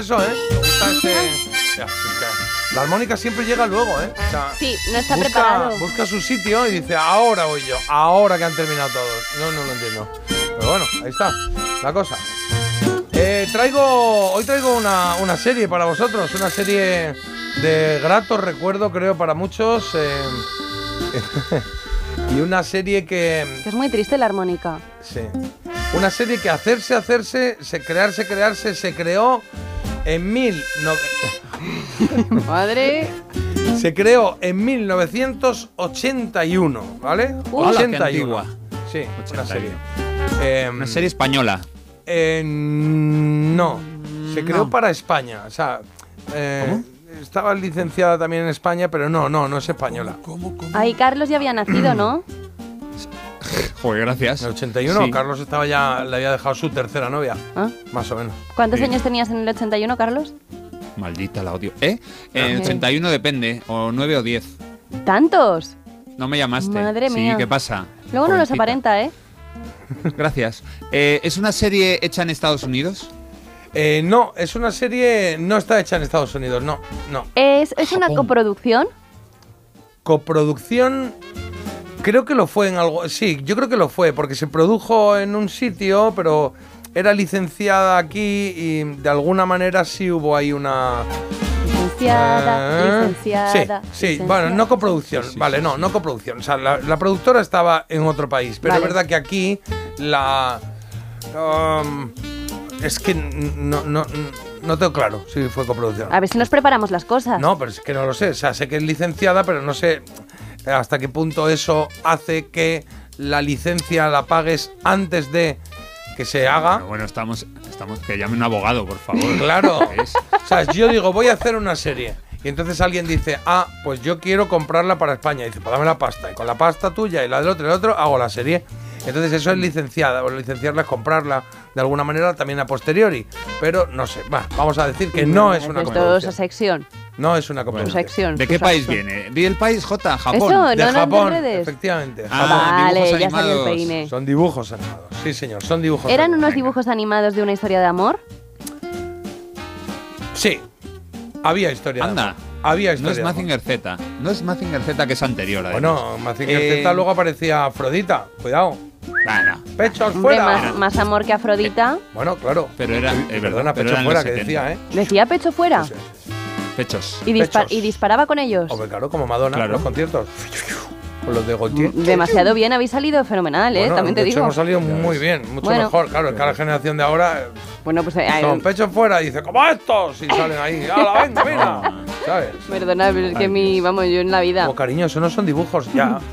Gusta 0.00 0.16
eso, 0.16 0.22
¿eh? 0.22 0.36
Me 0.50 0.56
gusta 0.58 0.90
ese. 0.90 1.14
Ya, 1.76 1.86
sí, 1.88 2.08
que- 2.18 2.74
La 2.74 2.82
armónica 2.82 3.16
siempre 3.16 3.44
llega 3.44 3.66
luego, 3.66 4.00
¿eh? 4.00 4.12
O 4.16 4.30
sea, 4.30 4.52
Sí, 4.58 4.74
no 4.92 4.98
está 4.98 5.16
busca, 5.16 5.30
preparado. 5.30 5.78
busca 5.78 6.06
su 6.06 6.20
sitio 6.22 6.66
y 6.66 6.80
dice, 6.80 6.96
ahora 6.96 7.44
voy 7.44 7.62
yo, 7.66 7.76
ahora 7.88 8.38
que 8.38 8.44
han 8.44 8.56
terminado 8.56 8.88
todos. 8.90 9.22
No, 9.40 9.52
no 9.52 9.64
lo 9.64 9.72
entiendo. 9.72 10.12
Pero 10.28 10.70
bueno, 10.70 10.84
ahí 11.04 11.10
está 11.10 11.30
la 11.82 11.92
cosa. 11.92 12.16
Eh, 13.12 13.46
traigo, 13.52 14.32
hoy 14.32 14.44
traigo 14.44 14.74
una, 14.76 15.16
una 15.16 15.36
serie 15.36 15.68
para 15.68 15.84
vosotros, 15.84 16.34
una 16.34 16.48
serie 16.48 17.14
de 17.60 18.00
grato 18.02 18.38
recuerdo, 18.38 18.90
creo, 18.90 19.16
para 19.18 19.34
muchos. 19.34 19.90
eh, 19.94 20.22
y 22.34 22.40
una 22.40 22.62
serie 22.62 23.04
que, 23.04 23.60
Que 23.62 23.68
es 23.68 23.74
muy 23.74 23.90
triste 23.90 24.16
la 24.16 24.26
armónica. 24.26 24.78
Sí. 25.02 25.20
Una 25.94 26.08
serie 26.10 26.38
que 26.38 26.48
hacerse, 26.48 26.94
hacerse, 26.94 27.58
se 27.60 27.84
crearse, 27.84 28.26
crearse, 28.26 28.74
se 28.74 28.94
creó 28.94 29.42
en 30.04 30.32
mil... 30.32 30.60
no- 30.82 30.92
Madre. 32.46 33.08
se 33.78 33.94
creó 33.94 34.36
en 34.40 34.64
1981, 34.64 36.98
¿vale? 37.00 37.36
Qué 37.44 37.50
81. 37.52 38.04
antigua. 38.04 38.44
Sí, 38.90 39.02
una 39.32 39.42
81. 39.42 39.46
serie. 39.46 39.70
Eh, 40.42 40.68
Una 40.72 40.86
serie 40.86 41.06
española. 41.06 41.60
eh, 42.06 42.42
no, 42.44 43.78
se 44.34 44.44
creó 44.44 44.64
No. 44.64 44.70
para 44.70 44.90
España. 44.90 45.44
O 45.46 45.50
sea, 45.50 45.80
eh, 46.34 46.82
estaba 47.20 47.54
licenciada 47.54 48.18
también 48.18 48.42
en 48.42 48.48
España, 48.48 48.90
pero 48.90 49.08
no, 49.08 49.28
no, 49.28 49.46
no 49.48 49.58
es 49.58 49.68
española. 49.68 50.16
Ahí 50.74 50.94
Carlos 50.94 51.28
ya 51.28 51.36
había 51.36 51.52
nacido, 51.52 51.94
¿no? 51.94 52.24
Joder, 53.82 54.02
gracias. 54.02 54.40
En 54.42 54.48
el 54.48 54.54
81, 54.54 55.04
Sí. 55.06 55.10
Carlos 55.10 55.40
estaba 55.40 55.66
ya, 55.66 56.04
le 56.04 56.16
había 56.16 56.32
dejado 56.32 56.54
su 56.54 56.70
tercera 56.70 57.10
novia, 57.10 57.36
¿Ah? 57.56 57.68
más 57.92 58.10
o 58.10 58.16
menos. 58.16 58.32
¿Cuántos 58.54 58.78
Sí. 58.80 58.84
años 58.84 59.02
tenías 59.02 59.28
en 59.30 59.38
el 59.38 59.48
81, 59.48 59.96
Carlos? 59.96 60.34
Maldita 60.96 61.42
la 61.42 61.52
odio. 61.54 61.72
¿Eh? 61.80 61.98
En 62.34 62.56
Ok. 62.56 62.62
81 62.64 63.10
depende, 63.10 63.62
o 63.66 63.90
9 63.92 64.16
o 64.18 64.22
10. 64.22 64.44
¿Tantos? 65.04 65.76
No 66.18 66.28
me 66.28 66.38
llamaste. 66.38 66.70
Madre 66.82 67.08
sí, 67.08 67.14
mía. 67.14 67.36
¿qué 67.36 67.46
pasa? 67.46 67.86
Luego 68.12 68.28
no 68.28 68.36
los 68.36 68.50
aparenta, 68.50 69.00
¿eh? 69.02 69.10
Gracias. 70.16 70.62
Eh, 70.92 71.20
¿Es 71.22 71.36
una 71.38 71.52
serie 71.52 71.98
hecha 72.02 72.22
en 72.22 72.30
Estados 72.30 72.62
Unidos? 72.62 73.08
Eh, 73.74 74.02
no, 74.04 74.32
es 74.36 74.54
una 74.54 74.70
serie, 74.70 75.36
no 75.40 75.56
está 75.56 75.80
hecha 75.80 75.96
en 75.96 76.02
Estados 76.02 76.34
Unidos, 76.34 76.62
no, 76.62 76.78
no. 77.10 77.24
¿Es, 77.34 77.74
es 77.78 77.92
una 77.92 78.08
coproducción? 78.08 78.86
Coproducción, 80.02 81.14
creo 82.02 82.24
que 82.24 82.34
lo 82.34 82.46
fue 82.46 82.68
en 82.68 82.76
algo, 82.76 83.08
sí, 83.08 83.40
yo 83.44 83.56
creo 83.56 83.68
que 83.68 83.76
lo 83.76 83.88
fue, 83.88 84.12
porque 84.12 84.34
se 84.34 84.46
produjo 84.46 85.16
en 85.16 85.34
un 85.36 85.48
sitio, 85.48 86.12
pero 86.16 86.52
era 86.94 87.12
licenciada 87.14 87.96
aquí 87.98 88.52
y 88.56 88.84
de 88.84 89.08
alguna 89.08 89.46
manera 89.46 89.84
sí 89.84 90.10
hubo 90.10 90.36
ahí 90.36 90.52
una... 90.52 91.02
Licenciada, 91.66 93.02
Eh, 93.04 93.06
licenciada. 93.08 93.82
Sí, 93.82 93.88
sí, 93.92 94.06
licenciada. 94.08 94.26
bueno, 94.42 94.56
no 94.56 94.68
coproducción, 94.68 95.24
vale, 95.36 95.60
no, 95.60 95.78
no 95.78 95.92
coproducción. 95.92 96.38
O 96.38 96.42
sea, 96.42 96.56
la, 96.56 96.78
la 96.78 96.96
productora 96.98 97.40
estaba 97.40 97.86
en 97.88 98.02
otro 98.06 98.28
país, 98.28 98.58
pero 98.60 98.74
Vale. 98.74 98.86
es 98.86 98.92
verdad 98.92 99.06
que 99.08 99.14
aquí 99.14 99.60
la... 99.98 100.58
um, 101.34 102.10
es 102.82 102.98
que 102.98 103.14
no, 103.14 103.82
no, 103.84 104.04
no 104.62 104.78
tengo 104.78 104.92
claro 104.92 105.24
si 105.32 105.48
fue 105.48 105.64
coproducción. 105.66 106.12
A 106.12 106.18
ver 106.18 106.28
si 106.28 106.36
nos 106.38 106.48
preparamos 106.48 106.90
las 106.90 107.04
cosas. 107.04 107.38
No, 107.40 107.56
pero 107.58 107.70
es 107.70 107.80
que 107.80 107.94
no 107.94 108.04
lo 108.04 108.12
sé. 108.14 108.30
O 108.30 108.34
sea, 108.34 108.52
sé 108.54 108.68
que 108.68 108.76
es 108.76 108.82
licenciada, 108.82 109.44
pero 109.44 109.62
no 109.62 109.72
sé 109.72 110.02
hasta 110.66 110.98
qué 110.98 111.08
punto 111.08 111.48
eso 111.48 111.88
hace 112.04 112.48
que 112.48 112.84
la 113.18 113.42
licencia 113.42 114.08
la 114.08 114.26
pagues 114.26 114.72
antes 114.84 115.32
de 115.32 115.58
que 116.16 116.24
se 116.24 116.46
haga. 116.48 116.76
Pero 116.76 116.88
bueno, 116.88 117.04
estamos, 117.04 117.46
estamos. 117.70 117.98
Que 118.00 118.18
llame 118.18 118.36
un 118.36 118.42
abogado, 118.42 118.86
por 118.86 118.98
favor. 118.98 119.36
Claro. 119.38 119.80
O 120.44 120.46
sea, 120.54 120.64
yo 120.72 120.88
digo, 120.88 121.12
voy 121.12 121.28
a 121.28 121.34
hacer 121.34 121.56
una 121.56 121.76
serie. 121.76 122.14
Y 122.44 122.48
entonces 122.48 122.80
alguien 122.80 123.06
dice, 123.06 123.38
ah, 123.46 123.68
pues 123.84 124.02
yo 124.02 124.18
quiero 124.18 124.48
comprarla 124.48 124.98
para 124.98 125.14
España. 125.14 125.44
Y 125.44 125.48
dice, 125.48 125.60
pues 125.60 125.72
dame 125.72 125.84
la 125.86 125.96
pasta. 125.96 126.30
Y 126.30 126.34
con 126.34 126.46
la 126.46 126.58
pasta 126.58 126.92
tuya 126.92 127.24
y 127.24 127.28
la 127.28 127.40
del 127.40 127.48
otro 127.48 127.64
y 127.64 127.70
el 127.70 127.74
otro, 127.76 127.96
hago 127.96 128.18
la 128.18 128.28
serie. 128.28 128.64
Entonces 129.06 129.32
eso 129.32 129.52
es 129.52 129.58
licenciada. 129.58 130.24
O 130.24 130.28
licenciarla 130.30 130.82
es 130.82 130.88
comprarla 130.88 131.44
de 131.74 131.80
alguna 131.80 132.02
manera 132.04 132.34
también 132.34 132.58
a 132.58 132.66
posteriori. 132.66 133.26
Pero 133.60 133.86
no 133.86 134.06
sé, 134.06 134.20
va, 134.28 134.46
vamos 134.56 134.76
a 134.78 134.88
decir 134.88 135.12
que 135.12 135.24
no 135.24 135.54
es 135.54 135.64
una 135.64 135.80
Esto 135.80 135.92
es 135.92 135.98
coproducción. 135.98 136.32
sección. 136.32 136.86
No 137.18 137.36
es 137.36 137.50
una 137.50 137.64
sección. 137.90 138.36
¿De 138.36 138.46
qué 138.48 138.58
país 138.58 138.86
viene? 138.86 139.28
¿Vi 139.30 139.44
el 139.44 139.56
país 139.56 139.84
J? 139.84 140.16
Japón. 140.16 140.36
Eso, 140.40 140.50
no, 140.50 140.68
de 140.70 140.76
no 140.76 140.92
Japón, 140.92 141.32
efectivamente. 141.34 142.24
Ah, 142.30 142.36
Japón. 142.36 142.84
Vale, 142.84 143.00
dibujos 143.00 143.20
ya 143.20 143.30
salió 143.30 143.58
el 143.58 143.64
peine. 143.76 144.08
Son 144.08 144.24
dibujos 144.26 144.72
animados. 144.72 145.00
Sí, 145.22 145.34
señor, 145.34 145.62
son 145.62 145.82
dibujos 145.82 146.10
¿Eran 146.10 146.32
animados. 146.32 146.44
unos 146.44 146.54
dibujos 146.54 146.88
animados 146.88 147.34
de 147.34 147.42
una 147.42 147.52
historia 147.52 147.80
de 147.80 147.86
amor? 147.86 148.18
Sí. 150.34 150.60
Había 151.44 151.70
historia. 151.72 152.02
de 152.04 152.08
Anda. 152.10 152.22
amor. 152.30 152.36
Había 152.62 152.90
No 152.90 152.94
historia. 152.94 153.10
es 153.10 153.16
de 153.16 153.22
amor. 153.22 153.34
Mazinger 153.34 153.60
Z. 153.60 153.96
No 154.20 154.30
es 154.30 154.42
Mazinger 154.42 154.80
Z 154.82 155.06
que 155.06 155.12
es 155.12 155.22
anterior. 155.22 155.66
además. 155.66 155.82
Bueno, 155.82 156.18
Mazinger 156.18 156.60
Eh, 156.60 156.76
Z 156.82 156.94
luego 156.94 157.10
aparecía 157.10 157.66
Afrodita. 157.66 158.26
Cuidado. 158.40 158.76
Bueno, 159.24 159.62
Pechos 159.76 160.14
Hombre, 160.14 160.20
fuera. 160.36 160.44
más, 160.44 160.74
más 160.76 160.98
amor 160.98 161.24
que 161.24 161.32
Afrodita. 161.32 161.98
Bueno, 162.14 162.36
claro. 162.36 162.68
pero 162.76 162.94
era. 162.94 163.12
Es 163.12 163.18
verdad, 163.40 163.40
perdona, 163.40 163.74
pero 163.74 163.90
pecho 163.90 164.02
fuera, 164.04 164.24
que 164.24 164.30
70. 164.30 164.44
decía, 164.64 164.72
¿eh? 164.72 164.78
Decía 164.94 165.26
pecho 165.26 165.52
fuera. 165.52 165.84
Sí, 165.84 165.92
sí, 165.94 166.00
sí. 166.26 166.31
Pechos. 166.76 167.20
Y, 167.26 167.32
dispa- 167.32 167.60
Pechos. 167.64 167.72
y 167.72 167.80
disparaba 167.80 168.26
con 168.26 168.38
ellos. 168.38 168.70
Hombre, 168.70 168.88
claro, 168.88 169.10
como 169.10 169.26
Madonna 169.26 169.56
Claro. 169.56 169.66
en 169.66 169.72
los 169.72 169.82
conciertos. 169.82 170.26
Con 171.24 171.34
los 171.34 171.46
de 171.46 171.56
Gautier. 171.56 171.92
Demasiado 171.92 172.52
bien, 172.52 172.72
habéis 172.72 172.90
salido 172.90 173.24
fenomenal, 173.24 173.76
¿eh? 173.76 173.80
Bueno, 173.80 173.94
También 173.96 174.14
te 174.16 174.24
digo. 174.24 174.40
hemos 174.40 174.54
salido 174.56 174.80
muy 174.80 175.18
bien, 175.18 175.42
mucho 175.54 175.66
Bueno. 175.66 175.84
mejor. 175.84 176.08
Claro, 176.08 176.28
es 176.30 176.34
que 176.34 176.40
la 176.40 176.54
generación 176.54 176.96
de 176.96 177.02
ahora 177.04 177.48
Bueno, 177.84 178.02
pues 178.02 178.16
eh, 178.16 178.28
son 178.40 178.60
pechos 178.60 178.90
fuera 178.92 179.22
y 179.22 179.26
dice, 179.26 179.42
como 179.42 179.64
estos, 179.64 180.20
y 180.22 180.26
salen 180.26 180.58
ahí. 180.58 180.86
¡Hala, 180.92 181.22
venga, 181.22 181.44
mira! 181.48 181.82
¿Sabes? 182.26 182.48
Perdona, 182.68 183.10
pero 183.12 183.26
es 183.28 183.36
que 183.38 183.48
mi, 183.48 183.80
vamos, 183.80 184.04
yo 184.06 184.20
en 184.20 184.30
la 184.32 184.40
vida. 184.40 184.62
Como 184.66 184.74
cariño, 184.74 185.06
eso 185.06 185.20
no 185.20 185.30
son 185.30 185.46
dibujos 185.46 185.92
ya. 185.92 186.18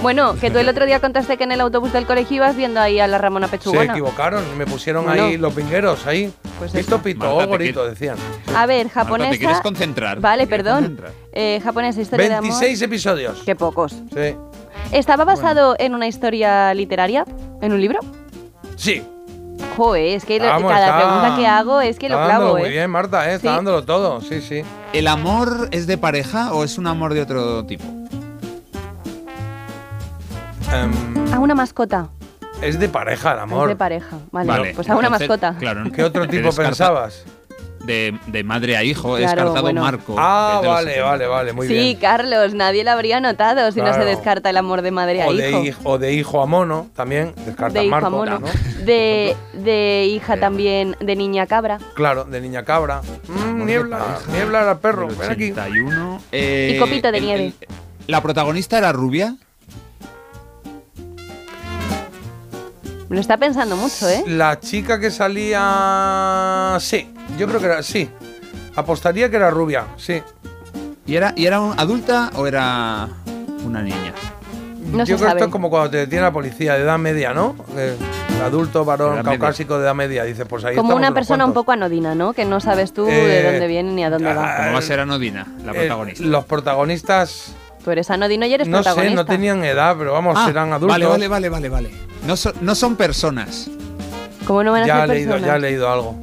Bueno, 0.00 0.34
que 0.38 0.50
tú 0.50 0.58
el 0.58 0.68
otro 0.68 0.86
día 0.86 0.98
contaste 1.00 1.36
que 1.36 1.44
en 1.44 1.52
el 1.52 1.60
autobús 1.60 1.92
del 1.92 2.04
colegio 2.06 2.36
ibas 2.36 2.56
viendo 2.56 2.80
ahí 2.80 3.00
a 3.00 3.06
la 3.06 3.16
Ramona 3.18 3.46
Se 3.48 3.58
Pechugona. 3.58 3.84
equivocaron 3.92 4.42
y 4.52 4.56
me 4.58 4.66
pusieron 4.66 5.04
Bueno. 5.04 5.24
ahí 5.24 5.36
los 5.38 5.54
vingueros 5.54 6.06
ahí. 6.06 6.32
Pues 6.58 6.72
Pito, 6.72 7.00
pito, 7.02 7.24
Marta, 7.26 7.46
gorito, 7.46 7.80
quieres- 7.82 7.98
decían. 7.98 8.16
A 8.54 8.66
ver, 8.66 8.86
Marta, 8.86 9.00
japonesa. 9.00 9.30
¿te 9.30 9.38
quieres 9.38 9.60
concentrar? 9.60 10.20
Vale, 10.20 10.42
¿Te 10.44 10.48
quieres 10.48 10.64
perdón. 10.64 10.82
concentrar? 10.84 11.12
Eh, 11.32 11.60
japonesa, 11.62 12.00
historia 12.00 12.28
de 12.28 12.34
amor. 12.34 12.50
26 12.50 12.82
episodios. 12.82 13.42
Qué 13.44 13.54
pocos. 13.56 13.93
Sí. 14.12 14.36
¿Estaba 14.92 15.24
basado 15.24 15.74
en 15.78 15.94
una 15.94 16.06
historia 16.06 16.72
literaria? 16.74 17.24
¿En 17.60 17.72
un 17.72 17.80
libro? 17.80 18.00
Sí. 18.76 19.02
Joder, 19.76 20.16
es 20.16 20.24
que 20.24 20.38
Vamos, 20.38 20.70
cada 20.70 20.86
está- 20.86 20.98
pregunta 20.98 21.36
que 21.36 21.46
hago 21.46 21.80
es 21.80 21.98
que 21.98 22.08
lo 22.08 22.16
clavo, 22.16 22.28
dándolo 22.30 22.58
¿eh? 22.58 22.60
muy 22.60 22.70
bien, 22.70 22.90
Marta, 22.90 23.28
¿eh? 23.30 23.34
Está 23.34 23.48
Sí. 23.50 23.54
dándolo 23.56 23.84
todo. 23.84 24.20
Sí, 24.20 24.40
sí. 24.40 24.62
¿El 24.92 25.08
amor 25.08 25.68
es 25.72 25.86
de 25.88 25.98
pareja 25.98 26.52
o 26.52 26.62
es 26.64 26.78
un 26.78 26.86
amor 26.86 27.12
de 27.14 27.22
otro 27.22 27.64
tipo? 27.64 27.84
Em, 30.72 31.32
A 31.32 31.38
una 31.38 31.54
mascota. 31.54 32.08
es 32.62 32.78
de 32.78 32.88
pareja 32.88 33.32
el 33.32 33.38
amor. 33.40 33.64
Es 33.64 33.68
de 33.74 33.76
pareja. 33.76 34.16
Vale, 34.32 34.48
Vale, 34.48 34.72
pues 34.74 34.88
a 34.88 34.96
una 34.96 35.06
entonces, 35.08 35.28
mascota. 35.28 35.56
Claro. 35.58 35.84
¿Qué 35.92 36.02
otro 36.02 36.26
tipo 36.28 36.50
pensabas? 36.52 37.24
De, 37.84 38.18
de 38.28 38.44
madre 38.44 38.76
a 38.78 38.82
hijo, 38.82 39.18
he 39.18 39.20
Claro, 39.20 39.34
descartado 39.42 39.62
bueno. 39.62 39.82
Marco. 39.82 40.14
Ah, 40.18 40.60
es 40.62 40.68
vale, 40.68 40.90
70. 40.92 41.06
vale, 41.10 41.26
vale, 41.26 41.52
muy 41.52 41.66
sí, 41.68 41.74
bien. 41.74 41.96
Carlos, 41.98 42.54
nadie 42.54 42.82
lo 42.82 42.90
habría 42.92 43.20
notado 43.20 43.70
si 43.72 43.80
no 43.82 43.92
se 43.92 44.00
descarta 44.04 44.48
el 44.48 44.56
amor 44.56 44.80
de 44.80 44.90
madre 44.90 45.22
a 45.22 45.26
O 45.26 45.34
de, 45.34 45.60
hijo. 45.62 45.80
o 45.84 45.98
de 45.98 46.14
hijo 46.14 46.40
a 46.42 46.46
mono, 46.46 46.88
también. 46.96 47.34
Descarta 47.44 47.78
de 47.80 47.84
hijo 47.84 47.90
Marco, 47.90 48.06
a 48.06 48.10
mono. 48.10 48.38
¿no? 48.40 48.46
De, 48.84 49.34
de 49.54 50.04
hija 50.10 50.38
también, 50.38 50.94
de 51.00 51.16
niña 51.16 51.46
cabra. 51.46 51.78
Claro, 51.94 52.24
de 52.24 52.40
niña 52.40 52.64
cabra. 52.64 53.00
Mm, 53.28 53.64
niebla, 53.64 54.18
niebla 54.32 54.62
era 54.62 54.78
perro. 54.78 55.08
Ven 55.08 55.30
aquí. 55.30 55.52
81. 55.52 56.20
Eh, 56.32 56.72
Y 56.76 56.78
copito 56.78 57.10
de 57.12 57.18
el- 57.18 57.24
nieve. 57.24 57.44
el- 57.46 57.54
¿La 58.06 58.22
protagonista 58.22 58.76
era 58.78 58.92
rubia? 58.92 59.36
Lo 63.08 63.20
está 63.20 63.36
pensando 63.36 63.76
mucho, 63.76 64.08
¿eh? 64.08 64.24
La 64.26 64.58
chica 64.58 64.98
que 64.98 65.10
salía. 65.10 66.76
Sí, 66.80 67.08
yo 67.38 67.46
creo 67.46 67.60
que 67.60 67.66
era. 67.66 67.82
Sí. 67.82 68.08
Apostaría 68.76 69.30
que 69.30 69.36
era 69.36 69.50
rubia, 69.50 69.84
sí. 69.96 70.22
¿Y 71.06 71.16
era, 71.16 71.32
y 71.36 71.46
era 71.46 71.60
un- 71.60 71.78
adulta 71.78 72.30
o 72.36 72.46
era 72.46 73.08
una 73.64 73.82
niña? 73.82 74.12
No 74.90 75.04
yo 75.04 75.16
creo 75.16 75.28
que 75.28 75.32
esto 75.34 75.44
es 75.46 75.50
como 75.50 75.70
cuando 75.70 75.90
te 75.90 75.96
detiene 75.98 76.22
la 76.24 76.32
policía 76.32 76.74
de 76.74 76.82
edad 76.82 76.98
media, 76.98 77.32
¿no? 77.32 77.54
Eh, 77.76 77.96
adulto, 78.44 78.84
varón, 78.84 79.14
edad 79.14 79.24
media. 79.24 79.38
caucásico 79.38 79.76
de 79.78 79.84
edad 79.84 79.94
media. 79.94 80.24
Dices, 80.24 80.46
pues 80.48 80.64
ahí 80.64 80.74
Como 80.76 80.94
una 80.96 81.12
persona 81.12 81.44
un 81.44 81.52
poco 81.52 81.72
anodina, 81.72 82.14
¿no? 82.14 82.32
Que 82.32 82.44
no 82.44 82.60
sabes 82.60 82.92
tú 82.92 83.06
Eh, 83.08 83.12
de 83.12 83.42
dónde 83.50 83.66
viene 83.66 83.92
ni 83.92 84.04
a 84.04 84.10
dónde 84.10 84.30
ah, 84.30 84.34
va. 84.34 84.56
¿Cómo 84.58 84.72
va 84.72 84.78
a 84.78 84.82
ser 84.82 85.00
Anodina, 85.00 85.46
la 85.64 85.72
Eh, 85.72 85.74
protagonista? 85.74 86.24
los 86.24 86.44
protagonistas, 86.44 87.54
Tú 87.84 87.90
eres 87.90 88.10
anodino 88.10 88.46
y 88.46 88.54
eres 88.54 88.66
no 88.68 88.78
sé, 88.78 88.84
protagonista. 88.84 89.14
no 89.22 89.26
tenían 89.26 89.62
edad, 89.64 89.94
pero 89.98 90.12
vamos, 90.12 90.36
Ah, 90.38 90.46
eran 90.48 90.72
adultos. 90.72 90.88
Vale, 90.94 91.06
vale, 91.06 91.28
vale, 91.28 91.48
vale, 91.50 91.68
vale. 91.68 91.90
No, 92.26 92.34
son- 92.36 92.54
no 92.62 92.74
son 92.74 92.96
personas. 92.96 93.68
¿Cómo 94.46 94.62
no 94.64 94.72
van 94.72 94.84
a 94.84 94.86
Ya 94.86 94.96
he 94.96 95.00
ser 95.00 95.08
leído, 95.16 95.30
personas? 95.32 95.50
ya 95.52 95.56
he 95.56 95.60
leído 95.60 95.90
algo. 95.92 96.14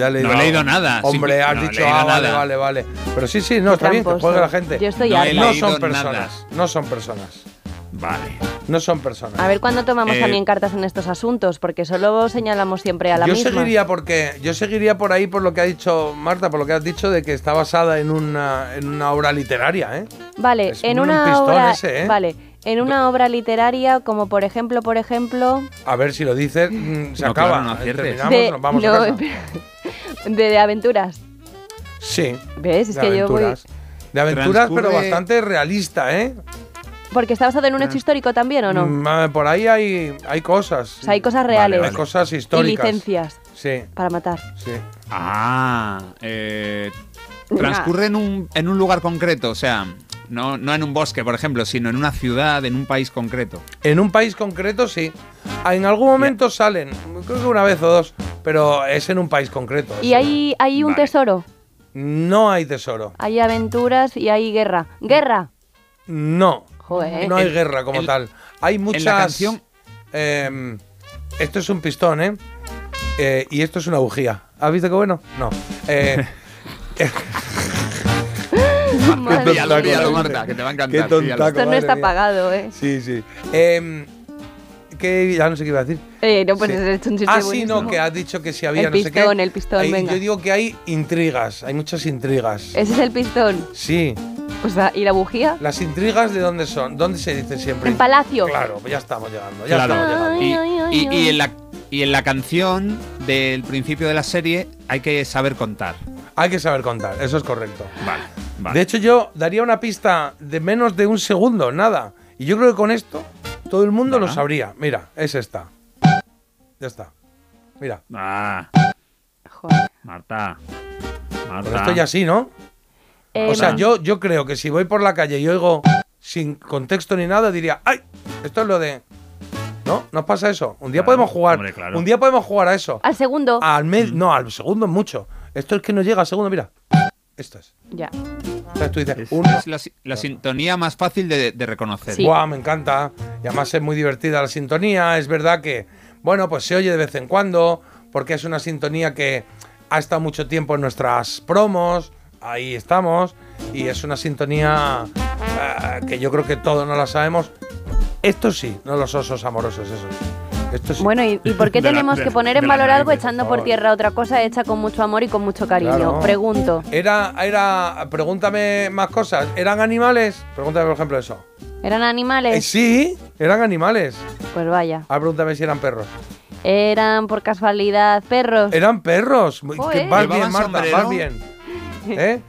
Ya 0.00 0.08
he 0.08 0.10
leído 0.10 0.28
No 0.28 0.34
he 0.34 0.38
leído 0.38 0.64
nada, 0.64 1.00
Hombre, 1.04 1.42
has 1.42 1.54
no 1.56 1.62
dicho, 1.62 1.82
ah, 1.86 2.04
vale, 2.04 2.26
nada. 2.28 2.38
vale, 2.38 2.56
vale. 2.56 2.86
Pero 3.14 3.26
sí, 3.26 3.40
sí, 3.40 3.60
no, 3.60 3.74
está 3.74 3.90
bien, 3.90 4.02
que 4.04 4.10
juegue 4.18 4.40
la 4.40 4.48
gente. 4.48 4.78
Yo 4.80 4.88
estoy 4.88 5.10
No 5.10 5.24
no 5.34 5.54
son 5.54 5.70
nada. 5.72 5.78
personas, 5.80 6.46
no 6.52 6.66
son 6.68 6.84
personas. 6.86 7.42
Vale. 7.92 8.38
No 8.68 8.78
son 8.78 9.00
personas. 9.00 9.38
A 9.40 9.48
ver 9.48 9.58
cuándo 9.60 9.84
tomamos 9.84 10.14
Eh, 10.16 10.20
también 10.20 10.44
cartas 10.44 10.72
en 10.74 10.84
estos 10.84 11.08
asuntos, 11.08 11.58
porque 11.58 11.84
solo 11.84 12.28
señalamos 12.28 12.82
siempre 12.82 13.10
a 13.12 13.18
la 13.18 13.26
yo 13.26 13.34
misma. 13.34 13.50
seguiría 13.50 13.86
porque 13.86 14.38
yo 14.42 14.54
seguiría 14.54 14.96
por 14.96 15.12
ahí 15.12 15.26
por 15.26 15.42
lo 15.42 15.52
que 15.52 15.60
ha 15.60 15.64
dicho 15.64 16.14
Marta, 16.16 16.50
por 16.50 16.60
lo 16.60 16.66
que 16.66 16.74
has 16.74 16.84
dicho 16.84 17.10
de 17.10 17.22
que 17.22 17.32
está 17.34 17.52
basada 17.52 17.98
en 17.98 18.10
una, 18.12 18.76
en 18.76 18.86
una 18.88 19.10
obra 19.12 19.32
literaria, 19.32 19.98
¿eh? 19.98 20.04
Vale, 20.38 20.70
Es 20.70 20.84
en 20.84 21.00
un 21.00 21.10
una 21.10 21.24
pistón 21.24 21.44
obra, 21.44 21.70
ese, 21.72 22.02
¿eh? 22.02 22.06
vale, 22.06 22.36
en 22.64 22.80
una 22.80 23.08
obra 23.08 23.28
literaria 23.28 24.00
como 24.00 24.28
por 24.28 24.44
ejemplo, 24.44 24.82
por 24.82 24.96
ejemplo, 24.96 25.62
A 25.86 25.96
ver 25.96 26.12
si 26.12 26.24
lo 26.24 26.34
dices, 26.34 26.70
mm, 26.70 27.14
se 27.14 27.24
No, 27.24 27.30
acaba. 27.30 27.48
claro, 27.48 27.64
no 27.64 27.70
aciertes. 27.72 28.04
Terminamos, 28.04 28.30
de, 28.32 28.50
nos 28.50 28.60
vamos 28.60 28.82
no, 28.82 28.92
a 28.94 28.98
casa. 29.06 29.16
de, 30.26 30.30
de 30.50 30.58
aventuras. 30.58 31.20
Sí. 32.00 32.36
¿Ves? 32.58 32.88
Es 32.90 32.94
de 32.96 33.00
que 33.00 33.16
yo 33.18 33.28
voy- 33.28 33.42
aventuras. 33.44 33.64
De 34.12 34.20
aventuras, 34.20 34.70
pero 34.74 34.92
bastante 34.92 35.40
realista, 35.40 36.18
¿eh? 36.18 36.34
Porque 37.12 37.32
está 37.32 37.46
basado 37.46 37.66
en 37.66 37.74
un 37.74 37.82
hecho 37.82 37.96
histórico 37.96 38.32
también, 38.32 38.64
¿o 38.66 38.72
no? 38.72 38.86
Mm, 38.86 39.06
ah, 39.06 39.30
por 39.32 39.46
ahí 39.48 39.66
hay, 39.66 40.16
hay 40.28 40.40
cosas. 40.42 40.98
O 41.00 41.02
sea, 41.02 41.12
hay 41.14 41.20
cosas 41.20 41.44
reales. 41.46 41.82
Hay 41.82 41.92
cosas 41.92 42.32
Y 42.32 42.36
históricas. 42.36 42.84
licencias 42.84 43.40
Sí, 43.54 43.82
para 43.94 44.10
matar. 44.10 44.38
sí. 44.56 44.70
Ah, 45.10 46.00
eh, 46.20 46.90
transcurre 47.56 48.06
en 48.06 48.16
un, 48.16 48.48
en 48.54 48.68
un 48.68 48.78
lugar 48.78 49.00
concreto, 49.00 49.50
o 49.50 49.54
sea, 49.56 49.86
no, 50.30 50.56
no 50.56 50.74
en 50.74 50.82
un 50.82 50.94
bosque, 50.94 51.22
por 51.24 51.34
ejemplo, 51.34 51.64
sino 51.66 51.90
en 51.90 51.96
una 51.96 52.12
ciudad, 52.12 52.64
en 52.64 52.74
un 52.74 52.86
país 52.86 53.10
concreto. 53.10 53.60
En 53.82 54.00
un 54.00 54.10
país 54.10 54.34
concreto, 54.34 54.88
sí. 54.88 55.12
En 55.70 55.84
algún 55.84 56.06
momento 56.08 56.48
salen, 56.48 56.90
creo 57.26 57.40
que 57.40 57.46
una 57.46 57.62
vez 57.62 57.82
o 57.82 57.88
dos, 57.88 58.14
pero 58.42 58.86
es 58.86 59.10
en 59.10 59.18
un 59.18 59.28
país 59.28 59.50
concreto. 59.50 59.94
Y 60.00 60.14
hay, 60.14 60.54
hay 60.58 60.82
un 60.82 60.92
Vale. 60.92 61.02
tesoro, 61.04 61.44
No 61.92 62.50
hay 62.50 62.64
tesoro. 62.64 63.12
hay 63.18 63.38
aventuras 63.40 64.16
y 64.16 64.28
hay 64.30 64.52
guerra. 64.52 64.86
¡Guerra! 65.00 65.50
No. 66.06 66.64
Joder. 66.78 67.28
No 67.28 67.36
hay 67.36 67.48
En- 67.48 67.52
guerra 67.52 67.84
como 67.84 68.00
en- 68.00 68.06
tal. 68.06 68.28
Hay 68.60 68.78
muchas. 68.78 69.04
canción- 69.04 69.62
em, 70.12 70.78
esto 71.38 71.58
es 71.58 71.68
un 71.68 71.80
pistón, 71.80 72.20
¿eh? 72.20 72.36
Eh, 73.18 73.46
Y 73.50 73.62
esto 73.62 73.78
es 73.80 73.86
una 73.86 73.98
bujía. 73.98 74.44
¿Has 74.58 74.72
visto 74.72 74.88
qué 74.88 74.94
bueno? 74.94 75.20
No. 75.38 75.50
Eh, 75.88 76.26
Madre 79.16 79.50
Píllalo, 79.52 79.74
mía. 79.76 79.82
píllalo, 79.82 80.12
Marta, 80.12 80.46
que 80.46 80.54
te 80.54 80.62
va 80.62 80.68
a 80.70 80.72
encantar. 80.72 81.02
Qué 81.02 81.08
tontaco. 81.08 81.48
Esto 81.48 81.64
no 81.66 81.72
está 81.74 81.94
mía. 81.96 82.02
pagado, 82.02 82.52
¿eh? 82.52 82.70
sí, 82.72 83.00
sí. 83.00 83.22
Que 84.98 85.34
ya 85.34 85.48
no 85.48 85.56
sé 85.56 85.62
qué 85.64 85.68
iba 85.70 85.80
a 85.80 85.84
decir. 85.84 85.98
Eh, 86.20 86.44
no, 86.46 86.56
pues 86.56 86.70
Sí. 86.70 86.76
es 86.76 87.06
un 87.06 87.16
chiste 87.16 87.26
Ah, 87.34 87.40
sí, 87.40 87.46
buenísimo. 87.46 87.82
no, 87.82 87.88
que 87.88 87.98
has 87.98 88.12
dicho 88.12 88.42
que 88.42 88.52
si 88.52 88.66
había 88.66 88.82
El 88.82 88.90
no 88.90 88.96
sé 88.98 89.04
qué. 89.04 89.10
pistón, 89.20 89.40
el 89.40 89.50
pistón, 89.50 89.78
Ahí 89.80 89.90
venga. 89.90 90.12
Yo 90.12 90.18
digo 90.18 90.38
que 90.42 90.52
hay 90.52 90.76
intrigas, 90.86 91.62
hay 91.62 91.72
muchas 91.72 92.04
intrigas. 92.04 92.74
Ese 92.74 92.92
es 92.92 92.98
el 92.98 93.10
pistón. 93.10 93.66
Sí. 93.72 94.14
Pues, 94.60 94.76
ah, 94.76 94.92
¿Y 94.94 95.04
la 95.04 95.12
bujía? 95.12 95.56
Las 95.60 95.80
intrigas 95.80 96.34
de 96.34 96.40
dónde 96.40 96.66
son, 96.66 96.98
dónde 96.98 97.18
se 97.18 97.34
dice 97.34 97.58
siempre. 97.58 97.88
En 97.90 97.96
Palacio. 97.96 98.44
Claro, 98.46 98.78
pues 98.82 98.92
ya 98.92 98.98
estamos 98.98 99.30
llegando, 99.30 99.66
ya 99.66 99.76
Claro. 99.76 99.94
estamos 99.94 100.38
llegando. 100.38 100.42
Y, 100.42 100.52
Ay, 100.52 100.78
ay, 100.92 100.96
y- 100.98 101.06
ay, 101.08 101.16
y 101.24 101.28
en 101.30 101.38
la, 101.38 101.50
y 101.90 102.02
en 102.02 102.12
la 102.12 102.22
canción 102.22 102.98
del 103.26 103.62
principio 103.62 104.06
de 104.06 104.12
la 104.14 104.22
serie 104.22 104.68
hay 104.88 105.00
que 105.00 105.24
saber 105.24 105.54
contar. 105.54 105.94
Hay 106.40 106.48
que 106.48 106.58
saber 106.58 106.80
contar, 106.80 107.16
eso 107.20 107.36
es 107.36 107.42
correcto. 107.44 107.84
Vale, 108.06 108.22
vale. 108.60 108.74
De 108.74 108.80
hecho, 108.80 108.96
yo 108.96 109.30
daría 109.34 109.62
una 109.62 109.78
pista 109.78 110.32
de 110.38 110.58
menos 110.58 110.96
de 110.96 111.06
un 111.06 111.18
segundo, 111.18 111.70
nada. 111.70 112.14
Y 112.38 112.46
yo 112.46 112.56
creo 112.56 112.70
que 112.70 112.76
con 112.76 112.90
esto 112.90 113.22
todo 113.68 113.84
el 113.84 113.90
mundo 113.90 114.18
lo 114.18 114.26
sabría. 114.26 114.72
Mira, 114.78 115.10
es 115.16 115.34
esta. 115.34 115.66
Ya 116.80 116.86
está. 116.86 117.10
Mira, 117.78 118.00
Ah, 118.14 118.70
Joder. 119.50 119.90
Marta. 120.02 120.56
con 121.46 121.48
Marta. 121.56 121.76
esto 121.76 121.92
ya 121.92 122.06
sí, 122.06 122.24
¿no? 122.24 122.48
Eh, 123.34 123.50
o 123.50 123.54
sea, 123.54 123.76
yo, 123.76 123.96
yo 123.96 124.18
creo 124.18 124.46
que 124.46 124.56
si 124.56 124.70
voy 124.70 124.86
por 124.86 125.02
la 125.02 125.12
calle 125.12 125.38
y 125.40 125.46
oigo 125.46 125.82
sin 126.20 126.54
contexto 126.54 127.16
ni 127.16 127.26
nada, 127.26 127.50
diría, 127.52 127.82
¡ay! 127.84 128.00
Esto 128.42 128.62
es 128.62 128.66
lo 128.66 128.78
de. 128.78 129.02
¿No? 129.84 130.04
¿Nos 130.12 130.24
pasa 130.24 130.48
eso? 130.48 130.78
Un 130.80 130.90
día 130.90 131.00
Claro, 131.02 131.06
podemos 131.06 131.30
jugar. 131.30 131.56
hombre, 131.56 131.74
claro. 131.74 131.98
Un 131.98 132.04
día 132.06 132.16
podemos 132.18 132.46
jugar 132.46 132.68
a 132.68 132.74
eso. 132.74 132.98
Al 133.02 133.14
segundo. 133.14 133.58
Al 133.62 133.84
med 133.84 134.08
no, 134.12 134.32
al 134.32 134.50
segundo 134.50 134.86
es 134.86 134.92
mucho. 134.92 135.28
Esto 135.54 135.76
es 135.76 135.82
que 135.82 135.92
no 135.92 136.02
llega 136.02 136.20
al 136.20 136.26
segundo, 136.26 136.50
mira. 136.50 136.70
Esto 137.36 137.58
es. 137.58 137.74
Ya. 137.90 138.10
Entonces 138.12 138.90
tú 138.92 139.00
dices, 139.00 139.18
Es, 139.18 139.28
uno, 139.32 139.50
es 139.58 139.66
la, 139.66 139.78
si- 139.78 139.92
la 140.04 140.16
sintonía 140.16 140.76
más 140.76 140.96
fácil 140.96 141.28
de, 141.28 141.52
de 141.52 141.66
reconocer. 141.66 142.14
Sí. 142.14 142.24
Guau, 142.24 142.46
me 142.46 142.56
encanta. 142.56 143.12
Y 143.42 143.46
además 143.46 143.72
es 143.72 143.80
muy 143.80 143.96
divertida 143.96 144.42
la 144.42 144.48
sintonía. 144.48 145.16
Es 145.18 145.26
verdad 145.26 145.60
que, 145.62 145.86
bueno, 146.22 146.48
pues 146.48 146.64
se 146.64 146.76
oye 146.76 146.90
de 146.90 146.96
vez 146.98 147.14
en 147.14 147.26
cuando, 147.28 147.80
porque 148.12 148.34
es 148.34 148.44
una 148.44 148.58
sintonía 148.58 149.14
que 149.14 149.44
ha 149.88 149.98
estado 149.98 150.20
mucho 150.20 150.46
tiempo 150.48 150.74
en 150.74 150.82
nuestras 150.82 151.40
promos. 151.40 152.12
Ahí 152.42 152.74
estamos. 152.74 153.34
Y 153.72 153.88
es 153.88 154.04
una 154.04 154.16
sintonía 154.18 155.06
eh, 155.16 156.00
que 156.06 156.18
yo 156.18 156.30
creo 156.30 156.44
que 156.46 156.56
todos 156.56 156.86
no 156.86 156.94
la 156.94 157.06
sabemos. 157.06 157.50
Esto 158.22 158.52
sí, 158.52 158.78
no 158.84 158.96
los 158.96 159.14
osos 159.14 159.44
amorosos, 159.46 159.88
eso. 159.90 160.06
Esto 160.72 160.94
sí. 160.94 161.02
Bueno, 161.02 161.22
¿y, 161.24 161.40
y 161.44 161.52
por 161.52 161.70
qué 161.70 161.80
la- 161.80 161.90
tenemos 161.90 162.20
que 162.20 162.30
poner 162.30 162.56
en 162.56 162.68
valor 162.68 162.90
algo 162.90 163.10
echando 163.10 163.48
por 163.48 163.64
tierra 163.64 163.92
otra 163.92 164.10
cosa 164.12 164.42
hecha 164.42 164.62
con 164.64 164.78
mucho 164.78 165.02
amor 165.02 165.22
y 165.22 165.28
con 165.28 165.42
mucho 165.42 165.66
cariño? 165.66 165.96
Claro. 165.96 166.20
Pregunto. 166.20 166.82
Era, 166.92 167.34
era, 167.42 168.06
pregúntame 168.10 168.88
más 168.90 169.08
cosas. 169.08 169.46
¿Eran 169.56 169.80
animales? 169.80 170.44
Pregúntame, 170.54 170.86
por 170.86 170.94
ejemplo, 170.94 171.18
eso. 171.18 171.44
¿Eran 171.82 172.02
Eh, 172.02 172.06
animales? 172.06 172.64
sí, 172.64 173.16
eran 173.38 173.62
animales. 173.62 174.14
Pues 174.54 174.68
vaya. 174.68 175.02
Ahora 175.08 175.20
pregúntame 175.20 175.54
si 175.56 175.62
eran 175.64 175.78
perros. 175.78 176.06
¿Eran 176.62 177.26
por 177.26 177.42
casualidad 177.42 178.22
perros? 178.28 178.72
Eran 178.72 179.00
perros. 179.02 179.64
Muy- 179.64 179.76
Joder. 179.78 180.02
que 180.02 180.08
vas 180.08 180.22
¿Llevaban 180.22 180.40
bien, 180.40 180.52
Marta, 180.52 180.72
sombrero? 180.72 180.96
vas 180.96 181.08
bien. 181.08 181.42
¿Eh? 182.08 182.40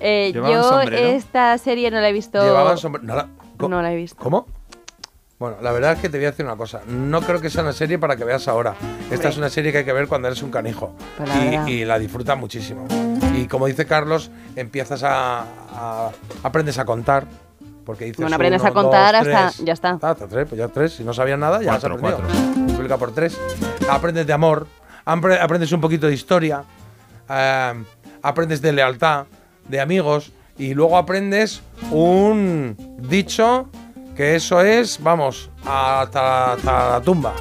Eh, 0.00 0.30
¿Llevaban 0.32 0.56
yo 0.56 0.62
sombrero? 0.62 1.08
esta 1.08 1.58
serie 1.58 1.90
no 1.90 2.00
la 2.00 2.08
he 2.08 2.12
visto. 2.12 2.40
Llevaban 2.42 2.78
sombrero. 2.78 3.28
No. 3.58 3.68
No 3.68 3.82
la 3.82 3.92
he 3.92 3.96
visto. 3.96 4.22
¿Cómo? 4.22 4.46
Bueno, 5.38 5.56
la 5.62 5.70
verdad 5.70 5.92
es 5.92 5.98
que 6.00 6.08
te 6.08 6.18
voy 6.18 6.26
a 6.26 6.30
decir 6.32 6.44
una 6.44 6.56
cosa. 6.56 6.80
No 6.88 7.20
creo 7.20 7.40
que 7.40 7.48
sea 7.48 7.62
una 7.62 7.72
serie 7.72 7.96
para 7.98 8.16
que 8.16 8.24
veas 8.24 8.48
ahora. 8.48 8.74
Esta 9.02 9.14
Hombre. 9.14 9.28
es 9.28 9.36
una 9.38 9.48
serie 9.48 9.70
que 9.70 9.78
hay 9.78 9.84
que 9.84 9.92
ver 9.92 10.08
cuando 10.08 10.26
eres 10.26 10.42
un 10.42 10.50
canijo. 10.50 10.94
Pues 11.16 11.30
y, 11.66 11.70
y 11.70 11.84
la 11.84 11.98
disfrutas 11.98 12.36
muchísimo. 12.36 12.86
Y 13.36 13.46
como 13.46 13.66
dice 13.66 13.86
Carlos, 13.86 14.32
empiezas 14.56 15.04
a, 15.04 15.42
a- 15.72 16.10
aprendes 16.42 16.78
a 16.78 16.84
contar. 16.84 17.24
Porque 17.84 18.04
dices 18.06 18.18
Bueno, 18.20 18.34
aprendes 18.34 18.60
uno, 18.62 18.70
a 18.70 18.74
contar 18.74 19.14
dos, 19.24 19.28
hasta. 19.34 19.50
tres. 19.52 19.64
Ya 19.64 19.72
está. 19.72 19.98
Ah, 20.02 20.10
hasta 20.10 20.26
tres, 20.26 20.46
pues 20.48 20.58
ya 20.58 20.68
tres. 20.68 20.92
Si 20.94 21.04
no 21.04 21.14
sabías 21.14 21.38
nada, 21.38 21.62
ya 21.62 21.70
Cuatro, 21.78 21.94
has 21.94 22.02
aprendido. 22.02 22.56
Multiplica 22.56 22.96
por 22.98 23.14
tres. 23.14 23.38
Aprendes 23.88 24.26
de 24.26 24.32
amor, 24.32 24.66
apre- 25.06 25.40
aprendes 25.40 25.70
un 25.72 25.80
poquito 25.80 26.08
de 26.08 26.14
historia, 26.14 26.64
eh, 27.30 27.74
aprendes 28.22 28.60
de 28.60 28.72
lealtad, 28.72 29.24
de 29.68 29.80
amigos, 29.80 30.32
y 30.58 30.74
luego 30.74 30.98
aprendes 30.98 31.62
un 31.92 32.76
dicho 33.08 33.68
que 34.18 34.34
eso 34.34 34.60
es, 34.60 35.00
vamos, 35.00 35.48
hasta, 35.64 36.54
hasta 36.54 36.90
la 36.90 37.00
tumba. 37.00 37.34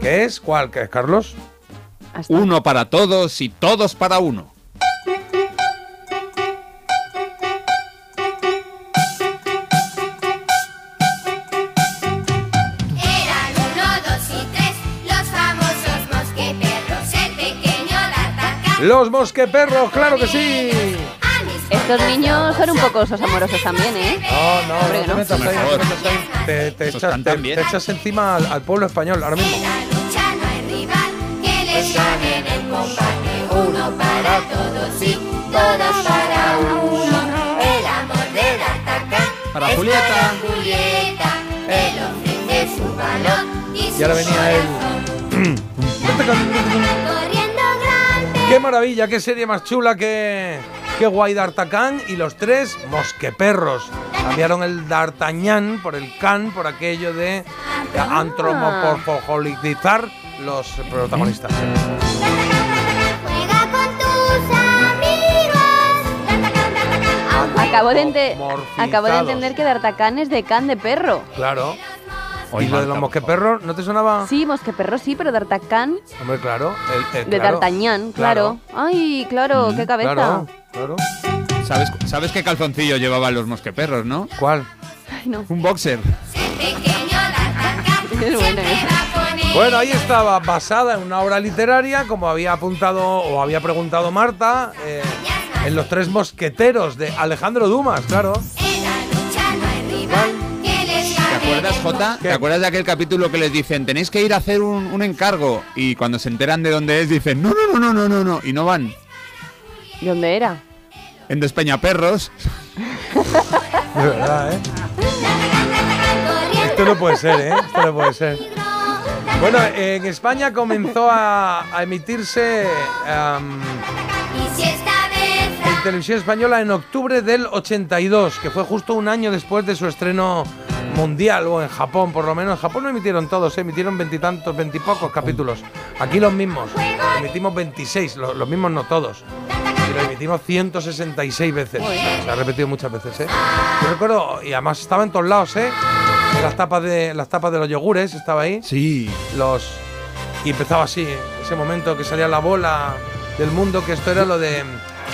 ¿Qué 0.00 0.24
es? 0.24 0.40
¿Cuál? 0.40 0.70
¿Qué 0.70 0.84
es, 0.84 0.88
Carlos? 0.88 1.34
Hasta. 2.14 2.32
Uno 2.32 2.62
para 2.62 2.88
todos 2.88 3.38
y 3.42 3.50
todos 3.50 3.94
para 3.94 4.18
uno. 4.18 4.50
Eran 5.04 5.20
uno, 13.66 13.84
dos 14.06 14.30
y 14.30 14.46
tres, 14.54 14.74
los 15.04 15.28
famosos 15.28 16.00
mosqueperros, 16.14 17.12
el 17.12 17.36
pequeño 17.36 17.90
D'Artagnan. 17.90 18.88
Los 18.88 19.10
mosqueperros, 19.10 19.90
claro 19.90 20.16
que 20.16 20.26
sí. 20.26 20.96
Estos 21.70 22.00
niños 22.08 22.56
son 22.56 22.70
un 22.70 22.78
poco 22.78 23.00
osos 23.00 23.20
amorosos 23.20 23.60
también, 23.62 23.96
¿eh? 23.96 24.18
No, 24.30 24.62
no, 24.74 24.80
Hombre, 24.80 24.98
no 25.00 25.04
te 25.04 25.08
no. 25.08 25.16
metas 25.16 25.40
ahí, 25.40 25.56
no 25.56 25.70
te 25.70 25.84
metas 25.84 26.04
ahí. 26.06 26.18
Te, 26.46 26.88
echas, 26.88 27.22
te- 27.24 27.36
te 27.38 27.60
echas 27.60 27.88
encima 27.88 28.36
al, 28.36 28.46
al 28.46 28.62
pueblo 28.62 28.86
español 28.86 29.22
ahora 29.24 29.36
mismo. 29.36 29.56
La 29.58 29.66
el. 29.74 30.96
Uno 33.50 33.90
para 33.96 34.40
todos 34.48 35.02
y 35.02 35.14
todos 35.14 35.96
para 36.06 36.58
uno. 36.82 37.18
El 37.60 37.86
amor 37.86 38.26
de 38.34 38.40
Para 39.52 39.70
es 39.70 39.76
Julieta. 39.76 39.98
para 40.08 40.54
Julieta. 40.54 41.30
Él 41.68 41.94
ofrece 42.06 42.76
su 42.76 42.84
valor 42.96 43.44
y, 43.74 43.76
Y 43.98 44.02
ahora 44.02 44.14
venía 44.14 44.52
él. 44.52 45.56
Qué 48.48 48.60
maravilla, 48.60 49.08
qué 49.08 49.18
serie 49.20 49.46
más 49.46 49.64
chula, 49.64 49.96
qué, 49.96 50.58
qué 50.98 51.06
guay 51.06 51.34
D'Artagnan 51.34 52.00
y 52.06 52.16
los 52.16 52.36
tres 52.36 52.76
mosqueperros. 52.90 53.90
Cambiaron 54.12 54.62
el 54.62 54.88
D'Artagnan 54.88 55.80
por 55.82 55.94
el 55.96 56.16
Can, 56.18 56.52
por 56.52 56.66
aquello 56.66 57.12
de 57.12 57.44
antropomorfolizar 57.98 60.08
los 60.44 60.68
protagonistas. 60.90 61.50
Acabo 67.58 67.90
de, 67.90 68.02
ente- 68.02 68.36
acabo 68.78 69.06
de 69.06 69.18
entender 69.18 69.54
que 69.54 69.64
D'Artagnan 69.64 70.18
es 70.18 70.30
de 70.30 70.42
can 70.44 70.66
de 70.66 70.76
perro. 70.76 71.22
Claro. 71.34 71.76
Hoy 72.52 72.66
¿Y 72.66 72.68
lo 72.68 72.80
de 72.80 72.86
los 72.86 72.98
mosqueperros 72.98 73.62
no 73.62 73.74
te 73.74 73.82
sonaba? 73.82 74.26
Sí, 74.28 74.46
mosqueperro 74.46 74.98
sí, 74.98 75.16
pero 75.16 75.32
D'Artagnan 75.32 75.96
Hombre, 76.20 76.38
claro. 76.38 76.74
el- 77.12 77.18
el- 77.20 77.30
de 77.30 77.38
claro, 77.38 77.58
D'Artagnan, 77.60 78.12
claro. 78.12 78.58
Ay, 78.74 79.26
claro, 79.28 79.72
qué 79.76 79.86
cabeza. 79.86 80.14
Claro, 80.14 80.46
claro. 80.72 80.96
¿Sabes, 81.66 81.90
¿Sabes 82.06 82.30
qué 82.32 82.44
calzoncillo 82.44 82.96
llevaban 82.96 83.34
los 83.34 83.46
mosqueperros, 83.46 84.06
no? 84.06 84.28
¿Cuál? 84.38 84.64
Ay, 85.10 85.28
no. 85.28 85.44
Un 85.48 85.60
boxer. 85.62 85.98
El 86.34 86.52
pequeño 86.52 87.18
D'Artagnan 87.18 88.22
Es 88.22 88.34
bueno 88.40 88.60
eso. 88.60 88.86
Bueno, 89.54 89.78
ahí 89.78 89.90
estaba, 89.90 90.38
basada 90.40 90.94
en 90.94 91.02
una 91.02 91.20
obra 91.20 91.40
literaria, 91.40 92.04
como 92.06 92.28
había 92.28 92.52
apuntado 92.52 93.02
o 93.04 93.40
había 93.42 93.60
preguntado 93.60 94.10
Marta, 94.10 94.72
eh, 94.84 95.02
en 95.64 95.74
Los 95.74 95.88
Tres 95.88 96.08
Mosqueteros 96.08 96.96
de 96.98 97.10
Alejandro 97.16 97.66
Dumas, 97.68 98.02
claro. 98.02 98.34
¿Te 101.46 101.52
acuerdas, 101.52 101.78
Jota? 101.82 102.18
¿Te 102.20 102.32
acuerdas 102.32 102.60
de 102.60 102.66
aquel 102.66 102.84
capítulo 102.84 103.30
que 103.30 103.38
les 103.38 103.52
dicen, 103.52 103.86
tenéis 103.86 104.10
que 104.10 104.20
ir 104.20 104.34
a 104.34 104.38
hacer 104.38 104.62
un, 104.62 104.86
un 104.86 105.00
encargo? 105.00 105.62
Y 105.76 105.94
cuando 105.94 106.18
se 106.18 106.28
enteran 106.28 106.62
de 106.64 106.70
dónde 106.70 107.00
es, 107.00 107.08
dicen, 107.08 107.40
no, 107.40 107.50
no, 107.50 107.78
no, 107.78 107.78
no, 107.78 107.92
no, 107.92 108.08
no, 108.08 108.24
no. 108.24 108.40
Y 108.42 108.52
no 108.52 108.64
van. 108.64 108.92
¿Y 110.00 110.06
dónde 110.06 110.36
era? 110.36 110.60
En 111.28 111.38
Despeñaperros. 111.38 112.32
De 113.94 114.06
verdad, 114.06 114.52
¿eh? 114.52 114.58
Esto 116.66 116.84
no 116.84 116.98
puede 116.98 117.16
ser, 117.16 117.40
¿eh? 117.40 117.54
Esto 117.64 117.82
no 117.82 117.94
puede 117.94 118.12
ser. 118.12 118.38
Bueno, 119.40 119.58
en 119.74 120.04
España 120.04 120.52
comenzó 120.52 121.08
a, 121.10 121.64
a 121.74 121.82
emitirse 121.84 122.66
am, 123.06 123.60
en 125.64 125.82
televisión 125.84 126.18
española 126.18 126.60
en 126.60 126.72
octubre 126.72 127.22
del 127.22 127.46
82, 127.46 128.40
que 128.40 128.50
fue 128.50 128.64
justo 128.64 128.94
un 128.94 129.06
año 129.08 129.30
después 129.30 129.64
de 129.64 129.76
su 129.76 129.86
estreno 129.86 130.44
mundial 130.96 131.46
o 131.46 131.62
en 131.62 131.68
Japón, 131.68 132.12
por 132.12 132.24
lo 132.24 132.34
menos. 132.34 132.54
En 132.58 132.62
Japón 132.62 132.84
no 132.84 132.88
emitieron 132.90 133.28
todos, 133.28 133.56
¿eh? 133.58 133.60
emitieron 133.60 133.96
veintitantos, 133.98 134.56
veintipocos 134.56 135.12
capítulos. 135.12 135.62
Aquí 136.00 136.18
los 136.20 136.32
mismos, 136.32 136.70
emitimos 137.18 137.54
26, 137.54 138.16
lo- 138.16 138.34
los, 138.34 138.48
mismos 138.48 138.70
no 138.72 138.84
todos. 138.84 139.22
Y 139.90 139.94
lo 139.94 140.00
emitimos 140.02 140.40
166 140.44 141.54
veces. 141.54 141.82
Se 142.24 142.30
ha 142.30 142.34
repetido 142.34 142.66
muchas 142.66 142.90
veces, 142.90 143.20
¿eh? 143.20 143.26
Yo 143.82 143.90
recuerdo, 143.90 144.42
y 144.42 144.52
además 144.52 144.80
estaba 144.80 145.02
en 145.04 145.10
todos 145.10 145.26
lados, 145.26 145.54
¿eh? 145.56 145.70
En 146.36 146.42
Las 146.42 146.56
tapas 146.56 146.82
de, 146.82 147.14
las 147.14 147.28
tapas 147.28 147.52
de 147.52 147.58
los 147.58 147.68
yogures 147.68 148.12
estaba 148.14 148.42
ahí. 148.42 148.60
Sí. 148.62 149.08
Los, 149.36 149.70
y 150.44 150.50
empezaba 150.50 150.84
así, 150.84 151.06
ese 151.42 151.54
momento 151.56 151.96
que 151.96 152.04
salía 152.04 152.28
la 152.28 152.38
bola 152.40 152.94
del 153.38 153.50
mundo, 153.50 153.84
que 153.84 153.92
esto 153.92 154.10
era 154.10 154.24
lo 154.24 154.38
de. 154.38 154.62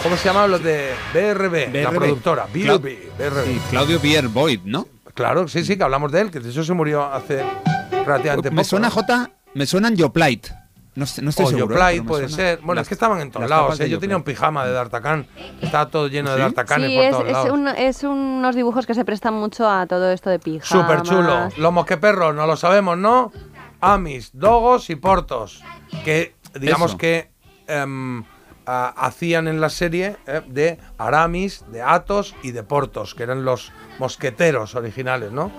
¿Cómo 0.02 0.16
se 0.16 0.24
llamaba? 0.24 0.48
Lo 0.48 0.58
de 0.58 0.92
BRB, 1.14 1.72
la 1.82 1.90
productora. 1.90 2.46
BRB, 2.52 2.80
BRB. 3.18 3.44
Sí, 3.44 3.60
Claudio 3.70 4.00
Pierre 4.00 4.26
Boyd, 4.28 4.60
¿no? 4.64 4.86
Claro, 5.14 5.46
sí, 5.48 5.64
sí, 5.64 5.76
que 5.76 5.82
hablamos 5.84 6.10
de 6.12 6.20
él, 6.22 6.30
que 6.30 6.40
de 6.40 6.50
hecho 6.50 6.64
se 6.64 6.72
murió 6.72 7.04
hace 7.04 7.44
relativamente 8.04 8.48
poco. 8.50 8.54
Me 8.56 8.64
suena, 8.64 8.88
¿no? 8.88 8.94
Jota, 8.94 9.30
me 9.54 9.66
suenan 9.66 9.96
Yoplait. 9.96 10.48
No, 10.94 11.06
sé- 11.06 11.22
no 11.22 11.30
estoy 11.30 11.46
o 11.46 11.48
seguro. 11.48 11.68
me 11.74 12.02
puede 12.02 12.28
suena. 12.28 12.36
ser. 12.36 12.58
Bueno, 12.58 12.74
Las- 12.74 12.82
es 12.82 12.88
que 12.88 12.94
estaban 12.94 13.20
en 13.22 13.30
todos 13.30 13.48
lados. 13.48 13.80
¿eh? 13.80 13.88
Yo 13.88 13.98
tenía 13.98 14.14
un 14.16 14.24
pijama 14.24 14.66
de 14.66 14.72
D'Artagnan. 14.72 15.26
Estaba 15.62 15.88
todo 15.88 16.06
lleno 16.08 16.30
de 16.30 16.36
¿Sí? 16.36 16.42
D'Artagnanes 16.42 16.90
Sí, 16.90 16.96
por 16.96 17.04
es, 17.04 17.10
todos 17.12 17.26
es, 17.26 17.32
lados. 17.32 17.50
un- 17.50 17.68
es 17.68 18.02
unos 18.04 18.54
dibujos 18.54 18.86
que 18.86 18.92
se 18.94 19.02
prestan 19.04 19.32
mucho 19.34 19.68
a 19.70 19.86
todo 19.86 20.10
esto 20.12 20.28
de 20.28 20.38
pijamas. 20.38 20.68
Súper 20.68 21.02
chulo. 21.02 21.48
Los 21.56 21.72
mosqueperros, 21.72 22.34
no 22.34 22.46
lo 22.46 22.56
sabemos, 22.56 22.98
¿no? 22.98 23.32
Amis, 23.80 24.30
Dogos 24.34 24.90
y 24.90 24.96
Portos. 24.96 25.62
Que 26.04 26.34
digamos 26.60 26.90
Eso. 26.90 26.98
que 26.98 27.30
em, 27.68 28.22
a- 28.66 28.88
hacían 29.06 29.48
en 29.48 29.62
la 29.62 29.70
serie 29.70 30.16
eh, 30.26 30.42
de 30.46 30.78
Aramis, 30.98 31.64
de 31.72 31.80
Atos 31.80 32.34
y 32.42 32.50
de 32.50 32.62
Portos, 32.64 33.14
que 33.14 33.22
eran 33.22 33.46
los 33.46 33.72
mosqueteros 33.98 34.74
originales, 34.74 35.32
¿no? 35.32 35.50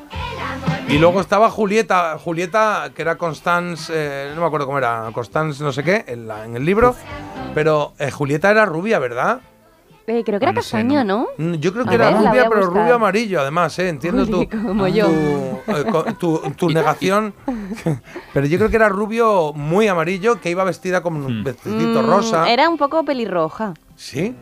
Y 0.90 0.98
luego 0.98 1.22
estaba 1.22 1.50
Julieta, 1.50 2.18
Julieta, 2.18 2.92
que 2.96 3.02
era 3.02 3.18
Constance, 3.18 3.92
eh, 3.96 4.32
no 4.36 4.42
me 4.42 4.48
acuerdo 4.48 4.66
cómo 4.66 4.78
era, 4.78 5.10
Constance 5.14 5.64
no 5.64 5.72
sé 5.72 5.84
qué, 5.84 6.04
en, 6.08 6.28
la- 6.28 6.46
en 6.46 6.56
el 6.56 6.66
libro. 6.66 6.96
Pero 7.56 7.94
eh, 8.00 8.12
Julieta 8.12 8.52
era 8.52 8.66
rubia, 8.66 9.00
¿verdad? 9.00 9.40
Eh, 10.06 10.22
creo 10.26 10.38
que 10.38 10.46
era 10.46 10.52
No 10.52 10.62
sé, 10.62 10.72
castaña, 10.72 11.04
¿no? 11.06 11.28
Mm, 11.38 11.54
Yo 11.54 11.72
creo 11.72 11.86
A 11.86 11.90
que 11.90 11.96
era 11.96 12.06
ver, 12.08 12.14
la 12.16 12.20
voy 12.20 12.28
rubia, 12.30 12.50
pero 12.50 12.66
rubio 12.68 12.96
amarillo, 12.96 13.40
además, 13.40 13.80
¿eh? 13.80 13.88
Entiendo 13.88 14.26
tu, 14.28 14.40
Uy, 14.40 14.48
como 14.48 14.88
yo. 14.90 15.08
tu, 15.08 15.92
co- 15.92 16.04
tu- 16.16 16.40
tu 16.58 16.70
negación. 16.70 17.34
pero 18.34 18.46
yo 18.46 18.58
creo 18.58 18.70
que 18.70 18.76
era 18.76 18.90
rubio 18.90 19.54
muy 19.54 19.88
amarillo, 19.88 20.42
que 20.42 20.50
iba 20.50 20.66
vestida 20.66 21.02
con 21.02 21.16
un 21.16 21.44
vestidito 21.46 22.04
Mm, 22.04 22.06
rosa. 22.06 22.50
Era 22.52 22.68
un 22.68 22.78
poco 22.78 23.06
pelirroja. 23.06 23.74
¿Sí? 23.96 24.36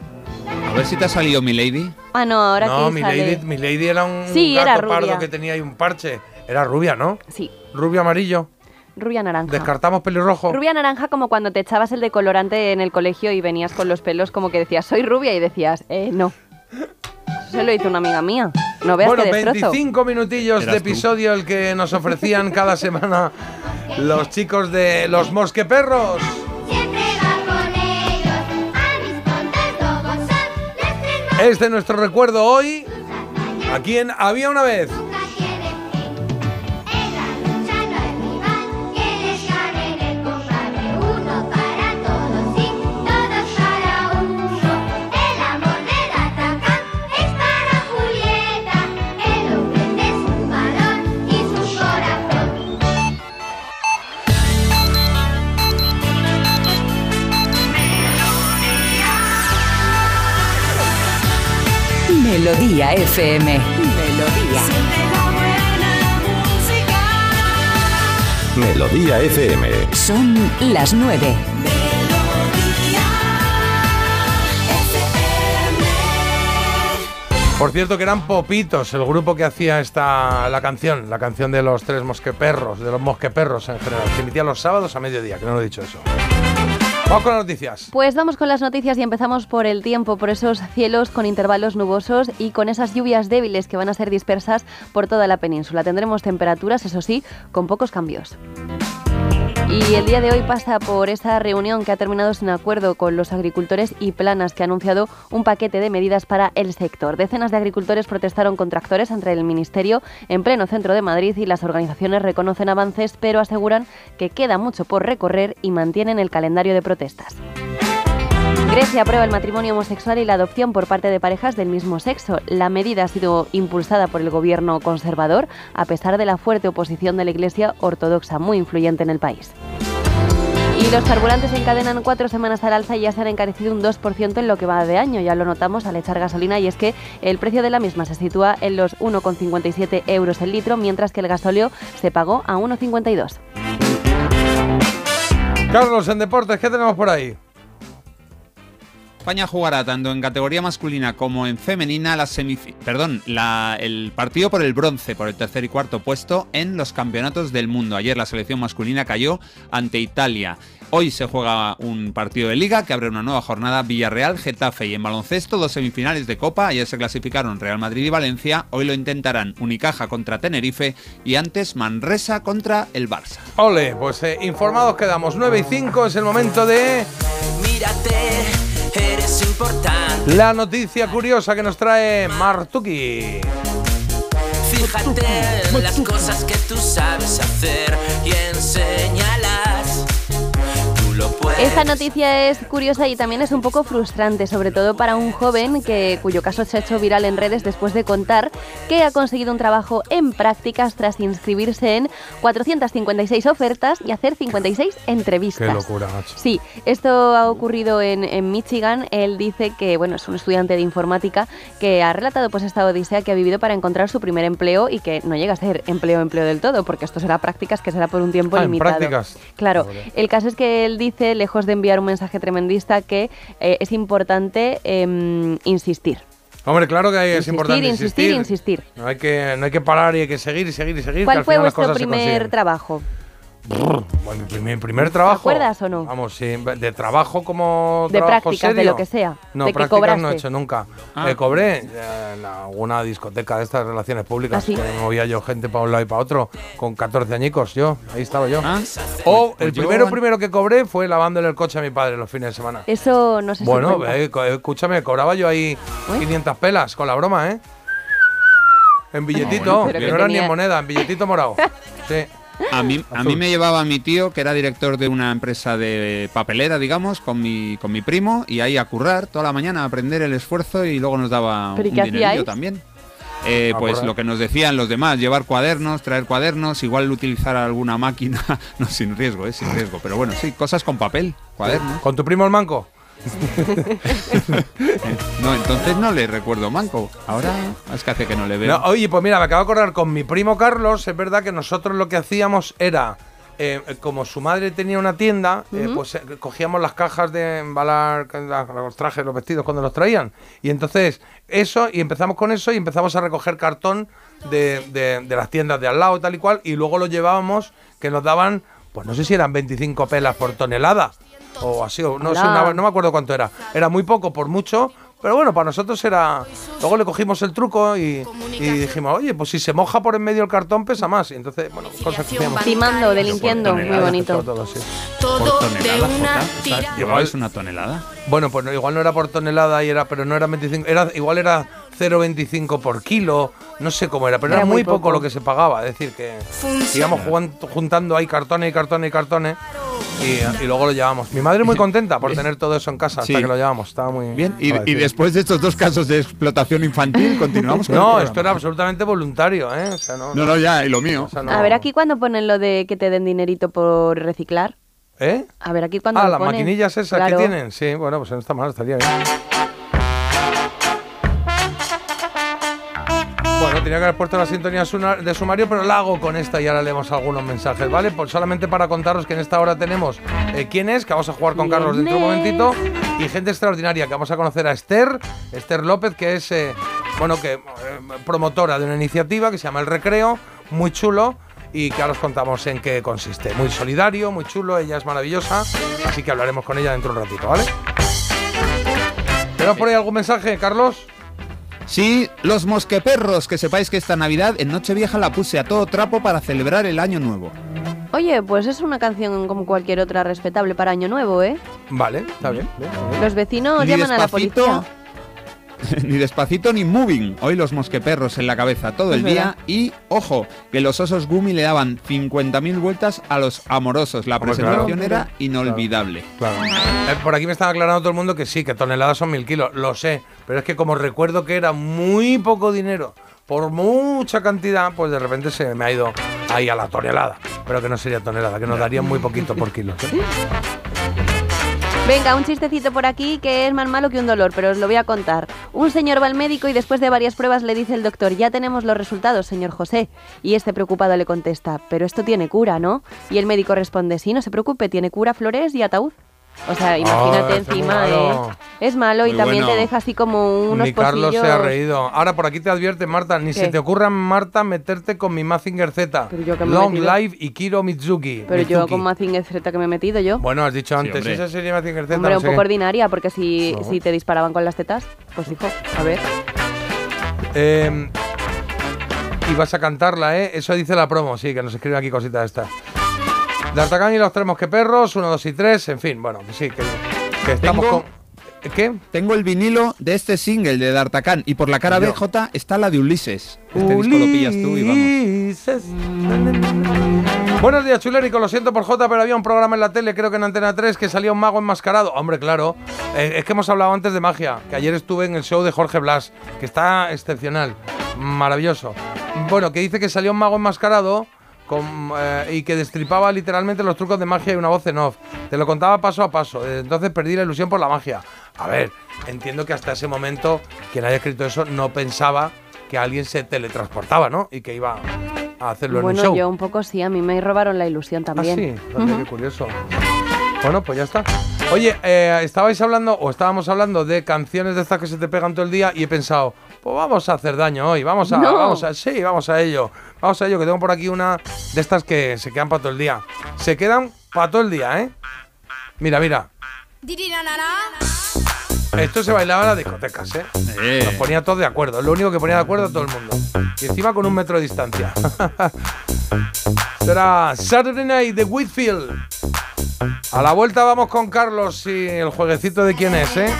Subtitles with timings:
[0.48, 1.92] A ver si te ha salido mi lady.
[2.14, 3.18] Ah, no, ahora no, que mi sale.
[3.36, 6.20] lady, mi lady era un Sí, gato era pardo que tenía ahí un parche.
[6.48, 7.20] Era rubia, ¿no?
[7.28, 8.50] Sí, Rubio amarillo.
[8.98, 9.52] rubia naranja.
[9.52, 10.52] Descartamos pelirrojo.
[10.54, 14.02] Rubia naranja como cuando te echabas el decolorante en el colegio y venías con los
[14.02, 16.32] pelos como que decías, soy rubia y decías, eh, no.
[16.72, 18.52] Eso se lo hizo una amiga mía.
[18.86, 19.72] No veas Bueno, que destrozo.
[19.72, 20.78] 25 minutillos de tú.
[20.78, 23.32] episodio el que nos ofrecían cada semana
[24.00, 26.22] los chicos de los mosqueperros.
[31.42, 32.86] Este es nuestro recuerdo hoy.
[33.74, 34.92] Aquí en Había una vez.
[62.32, 63.60] Melodía FM.
[63.60, 64.62] Melodía.
[68.56, 69.68] Melodía FM.
[69.94, 71.36] Son las nueve.
[77.60, 81.62] Por cierto que eran Popitos, el grupo que hacía esta la canción, la canción de
[81.62, 84.08] los tres mosqueperros, de los mosqueperros en general.
[84.16, 86.00] Se emitía los sábados a mediodía, que no lo he dicho eso.
[87.12, 87.90] Vamos con las noticias.
[87.92, 91.76] Pues vamos con las noticias y empezamos por el tiempo, por esos cielos con intervalos
[91.76, 94.64] nubosos y con esas lluvias débiles que van a ser dispersas
[94.94, 95.84] por toda la península.
[95.84, 97.22] Tendremos temperaturas, eso sí,
[97.52, 98.38] con pocos cambios.
[99.72, 103.16] Y el día de hoy pasa por esa reunión que ha terminado sin acuerdo con
[103.16, 107.16] los agricultores y Planas, que ha anunciado un paquete de medidas para el sector.
[107.16, 111.46] Decenas de agricultores protestaron con tractores ante el Ministerio en pleno centro de Madrid y
[111.46, 113.88] las organizaciones reconocen avances, pero aseguran
[114.18, 117.38] que queda mucho por recorrer y mantienen el calendario de protestas.
[118.72, 122.40] Grecia aprueba el matrimonio homosexual y la adopción por parte de parejas del mismo sexo.
[122.48, 127.18] La medida ha sido impulsada por el gobierno conservador, a pesar de la fuerte oposición
[127.18, 129.52] de la Iglesia ortodoxa, muy influyente en el país.
[130.80, 134.38] Y los carburantes encadenan cuatro semanas al alza y ya se han encarecido un 2%
[134.38, 135.20] en lo que va de año.
[135.20, 138.16] Ya lo notamos al echar gasolina y es que el precio de la misma se
[138.16, 143.38] sitúa en los 1,57 euros el litro, mientras que el gasóleo se pagó a 1,52.
[145.74, 147.36] Carlos, en deportes, ¿qué tenemos por ahí?
[149.22, 152.28] España jugará tanto en categoría masculina como en femenina la
[152.84, 156.92] perdón, la- el partido por el bronce, por el tercer y cuarto puesto en los
[156.92, 157.96] campeonatos del mundo.
[157.96, 159.40] Ayer la selección masculina cayó
[159.70, 160.58] ante Italia.
[160.90, 164.96] Hoy se juega un partido de liga que abre una nueva jornada Villarreal, Getafe y
[164.96, 166.68] en baloncesto dos semifinales de Copa.
[166.68, 168.66] Ayer se clasificaron Real Madrid y Valencia.
[168.72, 173.38] Hoy lo intentarán Unicaja contra Tenerife y antes Manresa contra el Barça.
[173.58, 177.06] Ole, pues eh, informados quedamos 9 y 5, es el momento de
[177.64, 178.44] Mírate,
[178.96, 180.36] eres importante.
[180.36, 183.42] la noticia curiosa que nos trae Martuki.
[184.72, 185.26] Fíjate
[185.70, 189.41] en las cosas que tú sabes hacer y enséñalas.
[191.60, 195.84] Esta noticia es curiosa y también es un poco frustrante, sobre todo para un joven
[195.84, 198.50] que, cuyo caso se ha hecho viral en redes después de contar
[198.88, 202.10] que ha conseguido un trabajo en prácticas tras inscribirse en
[202.42, 205.68] 456 ofertas y hacer 56 entrevistas.
[205.68, 206.08] Qué locura.
[206.36, 209.08] Sí, esto ha ocurrido en, en Michigan.
[209.12, 211.48] Él dice que, bueno, es un estudiante de informática
[211.80, 215.00] que ha relatado pues esta odisea que ha vivido para encontrar su primer empleo y
[215.00, 218.08] que no llega a ser empleo, empleo del todo, porque esto será prácticas que será
[218.08, 218.98] por un tiempo Ah, en limitado.
[218.98, 219.38] prácticas.
[219.56, 219.86] Claro,
[220.16, 223.30] el caso es que él dice, lejos de enviar un mensaje tremendista, que
[223.60, 226.20] eh, es importante em, insistir.
[226.64, 228.80] Hombre, claro que es importante insistir, insistir.
[228.80, 228.84] insistir.
[228.96, 231.22] No hay que, no hay que parar y hay que seguir y seguir y seguir.
[231.22, 233.02] que ¿Cuál al fue final vuestro primer trabajo?
[233.68, 235.38] Brr, bueno, mi primer, primer trabajo.
[235.50, 236.04] acuerdas o no?
[236.06, 239.76] Vamos, sí, de trabajo como De trabajo prácticas, de lo que sea, No, de que
[239.76, 240.88] prácticas no he hecho nunca.
[241.16, 241.30] Ah.
[241.30, 244.64] Eh, cobré eh, en alguna discoteca de estas relaciones públicas.
[244.64, 244.76] ¿Ah, sí?
[244.76, 247.74] que me movía yo gente para un lado y para otro con 14 añicos.
[247.76, 248.62] Yo, ahí estaba yo.
[248.64, 248.80] Ah,
[249.26, 252.18] o pues el yo- primero primero que cobré fue lavándole el coche a mi padre
[252.18, 252.82] los fines de semana.
[252.88, 254.18] Eso no sé si Bueno, cuenta.
[254.18, 255.78] eh, co- escúchame, cobraba yo ahí
[256.20, 257.60] 500 pelas con la broma, ¿eh?
[259.14, 261.56] En billetito, bueno, que pero no era ni en moneda, en billetito morado.
[262.08, 262.26] Sí.
[262.72, 266.30] A mí, a mí me llevaba mi tío, que era director de una empresa de
[266.34, 269.86] papelera, digamos, con mi, con mi primo, y ahí a currar toda la mañana, a
[269.86, 272.82] aprender el esfuerzo y luego nos daba ¿Pero y un dinerillo también.
[273.46, 277.98] Eh, pues lo que nos decían los demás, llevar cuadernos, traer cuadernos, igual utilizar alguna
[277.98, 278.44] máquina,
[278.80, 282.02] no sin riesgo, eh, sin riesgo, pero bueno, sí, cosas con papel, cuadernos.
[282.02, 282.88] ¿Con tu primo el manco?
[285.42, 287.10] No, entonces no le recuerdo manco.
[287.28, 287.54] Ahora
[287.94, 288.78] es que hace que no le veo.
[288.80, 291.52] No, oye, pues mira, me acabo de acordar con mi primo Carlos, es verdad que
[291.52, 293.18] nosotros lo que hacíamos era,
[293.58, 298.28] eh, como su madre tenía una tienda, eh, pues eh, cogíamos las cajas de embalar
[298.76, 300.32] los trajes, los vestidos cuando los traían.
[300.62, 304.08] Y entonces eso, y empezamos con eso y empezamos a recoger cartón
[304.50, 307.08] de, de- de las tiendas de al lado y tal y cual, y luego lo
[307.08, 311.12] llevábamos, que nos daban, pues no sé si eran 25 pelas por tonelada.
[311.62, 313.50] O así, o no, sé, una- no me acuerdo cuánto era.
[313.74, 314.92] Era muy poco por mucho,
[315.22, 316.44] pero bueno, para nosotros era.
[316.80, 320.24] Luego le cogimos el truco y, y dijimos, oye, pues si se moja por en
[320.24, 321.30] medio el cartón pesa más.
[321.32, 322.64] Y entonces, bueno, cosas que hacíamos.
[322.64, 324.42] Timando, delinquiendo, muy bonito.
[324.42, 324.80] Todo, sí.
[325.20, 328.04] por tonelada, Jota, ¿llevabais una tonelada?
[328.28, 331.10] Bueno, pues no, igual no era por tonelada y era, pero no era 25, era,
[331.14, 331.68] igual era
[332.00, 334.98] 0,25 por kilo, no sé cómo era, pero era, Era muy poco.
[334.98, 335.12] poco.
[335.12, 336.38] lo que se pagaba, es decir, que
[336.96, 337.22] íbamos
[337.74, 339.58] juntando ahí cartones y cartones y cartones
[340.22, 341.32] y, y luego lo llevamos.
[341.34, 343.40] Mi madre muy contenta por tener todo eso en casa hasta Sí.
[343.42, 347.38] que lo llevamos, estaba muy Bien, y, después de estos dos casos de explotación infantil,
[347.38, 349.90] continuamos con No, esto era absolutamente voluntario, ¿eh?
[349.90, 351.24] O sea, no, No, no, ya, y lo mío.
[351.26, 354.18] o sea, no- A ver, aquí cuando ponen lo de que te den dinerito por
[354.20, 354.78] reciclar.
[355.20, 355.46] ¿Eh?
[355.60, 356.54] A ver, aquí cuando Ah, las ponen.
[356.56, 357.38] maquinillas esas Claro.
[357.38, 357.72] que tienen.
[357.72, 359.10] Sí, bueno, pues no está mal, estaría bien.
[363.84, 366.82] Tenía que haber puesto la sintonía de sumario, pero la hago con esta y ahora
[366.82, 368.12] leemos algunos mensajes, ¿vale?
[368.12, 370.20] Pues solamente para contaros que en esta hora tenemos
[370.56, 372.76] eh, quién es, que vamos a jugar con Carlos dentro de un momentito,
[373.20, 375.20] y gente extraordinaria, que vamos a conocer a Esther,
[375.52, 376.74] Esther López, que es, eh,
[377.18, 377.60] bueno, que eh,
[378.26, 380.38] promotora de una iniciativa que se llama El Recreo,
[380.70, 381.36] muy chulo,
[381.74, 383.54] y que ahora os contamos en qué consiste.
[383.56, 385.62] Muy solidario, muy chulo, ella es maravillosa,
[386.06, 387.64] así que hablaremos con ella dentro de un ratito, ¿vale?
[389.58, 391.08] ¿Tenemos por ahí algún mensaje, Carlos?
[391.86, 396.22] Sí, los mosqueperros, que sepáis que esta Navidad en Nochevieja la puse a todo trapo
[396.22, 397.52] para celebrar el año nuevo.
[398.14, 401.58] Oye, pues es una canción como cualquier otra respetable para Año Nuevo, ¿eh?
[401.90, 402.68] Vale, está bien.
[402.78, 403.22] bien, bien.
[403.22, 404.84] Los vecinos llaman a la policía.
[406.04, 407.36] ni despacito ni moving.
[407.42, 409.56] Hoy los mosqueperros en la cabeza todo Es el día.
[409.68, 414.28] Y, ojo, que los osos Gumi le daban 50.000 vueltas a los amorosos.
[414.28, 415.04] La Hombre, presentación claro.
[415.04, 416.24] era inolvidable.
[416.38, 416.64] Claro.
[416.64, 419.46] Eh, por aquí me están aclarando todo el mundo que sí, que toneladas son mil
[419.46, 419.72] kilos.
[419.74, 424.94] Lo sé, pero es que como recuerdo que era muy poco dinero por mucha cantidad,
[424.96, 426.14] pues de repente se me ha ido
[426.50, 427.38] ahí a la tonelada.
[427.66, 429.94] Pero que no sería tonelada, que nos darían muy poquito por kilo.
[432.08, 434.88] Venga, un chistecito por aquí que es más malo que un dolor, pero os lo
[434.88, 435.48] voy a contar.
[435.72, 438.52] Un señor va al médico y después de varias pruebas le dice el doctor, ya
[438.52, 440.10] tenemos los resultados, señor José.
[440.44, 443.04] Y este preocupado le contesta, pero esto tiene cura, ¿no?
[443.30, 446.12] Y el médico responde, sí, no se preocupe, tiene cura, flores y ataúd.
[446.70, 448.52] O sea, imagínate Ah, es encima, malo.
[448.52, 448.86] ¿eh?
[448.88, 449.74] Es malo y también bueno.
[449.76, 451.46] te deja así como unos Ni Carlos pocillos.
[451.46, 451.98] se ha reído.
[452.14, 453.54] Ahora por aquí te advierte, Marta, ni ¿Qué?
[453.54, 456.30] se te ocurra, Marta, meterte con mi Mazinger Z.
[456.46, 456.94] yo que me he Long.
[456.94, 458.46] Live y Kiro Mitsuki.
[458.48, 460.38] Pero yo con Mazinger Z que me he metido yo.
[460.40, 461.34] Bueno, has dicho antes, hombre.
[461.34, 462.16] esa serie Mazinger Z.
[462.16, 462.60] Hombre, no un poco qué.
[462.60, 463.84] ordinaria, porque si, No.
[463.84, 465.04] si te disparaban con las tetas,
[465.36, 465.66] pues hijo,
[465.98, 466.20] a ver.
[467.56, 468.08] Eh,
[469.52, 470.52] y vas a cantarla, ¿eh?
[470.54, 472.68] Eso dice la promo, sí, que nos escribe aquí cositas estas.
[473.76, 476.84] D'Artagnan y los tres mosqueperros, uno, dos y tres, en fin, bueno, sí, que,
[477.46, 478.22] que estamos Tengo- con...
[478.76, 478.94] ¿Qué?
[479.12, 482.08] Tengo el vinilo de este single de D'Artagnan y por la cara Yo.
[482.08, 483.60] B, J, está la de Ulises.
[483.74, 484.98] Este disco lo pillas tú y vamos.
[484.98, 485.84] Ulises.
[487.60, 488.38] Buenos días, Chulérico.
[488.38, 490.76] Lo siento por J, pero había un programa en la tele, creo que en Antena
[490.76, 492.12] 3, que salía un mago enmascarado.
[492.14, 492.76] Hombre, claro.
[493.16, 495.72] Eh, es que hemos hablado antes de magia, que ayer estuve en el show de
[495.72, 497.76] Jorge Blas, que está excepcional,
[498.20, 498.94] maravilloso.
[499.50, 501.26] Bueno, que dice que salió un mago enmascarado
[501.72, 505.16] con, eh, y que destripaba literalmente los trucos de magia y una voz en off.
[505.50, 506.62] Te lo contaba paso a paso.
[506.62, 508.20] Desde entonces perdí la ilusión por la magia.
[508.58, 508.92] A ver,
[509.28, 510.60] entiendo que hasta ese momento
[510.92, 512.52] quien haya escrito eso no pensaba
[512.90, 514.50] que alguien se teletransportaba, ¿no?
[514.52, 514.98] Y que iba
[515.62, 516.36] a hacerlo en bueno, un show.
[516.36, 518.56] yo un poco sí, a mí me robaron la ilusión Ah, también.
[518.58, 519.68] sí, Fíjate qué curioso.
[520.64, 521.24] Bueno, pues ya está.
[521.72, 525.54] Oye, eh, estabais hablando, o estábamos hablando de canciones de estas que se te pegan
[525.56, 526.54] todo el día y he pensado,
[526.84, 528.54] pues vamos a hacer daño hoy, vamos a, No.
[528.54, 529.90] vamos a, sí, vamos a ello,
[530.22, 531.38] vamos a ello, que tengo por aquí una
[531.74, 533.22] de estas que se quedan para todo el día.
[533.58, 535.10] Se quedan para todo el día, ¿eh?
[536.00, 536.50] Mira, mira,
[538.98, 541.02] esto se bailaba en las discotecas, ¿eh?
[541.06, 543.10] Nos ponía todos de acuerdo, es lo único que ponía de acuerdo a todo el
[543.10, 543.38] mundo.
[543.82, 545.14] Y encima con un metro de distancia.
[547.08, 549.12] Era Saturday Night de Whitfield.
[550.32, 553.54] A la vuelta vamos con Carlos y el jueguecito de quién es, ¿eh?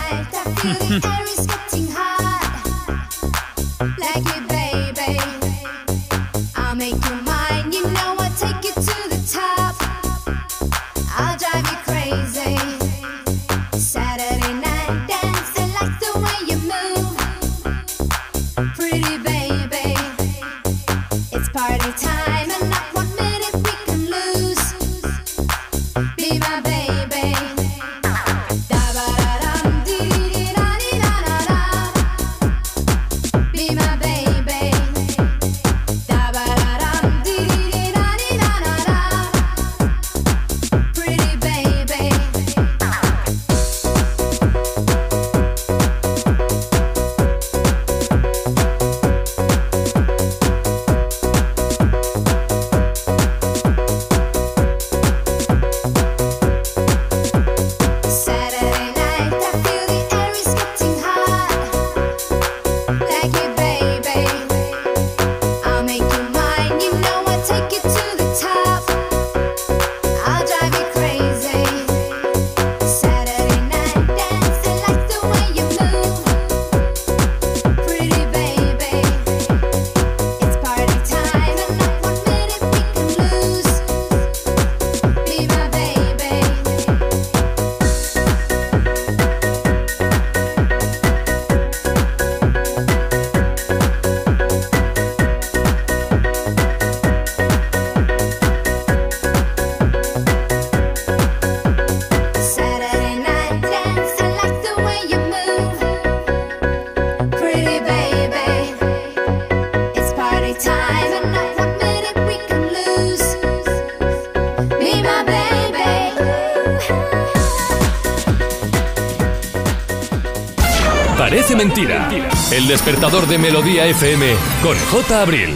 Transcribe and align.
Mentira. 121.64 122.10
El 122.50 122.66
despertador 122.66 123.28
de 123.28 123.38
Melodía 123.38 123.86
FM 123.86 124.34
con 124.64 124.76
J. 124.76 125.22
Abril. 125.22 125.54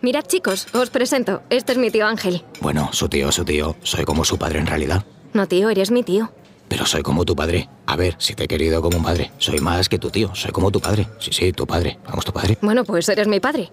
Mirad 0.00 0.24
chicos, 0.26 0.66
os 0.72 0.88
presento. 0.88 1.42
Este 1.50 1.72
es 1.72 1.78
mi 1.78 1.90
tío 1.90 2.06
Ángel. 2.06 2.42
Bueno, 2.60 2.88
su 2.92 3.10
tío, 3.10 3.30
su 3.30 3.44
tío. 3.44 3.76
Soy 3.82 4.06
como 4.06 4.24
su 4.24 4.38
padre 4.38 4.60
en 4.60 4.66
realidad. 4.66 5.04
No 5.34 5.46
tío, 5.46 5.68
eres 5.68 5.90
mi 5.90 6.02
tío. 6.02 6.32
Pero 6.68 6.86
soy 6.86 7.02
como 7.02 7.26
tu 7.26 7.36
padre. 7.36 7.68
A 7.86 7.96
ver, 7.96 8.14
si 8.18 8.34
te 8.34 8.44
he 8.44 8.48
querido 8.48 8.80
como 8.80 8.96
un 8.98 9.02
padre. 9.02 9.32
Soy 9.38 9.58
más 9.58 9.88
que 9.88 9.98
tu 9.98 10.10
tío. 10.10 10.34
Soy 10.34 10.50
como 10.50 10.70
tu 10.70 10.80
padre. 10.80 11.08
Sí, 11.18 11.30
sí, 11.32 11.52
tu 11.52 11.66
padre. 11.66 11.98
Vamos, 12.06 12.24
tu 12.24 12.32
padre. 12.32 12.56
Bueno, 12.62 12.84
pues 12.84 13.08
eres 13.10 13.26
mi 13.28 13.40
padre. 13.40 13.70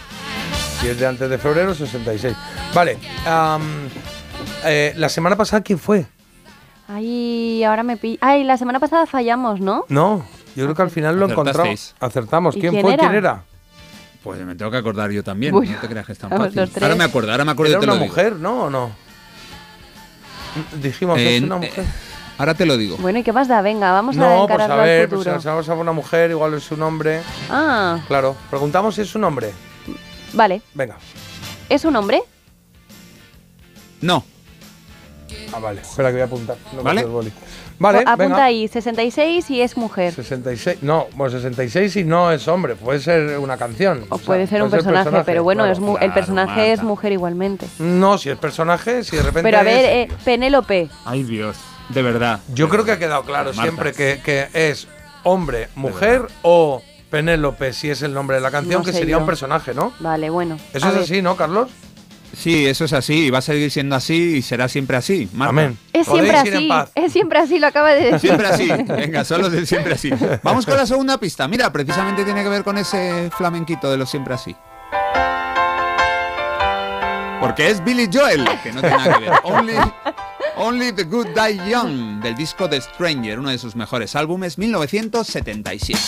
Y 0.83 0.87
es 0.87 0.99
de 0.99 1.07
antes 1.07 1.29
de 1.29 1.37
febrero, 1.37 1.73
66. 1.73 2.35
Vale, 2.73 2.97
eh, 4.65 4.93
la 4.97 5.07
semana 5.09 5.35
pasada, 5.37 5.61
¿quién 5.63 5.79
fue? 5.79 6.05
Ay, 6.87 7.63
ahora 7.63 7.83
me 7.83 7.97
pi... 7.97 8.17
Ay, 8.21 8.43
la 8.43 8.57
semana 8.57 8.79
pasada 8.79 9.05
fallamos, 9.05 9.59
¿no? 9.61 9.85
No, 9.89 10.25
yo 10.55 10.65
creo 10.65 10.75
que 10.75 10.81
al 10.81 10.91
final 10.91 11.17
lo 11.19 11.29
encontramos. 11.29 11.95
Acertamos. 11.99 12.55
¿Y 12.57 12.59
¿Quién, 12.59 12.73
quién 12.73 12.83
fue? 12.83 12.93
era? 12.93 13.03
¿Quién 13.03 13.15
era? 13.15 13.43
Pues 14.23 14.39
me 14.45 14.55
tengo 14.55 14.69
que 14.71 14.77
acordar 14.77 15.09
yo 15.11 15.23
también, 15.23 15.53
Bueno, 15.53 15.71
no 15.71 15.79
te 15.79 15.87
creas 15.87 16.05
que 16.05 16.11
es 16.11 16.17
tan 16.17 16.29
fácil. 16.31 16.55
los 16.61 16.69
tres. 16.71 16.83
Ahora 16.83 16.95
me 16.95 17.03
acuerdo, 17.05 17.31
ahora 17.31 17.45
me 17.45 17.51
acuerdo 17.53 17.73
¿Era 17.73 17.77
y 17.77 17.81
te 17.81 17.85
una 17.85 17.93
lo 17.95 18.01
digo. 18.01 18.13
mujer, 18.13 18.35
no 18.35 18.63
o 18.65 18.69
no? 18.69 18.91
Dijimos 20.81 21.15
que 21.17 21.29
Eh, 21.29 21.37
es 21.37 21.43
una 21.43 21.55
eh, 21.57 21.59
mujer. 21.59 21.85
Ahora 22.37 22.53
te 22.53 22.65
lo 22.65 22.75
digo. 22.77 22.97
Bueno, 22.97 23.19
¿y 23.19 23.23
qué 23.23 23.31
más 23.31 23.47
da? 23.47 23.61
Venga, 23.61 23.91
vamos 23.91 24.17
a 24.17 24.19
No, 24.19 24.27
pues 24.47 24.51
encararlo 24.55 24.75
a 24.75 24.79
al 24.79 24.89
ver, 24.89 25.09
pues 25.09 25.19
futuro. 25.19 25.41
si 25.41 25.47
vamos 25.47 25.69
a 25.69 25.73
una 25.73 25.91
mujer, 25.93 26.31
igual 26.31 26.53
es 26.55 26.63
su 26.63 26.75
nombre. 26.75 27.21
Ah, 27.49 27.99
Claro, 28.07 28.35
preguntamos 28.49 28.95
si 28.95 29.01
es 29.01 29.09
su 29.09 29.19
nombre. 29.19 29.51
vale. 30.33 30.61
Venga. 30.73 30.97
¿Es 31.69 31.85
un 31.85 31.95
hombre? 31.95 32.21
No. 34.01 34.23
Ah, 35.53 35.59
vale. 35.59 35.81
Espera 35.81 36.09
que 36.09 36.13
voy 36.15 36.21
a 36.21 36.25
apuntar. 36.25 36.57
No 36.75 36.83
¿Vale? 36.83 37.01
el 37.01 37.07
boli. 37.07 37.31
Vale, 37.77 37.99
Apunta 37.99 38.15
venga. 38.15 38.43
ahí, 38.45 38.67
66 38.69 39.49
y 39.49 39.61
es 39.61 39.75
mujer. 39.75 40.13
66. 40.13 40.79
No, 40.81 41.07
bueno, 41.15 41.31
66 41.31 41.95
y 41.97 42.03
no 42.05 42.31
es 42.31 42.47
hombre. 42.47 42.75
Puede 42.75 42.99
ser 42.99 43.37
una 43.39 43.57
canción. 43.57 44.05
O 44.09 44.17
puede 44.17 44.47
ser 44.47 44.61
un 44.63 44.69
personaje, 44.69 45.23
pero 45.25 45.43
bueno, 45.43 45.65
es 45.65 45.79
mu- 45.79 45.97
el 45.99 46.13
personaje 46.13 46.71
es 46.73 46.83
mujer 46.83 47.11
igualmente. 47.11 47.65
No, 47.79 48.17
si 48.17 48.29
es 48.29 48.37
personaje, 48.37 49.03
si 49.03 49.15
de 49.17 49.23
repente. 49.23 49.43
Pero 49.43 49.59
a 49.59 49.63
ver, 49.63 49.85
es- 49.85 50.11
eh, 50.11 50.17
Penélope. 50.23 50.89
Ay, 51.05 51.23
Dios. 51.23 51.57
De 51.89 52.01
verdad. 52.01 52.39
Yo 52.53 52.67
creo 52.69 52.83
que 52.85 52.91
ha 52.91 52.99
quedado 52.99 53.23
claro 53.23 53.51
Marta. 53.53 53.61
siempre 53.61 53.93
que, 53.93 54.21
que 54.23 54.47
es 54.53 54.87
hombre, 55.23 55.69
mujer 55.75 56.27
o 56.41 56.81
Penélope, 57.09 57.73
si 57.73 57.89
es 57.89 58.01
el 58.01 58.13
nombre 58.13 58.37
de 58.37 58.41
la 58.41 58.51
canción, 58.51 58.79
No 58.81 58.85
que 58.85 58.91
sería 58.91 59.13
yo. 59.13 59.19
un 59.19 59.25
personaje, 59.25 59.73
¿no? 59.73 59.93
Vale, 59.99 60.29
bueno. 60.29 60.57
Eso 60.73 60.87
es 60.87 60.93
ver. 60.93 61.03
así, 61.03 61.21
¿no, 61.21 61.35
Carlos? 61.37 61.69
Sí, 62.35 62.65
eso 62.65 62.83
es 62.83 62.91
así, 62.91 63.27
y 63.27 63.29
va 63.29 63.37
a 63.37 63.41
seguir 63.41 63.71
siendo 63.71 63.95
así 63.95 64.37
y 64.37 64.41
será 64.41 64.67
siempre 64.67 64.97
así. 64.97 65.29
Marta. 65.31 65.51
Amén. 65.51 65.77
Es 65.93 66.05
siempre 66.05 66.35
así, 66.35 66.69
es 66.95 67.13
siempre 67.13 67.39
así, 67.39 67.59
lo 67.59 67.67
acaba 67.67 67.93
de 67.93 68.03
decir. 68.11 68.19
Siempre 68.19 68.47
así. 68.47 68.67
Venga, 68.87 69.23
solo 69.23 69.49
de 69.49 69.65
siempre 69.65 69.93
así. 69.93 70.09
Vamos 70.43 70.65
con 70.65 70.75
la 70.75 70.85
segunda 70.85 71.17
pista. 71.17 71.47
Mira, 71.47 71.71
precisamente 71.71 72.25
tiene 72.25 72.43
que 72.43 72.49
ver 72.49 72.63
con 72.65 72.77
ese 72.77 73.29
flamenquito 73.37 73.89
de 73.89 73.97
los 73.97 74.09
siempre 74.09 74.33
así. 74.33 74.53
Porque 77.39 77.69
es 77.69 77.83
Billy 77.83 78.09
Joel, 78.11 78.45
que 78.63 78.71
no 78.73 78.81
tiene 78.81 78.97
nada 78.97 79.13
que 79.17 79.29
ver. 79.29 79.33
Only, 79.43 79.73
Only 80.57 80.91
the 80.93 81.03
Good 81.03 81.27
Die 81.35 81.69
Young, 81.69 82.21
del 82.21 82.35
disco 82.35 82.69
The 82.69 82.79
Stranger, 82.79 83.39
uno 83.39 83.49
de 83.49 83.57
sus 83.57 83.75
mejores 83.75 84.15
álbumes, 84.15 84.57
1977. 84.57 85.99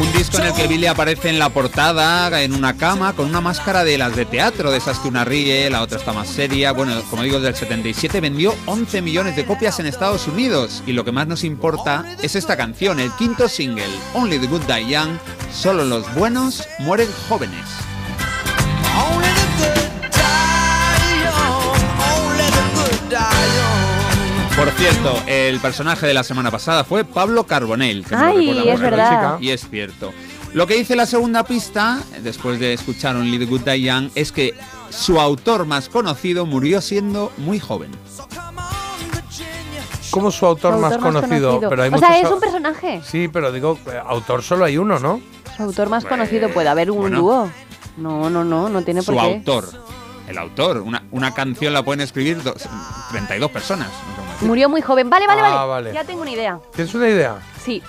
Un 0.00 0.12
disco 0.12 0.38
en 0.38 0.44
el 0.44 0.54
que 0.54 0.66
Billy 0.66 0.86
aparece 0.86 1.28
en 1.28 1.38
la 1.38 1.50
portada, 1.50 2.42
en 2.42 2.52
una 2.52 2.76
cama, 2.76 3.12
con 3.12 3.26
una 3.26 3.40
máscara 3.40 3.84
de 3.84 3.96
las 3.96 4.16
de 4.16 4.24
teatro, 4.24 4.70
de 4.70 4.78
esas 4.78 4.98
que 4.98 5.08
una 5.08 5.24
ríe, 5.24 5.70
la 5.70 5.82
otra 5.82 5.98
está 5.98 6.12
más 6.12 6.28
seria. 6.28 6.72
Bueno, 6.72 7.00
como 7.10 7.22
digo, 7.22 7.38
del 7.38 7.54
77 7.54 8.20
vendió 8.20 8.54
11 8.66 9.02
millones 9.02 9.36
de 9.36 9.44
copias 9.44 9.78
en 9.78 9.86
Estados 9.86 10.26
Unidos. 10.26 10.82
Y 10.86 10.92
lo 10.92 11.04
que 11.04 11.12
más 11.12 11.26
nos 11.26 11.44
importa 11.44 12.04
es 12.22 12.34
esta 12.34 12.56
canción, 12.56 12.98
el 12.98 13.12
quinto 13.12 13.48
single, 13.48 13.84
Only 14.14 14.38
the 14.38 14.46
Good 14.46 14.62
Die 14.62 14.88
Young, 14.88 15.18
solo 15.52 15.84
los 15.84 16.12
buenos 16.14 16.66
mueren 16.80 17.08
jóvenes. 17.28 17.64
Por 24.56 24.70
cierto, 24.72 25.20
el 25.26 25.58
personaje 25.60 26.06
de 26.06 26.14
la 26.14 26.22
semana 26.22 26.50
pasada 26.50 26.84
fue 26.84 27.04
Pablo 27.04 27.44
Carbonell. 27.44 28.04
Que 28.04 28.16
me 28.16 28.22
Ay, 28.22 28.46
recuerda 28.52 28.72
es 28.74 28.80
verdad. 28.80 29.08
chica. 29.10 29.38
Y 29.40 29.50
es 29.50 29.68
cierto. 29.68 30.12
Lo 30.52 30.66
que 30.68 30.74
dice 30.76 30.94
la 30.94 31.06
segunda 31.06 31.42
pista, 31.44 31.98
después 32.22 32.60
de 32.60 32.72
escuchar 32.72 33.16
Only 33.16 33.38
the 33.40 33.46
Good 33.46 33.62
Die 33.62 33.82
Young, 33.82 34.10
es 34.14 34.30
que 34.30 34.54
su 34.90 35.20
autor 35.20 35.66
más 35.66 35.88
conocido 35.88 36.46
murió 36.46 36.80
siendo 36.80 37.32
muy 37.38 37.58
joven. 37.58 37.90
Como 40.10 40.30
su 40.30 40.46
autor, 40.46 40.74
Su 40.74 40.80
más, 40.80 40.96
conocido, 40.98 41.58
Pero 41.68 41.82
hay 41.82 41.90
o 41.92 41.98
sea, 41.98 42.20
es 42.20 42.30
un 42.30 42.38
personaje. 42.38 43.02
Sí, 43.04 43.26
pero 43.26 43.50
digo, 43.50 43.76
eh, 43.86 44.00
autor 44.06 44.44
solo 44.44 44.64
hay 44.64 44.78
uno, 44.78 45.00
¿no? 45.00 45.20
Su 45.56 45.64
autor 45.64 45.88
más 45.88 46.04
conocido 46.04 46.48
puede 46.50 46.68
haber 46.68 46.92
un 46.92 46.98
bueno. 46.98 47.18
dúo. 47.18 47.50
No, 47.96 48.30
no, 48.30 48.44
no, 48.44 48.68
no 48.68 48.82
tiene 48.82 49.02
por 49.02 49.16
Su 49.16 49.20
qué. 49.20 49.26
autor. 49.34 49.68
El 50.28 50.38
autor. 50.38 50.78
Una, 50.78 51.02
una 51.10 51.34
canción 51.34 51.72
la 51.72 51.82
pueden 51.84 52.00
escribir 52.00 52.40
dos- 52.44 52.62
32 53.10 53.50
personas. 53.50 53.88
no 53.88 54.14
cómo. 54.16 54.33
Murió 54.44 54.68
muy 54.68 54.82
joven. 54.82 55.10
Vale, 55.10 55.26
vale, 55.26 55.42
Ah, 55.42 55.50
vale. 55.64 55.68
vale. 55.68 55.92
Ya 55.94 56.04
tengo 56.04 56.22
una 56.22 56.30
idea. 56.30 56.58
¿Tienes 56.74 56.94
una 56.94 57.08
idea? 57.08 57.36
Sí. 57.62 57.82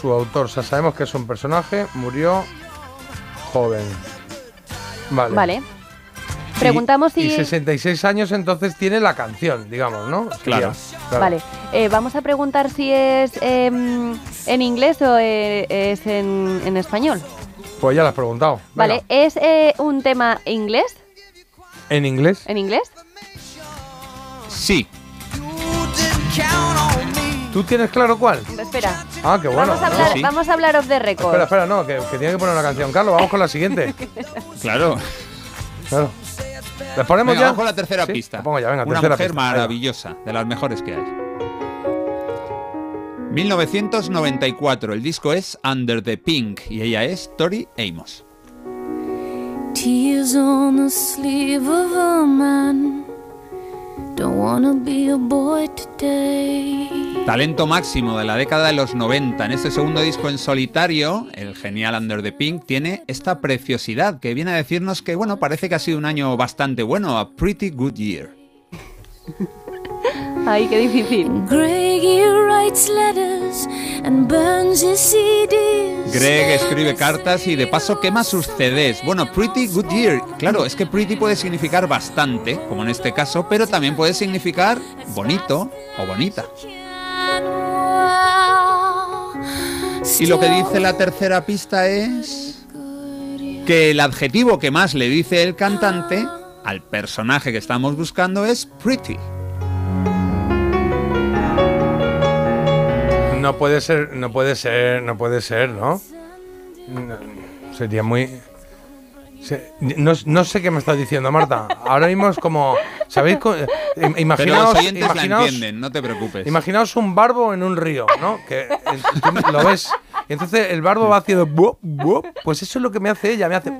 Su 0.00 0.10
autor, 0.12 0.46
o 0.46 0.48
sea, 0.48 0.62
sabemos 0.62 0.94
que 0.94 1.04
es 1.04 1.14
un 1.14 1.26
personaje, 1.26 1.86
murió 1.94 2.44
joven. 3.52 3.84
Vale. 5.10 5.34
Vale. 5.34 5.62
Preguntamos 6.58 7.16
y, 7.16 7.22
si. 7.22 7.26
Y 7.28 7.30
66 7.30 8.04
años 8.04 8.32
entonces 8.32 8.76
tiene 8.76 9.00
la 9.00 9.14
canción, 9.14 9.68
digamos, 9.70 10.08
¿no? 10.08 10.28
Claro. 10.42 10.72
claro. 11.08 11.20
Vale. 11.20 11.40
Eh, 11.72 11.88
vamos 11.88 12.14
a 12.14 12.22
preguntar 12.22 12.70
si 12.70 12.90
es 12.92 13.32
em, 13.40 14.16
en 14.46 14.62
inglés 14.62 15.02
o 15.02 15.18
eh, 15.18 15.66
es 15.68 16.06
en, 16.06 16.62
en 16.64 16.76
español. 16.76 17.20
Pues 17.80 17.96
ya 17.96 18.02
lo 18.02 18.08
has 18.08 18.14
preguntado. 18.14 18.60
Venga. 18.74 18.94
Vale. 18.94 19.04
¿Es 19.08 19.36
eh, 19.36 19.74
un 19.78 20.02
tema 20.02 20.40
inglés? 20.46 20.96
¿En 21.90 22.06
inglés? 22.06 22.44
¿En 22.46 22.56
inglés? 22.56 22.90
Sí. 24.48 24.86
¿Tú 27.52 27.62
tienes 27.62 27.90
claro 27.90 28.18
cuál? 28.18 28.40
Espera. 28.58 29.04
Ah, 29.22 29.38
qué 29.40 29.46
bueno. 29.48 29.68
vamos, 29.72 29.82
a 29.82 29.86
hablar, 29.86 30.12
Sí. 30.12 30.22
vamos 30.22 30.48
a 30.48 30.52
hablar 30.54 30.76
off 30.76 30.88
the 30.88 30.98
record. 30.98 31.26
Espera, 31.26 31.44
espera, 31.44 31.66
no, 31.66 31.86
que, 31.86 32.00
que 32.10 32.18
tiene 32.18 32.32
que 32.32 32.38
poner 32.38 32.52
una 32.54 32.62
canción. 32.62 32.90
Carlos, 32.90 33.14
vamos 33.14 33.30
con 33.30 33.38
la 33.40 33.48
siguiente. 33.48 33.94
Claro. 34.60 34.96
Claro. 35.88 36.10
¿Le 36.96 37.04
ponemos 37.04 37.34
Venga, 37.34 37.40
ya? 37.40 37.46
vamos 37.46 37.56
con 37.56 37.64
la 37.66 37.74
tercera 37.74 38.06
Sí, 38.06 38.12
pista. 38.12 38.38
la 38.38 38.42
pongo 38.42 38.58
ya, 38.58 38.70
venga, 38.70 38.82
Una 38.84 38.94
tercera 38.94 39.14
mujer 39.14 39.28
pista. 39.30 39.40
Maravillosa, 39.42 40.16
de 40.24 40.32
las 40.32 40.46
mejores 40.46 40.82
que 40.82 40.94
hay. 40.94 41.04
1994, 43.30 44.92
el 44.92 45.02
disco 45.02 45.32
es 45.32 45.58
Under 45.64 46.02
the 46.02 46.16
Pink 46.16 46.60
y 46.70 46.82
ella 46.82 47.04
es 47.04 47.30
Tori 47.36 47.68
Amos. 47.78 48.24
Tears 49.74 50.34
on 50.36 50.76
the 50.76 50.90
sleeve 50.90 51.68
of 51.68 51.92
a 51.96 52.24
man. 52.26 53.03
Don't 54.16 54.36
wanna 54.36 54.74
be 54.74 55.10
a 55.10 55.16
boy 55.16 55.68
today. 55.68 57.24
Talento 57.26 57.66
máximo 57.66 58.16
de 58.16 58.24
la 58.24 58.36
década 58.36 58.68
de 58.68 58.72
los 58.72 58.94
90. 58.94 59.44
En 59.44 59.50
este 59.50 59.72
segundo 59.72 60.02
disco 60.02 60.28
en 60.28 60.38
solitario, 60.38 61.26
el 61.34 61.56
genial 61.56 61.96
Under 61.96 62.22
the 62.22 62.30
Pink 62.30 62.64
tiene 62.64 63.02
esta 63.08 63.40
preciosidad 63.40 64.20
que 64.20 64.34
viene 64.34 64.52
a 64.52 64.54
decirnos 64.56 65.02
que, 65.02 65.16
bueno, 65.16 65.38
parece 65.38 65.68
que 65.68 65.74
ha 65.74 65.80
sido 65.80 65.98
un 65.98 66.04
año 66.04 66.36
bastante 66.36 66.84
bueno, 66.84 67.18
a 67.18 67.30
pretty 67.30 67.70
good 67.70 67.94
year. 67.94 68.30
Ay, 70.46 70.68
qué 70.68 70.78
difícil. 70.78 71.28
Greggy 71.48 72.22
writes 72.24 72.88
letters 72.88 73.66
Greg 76.12 76.50
escribe 76.50 76.94
cartas 76.94 77.46
y 77.46 77.56
de 77.56 77.66
paso 77.66 77.98
quema 78.00 78.22
sus 78.22 78.46
CDs. 78.46 79.02
Bueno, 79.04 79.32
Pretty 79.32 79.66
Good 79.68 79.88
Year. 79.88 80.20
Claro, 80.38 80.66
es 80.66 80.76
que 80.76 80.86
pretty 80.86 81.16
puede 81.16 81.36
significar 81.36 81.88
bastante, 81.88 82.60
como 82.68 82.82
en 82.82 82.90
este 82.90 83.12
caso, 83.12 83.48
pero 83.48 83.66
también 83.66 83.96
puede 83.96 84.12
significar 84.12 84.78
bonito 85.14 85.70
o 85.98 86.06
bonita. 86.06 86.44
Y 90.20 90.26
lo 90.26 90.38
que 90.38 90.50
dice 90.50 90.80
la 90.80 90.96
tercera 90.96 91.46
pista 91.46 91.88
es 91.88 92.66
que 93.66 93.90
el 93.92 94.00
adjetivo 94.00 94.58
que 94.58 94.70
más 94.70 94.94
le 94.94 95.08
dice 95.08 95.42
el 95.42 95.56
cantante 95.56 96.26
al 96.62 96.82
personaje 96.82 97.52
que 97.52 97.58
estamos 97.58 97.96
buscando 97.96 98.44
es 98.44 98.66
pretty. 98.66 99.16
No 103.44 103.58
puede 103.58 103.82
ser, 103.82 104.14
no 104.14 104.32
puede 104.32 104.56
ser, 104.56 105.02
no 105.02 105.18
puede 105.18 105.42
ser, 105.42 105.68
¿no? 105.68 106.00
sería 107.76 108.02
muy... 108.02 108.40
no, 109.80 110.12
no 110.24 110.44
sé 110.44 110.62
qué 110.62 110.70
me 110.70 110.78
estás 110.78 110.96
diciendo, 110.96 111.30
Marta. 111.30 111.68
Ahora 111.86 112.06
mismo 112.06 112.30
es 112.30 112.38
como... 112.38 112.74
¿Sabéis? 113.08 113.36
co- 113.36 113.54
eh, 113.54 113.66
im- 113.96 114.12
Pero 114.14 114.20
Imaginaos, 114.20 114.72
los 114.74 114.78
oyentes 114.82 115.02
la 115.02 115.08
imaginaos- 115.14 115.44
entienden, 115.44 115.78
no 115.80 115.92
te 115.92 116.00
preocupes. 116.02 116.46
Imaginaos 116.46 116.96
un 116.96 117.14
barbo 117.14 117.52
en 117.52 117.62
un 117.62 117.76
río, 117.76 118.06
¿no? 118.18 118.40
Que 118.48 118.62
eh, 118.62 119.52
lo 119.52 119.62
ves. 119.62 119.90
Y 120.28 120.32
entonces 120.32 120.70
el 120.72 120.80
barbo 120.82 121.08
va 121.08 121.18
haciendo. 121.18 121.46
buop, 121.46 121.78
buop. 121.82 122.24
Pues 122.42 122.62
eso 122.62 122.78
es 122.78 122.82
lo 122.82 122.90
que 122.90 123.00
me 123.00 123.10
hace 123.10 123.32
ella. 123.32 123.48
Me 123.48 123.56
hace. 123.56 123.72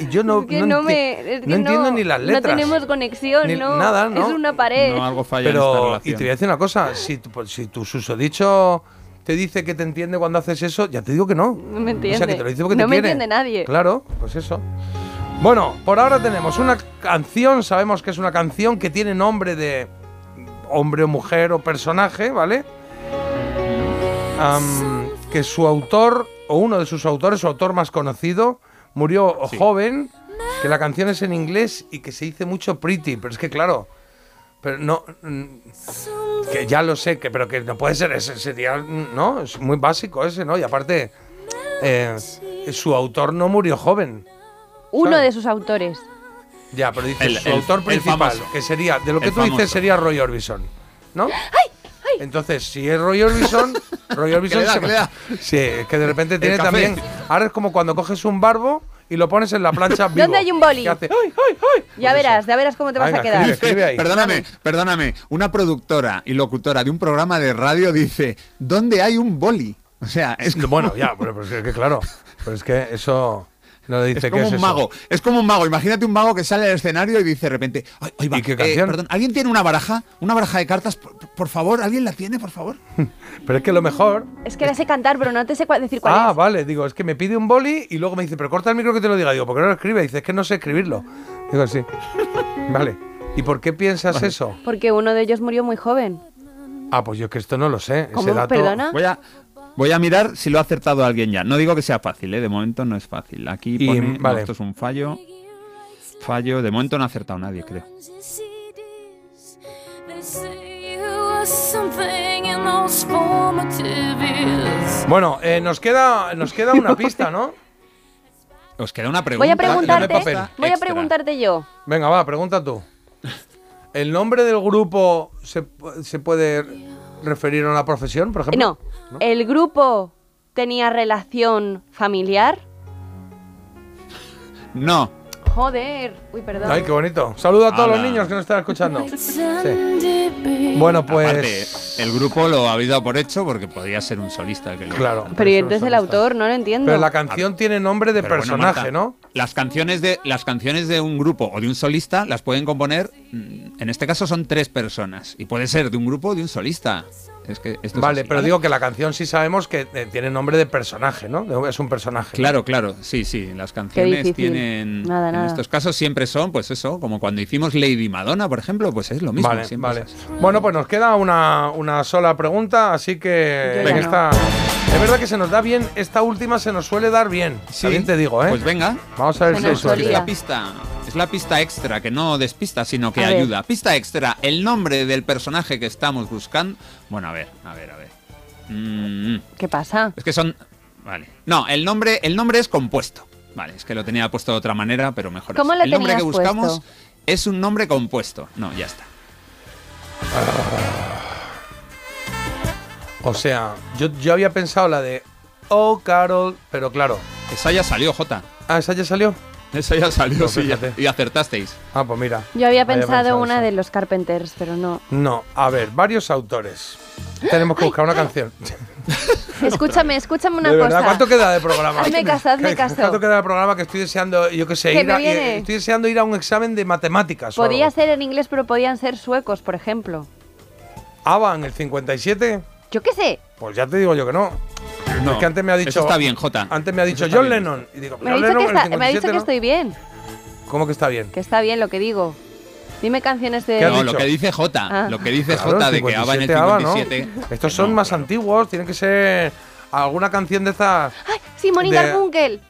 Y 0.00 0.08
yo 0.08 0.24
no, 0.24 0.40
Es 0.40 0.46
que 0.46 0.60
no, 0.60 0.66
no, 0.66 0.82
me. 0.82 1.34
es 1.36 1.40
que 1.42 1.46
no 1.46 1.54
entiendo 1.56 1.90
ni 1.92 2.04
las 2.04 2.20
letras. 2.20 2.42
No 2.42 2.48
tenemos 2.48 2.86
conexión, 2.86 3.46
Ni- 3.46 3.56
no. 3.56 3.76
nada, 3.76 4.08
¿no? 4.08 4.26
Es 4.28 4.32
una 4.34 4.54
pared. 4.56 4.94
Pero, 5.42 6.00
y 6.04 6.10
te 6.12 6.16
voy 6.16 6.26
a 6.28 6.30
decir 6.30 6.48
una 6.48 6.58
cosa: 6.58 6.94
si, 6.94 7.18
tu- 7.18 7.30
pues, 7.30 7.50
si 7.52 7.66
tu 7.66 7.84
susodicho 7.84 8.82
te 9.24 9.34
dice 9.36 9.62
que 9.64 9.74
te 9.74 9.84
entiende 9.84 10.18
cuando 10.18 10.40
haces 10.40 10.60
eso, 10.62 10.86
ya 10.90 11.02
te 11.02 11.12
digo 11.12 11.26
que 11.26 11.34
no. 11.36 11.52
No 11.54 11.78
me 11.80 11.92
entiende. 11.92 12.16
O 12.16 12.18
sea, 12.18 12.26
que 12.26 12.34
te 12.34 12.42
lo 12.42 12.48
dice 12.48 12.62
porque 12.62 12.74
no 12.76 12.82
te 12.84 12.88
me 12.88 12.96
quiere. 12.96 13.12
entiende 13.12 13.26
nadie. 13.34 13.64
Claro, 13.64 14.04
pues 14.18 14.34
eso. 14.36 14.60
Bueno, 15.40 15.74
por 15.84 15.98
ahora 15.98 16.20
tenemos 16.22 16.58
una 16.58 16.76
canción, 17.00 17.62
sabemos 17.62 18.02
que 18.02 18.10
es 18.10 18.18
una 18.18 18.30
canción 18.32 18.78
que 18.78 18.90
tiene 18.90 19.14
nombre 19.14 19.54
de 19.56 19.86
hombre 20.70 21.02
o 21.04 21.08
mujer 21.08 21.52
o 21.52 21.58
personaje, 21.60 22.30
¿vale? 22.30 22.64
Am, 24.40 25.01
que 25.32 25.42
su 25.42 25.66
autor, 25.66 26.28
o 26.48 26.56
uno 26.58 26.78
de 26.78 26.86
sus 26.86 27.06
autores, 27.06 27.40
su 27.40 27.46
autor 27.46 27.72
más 27.72 27.90
conocido, 27.90 28.60
murió 28.94 29.34
joven, 29.58 30.10
que 30.60 30.68
la 30.68 30.78
canción 30.78 31.08
es 31.08 31.22
en 31.22 31.32
inglés 31.32 31.86
y 31.90 32.00
que 32.00 32.12
se 32.12 32.26
dice 32.26 32.44
mucho 32.44 32.78
pretty, 32.78 33.16
pero 33.16 33.32
es 33.32 33.38
que 33.38 33.48
claro, 33.48 33.88
pero 34.60 34.78
no, 34.78 35.04
mm, 35.22 35.44
que 36.52 36.66
ya 36.66 36.82
lo 36.82 36.96
sé, 36.96 37.18
que 37.18 37.30
pero 37.30 37.48
que 37.48 37.60
no 37.62 37.78
puede 37.78 37.94
ser 37.94 38.12
ese, 38.12 38.38
sería, 38.38 38.76
no, 38.76 39.40
es 39.40 39.58
muy 39.58 39.76
básico 39.78 40.24
ese, 40.24 40.44
¿no? 40.44 40.58
Y 40.58 40.62
aparte, 40.62 41.10
eh, 41.82 42.16
su 42.70 42.94
autor 42.94 43.32
no 43.32 43.48
murió 43.48 43.76
joven. 43.76 44.28
Uno 44.90 45.16
de 45.16 45.32
sus 45.32 45.46
autores. 45.46 45.98
Ya, 46.72 46.92
pero 46.92 47.06
dice 47.06 47.24
El- 47.24 47.38
su 47.38 47.48
el- 47.48 47.54
autor 47.56 47.82
principal, 47.84 48.32
que 48.52 48.60
sería, 48.62 48.98
de 48.98 49.12
lo 49.14 49.20
que 49.20 49.28
El 49.28 49.34
tú 49.34 49.40
dices 49.40 49.56
famoso. 49.56 49.72
sería 49.72 49.96
Roy 49.96 50.20
Orbison, 50.20 50.62
¿no? 51.14 51.28
Entonces, 52.20 52.64
si 52.64 52.88
es 52.88 52.98
Roy 53.00 53.22
Orbison, 53.22 53.74
Roy 54.10 54.32
Orbison 54.32 54.64
da, 54.64 54.72
se- 54.74 54.80
da. 54.80 55.10
Sí, 55.40 55.58
es 55.58 55.86
que 55.86 55.98
de 55.98 56.06
repente 56.06 56.38
tiene 56.38 56.56
café. 56.56 56.66
también. 56.70 56.96
Ahora 57.28 57.46
es 57.46 57.52
como 57.52 57.72
cuando 57.72 57.94
coges 57.94 58.24
un 58.24 58.40
barbo 58.40 58.82
y 59.08 59.16
lo 59.16 59.28
pones 59.28 59.52
en 59.52 59.62
la 59.62 59.72
plancha 59.72 60.08
vivo. 60.08 60.22
¿Dónde 60.22 60.38
hay 60.38 60.50
un 60.50 60.60
boli? 60.60 60.82
que 60.84 60.88
hace, 60.88 61.06
¡ay, 61.10 61.32
ay, 61.50 61.58
ay! 61.76 61.84
Ya 61.98 62.12
verás, 62.14 62.46
ya 62.46 62.56
verás 62.56 62.76
cómo 62.76 62.92
te 62.92 62.98
vas 62.98 63.06
Venga, 63.08 63.18
a 63.20 63.22
quedar. 63.22 63.40
escribe, 63.42 63.52
escribe 63.54 63.84
ahí. 63.84 63.96
Perdóname, 63.96 64.44
perdóname. 64.62 65.14
Una 65.28 65.52
productora 65.52 66.22
y 66.24 66.32
locutora 66.34 66.82
de 66.84 66.90
un 66.90 66.98
programa 66.98 67.38
de 67.38 67.52
radio 67.52 67.92
dice, 67.92 68.36
¿dónde 68.58 69.02
hay 69.02 69.18
un 69.18 69.38
boli? 69.38 69.76
O 70.00 70.06
sea, 70.06 70.34
es 70.38 70.54
como, 70.54 70.68
Bueno, 70.68 70.96
ya, 70.96 71.14
pero, 71.18 71.34
pero 71.34 71.56
es 71.58 71.62
que 71.62 71.72
claro. 71.72 72.00
Pero 72.44 72.56
es 72.56 72.64
que 72.64 72.88
eso. 72.92 73.46
No 73.88 74.02
dice 74.04 74.18
es 74.18 74.24
que 74.24 74.30
como 74.30 74.42
es 74.44 74.48
un 74.50 74.54
eso. 74.56 74.66
mago. 74.66 74.90
Es 75.08 75.20
como 75.20 75.40
un 75.40 75.46
mago. 75.46 75.66
Imagínate 75.66 76.04
un 76.04 76.12
mago 76.12 76.34
que 76.34 76.44
sale 76.44 76.66
al 76.66 76.72
escenario 76.76 77.18
y 77.18 77.24
dice 77.24 77.46
de 77.46 77.50
repente, 77.50 77.84
"Ay, 78.00 78.10
ay, 78.18 78.28
va, 78.28 78.38
¿Y 78.38 78.42
qué 78.42 78.52
eh, 78.52 78.56
canción? 78.56 78.88
perdón, 78.88 79.06
¿alguien 79.10 79.32
tiene 79.32 79.50
una 79.50 79.62
baraja? 79.62 80.04
¿Una 80.20 80.34
baraja 80.34 80.58
de 80.58 80.66
cartas? 80.66 80.96
Por, 80.96 81.16
por 81.16 81.48
favor, 81.48 81.82
¿alguien 81.82 82.04
la 82.04 82.12
tiene, 82.12 82.38
por 82.38 82.50
favor? 82.50 82.76
Pero 83.46 83.56
es 83.58 83.64
que 83.64 83.72
lo 83.72 83.82
mejor. 83.82 84.24
Es 84.44 84.56
que 84.56 84.66
la 84.66 84.74
sé 84.74 84.86
cantar, 84.86 85.18
pero 85.18 85.32
no 85.32 85.44
te 85.46 85.56
sé 85.56 85.66
decir 85.80 86.00
cuál 86.00 86.14
Ah, 86.16 86.28
es. 86.30 86.36
vale, 86.36 86.64
digo, 86.64 86.86
es 86.86 86.94
que 86.94 87.02
me 87.04 87.16
pide 87.16 87.36
un 87.36 87.48
boli 87.48 87.86
y 87.90 87.98
luego 87.98 88.14
me 88.14 88.22
dice, 88.22 88.36
pero 88.36 88.48
corta 88.50 88.70
el 88.70 88.76
micro 88.76 88.92
que 88.94 89.00
te 89.00 89.08
lo 89.08 89.16
diga. 89.16 89.32
Digo, 89.32 89.46
¿por 89.46 89.56
qué 89.56 89.60
no 89.62 89.66
lo 89.68 89.72
escribe? 89.74 90.02
Dice, 90.02 90.18
es 90.18 90.22
que 90.22 90.32
no 90.32 90.44
sé 90.44 90.54
escribirlo. 90.54 91.04
Digo, 91.50 91.66
sí. 91.66 91.84
Vale. 92.70 92.96
¿Y 93.36 93.42
por 93.42 93.60
qué 93.60 93.72
piensas 93.72 94.22
eso? 94.22 94.54
Porque 94.64 94.92
uno 94.92 95.14
de 95.14 95.22
ellos 95.22 95.40
murió 95.40 95.64
muy 95.64 95.76
joven. 95.76 96.20
Ah, 96.90 97.02
pues 97.02 97.18
yo 97.18 97.30
que 97.30 97.38
esto 97.38 97.56
no 97.56 97.68
lo 97.68 97.78
sé. 97.80 98.10
Ese 98.16 98.32
dato. 98.34 98.48
¿Perdona? 98.48 98.92
Voy 98.92 99.04
a, 99.04 99.18
voy 99.76 99.92
a 99.92 99.98
mirar 99.98 100.36
si 100.36 100.50
lo 100.50 100.58
ha 100.58 100.62
acertado 100.62 101.04
alguien 101.04 101.30
ya. 101.30 101.44
No 101.44 101.56
digo 101.56 101.74
que 101.74 101.82
sea 101.82 101.98
fácil, 101.98 102.32
¿eh? 102.34 102.40
de 102.40 102.48
momento 102.48 102.84
no 102.84 102.96
es 102.96 103.06
fácil. 103.06 103.46
Aquí 103.48 103.76
Y, 103.78 103.86
pone, 103.86 104.00
no, 104.00 104.18
vale. 104.20 104.40
esto 104.40 104.52
es 104.52 104.60
un 104.60 104.74
fallo. 104.74 105.18
Fallo, 106.20 106.62
de 106.62 106.70
momento 106.70 106.98
no 106.98 107.04
ha 107.04 107.06
acertado 107.06 107.38
nadie, 107.38 107.64
creo. 107.64 107.84
Bueno, 115.08 115.38
eh, 115.42 115.60
nos, 115.60 115.80
queda, 115.80 116.34
nos 116.34 116.52
queda 116.52 116.72
una 116.72 116.96
pista, 116.96 117.30
¿no? 117.30 117.52
Os 118.78 118.92
queda 118.92 119.08
una 119.08 119.24
pregunta. 119.24 119.44
Voy 119.44 119.52
a 119.52 119.56
preguntarte, 119.56 120.08
papel. 120.08 120.38
voy 120.56 120.70
a 120.70 120.76
preguntarte 120.76 121.38
yo. 121.38 121.66
Venga, 121.86 122.08
va, 122.08 122.24
pregunta 122.24 122.62
tú. 122.62 122.82
¿El 123.92 124.10
nombre 124.10 124.44
del 124.44 124.58
grupo 124.60 125.32
se, 125.42 125.64
se 126.02 126.18
puede 126.18 126.64
referir 127.22 127.64
a 127.66 127.70
una 127.70 127.84
profesión, 127.84 128.32
por 128.32 128.42
ejemplo? 128.42 128.60
No, 128.60 128.78
¿el 129.20 129.46
grupo 129.46 130.12
tenía 130.54 130.90
relación 130.90 131.82
familiar? 131.90 132.58
No. 134.74 135.10
Joder. 135.54 136.14
Uy, 136.32 136.40
perdón. 136.40 136.70
Ay, 136.70 136.82
qué 136.82 136.90
bonito. 136.90 137.34
Saludo 137.36 137.66
a 137.66 137.76
todos 137.76 137.90
los 137.90 138.00
niños 138.00 138.26
que 138.26 138.34
nos 138.34 138.42
están 138.42 138.60
escuchando. 138.60 139.04
Sí. 139.62 140.74
Bueno, 140.76 141.04
pues. 141.06 141.28
Aparte, 141.28 142.02
el 142.02 142.12
grupo 142.12 142.48
lo 142.48 142.68
habéis 142.68 142.88
dado 142.88 143.02
por 143.04 143.16
hecho 143.16 143.44
porque 143.44 143.68
podría 143.68 144.00
ser 144.00 144.18
un 144.18 144.30
solista 144.30 144.76
que 144.76 144.86
lo 144.86 144.94
Claro. 144.94 145.26
Pero 145.36 145.50
¿y 145.50 145.54
entonces 145.54 145.86
el 145.86 145.94
autor? 145.94 146.34
No 146.34 146.48
lo 146.48 146.54
entiendo. 146.54 146.86
Pero 146.86 146.98
la 146.98 147.10
canción 147.10 147.54
tiene 147.54 147.78
nombre 147.78 148.12
de 148.12 148.22
Pero 148.22 148.36
bueno, 148.36 148.42
personaje, 148.42 148.80
Marta, 148.80 148.90
¿no? 148.90 149.16
Las 149.34 149.54
canciones 149.54 150.00
de 150.00 150.18
las 150.24 150.44
canciones 150.44 150.88
de 150.88 151.00
un 151.00 151.18
grupo 151.18 151.50
o 151.52 151.60
de 151.60 151.68
un 151.68 151.74
solista 151.74 152.24
las 152.24 152.42
pueden 152.42 152.64
componer, 152.64 153.10
mm, 153.32 153.80
en 153.80 153.90
este 153.90 154.06
caso 154.06 154.26
son 154.26 154.46
tres 154.46 154.68
personas 154.68 155.36
y 155.38 155.44
puede 155.44 155.66
ser 155.66 155.90
de 155.90 155.96
un 155.96 156.06
grupo 156.06 156.28
o 156.28 156.34
de 156.34 156.42
un 156.42 156.48
solista. 156.48 157.04
Es 157.48 157.58
que 157.58 157.72
esto 157.82 157.98
es 157.98 158.00
Vale, 158.00 158.20
así, 158.20 158.28
pero 158.28 158.40
digo 158.42 158.60
que 158.60 158.68
la 158.68 158.78
canción 158.78 159.12
sí 159.12 159.26
sabemos 159.26 159.66
que 159.66 159.86
eh, 159.94 160.06
tiene 160.10 160.30
nombre 160.30 160.56
de 160.56 160.66
personaje, 160.66 161.28
¿no? 161.28 161.66
Es 161.66 161.78
un 161.80 161.88
personaje. 161.88 162.36
Claro, 162.36 162.64
claro, 162.64 162.94
sí, 163.00 163.24
sí. 163.24 163.52
Las 163.54 163.72
canciones 163.72 164.32
tienen. 164.34 165.02
Nada, 165.02 165.28
en 165.30 165.34
nada. 165.34 165.46
estos 165.48 165.66
casos 165.68 165.96
siempre 165.96 166.26
son, 166.26 166.52
pues 166.52 166.70
eso, 166.70 167.00
como 167.00 167.18
cuando 167.18 167.40
hicimos 167.40 167.74
Lady 167.74 168.08
Madonna, 168.08 168.48
por 168.48 168.58
ejemplo, 168.58 168.92
pues 168.92 169.10
es 169.10 169.22
lo 169.22 169.32
mismo. 169.32 169.48
Vale, 169.48 169.64
siempre 169.64 169.88
vale. 169.88 170.00
es. 170.02 170.14
Bueno, 170.40 170.62
pues 170.62 170.72
nos 170.72 170.86
queda 170.86 171.16
una, 171.16 171.70
una 171.70 172.04
sola 172.04 172.36
pregunta, 172.36 172.92
así 172.94 173.18
que 173.18 173.82
en 173.86 173.96
esta- 173.98 174.30
es 174.30 175.00
verdad 175.00 175.18
que 175.18 175.26
se 175.26 175.36
nos 175.38 175.50
da 175.50 175.62
bien, 175.62 175.88
esta 175.96 176.22
última 176.22 176.58
se 176.58 176.72
nos 176.72 176.86
suele 176.86 177.10
dar 177.10 177.28
bien. 177.28 177.58
Sí. 177.70 177.82
También 177.82 178.04
te 178.06 178.16
digo, 178.16 178.44
¿eh? 178.44 178.50
Pues 178.50 178.62
venga. 178.62 178.96
Vamos 179.18 179.40
a 179.40 179.46
ver 179.46 179.56
Se 179.56 179.74
si. 179.76 179.88
Es 180.02 180.10
la 180.12 180.24
pista. 180.24 180.72
Es 181.12 181.16
la 181.16 181.26
pista 181.26 181.60
extra, 181.60 182.00
que 182.00 182.10
no 182.10 182.38
despista, 182.38 182.86
sino 182.86 183.12
que 183.12 183.22
A 183.22 183.28
ver. 183.28 183.36
ayuda. 183.36 183.62
Pista 183.64 183.94
extra, 183.96 184.38
el 184.40 184.64
nombre 184.64 185.04
del 185.04 185.24
personaje 185.24 185.78
que 185.78 185.84
estamos 185.84 186.30
buscando. 186.30 186.78
Bueno, 187.10 187.28
a 187.28 187.32
ver, 187.32 187.48
a 187.66 187.74
ver, 187.74 187.90
a 187.90 187.96
ver. 187.98 188.08
Mm, 188.70 189.42
¿Qué 189.58 189.68
pasa? 189.68 190.14
es 190.16 190.24
que 190.24 190.32
son. 190.32 190.56
Vale. 191.04 191.28
No, 191.44 191.68
el 191.68 191.84
nombre, 191.84 192.18
el 192.22 192.34
nombre 192.34 192.60
es 192.60 192.66
compuesto. 192.66 193.28
Vale, 193.54 193.74
es 193.76 193.84
que 193.84 193.94
lo 193.94 194.06
tenía 194.06 194.30
puesto 194.30 194.52
de 194.52 194.56
otra 194.58 194.72
manera, 194.72 195.12
pero 195.12 195.30
mejor. 195.30 195.54
¿Cómo 195.54 195.74
lo 195.74 195.84
el 195.84 195.90
nombre 195.90 196.16
que 196.16 196.22
buscamos 196.22 196.78
puesto? 196.80 196.94
es 197.26 197.46
un 197.46 197.60
nombre 197.60 197.86
compuesto. 197.86 198.48
No, 198.56 198.72
ya 198.72 198.86
está. 198.86 199.04
O 203.22 203.34
sea, 203.34 203.74
yo, 203.98 204.08
yo 204.18 204.32
había 204.32 204.48
pensado 204.48 204.88
la 204.88 205.02
de 205.02 205.22
Oh, 205.68 206.00
Carol, 206.02 206.56
pero 206.70 206.90
claro. 206.90 207.18
Esa 207.52 207.70
ya 207.70 207.84
salió, 207.84 208.14
Jota. 208.14 208.42
Ah, 208.66 208.78
¿esa 208.78 208.94
ya 208.94 209.04
salió? 209.04 209.34
Esa 209.72 209.96
ya 209.96 210.10
salió, 210.10 210.38
Pues 210.40 210.50
sí, 210.52 210.70
y 210.98 211.06
acertasteis. 211.06 211.74
Ah, 211.94 212.04
pues 212.04 212.18
mira. 212.20 212.42
Yo 212.54 212.66
había 212.66 212.82
Había 212.82 212.86
pensado 212.86 213.10
pensado 213.22 213.38
una 213.38 213.54
eso. 213.56 213.62
de 213.64 213.72
los 213.72 213.90
Carpenters, 213.90 214.54
pero 214.58 214.76
no. 214.76 215.00
No, 215.10 215.44
a 215.54 215.70
ver, 215.70 215.88
varios 215.92 216.30
autores. 216.30 216.98
Tenemos 217.50 217.76
que 217.78 217.84
buscar 217.86 218.04
una 218.04 218.14
canción. 218.14 218.52
Escúchame, 219.62 220.16
escúchame 220.16 220.58
una 220.58 220.70
de 220.72 220.76
cosa. 220.78 220.88
verdad, 220.88 221.04
¿cuánto 221.04 221.26
queda 221.26 221.52
de 221.52 221.60
programa? 221.60 222.00
Hazme 222.00 222.24
caso, 222.24 222.50
hazme 222.50 222.74
caso. 222.74 222.96
¿Cuánto 222.96 223.20
queda 223.20 223.36
de 223.36 223.42
programa 223.42 223.76
que 223.76 223.82
estoy 223.82 224.00
deseando, 224.00 224.50
yo 224.50 224.66
qué 224.66 224.74
sé, 224.76 224.92
ir 224.94 225.10
a, 225.10 225.20
eh, 225.20 225.58
estoy 225.58 225.76
deseando 225.76 226.08
ir 226.08 226.18
a 226.18 226.24
un 226.24 226.34
examen 226.34 226.74
de 226.74 226.84
matemáticas? 226.84 227.54
Podía 227.54 227.90
ser 227.90 228.08
en 228.08 228.22
inglés, 228.22 228.48
pero 228.48 228.64
podían 228.64 228.96
ser 228.98 229.16
suecos, 229.16 229.62
por 229.62 229.74
ejemplo. 229.76 230.26
ABBA 231.24 231.54
en 231.54 231.64
el 231.64 231.72
57, 231.72 232.60
Yo 232.90 233.02
qué 233.02 233.12
sé. 233.12 233.38
pues 233.58 233.76
ya 233.76 233.86
te 233.86 233.98
digo 233.98 234.14
yo 234.16 234.26
que 234.26 234.32
no. 234.32 234.50
No, 235.24 235.32
es 235.32 235.38
que 235.38 235.46
antes 235.46 235.64
me 235.64 235.72
ha 235.72 235.76
dicho. 235.76 235.90
Eso 235.90 236.00
está 236.00 236.16
bien, 236.16 236.34
Jota. 236.34 236.66
Antes 236.70 236.92
me 236.94 237.02
ha 237.02 237.04
dicho 237.04 237.24
John 237.30 237.48
bien. 237.48 237.64
Lennon. 237.64 237.86
Y 237.94 238.00
digo, 238.00 238.18
Me 238.20 238.30
ha 238.30 238.32
John 238.34 238.42
dicho, 238.42 238.52
que, 238.52 238.58
Lennon 238.64 238.76
está- 238.76 238.96
me 238.96 239.04
ha 239.04 239.08
dicho 239.08 239.20
57, 239.20 239.26
que 239.26 239.32
¿no? 239.32 239.38
estoy 239.38 239.60
bien. 239.60 239.94
¿Cómo 240.68 240.86
que 240.86 240.92
está 240.92 241.08
bien? 241.08 241.30
Que 241.30 241.40
está 241.40 241.60
bien 241.60 241.80
lo 241.80 241.88
que 241.88 241.98
digo. 241.98 242.34
Dime 243.02 243.20
canciones 243.20 243.66
de. 243.66 243.78
¿Qué 243.78 243.84
has 243.84 243.92
No, 243.92 244.02
lo 244.04 244.14
que 244.16 244.24
dice 244.24 244.52
Jota. 244.52 244.88
Ah. 244.90 245.06
Lo 245.10 245.18
que 245.18 245.30
dice 245.30 245.54
Claro, 245.56 245.72
Jota 245.72 245.90
de 245.90 246.02
que 246.02 246.16
ABBA 246.16 246.34
en 246.34 246.42
el 246.42 246.48
57 246.48 246.54
ABBA, 246.54 246.80
¿no? 246.80 246.92
57. 246.94 247.54
Estos 247.54 247.72
son 247.74 247.90
No, 247.90 247.96
más 247.96 248.08
claro. 248.08 248.22
antiguos, 248.22 248.68
tienen 248.68 248.86
que 248.86 248.94
ser 248.94 249.52
alguna 249.90 250.30
canción 250.30 250.64
de 250.64 250.70
esas. 250.70 251.12
¡Ay! 251.26 251.38
Simón 251.56 251.86
y 251.86 251.90
Garfunkel. 251.90 252.60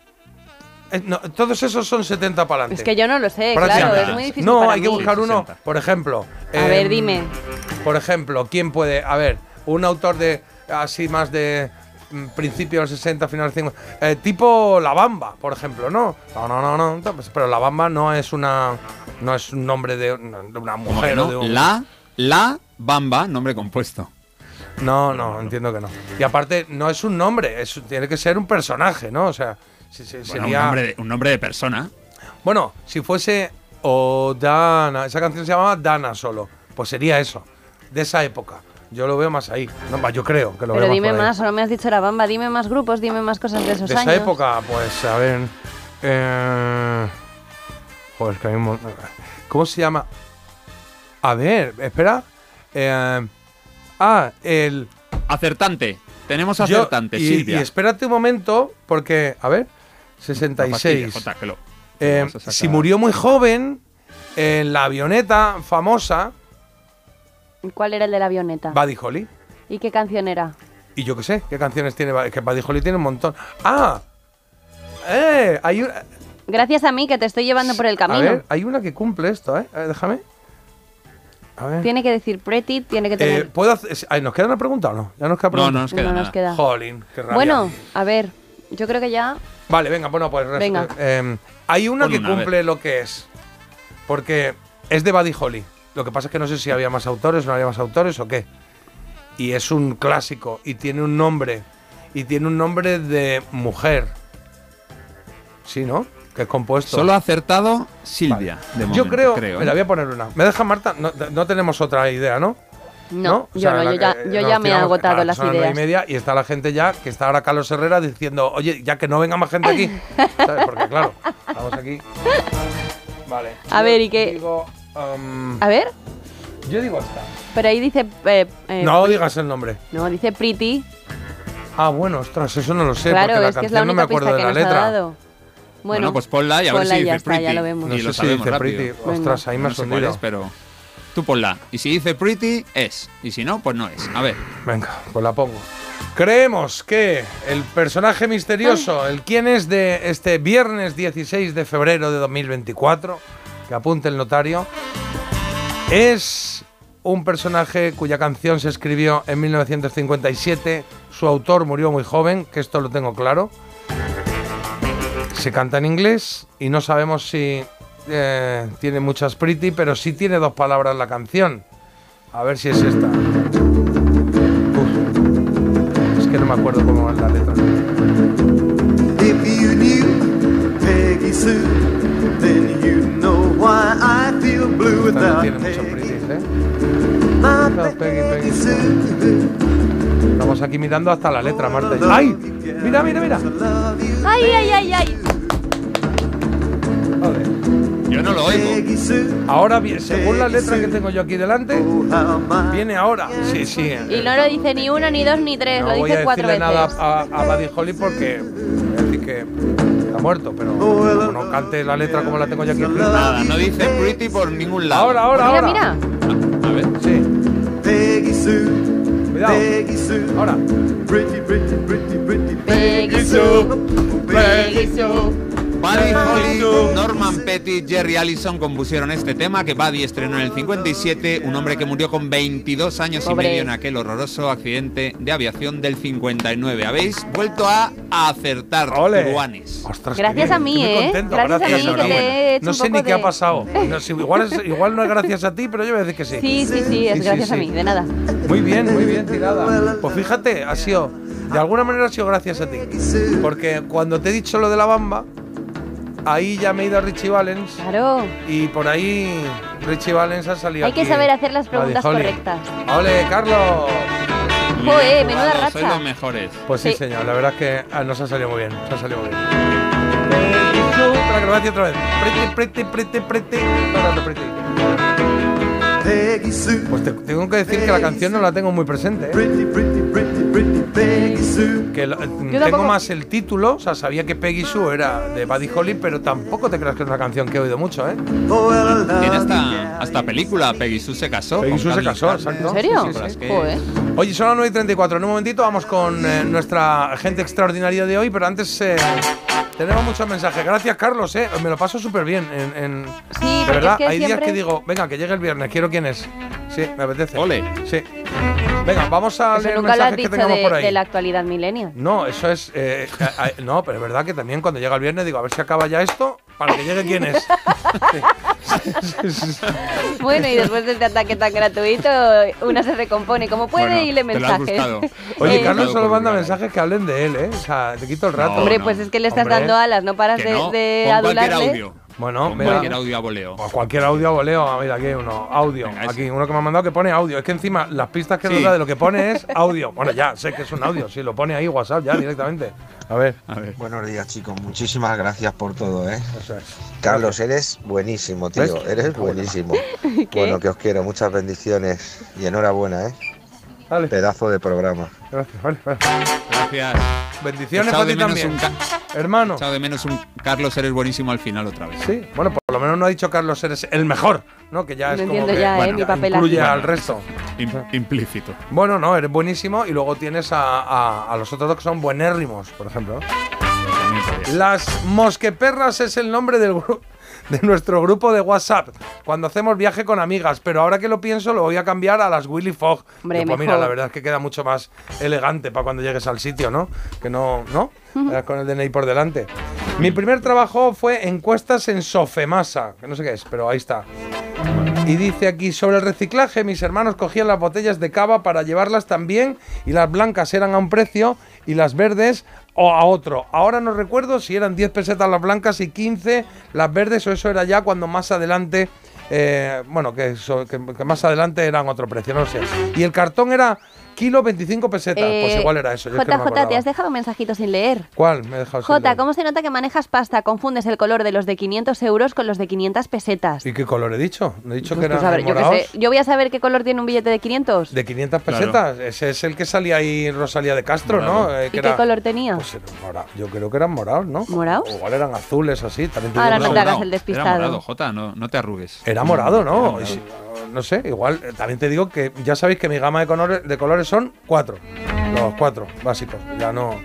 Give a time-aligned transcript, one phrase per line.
[0.90, 2.82] Eh, no, todos esos son 70 para adelante.
[2.82, 4.44] Es que yo no lo sé, claro, es muy difícil.
[4.44, 5.54] No, para hay que buscar uno, 60.
[5.62, 6.26] por ejemplo.
[6.52, 7.22] A ver, em, dime.
[7.84, 9.02] Por ejemplo, ¿quién puede?
[9.02, 11.70] A ver, un autor de así más de
[12.34, 14.06] principio de los 60, finales de los 50.
[14.10, 16.16] eh, tipo La Bamba, por ejemplo, ¿no?
[16.34, 16.96] No, no, no, no.
[16.98, 18.76] no, pues, Pero La Bamba no es una.
[19.20, 21.24] No es un nombre de una, de una ¿Cómo que mujer no?
[21.26, 21.54] o de un.
[21.54, 21.84] La,
[22.16, 24.10] la Bamba, nombre compuesto.
[24.80, 25.88] No, no, entiendo que no.
[26.18, 29.26] Y aparte, no es un nombre, es, tiene que ser un personaje, ¿no?
[29.26, 29.56] O sea,
[29.90, 30.58] si- si- Bueno, sería.
[30.60, 31.90] un, nombre de, un nombre de persona.
[32.42, 33.50] Bueno, si fuese
[33.82, 37.44] o Dana, esa canción se llamaba Dana solo, pues sería eso,
[37.90, 38.60] de esa época.
[38.92, 39.68] Yo lo veo más ahí.
[39.90, 41.16] No, va, yo creo que lo Pero veo dime más.
[41.16, 41.28] por ahí.
[41.28, 43.88] más, solo me has dicho la bamba, dime más grupos, dime más cosas de esos
[43.88, 44.12] De años.
[44.12, 45.40] esa época, pues a ver.
[46.02, 47.06] eh,
[48.18, 48.80] joder, es que hay un mon-
[49.48, 50.04] ¿Cómo se llama?
[51.22, 52.22] A ver, espera.
[52.74, 53.26] eh,
[54.00, 54.88] ah, el.
[55.28, 55.98] Acertante.
[56.28, 57.58] Tenemos yo- acertante, y, Silvia.
[57.58, 60.70] y espérate un momento, porque, a ver, No 66.
[60.82, 61.58] fastidies, Jota, que lo-
[62.00, 63.80] Eh, si murió muy joven,
[64.36, 66.32] en la avioneta famosa,
[67.74, 68.70] ¿Cuál era el de la avioneta?
[68.70, 69.26] Buddy Holly.
[69.68, 70.52] ¿Y qué canción era?
[70.94, 72.12] Y yo qué sé, ¿qué canciones tiene?
[72.12, 73.34] Buddy- Que Buddy Holly tiene un montón.
[73.64, 74.00] ¡Ah!
[75.08, 75.58] ¡Eh!
[75.62, 76.02] Hay una,
[76.46, 78.20] Gracias a mí que te estoy llevando por el a camino.
[78.20, 79.66] ver, hay una que cumple esto, ¿eh?
[79.72, 80.18] A ver, déjame.
[81.56, 81.82] A ver.
[81.82, 83.48] Tiene que decir pretty, tiene que Eh, tener...
[83.50, 85.12] ¿puedo hacer- ay, ¿Nos queda una pregunta o no?
[85.18, 85.72] Ya nos queda No, pregunta.
[85.72, 86.32] no nos queda No nos nada.
[86.32, 86.54] queda.
[86.56, 87.34] Jolín, qué rabia.
[87.36, 88.30] Bueno, a ver,
[88.70, 89.36] yo creo que ya...
[89.68, 90.46] Vale, venga, bueno, pues.
[90.58, 90.88] Venga.
[90.98, 91.36] eh,
[91.68, 93.26] hay una Pon que una, a cumple lo que es.
[94.06, 94.54] Porque
[94.90, 95.64] es de Buddy Holly.
[95.94, 98.18] Lo que pasa es que no sé si había más autores, no había más autores
[98.20, 98.46] o qué.
[99.38, 101.62] Y es un clásico y tiene un nombre.
[102.14, 104.08] Y tiene un nombre de mujer.
[105.64, 106.06] Sí, ¿no?
[106.34, 106.96] Que es compuesto.
[106.96, 108.58] Solo ha acertado Silvia.
[108.74, 109.34] de Yo creo.
[109.34, 109.60] creo, ¿eh?
[109.60, 110.28] Mira, voy a poner una.
[110.34, 110.94] ¿Me deja Marta?
[110.98, 112.56] No, no tenemos otra idea, ¿no?
[113.10, 115.70] No, yo sea, no, la yo ya, yo ya me he agotado las ideas.
[115.70, 118.96] y media y está la gente ya, que está ahora Carlos Herrera diciendo, oye, ya
[118.96, 119.90] que no venga más gente aquí.
[120.38, 120.64] ¿Sabes?
[120.64, 121.12] Porque claro,
[121.46, 121.98] estamos aquí.
[123.28, 123.50] Vale.
[123.70, 124.32] A ver, ¿y qué?
[124.32, 124.64] digo,
[124.94, 125.88] um, A ver,
[126.70, 127.22] yo digo esta.
[127.54, 128.06] pero ahí dice...
[128.24, 129.76] eh, eh, No digas el nombre.
[129.92, 130.84] No, dice pretty.
[131.76, 133.84] Ah, bueno, ostras, eso no lo sé, claro, porque la es que canción es la
[133.86, 134.90] no me acuerdo pista de que la letra.
[134.90, 135.16] Bueno,
[135.84, 137.44] Bueno, pues ponla y a ver si ya dice está, pretty.
[137.44, 137.88] ya lo vemos.
[137.88, 138.76] No Y sé lo si sabemos dice rápido.
[138.78, 138.98] pretty.
[139.04, 139.18] Venga.
[139.18, 140.10] Ostras, ahí me No has sé cuál hundido.
[140.12, 140.50] es, pero
[141.14, 141.56] tú ponla.
[141.72, 143.08] Y si dice pretty, es.
[143.22, 144.08] Y si no, pues no es.
[144.14, 144.36] A ver.
[144.66, 145.58] Venga, pues la pongo.
[146.14, 152.18] Creemos que el personaje misterioso, el quién es de este viernes 16 de febrero de
[152.18, 153.18] 2024,
[153.72, 154.66] que apunte el notario,
[155.90, 156.62] es
[157.02, 160.84] un personaje cuya canción se escribió en 1957.
[161.10, 163.48] Su autor murió muy joven, que esto lo tengo claro.
[165.32, 167.64] Se canta en inglés y no sabemos si
[168.08, 171.64] eh, tiene muchas pretty, pero sí tiene dos palabras la canción.
[172.34, 173.10] A ver si es esta.
[176.18, 177.54] Es que no me acuerdo cómo va la letra.
[185.20, 186.38] No tiene pretty, ¿eh?
[187.98, 189.48] Peggy, Peggy.
[190.32, 191.96] Estamos aquí mirando hasta la letra, Marta.
[192.10, 192.36] ¡Ay!
[192.82, 193.38] Mira, mira, mira.
[194.24, 195.18] ¡Ay, ay, ay, ay!
[198.08, 198.70] Yo no lo oigo.
[199.48, 201.82] Ahora, según la letra que tengo yo aquí delante,
[202.72, 203.28] viene ahora.
[203.50, 203.92] Sí, sí.
[204.10, 206.24] Y no lo dice ni uno, ni dos, ni tres, No lo voy a dice
[206.24, 206.96] cuatro decirle veces.
[206.98, 209.46] nada a, a Buddy Holly porque voy a decir que
[210.12, 212.82] está muerto, pero como no cante la letra como la tengo yo aquí.
[212.82, 215.02] Nada, no dice pretty por ningún lado.
[215.18, 215.94] Ahora, ahora, Mira, ahora.
[215.94, 216.68] mira.
[216.68, 216.86] A ver.
[217.02, 217.22] Sí,
[217.82, 218.64] Peggy Sue,
[219.32, 219.54] cuidado.
[219.54, 220.56] Peggy Sue, Ahora.
[221.06, 223.66] pretty, pretty, pretty, pretty Peggy Sue,
[224.28, 225.51] Peggy Sue.
[225.82, 231.42] Buddy Holly, Norman Petty, Jerry Allison compusieron este tema que Buddy estrenó en el 57,
[231.44, 233.46] un hombre que murió con 22 años Pobre.
[233.46, 236.86] y medio en aquel horroroso accidente de aviación del 59.
[236.86, 239.22] Habéis vuelto a acertar, Ole.
[239.24, 239.84] peruanes.
[240.16, 241.00] Gracias a mí, ¿eh?
[241.12, 242.14] contento, Gracias a mí, que enhorabuena.
[242.14, 243.66] te he hecho No un sé ni qué ha pasado.
[243.88, 246.16] No, si- igual, es- igual no es gracias a ti, pero yo voy a decir
[246.16, 246.36] que sí.
[246.40, 247.60] Sí, sí, sí, es Sí, sí, gracias a sí.
[247.60, 248.06] mí, de nada.
[248.48, 249.96] Muy bien, muy bien tirada.
[250.00, 251.10] Pues fíjate, ha sido,
[251.52, 252.78] de alguna manera ha sido gracias a ti.
[253.42, 255.24] Porque cuando te he dicho lo de la bamba,
[256.24, 258.24] ahí ya me he ido a Richie Valens Claro.
[258.48, 259.44] y por ahí
[259.86, 262.58] Richie Valens ha salido Hay que saber hacer las preguntas correctas.
[262.96, 263.90] ¡Ole, Carlos!
[264.84, 265.70] Joder, menuda racha.
[265.70, 266.50] Sois los mejores.
[266.66, 266.96] Pues sí, Sí.
[266.98, 269.28] señor, la verdad es que ah, nos ha salido muy bien, nos ha salido muy
[269.28, 269.40] bien.
[271.12, 271.94] Espera, que lo voy a decir otra vez.
[273.92, 274.40] No, pretty.
[276.04, 279.26] Peggy Sue, Pues te tengo que decir que la canción no la tengo muy presente,
[279.26, 279.30] ¿eh?
[281.54, 281.92] Sue.
[281.92, 282.82] Que lo- tengo tampoco.
[282.84, 286.68] más el título, o sea, sabía que Peggy Sue era de Buddy Holly, pero tampoco
[286.70, 288.14] te creas que es una canción que he oído mucho, ¿eh?
[288.16, 290.72] Tiene hasta, hasta película.
[290.74, 291.60] Peggy Sue se casó.
[291.60, 292.68] Peggy Sue se casó, exacto.
[292.68, 293.04] ¿En serio?
[293.12, 293.48] Sí, sí, sí.
[293.48, 293.78] Joder.
[294.16, 295.16] Oye, son las 9 y 34.
[295.18, 298.96] En un momentito vamos con eh, nuestra gente extraordinaria de hoy, pero antes eh,
[299.76, 300.64] tenemos muchos mensajes.
[300.64, 301.48] Gracias, Carlos, ¿eh?
[301.62, 302.46] Me lo paso súper bien.
[302.54, 303.06] En, en-
[303.40, 305.70] Sí, de verdad, es que hay días siempre- que digo, venga, que llegue el viernes,
[305.70, 306.28] quiero quién es.
[306.68, 307.36] Sí, me apetece.
[307.38, 307.62] Ole.
[307.84, 308.02] Sí.
[308.84, 310.84] Venga, vamos a Eso leer nunca lo has mensajes que dicho tengamos por de, ahí.
[310.84, 311.92] de la actualidad millennial.
[311.94, 312.70] No, eso es.
[312.74, 313.26] eh, eh,
[313.58, 315.60] eh, no, pero es verdad que también cuando llega el viernes digo, a ver si
[315.60, 317.46] acaba ya esto para que llegue quién es.
[320.20, 322.08] Bueno, y después de este ataque tan gratuito,
[322.62, 324.78] una se recompone como puede Bueno, y le te lo has mensajes.
[324.78, 325.00] buscado.
[325.40, 327.50] Oye, Eh, Carlos solo manda mensajes que hablen de él, ¿eh?
[327.52, 328.54] O sea, te quito el rato.
[328.54, 329.56] Hombre, pues es que le estás Hombre.
[329.58, 331.70] dando alas, no paras Que de, no, de pon cualquier adularle.
[331.70, 331.94] audio.
[332.18, 332.70] Bueno, mira.
[332.70, 333.56] cualquier audio a voleo.
[333.56, 335.88] Pues cualquier audio a voleo, ah, mira, aquí hay uno, audio.
[336.08, 337.38] aquí, uno que me ha mandado que pone audio.
[337.38, 338.64] Es que encima las pistas que nos Sí.
[338.64, 339.92] da de lo que pone es audio.
[339.92, 342.72] Bueno, ya, sé que es un audio, sí, lo pone ahí WhatsApp ya directamente.
[343.08, 343.34] A ver.
[343.76, 344.60] Buenos días, chicos.
[344.62, 346.18] Muchísimas gracias por todo, ¿eh?
[346.38, 346.64] Eso es.
[347.00, 348.62] Carlos, eres buenísimo, tío.
[348.62, 348.74] ¿Ves?
[348.88, 349.74] Eres buenísimo.
[350.30, 350.40] ¿Qué?
[350.40, 351.02] Bueno, que os quiero.
[351.02, 352.24] Muchas bendiciones.
[352.40, 353.14] Y enhorabuena, ¿eh?
[354.08, 355.08] Pedazo de programa.
[355.30, 355.98] Gracias, vale, vale.
[356.50, 356.96] Gracias.
[357.44, 358.72] Bendiciones para ti de menos también.
[359.14, 359.54] Hermano.
[359.54, 362.00] Echado de menos un Carlos, eres buenísimo al final otra vez.
[362.06, 364.86] Sí, bueno, por lo menos no ha dicho Carlos eres el mejor, ¿no?
[364.86, 365.76] Que ya No es como entiendo que ya, ¿eh?
[365.76, 366.70] bueno, Mi papel incluye aquí.
[366.70, 367.20] al resto.
[367.58, 368.54] Im- implícito.
[368.70, 372.00] Bueno, no, eres buenísimo y luego tienes a, a- a los otros dos que son
[372.00, 373.20] buenérrimos, por ejemplo.
[374.52, 377.00] Las mosqueperras es el nombre del gru-
[377.48, 378.88] de nuestro grupo de WhatsApp
[379.24, 382.28] cuando hacemos viaje con amigas, pero ahora que lo pienso lo voy a cambiar a
[382.28, 383.04] las Willy Fogg.
[383.22, 384.90] Hombre, pues mira, la verdad es que queda mucho más
[385.20, 386.88] elegante para cuando llegues al sitio, ¿no?
[387.20, 387.90] Que no, ¿no?
[388.14, 389.46] Vas con el DNI por delante.
[389.98, 394.04] Mi primer trabajo fue encuestas en Sofemasa, que no sé qué es, pero ahí está.
[395.06, 399.06] Y dice aquí, sobre el reciclaje, mis hermanos cogían las botellas de cava para llevarlas
[399.06, 403.46] también y las blancas eran a un precio y las verdes o a otro.
[403.52, 407.50] Ahora no recuerdo si eran 10 pesetas las blancas y 15 las verdes o eso
[407.50, 408.88] era ya cuando más adelante,
[409.30, 410.34] eh, bueno, que,
[410.70, 412.60] que- que más adelante eran otro precio, no sé.
[412.96, 413.78] Y el cartón era
[414.14, 416.08] kilo 25 pesetas, pues Eh, igual era eso.
[416.10, 418.04] yo es que no me JJ, te has dejado un mensajito sin leer.
[418.14, 418.44] ¿Cuál?
[418.44, 419.16] Me he dejado sin J, leer.
[419.16, 420.42] ¿cómo se nota que manejas pasta?
[420.42, 423.66] Confundes el color de los de 500 euros con los de 500 pesetas.
[423.66, 424.54] ¿Y qué color he dicho?
[424.64, 426.06] ¿No he dicho Pues, que pues, eran a ver, yo, sé.
[426.08, 427.92] voy a saber qué color tiene un billete de 500.
[427.94, 428.58] De 500 Claro.
[428.58, 428.98] pesetas.
[428.98, 431.50] Ese es el que salía ahí Rosalía de Castro, ¿no?
[431.56, 432.56] Eh, ¿Y que qué era- color tenía?
[432.56, 433.26] Pues era morado.
[433.36, 434.44] Yo creo que eran morados, ¿no?
[434.48, 434.88] ¿Morados?
[434.88, 436.08] O igual eran azules así.
[436.08, 437.46] También te Ahora no te hagas el despistado.
[437.48, 439.00] Era morado, Jota, no, no te arrugues.
[439.06, 439.80] Era morado, Era ¿no?
[439.92, 440.00] morado.
[440.02, 440.20] Y si-
[440.72, 443.62] no sé, igual eh, también te digo que ya sabéis que mi gama de colores,
[443.66, 444.78] de colores son cuatro.
[445.34, 446.36] Los cuatro básicos.
[446.58, 447.00] Ya no.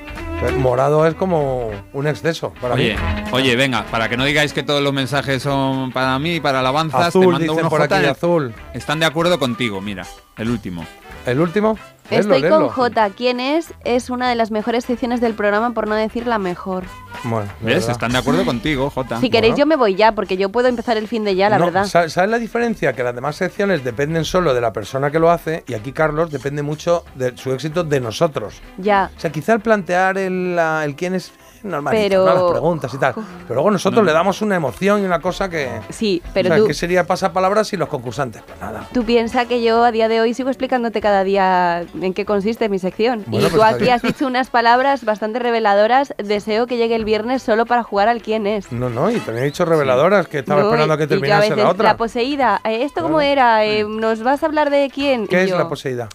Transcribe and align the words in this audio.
Morado 0.60 1.08
es 1.08 1.16
como 1.16 1.72
un 1.94 2.06
exceso 2.06 2.54
para 2.62 2.76
Oye, 2.76 2.94
mí. 2.94 3.00
oye, 3.32 3.56
venga, 3.56 3.86
para 3.90 4.08
que 4.08 4.18
no 4.18 4.24
digáis 4.24 4.54
que 4.54 4.62
todos 4.62 4.84
los 4.84 4.94
mensajes 4.94 5.42
son 5.42 5.92
para 5.92 6.20
mí, 6.20 6.40
para 6.40 6.60
alabanzas, 6.60 7.08
Azul, 7.08 7.26
te 7.26 7.32
mando 7.32 7.54
uno 7.56 7.70
por 7.70 7.82
aquí, 7.82 8.06
azul. 8.06 8.54
Están 8.76 9.00
de 9.00 9.08
acuerdo 9.08 9.40
contigo, 9.40 9.82
mira, 9.82 10.06
el 10.38 10.52
último. 10.52 10.86
¿El 11.28 11.40
último? 11.42 11.78
Estoy 12.10 12.42
con 12.48 12.70
J. 12.70 13.10
¿Quién 13.10 13.42
es? 13.42 13.74
Es 13.84 14.10
una 14.10 14.30
de 14.30 14.36
las 14.36 14.50
mejores 14.50 14.86
secciones 14.86 15.20
del 15.20 15.34
programa, 15.34 15.72
por 15.74 15.86
no 15.90 15.96
decir 15.96 16.26
la 16.26 16.40
mejor. 16.40 16.86
Bueno, 17.26 17.50
de 17.60 17.66
¿Ves? 17.66 17.76
verdad. 17.80 17.92
Están 17.92 18.12
de 18.14 18.18
acuerdo 18.20 18.46
contigo, 18.46 18.90
Jota. 18.90 19.20
Si 19.20 19.30
queréis, 19.30 19.56
yo 19.58 19.66
me 19.66 19.76
voy 19.76 19.96
ya, 19.96 20.14
porque 20.14 20.38
yo 20.38 20.48
puedo 20.50 20.70
empezar 20.70 20.96
el 20.96 21.10
fin 21.10 21.26
de 21.26 21.36
ya, 21.36 21.50
la 21.50 21.58
No, 21.58 21.66
verdad. 21.66 21.84
sa- 21.86 22.08
¿Sabes 22.08 22.32
la 22.32 22.40
diferencia? 22.40 22.94
Que 22.94 23.04
las 23.04 23.14
demás 23.14 23.36
secciones 23.36 23.84
dependen 23.84 24.24
solo 24.24 24.54
de 24.54 24.62
la 24.62 24.72
persona 24.72 25.12
que 25.12 25.20
lo 25.20 25.30
hace 25.30 25.66
y 25.68 25.74
aquí 25.74 25.92
Carlos 25.92 26.32
depende 26.32 26.64
mucho 26.64 27.04
de 27.16 27.36
su 27.36 27.52
éxito 27.52 27.84
de 27.84 28.00
nosotros. 28.00 28.62
Ya. 28.78 29.12
O 29.18 29.20
sea, 29.20 29.30
quizá 29.30 29.52
al 29.52 29.60
plantear 29.60 30.18
el, 30.18 30.58
el 30.58 30.96
quién 30.96 31.14
es 31.14 31.34
normalito, 31.68 32.08
Pero- 32.10 32.26
¿no? 32.26 32.34
las 32.44 32.52
preguntas 32.52 32.94
y 32.94 32.98
tal. 32.98 33.14
Pero 33.16 33.54
luego 33.56 33.72
nosotros 33.72 34.06
le 34.06 34.12
damos 34.12 34.42
una 34.42 34.56
emoción 34.56 35.02
y 35.02 35.06
una 35.06 35.20
cosa 35.22 35.50
que... 35.50 35.70
Sí, 35.90 36.22
pero 36.34 36.50
o 36.50 36.52
sea, 36.52 36.58
tú- 36.60 36.68
¿qué 36.68 36.74
sería 36.74 37.06
pasapalabras 37.06 37.72
y 37.74 37.78
los 37.78 37.88
concursantes? 37.90 38.42
Pues 38.46 38.60
nada. 38.60 38.88
Tú 38.94 39.04
piensas 39.04 39.46
que 39.48 39.62
yo 39.62 39.84
a 39.84 39.92
día 39.92 40.08
de 40.08 40.22
hoy 40.22 40.34
sigo 40.34 40.50
explicándote 40.50 41.02
cada 41.02 41.24
día 41.24 41.86
en 42.02 42.14
qué 42.14 42.26
consiste 42.26 42.70
mi 42.70 42.80
sección. 42.80 43.24
Bueno, 43.28 43.48
y 43.48 43.50
pues 43.50 43.54
tú 43.62 43.64
aquí 43.64 43.84
bien. 43.84 43.94
has 43.96 44.02
dicho 44.02 44.26
unas 44.28 44.50
palabras 44.50 45.06
bastante 45.06 45.40
reveladoras. 45.40 46.14
Deseo 46.18 46.68
que 46.68 46.78
llegue 46.78 46.96
el 46.96 47.06
viernes 47.06 47.44
solo 47.44 47.66
para 47.66 47.84
jugar 47.84 48.08
al 48.08 48.22
quién 48.22 48.48
es. 48.48 48.72
No, 48.72 48.90
no, 48.90 49.10
y 49.12 49.20
también 49.20 49.44
he 49.44 49.46
dicho 49.48 49.66
reveladoras 49.66 50.28
que 50.28 50.40
estaba 50.40 50.62
No, 50.62 50.68
esperando 50.68 50.94
a 50.94 50.98
que 50.98 51.04
y- 51.04 51.06
y 51.06 51.10
yo 51.10 51.16
terminase 51.20 51.50
veces, 51.50 51.64
la 51.64 51.70
otra. 51.70 51.98
poseída. 51.98 52.62
eh, 52.64 52.84
¿Esto 52.84 53.02
cómo 53.02 53.22
era? 53.22 53.66
Eh, 53.66 53.84
¿Nos 53.84 54.24
vas 54.24 54.44
a 54.44 54.46
hablar 54.46 54.70
de 54.70 54.90
quién? 54.94 55.28
¿Qué 55.28 55.42
Y 55.42 55.44
es 55.46 55.50
yo, 55.50 55.58
la 55.58 55.68
poseída? 55.70 56.08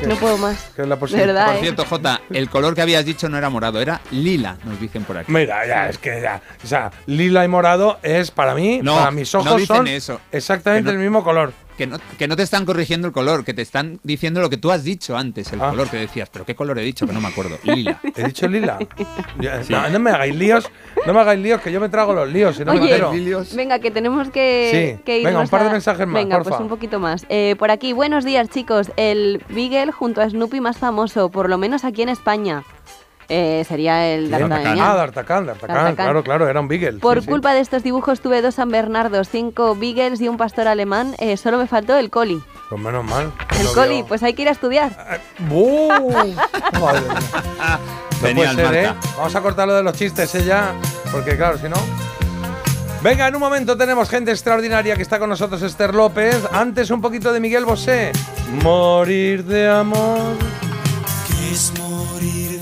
¿Qué 0.00 0.06
No 0.06 0.16
puedo 0.16 0.36
más. 0.38 0.70
¿Qué 0.74 0.82
es 0.82 0.88
la 0.88 0.96
verdad, 0.96 1.46
Por 1.46 1.54
¿eh? 1.56 1.60
cierto, 1.60 1.84
Jota, 1.84 2.20
el 2.30 2.50
color 2.50 2.74
que 2.74 2.82
habías 2.82 3.04
dicho 3.04 3.28
no 3.28 3.38
era 3.38 3.48
morado, 3.50 3.80
era 3.80 4.00
lila, 4.10 4.56
nos 4.64 4.80
dicen 4.80 5.04
por 5.04 5.16
aquí. 5.18 5.30
Mira, 5.32 5.66
ya, 5.66 5.88
es 5.88 5.98
que 5.98 6.20
ya. 6.20 6.40
O 6.62 6.66
sea, 6.66 6.90
lila 7.06 7.44
y 7.44 7.48
morado 7.48 7.98
es 8.02 8.30
para 8.30 8.54
mí, 8.54 8.80
No, 8.82 8.96
para 8.96 9.10
mis 9.10 9.34
ojos 9.34 9.46
no 9.52 9.56
dicen 9.56 9.76
son 9.76 9.88
eso. 9.88 10.20
exactamente 10.32 10.90
Que 10.90 10.94
no- 10.96 10.98
el 11.00 11.04
mismo 11.04 11.22
color. 11.24 11.52
Que 11.76 11.86
no, 11.86 11.98
que 12.18 12.28
no 12.28 12.36
te 12.36 12.42
están 12.42 12.66
corrigiendo 12.66 13.06
el 13.08 13.12
color, 13.14 13.44
que 13.44 13.54
te 13.54 13.62
están 13.62 13.98
diciendo 14.02 14.40
lo 14.40 14.50
que 14.50 14.58
tú 14.58 14.70
has 14.70 14.84
dicho 14.84 15.16
antes, 15.16 15.52
el 15.52 15.60
Ah. 15.62 15.70
color 15.70 15.88
que 15.88 15.96
decías. 15.96 16.28
¿Pero 16.30 16.44
qué 16.44 16.54
color 16.54 16.78
he 16.78 16.82
dicho? 16.82 17.06
Que 17.06 17.12
no 17.14 17.20
me 17.20 17.28
acuerdo. 17.28 17.58
Lila. 17.64 17.98
He 18.16 18.24
dicho 18.24 18.46
lila. 18.46 18.78
Sí. 18.98 19.72
no, 19.72 19.88
no 19.88 19.98
me 19.98 20.10
hagáis 20.10 20.36
líos, 20.36 20.70
no 21.06 21.14
me 21.14 21.20
hagáis 21.20 21.40
líos, 21.40 21.60
que 21.62 21.72
yo 21.72 21.80
me 21.80 21.88
trago 21.88 22.12
los 22.12 22.28
líos 22.30 22.60
y 22.60 22.64
no 22.64 22.74
me 22.74 22.80
Oye, 22.80 22.90
entero. 22.96 23.12
venga, 23.54 23.78
que 23.78 23.90
tenemos 23.90 24.28
que, 24.30 24.96
Sí. 24.98 25.02
que 25.04 25.16
Venga, 25.18 25.30
irnos 25.30 25.44
un 25.44 25.48
par 25.50 25.62
de 25.62 25.68
a- 25.68 25.72
mensajes 25.72 26.06
más, 26.06 26.22
Venga, 26.22 26.36
porfa. 26.36 26.50
pues 26.50 26.60
un 26.60 26.68
poquito 26.68 27.00
más. 27.00 27.24
Eh, 27.30 27.56
por 27.58 27.70
aquí, 27.70 27.92
buenos 27.94 28.24
días, 28.24 28.48
chicos. 28.50 28.92
El 28.96 29.42
Beagle 29.48 29.92
junto 29.92 30.20
a 30.20 30.28
Snoopy 30.28 30.60
más 30.60 30.76
famoso, 30.78 31.30
por 31.30 31.48
lo 31.48 31.56
menos 31.58 31.84
aquí 31.84 32.02
en 32.02 32.10
España. 32.10 32.64
Eh, 33.28 33.64
sería 33.66 34.08
el 34.08 34.30
D'Artagnan. 34.30 34.80
Ah, 34.80 34.94
D'Artagnan, 34.96 35.46
D'Artagnan, 35.46 35.94
claro, 35.96 36.22
claro, 36.22 36.48
era 36.48 36.60
un 36.60 36.68
Beagle. 36.68 36.98
Por 36.98 37.18
sí, 37.18 37.24
sí. 37.24 37.30
culpa 37.30 37.54
de 37.54 37.60
estos 37.60 37.82
dibujos 37.82 38.20
tuve 38.20 38.42
dos 38.42 38.56
San 38.56 38.68
Bernardos, 38.70 39.28
cinco 39.30 39.74
Beagles 39.74 40.20
y 40.20 40.28
un 40.28 40.36
pastor 40.36 40.68
alemán. 40.68 41.14
Eh, 41.18 41.36
solo 41.36 41.58
me 41.58 41.66
faltó 41.66 41.96
el 41.96 42.10
Coli. 42.10 42.42
Pues 42.68 42.80
menos 42.80 43.04
mal. 43.04 43.32
El 43.58 43.64
No 43.66 43.72
Coli, 43.72 43.96
veo- 43.96 44.06
pues 44.06 44.22
hay 44.22 44.34
que 44.34 44.42
ir 44.42 44.48
a 44.48 44.52
estudiar. 44.52 45.20
¡Uh! 45.50 45.88
Madre. 46.80 47.02
No 48.34 48.52
ser, 48.54 48.74
¿eh? 48.74 48.92
Vamos 49.16 49.34
a 49.34 49.40
cortar 49.40 49.66
lo 49.66 49.74
de 49.74 49.82
los 49.82 49.94
chistes, 49.96 50.34
¿eh? 50.34 50.44
Ya, 50.44 50.72
porque 51.10 51.36
claro, 51.36 51.58
si 51.58 51.68
no... 51.68 51.76
Venga, 53.02 53.26
en 53.26 53.34
un 53.34 53.40
momento 53.40 53.76
tenemos 53.76 54.08
gente 54.08 54.30
extraordinaria 54.30 54.94
que 54.94 55.02
está 55.02 55.18
con 55.18 55.28
nosotros, 55.28 55.60
Esther 55.62 55.92
López. 55.92 56.40
Antes 56.52 56.88
un 56.90 57.00
poquito 57.00 57.32
de 57.32 57.40
Miguel 57.40 57.64
Bosé. 57.64 58.12
Morir 58.62 59.44
de 59.44 59.68
amor. 59.68 60.36
¿Qué 61.26 61.50
es 61.52 61.72
morir 61.80 62.60
de 62.60 62.60
amor? 62.60 62.60
Morir 62.60 62.60
de 62.60 62.61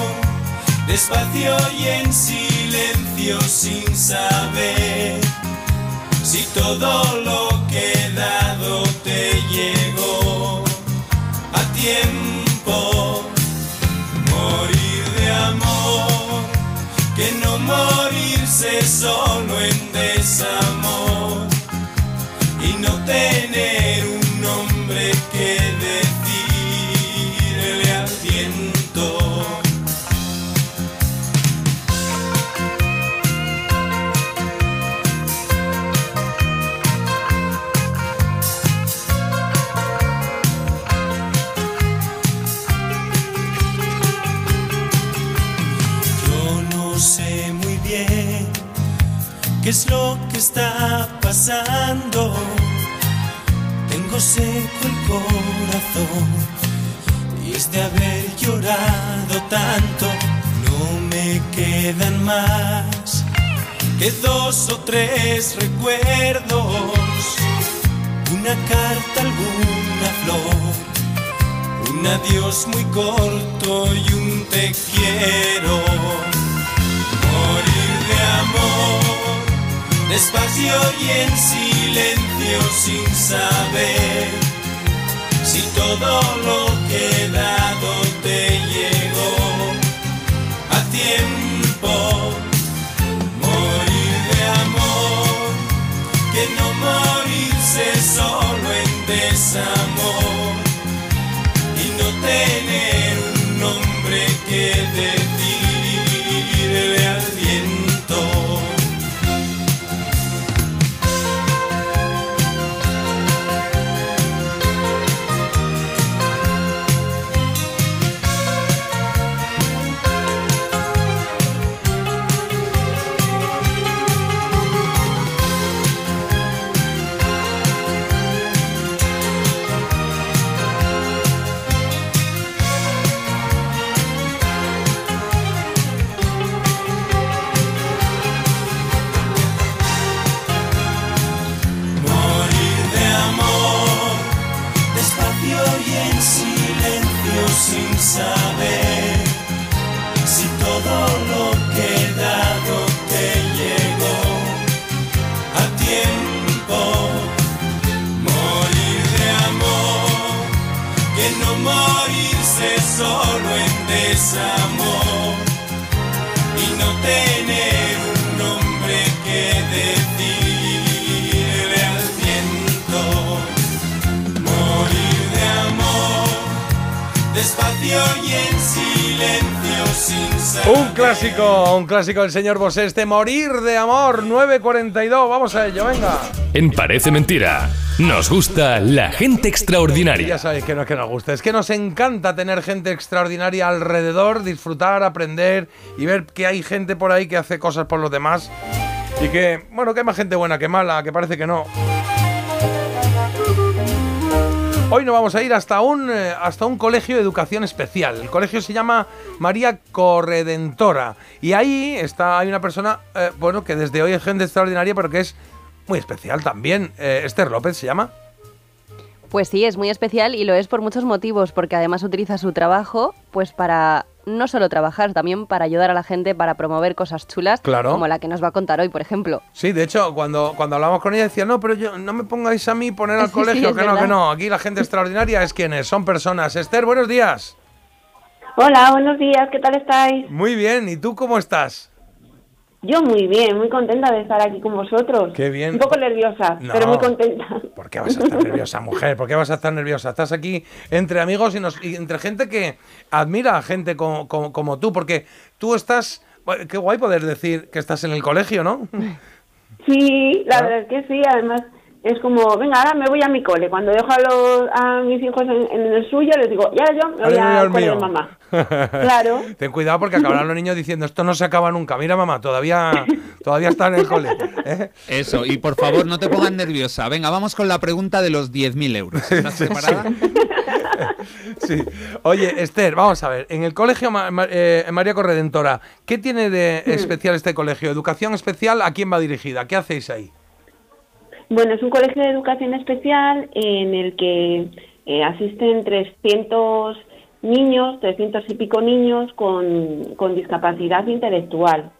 despacio 0.91 1.55
y 1.79 1.87
en 1.87 2.13
silencio 2.13 3.39
sin 3.43 3.95
saber 3.95 5.21
si 6.21 6.43
todo 6.53 7.21
lo 7.21 7.67
que 7.69 7.93
he 7.93 8.11
dado 8.11 8.83
te 9.01 9.41
llegó. 9.49 10.63
tiempo. 11.73 13.23
Morir 14.29 15.03
de 15.17 15.31
amor, 15.31 16.43
que 17.15 17.31
no 17.41 17.57
morirse 17.57 18.85
solo 18.85 19.59
en 19.61 19.91
desamor 19.93 21.47
y 22.67 22.73
no 22.83 22.93
tener 23.05 23.50
es 49.71 49.89
lo 49.89 50.17
que 50.29 50.37
está 50.37 51.07
pasando. 51.21 52.35
Tengo 53.89 54.19
seco 54.19 54.81
el 54.91 54.97
corazón 55.11 56.29
y 57.45 57.53
es 57.53 57.71
de 57.71 57.81
haber 57.81 58.35
llorado 58.35 59.35
tanto. 59.49 60.07
No 60.65 60.79
me 61.09 61.41
quedan 61.55 62.21
más 62.25 63.23
que 63.97 64.11
dos 64.27 64.69
o 64.71 64.77
tres 64.79 65.55
recuerdos. 65.55 67.23
Una 68.33 68.55
carta, 68.71 69.17
alguna 69.27 70.09
flor, 70.21 70.73
un 71.91 72.07
adiós 72.07 72.67
muy 72.73 72.83
corto 72.99 73.87
y 73.95 74.13
un 74.19 74.45
te 74.49 74.73
quiero. 74.91 75.75
Morir 77.31 77.93
de 78.09 78.17
amor, 78.41 78.70
despacio 80.11 80.73
y 80.99 81.09
en 81.09 81.37
silencio 81.37 82.59
sin 82.83 83.15
saber 83.15 84.27
si 85.45 85.61
todo 85.73 86.21
lo 86.47 86.65
que 86.89 86.99
he 87.09 87.29
dado 87.29 87.91
te 88.21 88.59
llegó 88.73 89.33
a 90.69 90.79
tiempo. 90.99 91.93
Morir 93.39 94.17
de 94.31 94.41
amor, 94.65 95.49
que 96.33 96.43
no 96.57 96.67
morirse 96.85 97.85
solo 98.17 98.67
en 98.83 98.91
desamor 99.07 100.53
y 101.83 101.87
no 101.99 102.07
tener 102.27 103.11
un 103.33 103.59
nombre 103.59 104.27
que 104.49 104.63
decirle 104.93 105.30
solo 163.01 163.49
en 163.65 163.75
desamor 163.87 165.33
y 166.63 166.67
no 166.79 166.89
tener 167.09 167.91
un 168.11 168.21
nombre 168.43 168.97
que 169.25 169.41
decirle 169.77 170.69
al 171.93 172.03
viento. 172.21 173.01
Morir 174.49 175.23
de 175.35 175.45
amor, 175.69 176.29
despacio 177.33 178.01
y 178.23 178.29
en 178.45 178.55
silencio. 178.73 179.60
Un 180.75 180.87
clásico, 180.95 181.75
un 181.77 181.85
clásico 181.85 182.23
del 182.23 182.31
señor 182.31 182.57
Bosé, 182.57 182.85
este 182.85 183.05
Morir 183.05 183.51
de 183.61 183.77
Amor 183.77 184.23
942. 184.23 185.29
Vamos 185.29 185.53
a 185.53 185.67
ello, 185.67 185.85
venga. 185.85 186.17
En 186.53 186.71
Parece 186.71 187.11
Mentira, 187.11 187.69
nos 187.99 188.27
gusta 188.27 188.79
la 188.79 189.11
gente 189.11 189.43
Ya 189.43 189.49
extraordinaria. 189.49 190.39
sabéis 190.39 190.63
que 190.63 190.73
no 190.73 190.81
es 190.81 190.87
que 190.87 190.95
nos 190.95 191.07
gusta, 191.07 191.33
es 191.33 191.43
que 191.43 191.51
nos 191.53 191.69
encanta 191.69 192.35
tener 192.35 192.63
gente 192.63 192.91
extraordinaria 192.91 193.67
alrededor, 193.67 194.41
disfrutar, 194.43 195.03
aprender 195.03 195.69
y 195.99 196.07
ver 196.07 196.25
que 196.25 196.47
hay 196.47 196.63
gente 196.63 196.95
por 196.95 197.11
ahí 197.11 197.27
que 197.27 197.37
hace 197.37 197.59
cosas 197.59 197.85
por 197.85 197.99
los 197.99 198.09
demás 198.09 198.49
y 199.23 199.27
que, 199.27 199.67
bueno, 199.71 199.93
que 199.93 199.99
hay 199.99 200.05
más 200.05 200.15
gente 200.15 200.35
buena 200.35 200.57
que 200.57 200.67
mala, 200.67 201.03
que 201.03 201.11
parece 201.11 201.37
que 201.37 201.45
no. 201.45 201.65
Hoy 204.93 205.05
nos 205.05 205.13
vamos 205.13 205.35
a 205.35 205.41
ir 205.41 205.53
hasta 205.53 205.79
un, 205.79 206.11
eh, 206.11 206.33
hasta 206.37 206.65
un 206.65 206.77
colegio 206.77 207.15
de 207.15 207.21
educación 207.21 207.63
especial. 207.63 208.19
El 208.19 208.29
colegio 208.29 208.59
se 208.59 208.73
llama 208.73 209.07
María 209.39 209.79
Corredentora. 209.93 211.15
Y 211.39 211.53
ahí 211.53 211.95
está, 211.95 212.37
hay 212.37 212.49
una 212.49 212.59
persona, 212.59 212.99
eh, 213.15 213.31
bueno, 213.39 213.63
que 213.63 213.77
desde 213.77 214.03
hoy 214.03 214.11
es 214.11 214.21
gente 214.21 214.43
extraordinaria, 214.43 214.93
pero 214.93 215.09
que 215.09 215.21
es 215.21 215.33
muy 215.87 215.97
especial 215.97 216.43
también. 216.43 216.91
Eh, 216.97 217.21
Esther 217.23 217.49
López 217.49 217.77
se 217.77 217.85
llama. 217.85 218.11
Pues 219.29 219.47
sí, 219.47 219.63
es 219.63 219.77
muy 219.77 219.89
especial 219.89 220.35
y 220.35 220.43
lo 220.43 220.53
es 220.53 220.67
por 220.67 220.81
muchos 220.81 221.05
motivos, 221.05 221.53
porque 221.53 221.77
además 221.77 222.03
utiliza 222.03 222.37
su 222.37 222.51
trabajo 222.51 223.15
pues 223.31 223.53
para 223.53 224.05
no 224.25 224.47
solo 224.47 224.69
trabajar, 224.69 225.13
también 225.13 225.45
para 225.47 225.65
ayudar 225.65 225.91
a 225.91 225.93
la 225.93 226.03
gente, 226.03 226.33
para 226.35 226.55
promover 226.55 226.95
cosas 226.95 227.27
chulas, 227.27 227.61
Claro. 227.61 227.91
como 227.91 228.07
la 228.07 228.19
que 228.19 228.27
nos 228.27 228.41
va 228.43 228.47
a 228.47 228.51
contar 228.51 228.79
hoy, 228.79 228.89
por 228.89 229.01
ejemplo. 229.01 229.41
Sí, 229.51 229.71
de 229.71 229.83
hecho, 229.83 230.13
cuando, 230.13 230.53
cuando 230.55 230.75
hablamos 230.77 231.01
con 231.01 231.13
ella 231.13 231.23
decía, 231.23 231.45
no, 231.45 231.59
pero 231.59 231.73
yo, 231.73 231.97
no 231.97 232.13
me 232.13 232.23
pongáis 232.23 232.67
a 232.67 232.75
mí 232.75 232.91
poner 232.91 233.19
al 233.19 233.27
Sí, 233.27 233.33
colegio, 233.33 233.69
sí, 233.69 233.75
que 233.75 233.85
no, 233.85 233.95
que 233.97 234.07
no. 234.07 234.31
Aquí 234.31 234.49
la 234.49 234.59
gente 234.59 234.79
extraordinaria 234.81 235.43
es 235.43 235.53
quienes, 235.53 235.87
son 235.87 236.05
personas. 236.05 236.55
Esther, 236.55 236.85
buenos 236.85 237.07
días. 237.07 237.57
Hola, 238.57 238.91
buenos 238.91 239.17
días, 239.19 239.47
¿qué 239.51 239.59
tal 239.59 239.75
estáis? 239.75 240.29
Muy 240.31 240.55
bien, 240.55 240.89
¿y 240.89 240.97
tú 240.97 241.15
cómo 241.15 241.37
estás? 241.37 241.90
Yo 242.83 242.99
muy 243.03 243.27
bien, 243.27 243.57
muy 243.59 243.69
contenta 243.69 244.11
de 244.11 244.21
estar 244.21 244.41
aquí 244.41 244.59
con 244.59 244.75
vosotros. 244.75 245.33
Qué 245.35 245.51
bien. 245.51 245.73
Un 245.73 245.79
poco 245.79 245.97
nerviosa, 245.97 246.57
No. 246.61 246.73
pero 246.73 246.87
muy 246.87 246.97
contenta. 246.97 247.45
¿Por 247.75 247.89
qué 247.91 247.99
vas 247.99 248.17
a 248.17 248.23
estar 248.23 248.43
nerviosa, 248.43 248.79
mujer? 248.81 249.15
¿Por 249.15 249.27
qué 249.27 249.35
vas 249.35 249.51
a 249.51 249.53
estar 249.53 249.71
nerviosa? 249.71 250.09
Estás 250.09 250.31
aquí 250.31 250.63
entre 250.89 251.21
amigos 251.21 251.53
y, 251.55 251.59
nos- 251.59 251.83
y 251.83 251.95
entre 251.95 252.17
gente 252.17 252.49
que 252.49 252.79
admira 253.11 253.55
a 253.57 253.61
gente 253.61 253.95
como, 253.95 254.27
como- 254.27 254.51
como 254.51 254.79
tú, 254.79 254.91
porque 254.91 255.25
tú 255.59 255.75
estás... 255.75 256.25
Qué 256.67 256.77
guay 256.79 256.97
poder 256.97 257.21
decir 257.21 257.69
que 257.69 257.77
estás 257.77 258.03
en 258.03 258.11
el 258.13 258.23
colegio, 258.23 258.63
¿no? 258.63 258.87
Sí, 259.85 260.43
la 260.47 260.57
Ah. 260.57 260.61
verdad 260.63 260.79
es 260.79 260.87
que 260.87 261.03
sí, 261.07 261.21
además 261.31 261.61
es 262.03 262.19
como, 262.19 262.57
venga, 262.57 262.81
ahora 262.81 262.95
me 262.95 263.05
voy 263.07 263.19
a 263.23 263.29
mi 263.29 263.43
cole. 263.43 263.69
Cuando 263.69 263.91
dejo 263.91 264.07
a, 264.11 264.17
los, 264.19 264.69
a 264.73 265.01
mis 265.01 265.21
hijos 265.21 265.43
en, 265.43 265.71
en 265.71 265.93
el 265.93 266.09
suyo, 266.09 266.31
les 266.35 266.49
digo, 266.49 266.71
ya 266.73 266.85
yo 266.99 267.09
me 267.09 267.15
voy 267.25 267.69
cole 267.71 267.85
de 267.85 267.91
mío. 267.91 267.99
mamá. 267.99 268.37
Claro. 268.51 269.41
Ten 269.57 269.71
cuidado 269.71 269.99
porque 269.99 270.17
acabarán 270.17 270.45
los 270.47 270.55
niños 270.55 270.75
diciendo 270.75 271.05
esto 271.05 271.23
no 271.23 271.33
se 271.33 271.45
acaba 271.45 271.71
nunca. 271.71 271.97
Mira, 271.97 272.15
mamá, 272.17 272.41
todavía, 272.41 273.05
todavía 273.43 273.69
está 273.69 273.87
en 273.87 273.95
el 273.95 274.07
cole. 274.07 274.29
¿eh? 274.65 274.89
Eso, 275.07 275.45
y 275.45 275.57
por 275.57 275.75
favor 275.75 276.05
no 276.05 276.19
te 276.19 276.29
pongas 276.29 276.51
nerviosa. 276.51 277.07
Venga, 277.09 277.29
vamos 277.29 277.55
con 277.55 277.67
la 277.67 277.79
pregunta 277.79 278.21
de 278.21 278.29
los 278.29 278.51
10.000 278.51 278.95
euros. 278.97 279.31
¿Estás 279.31 279.55
preparada? 279.57 280.03
Sí. 281.57 281.83
Oye, 282.23 282.61
Esther, 282.61 282.95
vamos 282.95 283.23
a 283.23 283.29
ver. 283.29 283.45
En 283.49 283.63
el 283.63 283.73
colegio 283.73 284.11
Ma- 284.11 284.29
Ma- 284.31 284.47
eh, 284.49 284.85
María 284.91 285.13
Corredentora, 285.13 285.81
¿qué 286.05 286.17
tiene 286.17 286.49
de 286.49 286.83
especial 286.85 287.35
este 287.35 287.53
colegio? 287.53 287.89
¿Educación 287.91 288.33
especial 288.33 288.81
a 288.81 288.91
quién 288.93 289.11
va 289.11 289.19
dirigida? 289.19 289.67
¿Qué 289.67 289.75
hacéis 289.75 290.09
ahí? 290.09 290.31
Bueno, 291.49 291.73
es 291.73 291.81
un 291.83 291.89
colegio 291.89 292.21
de 292.21 292.29
educación 292.29 292.73
especial 292.73 293.49
en 293.53 293.93
el 293.93 294.15
que 294.15 294.69
eh, 295.05 295.23
asisten 295.23 295.83
300 295.83 296.97
niños, 297.41 297.99
300 297.99 298.43
y 298.49 298.55
pico 298.55 298.81
niños 298.81 299.31
con, 299.33 300.15
con 300.15 300.35
discapacidad 300.35 301.05
intelectual. 301.07 301.91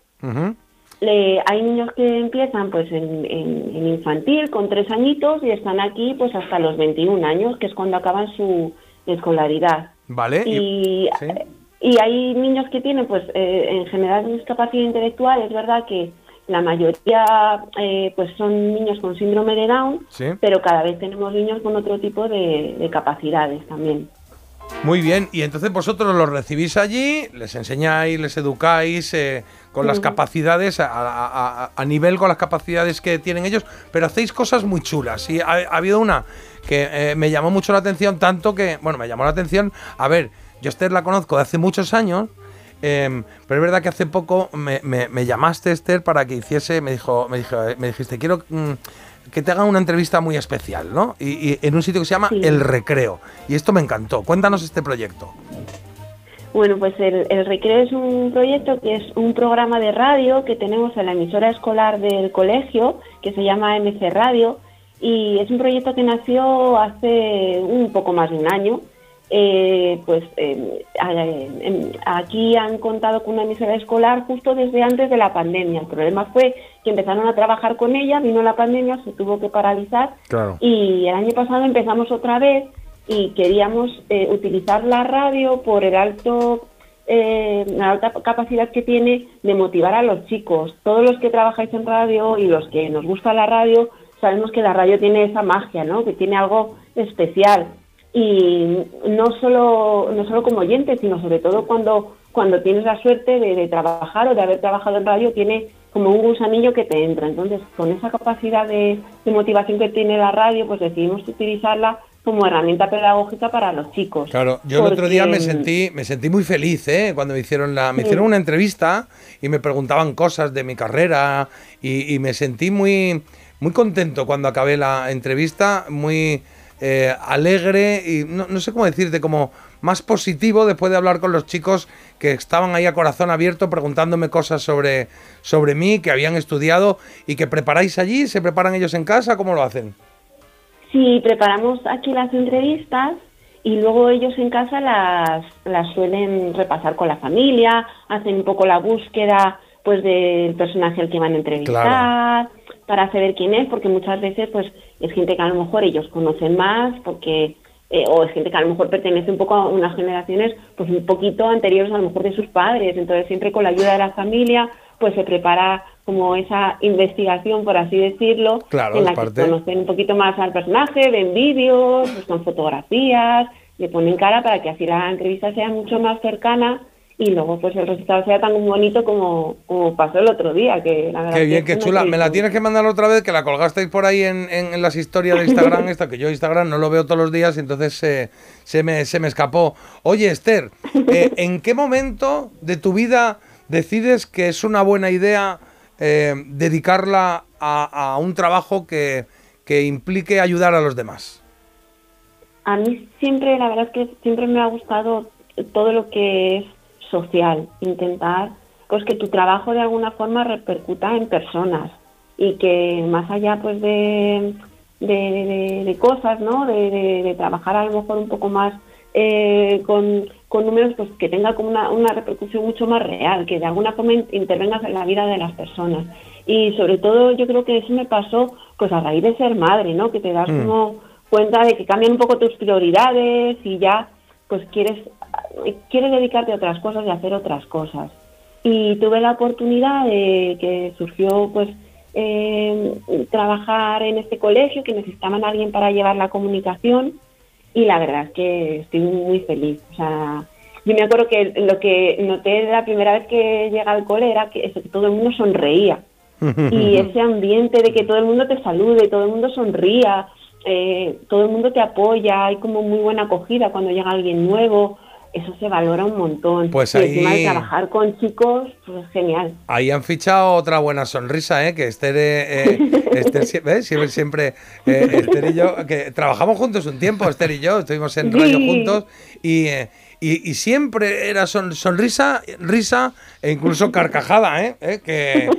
Le- 1.00 1.42
hay 1.48 1.62
niños 1.64 1.90
que 1.96 2.06
empiezan 2.20 2.70
pues 2.70 2.92
en, 2.92 3.26
en- 3.26 3.76
en 3.76 3.88
infantil 3.88 4.50
con 4.52 4.70
tres 4.70 4.90
añitos 4.92 5.44
y 5.44 5.50
están 5.50 5.80
aquí 5.80 6.14
pues 6.18 6.34
hasta 6.36 6.60
los 6.60 6.78
21 6.78 7.26
años, 7.26 7.58
que 7.58 7.66
es 7.68 7.74
cuando 7.74 7.98
acaban 7.98 8.28
su, 8.36 8.72
escolaridad. 9.08 9.92
Vale. 10.08 10.44
Y, 10.46 11.10
y 11.82 11.98
hay 12.00 12.34
niños 12.36 12.66
que 12.72 12.82
tienen, 12.82 13.08
pues, 13.08 13.24
eh, 13.34 13.68
en 13.72 13.86
general 13.88 14.32
discapacidad 14.32 14.84
intelectual. 14.84 15.42
Es 15.42 15.52
verdad 15.52 15.86
que 15.88 16.12
la 16.48 16.62
mayoría, 16.62 17.26
eh, 17.80 18.14
pues, 18.16 18.30
son 18.38 18.74
niños 18.76 19.00
con 19.00 19.16
síndrome 19.16 19.56
de 19.56 19.66
Down, 19.68 20.06
Sí. 20.10 20.26
pero 20.40 20.62
cada 20.62 20.84
vez 20.84 21.00
tenemos 21.00 21.34
niños 21.34 21.62
con 21.64 21.76
otro 21.76 21.98
tipo 22.00 22.28
de, 22.28 22.76
de 22.78 22.90
capacidades 22.92 23.66
también. 23.68 24.08
Muy 24.84 25.02
bien, 25.02 25.30
y 25.32 25.44
entonces 25.44 25.72
vosotros 25.72 26.16
los 26.16 26.28
recibís 26.28 26.76
allí, 26.76 27.28
les 27.34 27.54
enseñáis, 27.54 28.20
les 28.20 28.36
educáis 28.38 29.14
eh, 29.14 29.44
con 29.72 29.86
las 29.86 30.00
capacidades, 30.00 30.80
a, 30.80 31.70
a- 31.76 31.86
nivel 31.86 32.18
con 32.18 32.30
las 32.30 32.38
capacidades 32.38 33.00
que 33.00 33.20
tienen 33.20 33.46
ellos, 33.46 33.64
pero 33.92 34.08
hacéis 34.08 34.34
cosas 34.34 34.64
muy 34.64 34.82
chulas. 34.82 35.30
Y 35.30 35.40
ha, 35.40 35.46
ha 35.70 35.78
habido 35.78 36.00
una 36.00 36.26
que 36.68 36.90
eh, 37.12 37.16
me 37.16 37.30
llamó 37.30 37.52
mucho 37.52 37.74
la 37.74 37.80
atención, 37.80 38.18
tanto 38.18 38.56
que, 38.56 38.80
bueno, 38.82 38.98
me 38.98 39.08
llamó 39.08 39.24
la 39.24 39.30
atención, 39.30 39.72
a 40.00 40.08
ver, 40.08 40.32
yo 40.64 40.70
a 40.70 40.72
Esther 40.72 40.92
la 40.92 41.04
conozco 41.04 41.36
de 41.36 41.44
hace 41.44 41.60
muchos 41.60 41.94
años, 41.94 42.30
em, 42.82 43.24
pero 43.48 43.60
es 43.60 43.62
verdad 43.62 43.84
que 43.84 43.90
hace 43.90 44.08
poco 44.08 44.50
me, 44.54 44.80
me- 44.84 45.10
me 45.10 45.28
llamaste, 45.28 45.72
Esther, 45.72 46.04
para 46.04 46.26
que 46.26 46.36
hiciese, 46.36 46.82
me 46.82 46.92
dijo, 46.92 47.28
me 47.30 47.38
dijo, 47.38 47.56
me 47.78 47.88
dijiste, 47.88 48.18
quiero 48.18 48.44
mm, 48.50 48.72
que 49.32 49.42
te 49.42 49.52
hagan 49.52 49.68
una 49.68 49.80
entrevista 49.80 50.22
muy 50.22 50.36
especial, 50.36 50.94
¿no? 50.94 51.16
Y, 51.20 51.52
y 51.52 51.60
en 51.62 51.76
un 51.76 51.84
sitio 51.84 52.02
que 52.02 52.06
se 52.06 52.16
llama 52.16 52.30
El 52.32 52.60
Recreo. 52.60 53.20
Y 53.48 53.56
esto 53.56 53.72
me 53.74 53.82
encantó. 53.82 54.24
Cuéntanos 54.24 54.64
este 54.64 54.82
proyecto. 54.82 55.32
Bueno, 56.54 56.78
pues 56.78 56.94
el, 57.00 57.28
el 57.30 57.46
Recreo 57.46 57.84
es 57.84 57.92
un 57.94 58.32
proyecto 58.34 58.80
que 58.82 58.96
es 58.96 59.04
un 59.16 59.34
programa 59.34 59.80
de 59.80 59.92
radio 59.94 60.44
que 60.44 60.58
tenemos 60.58 60.96
en 60.98 61.06
la 61.06 61.14
emisora 61.14 61.50
escolar 61.50 62.00
del 62.00 62.32
colegio, 62.32 63.00
que 63.22 63.32
se 63.32 63.44
llama 63.44 63.80
MC 63.80 64.10
Radio, 64.12 64.60
y 65.00 65.40
es 65.40 65.50
un 65.50 65.58
proyecto 65.58 65.96
que 65.96 66.04
nació 66.04 66.78
hace 66.78 67.60
un 67.62 67.92
poco 67.94 68.12
más 68.12 68.30
de 68.30 68.38
un 68.38 68.52
año. 68.52 68.82
Eh, 69.34 70.02
pues 70.06 70.26
eh, 70.36 70.84
aquí 72.06 72.58
han 72.58 72.80
contado 72.80 73.24
con 73.24 73.36
una 73.36 73.44
emisora 73.44 73.76
escolar 73.76 74.26
justo 74.28 74.54
desde 74.56 74.84
antes 74.84 75.10
de 75.10 75.16
la 75.16 75.32
pandemia. 75.32 75.80
El 75.82 75.88
problema 75.88 76.26
fue 76.34 76.54
que 76.84 76.90
empezaron 76.90 77.26
a 77.26 77.34
trabajar 77.34 77.78
con 77.78 77.96
ella, 77.96 78.20
vino 78.20 78.44
la 78.44 78.58
pandemia, 78.58 79.02
se 79.06 79.14
tuvo 79.14 79.40
que 79.40 79.48
paralizar 79.48 80.16
Claro. 80.28 80.58
y 80.60 81.08
el 81.08 81.16
año 81.16 81.32
pasado 81.34 81.64
empezamos 81.64 82.12
otra 82.12 82.40
vez 82.40 82.66
y 83.08 83.30
queríamos 83.30 83.90
eh, 84.10 84.28
utilizar 84.30 84.84
la 84.84 85.06
radio 85.06 85.62
por 85.62 85.86
el 85.86 85.96
alto 85.96 86.68
eh, 87.08 87.66
la 87.70 87.92
alta 87.92 88.12
capacidad 88.24 88.70
que 88.72 88.82
tiene 88.82 89.28
de 89.44 89.54
motivar 89.54 89.94
a 89.94 90.04
los 90.04 90.26
chicos. 90.28 90.74
Todos 90.84 91.10
los 91.10 91.20
que 91.20 91.30
trabajáis 91.30 91.74
en 91.74 91.86
radio 91.86 92.38
y 92.38 92.48
los 92.48 92.68
que 92.70 92.90
nos 92.90 93.06
gusta 93.06 93.34
la 93.34 93.46
radio 93.46 93.90
sabemos 94.20 94.52
que 94.52 94.62
la 94.62 94.74
radio 94.74 95.00
tiene 95.00 95.24
esa 95.24 95.42
magia, 95.42 95.84
¿no? 95.84 96.06
Que 96.06 96.14
tiene 96.14 96.38
algo 96.38 96.76
especial 96.96 97.68
y 98.14 98.78
no 99.08 99.32
solo 99.40 100.12
no 100.14 100.26
solo 100.26 100.44
como 100.44 100.60
oyente, 100.60 100.98
sino 100.98 101.22
sobre 101.22 101.40
todo 101.40 101.66
cuando 101.66 102.16
cuando 102.32 102.62
tienes 102.62 102.84
la 102.84 103.02
suerte 103.02 103.40
de, 103.40 103.56
de 103.56 103.68
trabajar 103.68 104.28
o 104.28 104.36
de 104.36 104.42
haber 104.42 104.62
trabajado 104.62 104.98
en 104.98 105.06
radio 105.06 105.34
tiene 105.34 105.68
como 105.92 106.10
un 106.10 106.22
gusanillo 106.22 106.74
que 106.74 106.86
te 106.86 107.04
entra. 107.04 107.28
Entonces, 107.28 107.60
con 107.76 107.92
esa 107.92 108.10
capacidad 108.10 108.66
de, 108.66 109.00
de 109.26 109.32
motivación 109.32 109.78
que 109.78 109.90
tiene 109.90 110.18
la 110.18 110.32
radio, 110.32 110.66
pues 110.66 110.80
decidimos 110.80 111.28
utilizarla 111.28 112.00
como 112.24 112.46
herramienta 112.46 112.90
pedagógica 112.90 113.50
para 113.50 113.74
los 113.74 113.92
chicos. 113.92 114.30
Claro, 114.30 114.62
yo 114.64 114.86
el 114.86 114.94
otro 114.94 115.10
día 115.10 115.26
me 115.26 115.40
sentí, 115.40 115.90
me 115.94 116.06
sentí 116.06 116.30
muy 116.30 116.44
feliz, 116.44 116.88
¿eh? 116.88 117.12
Cuando 117.16 117.34
me 117.34 117.40
hicieron 117.40 117.74
la, 117.76 117.92
me 117.94 118.04
hicieron 118.04 118.26
una 118.26 118.38
entrevista 118.38 119.08
y 119.42 119.50
me 119.50 119.60
preguntaban 119.60 120.14
cosas 120.14 120.54
de 120.54 120.64
mi 120.64 120.76
carrera 120.76 121.50
y, 121.82 122.14
y 122.14 122.20
me 122.20 122.34
sentí 122.34 122.70
muy, 122.70 123.24
muy 123.60 123.72
contento 123.72 124.26
cuando 124.26 124.48
acabé 124.48 124.78
la 124.78 125.12
entrevista, 125.12 125.86
muy 125.90 126.44
eh, 126.82 127.14
alegre 127.28 128.02
y 128.06 128.26
no, 128.28 128.48
no 128.50 128.60
sé 128.60 128.74
cómo 128.74 128.86
decirte, 128.86 129.22
como 129.22 129.52
más 129.82 130.02
positivo 130.02 130.66
después 130.66 130.92
de 130.92 130.98
hablar 130.98 131.20
con 131.20 131.32
los 131.32 131.46
chicos 131.46 131.88
que 132.20 132.32
estaban 132.32 132.76
ahí 132.76 132.86
a 132.86 132.94
corazón 132.94 133.30
abierto 133.30 133.70
preguntándome 133.70 134.30
cosas 134.30 134.62
sobre, 134.62 135.08
sobre 135.42 135.76
mí, 135.76 136.00
que 136.00 136.12
habían 136.12 136.36
estudiado 136.36 136.98
y 137.28 137.36
que 137.36 137.48
preparáis 137.48 138.00
allí, 138.00 138.28
se 138.28 138.42
preparan 138.42 138.76
ellos 138.76 138.94
en 138.94 139.06
casa, 139.06 139.38
¿cómo 139.38 139.54
lo 139.54 139.64
hacen? 139.64 139.94
Sí, 140.92 141.22
preparamos 141.24 141.80
aquí 141.86 142.12
las 142.12 142.34
entrevistas 142.34 143.14
y 143.64 143.80
luego 143.80 144.10
ellos 144.10 144.34
en 144.38 144.50
casa 144.50 144.82
las, 144.82 145.46
las 145.66 145.94
suelen 145.94 146.54
repasar 146.54 146.96
con 146.96 147.08
la 147.08 147.18
familia, 147.18 147.88
hacen 148.10 148.36
un 148.36 148.44
poco 148.44 148.66
la 148.66 148.80
búsqueda 148.80 149.60
pues 149.84 150.04
del 150.04 150.54
personaje 150.56 151.02
al 151.02 151.10
que 151.10 151.20
van 151.20 151.34
a 151.34 151.38
entrevistar, 151.38 152.50
para 152.86 153.12
saber 153.12 153.34
quién 153.36 153.54
es, 153.54 153.68
porque 153.70 153.88
muchas 153.88 154.20
veces 154.22 154.50
pues 154.52 154.68
es 155.02 155.12
gente 155.14 155.36
que 155.36 155.42
a 155.42 155.50
lo 155.50 155.64
mejor 155.64 155.84
ellos 155.84 156.08
conocen 156.10 156.56
más, 156.56 157.00
porque 157.04 157.56
eh, 157.90 158.06
o 158.08 158.24
es 158.24 158.32
gente 158.32 158.50
que 158.50 158.58
a 158.58 158.62
lo 158.62 158.70
mejor 158.70 158.90
pertenece 158.90 159.32
un 159.32 159.38
poco 159.38 159.56
a 159.56 159.68
unas 159.68 159.96
generaciones 159.96 160.56
pues 160.78 160.90
un 160.90 161.06
poquito 161.06 161.48
anteriores 161.48 161.92
a 161.92 161.98
lo 161.98 162.08
mejor 162.08 162.24
de 162.24 162.36
sus 162.36 162.48
padres, 162.48 162.96
entonces 162.96 163.28
siempre 163.28 163.52
con 163.52 163.64
la 163.64 163.70
ayuda 163.70 163.94
de 163.94 163.98
la 163.98 164.12
familia 164.12 164.70
pues 164.98 165.14
se 165.16 165.24
prepara 165.24 165.84
como 166.06 166.36
esa 166.36 166.78
investigación, 166.82 167.66
por 167.66 167.76
así 167.76 167.98
decirlo, 167.98 168.60
Claro, 168.70 168.98
en 168.98 169.06
la 169.06 169.14
que 169.14 169.42
conocen 169.42 169.80
un 169.80 169.86
poquito 169.86 170.16
más 170.16 170.38
al 170.40 170.54
personaje, 170.54 171.10
ven 171.10 171.34
vídeos, 171.34 172.16
buscan 172.16 172.44
fotografías, 172.44 173.50
le 173.78 173.90
ponen 173.90 174.16
cara 174.16 174.44
para 174.44 174.62
que 174.62 174.70
así 174.70 174.86
la 174.86 175.10
entrevista 175.10 175.54
sea 175.54 175.70
mucho 175.70 176.00
más 176.00 176.22
cercana 176.22 176.82
y 177.24 177.30
luego 177.30 177.60
pues 177.60 177.76
el 177.76 177.86
resultado 177.86 178.26
sea 178.26 178.42
tan 178.42 178.54
bonito 178.66 179.04
como, 179.04 179.58
como 179.68 179.96
pasó 179.96 180.18
el 180.18 180.28
otro 180.28 180.56
día, 180.56 180.82
que 180.82 181.12
la 181.14 181.22
verdad 181.22 181.34
Qué 181.36 181.40
que 181.42 181.46
bien, 181.46 181.66
qué 181.66 181.78
chula. 181.78 182.04
Me 182.04 182.18
la 182.18 182.32
tienes 182.32 182.50
que 182.50 182.60
mandar 182.60 182.84
otra 182.88 183.08
vez, 183.08 183.22
que 183.22 183.32
la 183.32 183.44
colgasteis 183.44 183.90
por 183.90 184.06
ahí 184.06 184.24
en, 184.24 184.48
en- 184.50 184.74
en 184.74 184.82
las 184.82 184.96
historias 184.96 185.38
de 185.38 185.46
Instagram, 185.46 185.88
esta 185.90 186.10
que 186.10 186.18
yo 186.18 186.32
Instagram 186.32 186.68
no 186.70 186.80
lo 186.80 186.90
veo 186.90 187.06
todos 187.06 187.20
los 187.20 187.32
días, 187.32 187.56
y 187.58 187.60
entonces 187.60 188.02
eh, 188.02 188.30
se, 188.64 188.82
me, 188.82 189.06
se 189.06 189.20
me 189.20 189.28
escapó. 189.28 189.76
Oye, 190.02 190.32
Esther, 190.32 190.72
eh, 191.14 191.32
¿en 191.38 191.62
qué 191.62 191.76
momento 191.76 192.50
de 192.62 192.78
tu 192.78 192.92
vida 192.92 193.40
decides 193.68 194.26
que 194.26 194.48
es 194.48 194.64
una 194.64 194.82
buena 194.82 195.12
idea 195.12 195.60
eh, 196.00 196.34
dedicarla 196.48 197.44
a, 197.60 198.14
a 198.14 198.18
un 198.18 198.34
trabajo 198.34 198.88
que, 198.88 199.26
que 199.64 199.84
implique 199.84 200.42
ayudar 200.42 200.74
a 200.74 200.82
los 200.82 200.96
demás? 200.96 201.44
A 202.64 202.78
mí 202.78 203.08
siempre, 203.20 203.60
la 203.60 203.70
verdad 203.70 203.86
es 203.86 203.92
que 203.92 204.16
siempre 204.24 204.48
me 204.48 204.60
ha 204.60 204.66
gustado 204.66 205.30
todo 205.72 205.92
lo 205.94 206.10
que 206.10 206.58
es 206.58 206.66
social, 207.12 207.68
intentar 207.82 208.50
pues 208.88 209.04
que 209.06 209.16
tu 209.16 209.28
trabajo 209.28 209.72
de 209.74 209.80
alguna 209.82 210.12
forma 210.12 210.44
repercuta 210.44 211.16
en 211.16 211.28
personas 211.28 211.92
y 212.38 212.56
que 212.56 213.06
más 213.08 213.30
allá 213.30 213.60
pues 213.62 213.80
de, 213.82 214.54
de, 215.00 215.08
de- 215.08 215.84
de 215.86 215.98
cosas, 215.98 216.40
¿no? 216.40 216.66
De, 216.66 217.34
trabajar 217.38 217.76
a 217.76 217.86
lo 217.86 218.02
mejor 218.02 218.18
un 218.18 218.28
poco 218.28 218.50
más 218.50 218.74
eh, 219.14 219.82
con, 219.86 220.26
con 220.48 220.66
números, 220.66 220.94
pues 220.98 221.10
que 221.20 221.30
tenga 221.30 221.54
como 221.56 221.70
una, 221.70 221.90
una 221.90 222.14
repercusión 222.14 222.66
mucho 222.66 222.86
más 222.88 223.02
real, 223.04 223.46
que 223.46 223.60
de 223.60 223.66
alguna 223.66 223.92
forma 223.94 224.14
in- 224.14 224.28
intervengas 224.32 224.84
en 224.84 224.94
la 224.94 225.06
vida 225.06 225.26
de 225.26 225.38
las 225.38 225.52
personas. 225.54 226.06
Y 226.46 226.72
sobre 226.78 226.98
todo 226.98 227.32
yo 227.34 227.46
creo 227.48 227.64
que 227.64 227.78
eso 227.78 227.94
me 227.94 228.06
pasó 228.06 228.48
pues 228.78 228.92
a 228.92 229.00
raíz 229.00 229.24
de 229.24 229.36
ser 229.38 229.56
madre, 229.56 229.94
¿no? 229.94 230.12
Que 230.12 230.20
te 230.20 230.34
das 230.34 230.50
Mm. 230.50 230.66
como 230.66 230.96
cuenta 231.30 231.64
de 231.64 231.74
que 231.78 231.86
cambian 231.86 232.14
un 232.14 232.18
poco 232.18 232.38
tus 232.38 232.52
prioridades 232.54 233.58
y 233.64 233.78
ya 233.78 234.10
pues 234.50 234.66
quieres 234.72 234.98
quieres 235.90 236.12
dedicarte 236.12 236.52
a 236.52 236.56
otras 236.56 236.80
cosas 236.80 237.06
y 237.06 237.10
hacer 237.10 237.34
otras 237.34 237.66
cosas. 237.66 238.12
Y 238.64 238.96
tuve 238.98 239.20
la 239.22 239.32
oportunidad 239.32 240.06
de 240.06 240.58
que 240.60 240.94
surgió 240.98 241.50
pues 241.52 241.70
eh, 242.14 242.94
trabajar 243.32 244.04
en 244.04 244.18
este 244.18 244.38
colegio 244.38 244.84
que 244.84 244.94
necesitaban 244.94 245.44
a 245.44 245.50
alguien 245.50 245.72
para 245.72 245.92
llevar 245.92 246.16
la 246.16 246.30
comunicación 246.30 247.14
y 247.74 247.86
la 247.86 248.00
verdad 248.00 248.24
es 248.26 248.32
que 248.32 248.80
estoy 248.82 249.00
muy 249.00 249.40
feliz. 249.42 249.82
O 249.92 249.96
sea 249.96 250.46
yo 250.86 250.96
me 250.96 251.04
acuerdo 251.04 251.28
que 251.28 251.54
lo 251.56 251.80
que 251.80 252.18
noté 252.22 252.64
la 252.64 252.84
primera 252.84 253.14
vez 253.14 253.28
que 253.28 253.70
llegué 253.72 253.82
al 253.82 254.04
cole 254.04 254.32
era 254.32 254.50
que, 254.50 254.70
todo 254.92 255.08
el 255.08 255.14
mundo 255.14 255.32
sonreía. 255.32 256.00
Y 256.72 256.98
ese 256.98 257.22
ambiente 257.22 257.84
de 257.84 257.94
que 257.94 258.04
todo 258.04 258.18
el 258.18 258.26
mundo 258.26 258.48
te 258.48 258.62
salude, 258.64 259.08
todo 259.10 259.26
el 259.26 259.30
mundo 259.30 259.50
sonría, 259.50 260.28
eh, 260.66 261.20
todo 261.30 261.44
el 261.44 261.50
mundo 261.50 261.72
te 261.72 261.80
apoya, 261.80 262.48
hay 262.48 262.56
como 262.56 262.82
muy 262.82 262.98
buena 262.98 263.24
acogida 263.24 263.72
cuando 263.72 263.92
llega 263.92 264.10
alguien 264.10 264.48
nuevo, 264.48 264.98
eso 265.34 265.56
se 265.60 265.70
valora 265.70 266.06
un 266.06 266.18
montón. 266.18 266.70
Pues 266.72 266.94
y 266.96 266.98
encima 267.00 267.30
ahí- 267.32 267.44
de 267.46 267.50
trabajar 267.52 267.90
con 267.90 268.20
chicos, 268.20 268.70
pues 268.86 269.06
genial. 269.12 269.54
Ahí 269.68 269.90
han 269.92 270.04
fichado 270.04 270.54
otra 270.56 270.80
buena 270.80 271.06
sonrisa, 271.06 271.68
¿eh? 271.68 271.74
Que 271.74 271.88
Esther, 271.88 272.16
eh, 272.18 272.64
eh, 272.74 272.80
Esther 273.14 273.46
siempre, 273.46 273.82
siempre 274.10 274.48
eh, 274.86 275.08
Esther 275.12 275.46
y 275.52 275.54
yo, 275.54 275.76
que 275.88 276.12
trabajamos 276.12 276.58
juntos 276.58 276.86
un 276.86 277.00
tiempo, 277.00 277.30
Esther 277.30 277.52
y 277.52 277.60
yo, 277.60 277.80
estuvimos 277.80 278.16
en 278.18 278.32
radio 278.32 278.58
Sí. 278.58 278.68
juntos 278.68 279.06
y, 279.42 279.68
eh, 279.68 279.90
y, 280.22 280.50
y 280.50 280.54
siempre 280.54 281.30
era 281.30 281.46
son- 281.48 281.76
sonrisa, 281.76 282.42
risa 282.60 283.12
e 283.42 283.52
incluso 283.52 283.92
carcajada, 283.92 284.64
¿eh? 284.64 284.78
¿Eh? 284.80 285.02
Que, 285.04 285.50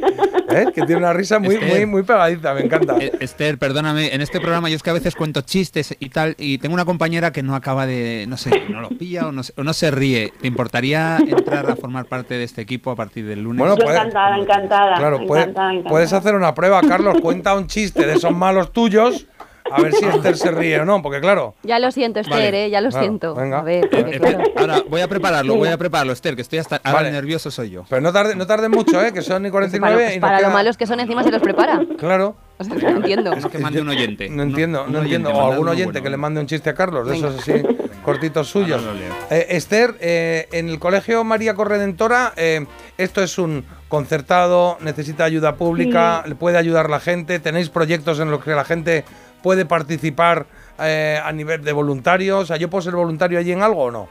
¿eh? 0.51 0.67
que 0.75 0.83
tiene 0.83 0.97
una 0.97 1.13
risa 1.13 1.39
muy, 1.41 1.57
muy, 1.57 1.65
Esther. 1.67 1.87
muy 1.89 2.03
pegadiza, 2.05 2.55
me 2.55 2.61
encanta. 2.63 2.97
Eh, 3.01 3.11
Esther, 3.21 3.59
perdóname, 3.59 4.15
en 4.15 4.21
este 4.21 4.41
programa 4.41 4.69
yo 4.71 4.77
es 4.77 4.83
que 4.83 4.91
a 4.91 4.93
veces 4.95 5.15
cuento 5.17 5.41
chistes 5.43 5.95
y 5.99 6.09
tal, 6.11 6.37
y 6.39 6.59
tengo 6.59 6.75
una 6.75 6.85
compañera 6.85 7.33
que 7.33 7.43
no 7.43 7.55
acaba 7.57 7.87
de, 7.87 8.25
no 8.29 8.37
sé, 8.37 8.51
no 8.71 8.81
lo 8.81 8.89
pilla 8.91 9.27
o 9.27 9.33
no, 9.33 9.43
se- 9.43 9.53
o 9.57 9.65
no 9.65 9.73
se 9.73 9.91
ríe. 9.91 10.33
¿Te 10.41 10.47
importaría 10.47 11.19
entrar 11.19 11.69
a 11.69 11.75
formar 11.77 12.07
parte 12.07 12.35
de 12.35 12.45
este 12.45 12.63
equipo 12.63 12.91
a 12.93 12.97
partir 12.97 13.27
del 13.27 13.43
lunes? 13.43 13.59
Bueno, 13.59 13.77
Yo 13.77 13.85
puede- 13.85 13.99
encantada, 13.99 14.39
encantada. 14.39 14.97
Claro, 14.97 15.27
puede- 15.27 15.43
encantada, 15.43 15.71
encantada. 15.73 15.91
puedes 15.91 16.13
hacer 16.13 16.35
una 16.37 16.55
prueba, 16.55 16.81
Carlos, 16.83 17.17
cuenta 17.21 17.55
un 17.57 17.67
chiste 17.67 18.07
de 18.07 18.15
esos 18.15 18.33
malos 18.33 18.73
tuyos. 18.73 19.27
A 19.71 19.81
ver 19.81 19.93
si 19.95 20.05
Esther 20.05 20.37
se 20.37 20.51
ríe 20.51 20.81
o 20.81 20.85
no, 20.85 21.01
porque 21.03 21.21
claro. 21.21 21.55
Ya 21.63 21.79
lo 21.79 21.91
siento, 21.91 22.21
Esther, 22.21 22.35
Vale. 22.53 22.67
¿eh? 22.67 22.71
Ya 22.71 22.81
lo 22.81 22.91
Claro, 22.91 23.05
siento. 23.05 23.35
venga. 23.35 23.61
A 23.61 23.63
ver, 23.63 23.89
porque, 23.91 24.17
Eh, 24.17 24.21
claro. 24.21 24.43
Ahora 24.57 24.83
voy 24.89 25.01
a 25.01 25.09
prepararlo, 25.09 25.57
voy 25.57 25.69
a 25.69 25.79
prepararlo, 25.79 26.13
Esther, 26.13 26.35
que 26.37 26.43
estoy 26.43 26.59
hasta 26.59 26.77
ahora 26.77 26.99
Vale. 27.01 27.13
nervioso 27.13 27.51
soy 27.51 27.71
yo. 27.71 27.85
Pero 27.89 28.01
no 28.03 28.13
tarde, 28.13 28.35
no 28.35 28.47
tarde 28.47 28.69
mucho, 28.69 29.03
¿eh? 29.03 29.13
Que 29.13 29.23
son 29.23 29.43
ni 29.43 29.51
Para, 29.51 29.67
49 29.69 29.95
lo- 29.95 30.11
y 30.11 30.15
nos 30.17 30.21
para 30.21 30.39
lo 30.41 30.45
queda- 30.47 30.53
malos 30.53 30.77
que 30.77 30.87
son, 30.87 31.01
encima 31.01 31.23
se 31.23 31.31
los 31.31 31.41
prepara. 31.43 31.81
Claro. 31.99 32.37
O 32.59 32.65
sea, 32.65 32.75
no 32.75 32.97
entiendo. 32.99 33.33
Es 33.33 33.47
que 33.47 33.59
mande 33.59 33.81
un 33.81 33.89
oyente. 33.89 34.29
No 34.29 34.43
entiendo, 34.43 34.81
no 34.87 34.99
oyente, 35.01 35.17
entiendo. 35.17 35.31
O 35.31 35.51
algún 35.51 35.69
oyente 35.69 35.93
bueno. 35.93 36.05
que 36.05 36.11
le 36.11 36.17
mande 36.17 36.41
un 36.41 36.47
chiste 36.47 36.71
a 36.71 36.75
Carlos, 36.75 37.07
de 37.07 37.13
Venga. 37.15 37.29
esos 37.29 37.41
así, 37.41 37.63
cortitos 38.05 38.49
suyos. 38.49 38.83
Ahora. 38.85 39.01
Eh, 39.31 39.47
Esther, 39.57 39.97
eh, 40.01 40.49
en 40.53 40.69
el 40.69 40.79
colegio 40.79 41.25
María 41.25 41.55
Corredentora, 41.55 42.33
eh, 42.37 42.67
esto 42.99 43.21
es 43.23 43.39
un 43.39 43.65
concertado, 43.89 44.79
necesita 44.81 45.25
ayuda 45.25 45.57
pública, 45.57 46.23
le 46.27 46.35
puede 46.35 46.57
ayudar 46.59 46.89
la 46.91 47.01
gente, 47.01 47.39
tenéis 47.41 47.69
proyectos 47.69 48.21
en 48.21 48.31
los 48.31 48.43
que 48.45 48.51
la 48.53 48.65
gente 48.65 49.05
puede 49.43 49.67
participar 49.67 50.47
eh, 50.81 51.19
a 51.23 51.33
nivel 51.33 51.63
de 51.65 51.73
voluntarios. 51.73 52.43
O 52.43 52.47
sea, 52.47 52.57
¿yo 52.57 52.71
puedo 52.71 52.83
ser 52.83 52.95
voluntario 52.95 53.39
allí 53.39 53.53
en 53.53 53.63
algo 53.63 53.85
o 53.85 53.91
no? 53.91 54.09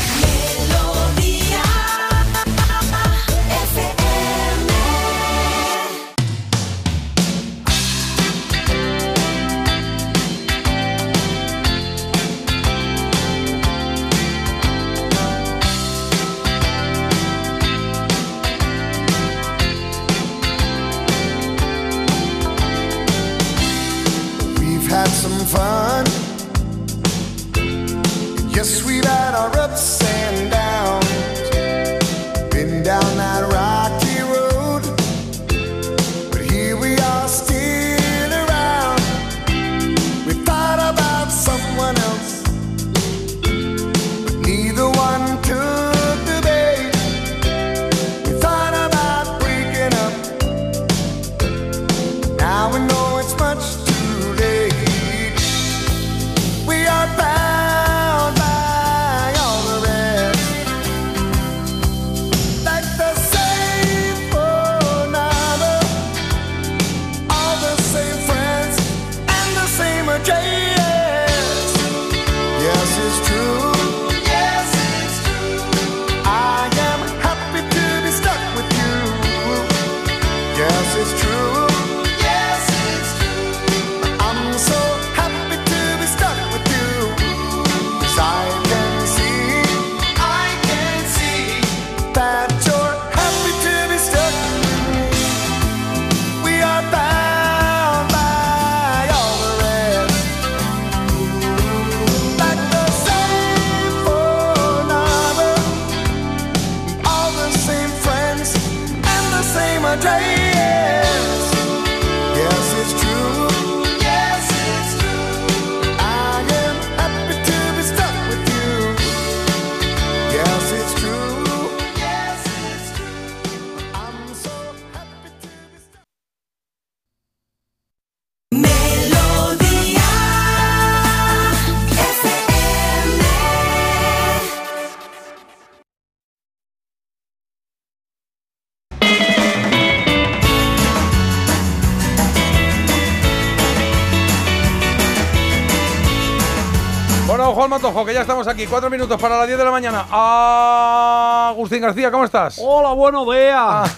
Matojo, 147.71 148.05
que 148.05 148.13
ya 148.13 148.19
estamos 148.21 148.45
aquí. 148.49 148.67
Cuatro 148.67 148.89
minutos 148.89 149.19
para 149.19 149.37
las 149.37 149.47
10 149.47 149.57
de 149.57 149.63
la 149.63 149.71
mañana. 149.71 150.05
Ah, 150.11 151.47
Agustín 151.51 151.79
García, 151.81 152.11
¿cómo 152.11 152.25
estás? 152.25 152.59
Hola, 152.61 152.91
buenos 152.91 153.25
días. 153.33 153.95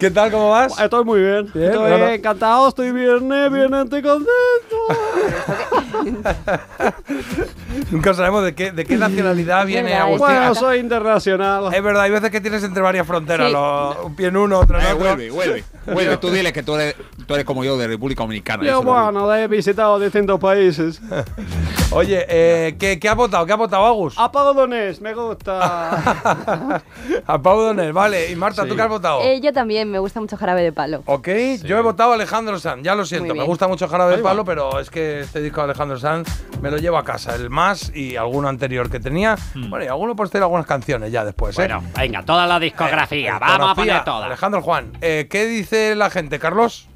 ¿Qué 0.00 0.10
tal? 0.10 0.30
¿Cómo 0.30 0.48
vas? 0.50 0.78
Estoy 0.80 1.04
muy 1.04 1.20
bien. 1.20 1.50
Bien, 1.52 1.66
estoy 1.72 1.90
bueno. 1.90 2.08
encantado, 2.08 2.68
estoy 2.68 2.90
viernes, 2.92 3.52
viernes, 3.52 3.84
estoy 3.84 4.02
contento. 4.02 4.30
Nunca 7.90 8.14
sabemos 8.14 8.42
de 8.44 8.54
qué, 8.54 8.72
de 8.72 8.84
qué 8.86 8.96
nacionalidad 8.96 9.66
viene 9.66 9.92
Agustín. 9.94 10.26
Bueno, 10.26 10.54
soy 10.54 10.78
internacional. 10.78 11.72
Es 11.74 11.82
verdad, 11.82 12.02
hay 12.04 12.10
veces 12.10 12.30
que 12.30 12.40
tienes 12.40 12.64
entre 12.64 12.82
varias 12.82 13.06
fronteras. 13.06 13.50
Sí. 13.50 13.56
un 14.04 14.16
pie 14.16 14.28
en 14.28 14.36
uno, 14.38 14.58
otro 14.60 14.78
en 14.80 14.84
Eh, 14.86 14.92
otro. 14.92 14.98
vuelve, 15.04 15.30
vuelve. 15.30 15.64
Vuelve, 15.86 16.16
tú 16.20 16.30
dile 16.30 16.52
que 16.52 16.62
tú 16.62 16.74
eres, 16.76 16.94
tú 17.26 17.34
eres 17.34 17.44
como 17.44 17.64
yo 17.64 17.76
de 17.76 17.86
República 17.86 18.22
Dominicana. 18.22 18.64
Yo, 18.64 18.82
bueno, 18.82 19.32
he 19.34 19.48
visitado 19.48 19.98
distintos 19.98 20.38
países. 20.40 21.00
Oye, 21.90 22.26
eh, 22.28 22.76
¿qué, 22.78 22.98
qué 22.98 23.08
ha 23.08 23.14
votado? 23.14 23.46
¿Qué 23.46 23.52
ha 23.52 23.56
votado 23.56 23.84
Agus? 23.86 24.14
Apagodones, 24.18 25.00
me 25.00 25.14
gusta. 25.14 26.82
A 27.26 27.42
Pau 27.42 27.60
Donel, 27.60 27.92
vale. 27.92 28.30
Y 28.30 28.36
Marta, 28.36 28.66
¿tú 28.66 28.74
qué 28.74 28.82
has 28.82 28.88
votado? 28.88 29.20
Eh, 29.22 29.40
yo 29.40 29.52
también, 29.52 29.90
me 29.90 29.98
gusta 29.98 30.20
mucho 30.20 30.36
Jarabe 30.36 30.62
de 30.62 30.72
Palo. 30.72 31.02
Ok, 31.06 31.28
yo 31.64 31.78
he 31.78 31.82
votado 31.82 32.12
a 32.12 32.14
Alejandro 32.14 32.58
Sanz, 32.58 32.82
ya 32.82 32.94
lo 32.94 33.04
siento, 33.04 33.34
me 33.34 33.44
gusta 33.44 33.68
mucho 33.68 33.88
Jarabe 33.88 34.16
de 34.16 34.22
va. 34.22 34.30
Palo, 34.30 34.44
pero 34.44 34.80
es 34.80 34.90
que 34.90 35.20
este 35.20 35.40
disco 35.40 35.60
de 35.60 35.64
Alejandro 35.64 35.98
Sanz 35.98 36.28
me 36.60 36.70
lo 36.70 36.78
llevo 36.78 36.98
a 36.98 37.04
casa, 37.04 37.34
el 37.34 37.50
más 37.50 37.94
y 37.94 38.16
alguno 38.16 38.48
anterior 38.48 38.90
que 38.90 39.00
tenía. 39.00 39.36
Bueno, 39.54 39.84
y 39.84 39.88
alguno 39.88 40.16
por 40.16 40.28
tener 40.28 40.42
algunas 40.42 40.66
canciones 40.66 41.12
ya 41.12 41.24
después, 41.24 41.56
¿eh? 41.58 41.62
Bueno, 41.62 41.82
venga, 41.96 42.22
toda 42.24 42.46
la 42.46 42.58
discografía, 42.58 43.36
Eh, 43.36 43.40
vamos 43.40 43.70
a 43.70 43.74
poner 43.74 44.04
toda. 44.04 44.26
Alejandro 44.26 44.62
Juan, 44.62 44.92
eh, 45.00 45.28
¿qué 45.30 45.46
dice 45.46 45.94
la 45.94 46.10
gente, 46.10 46.38
Carlos? 46.38 46.88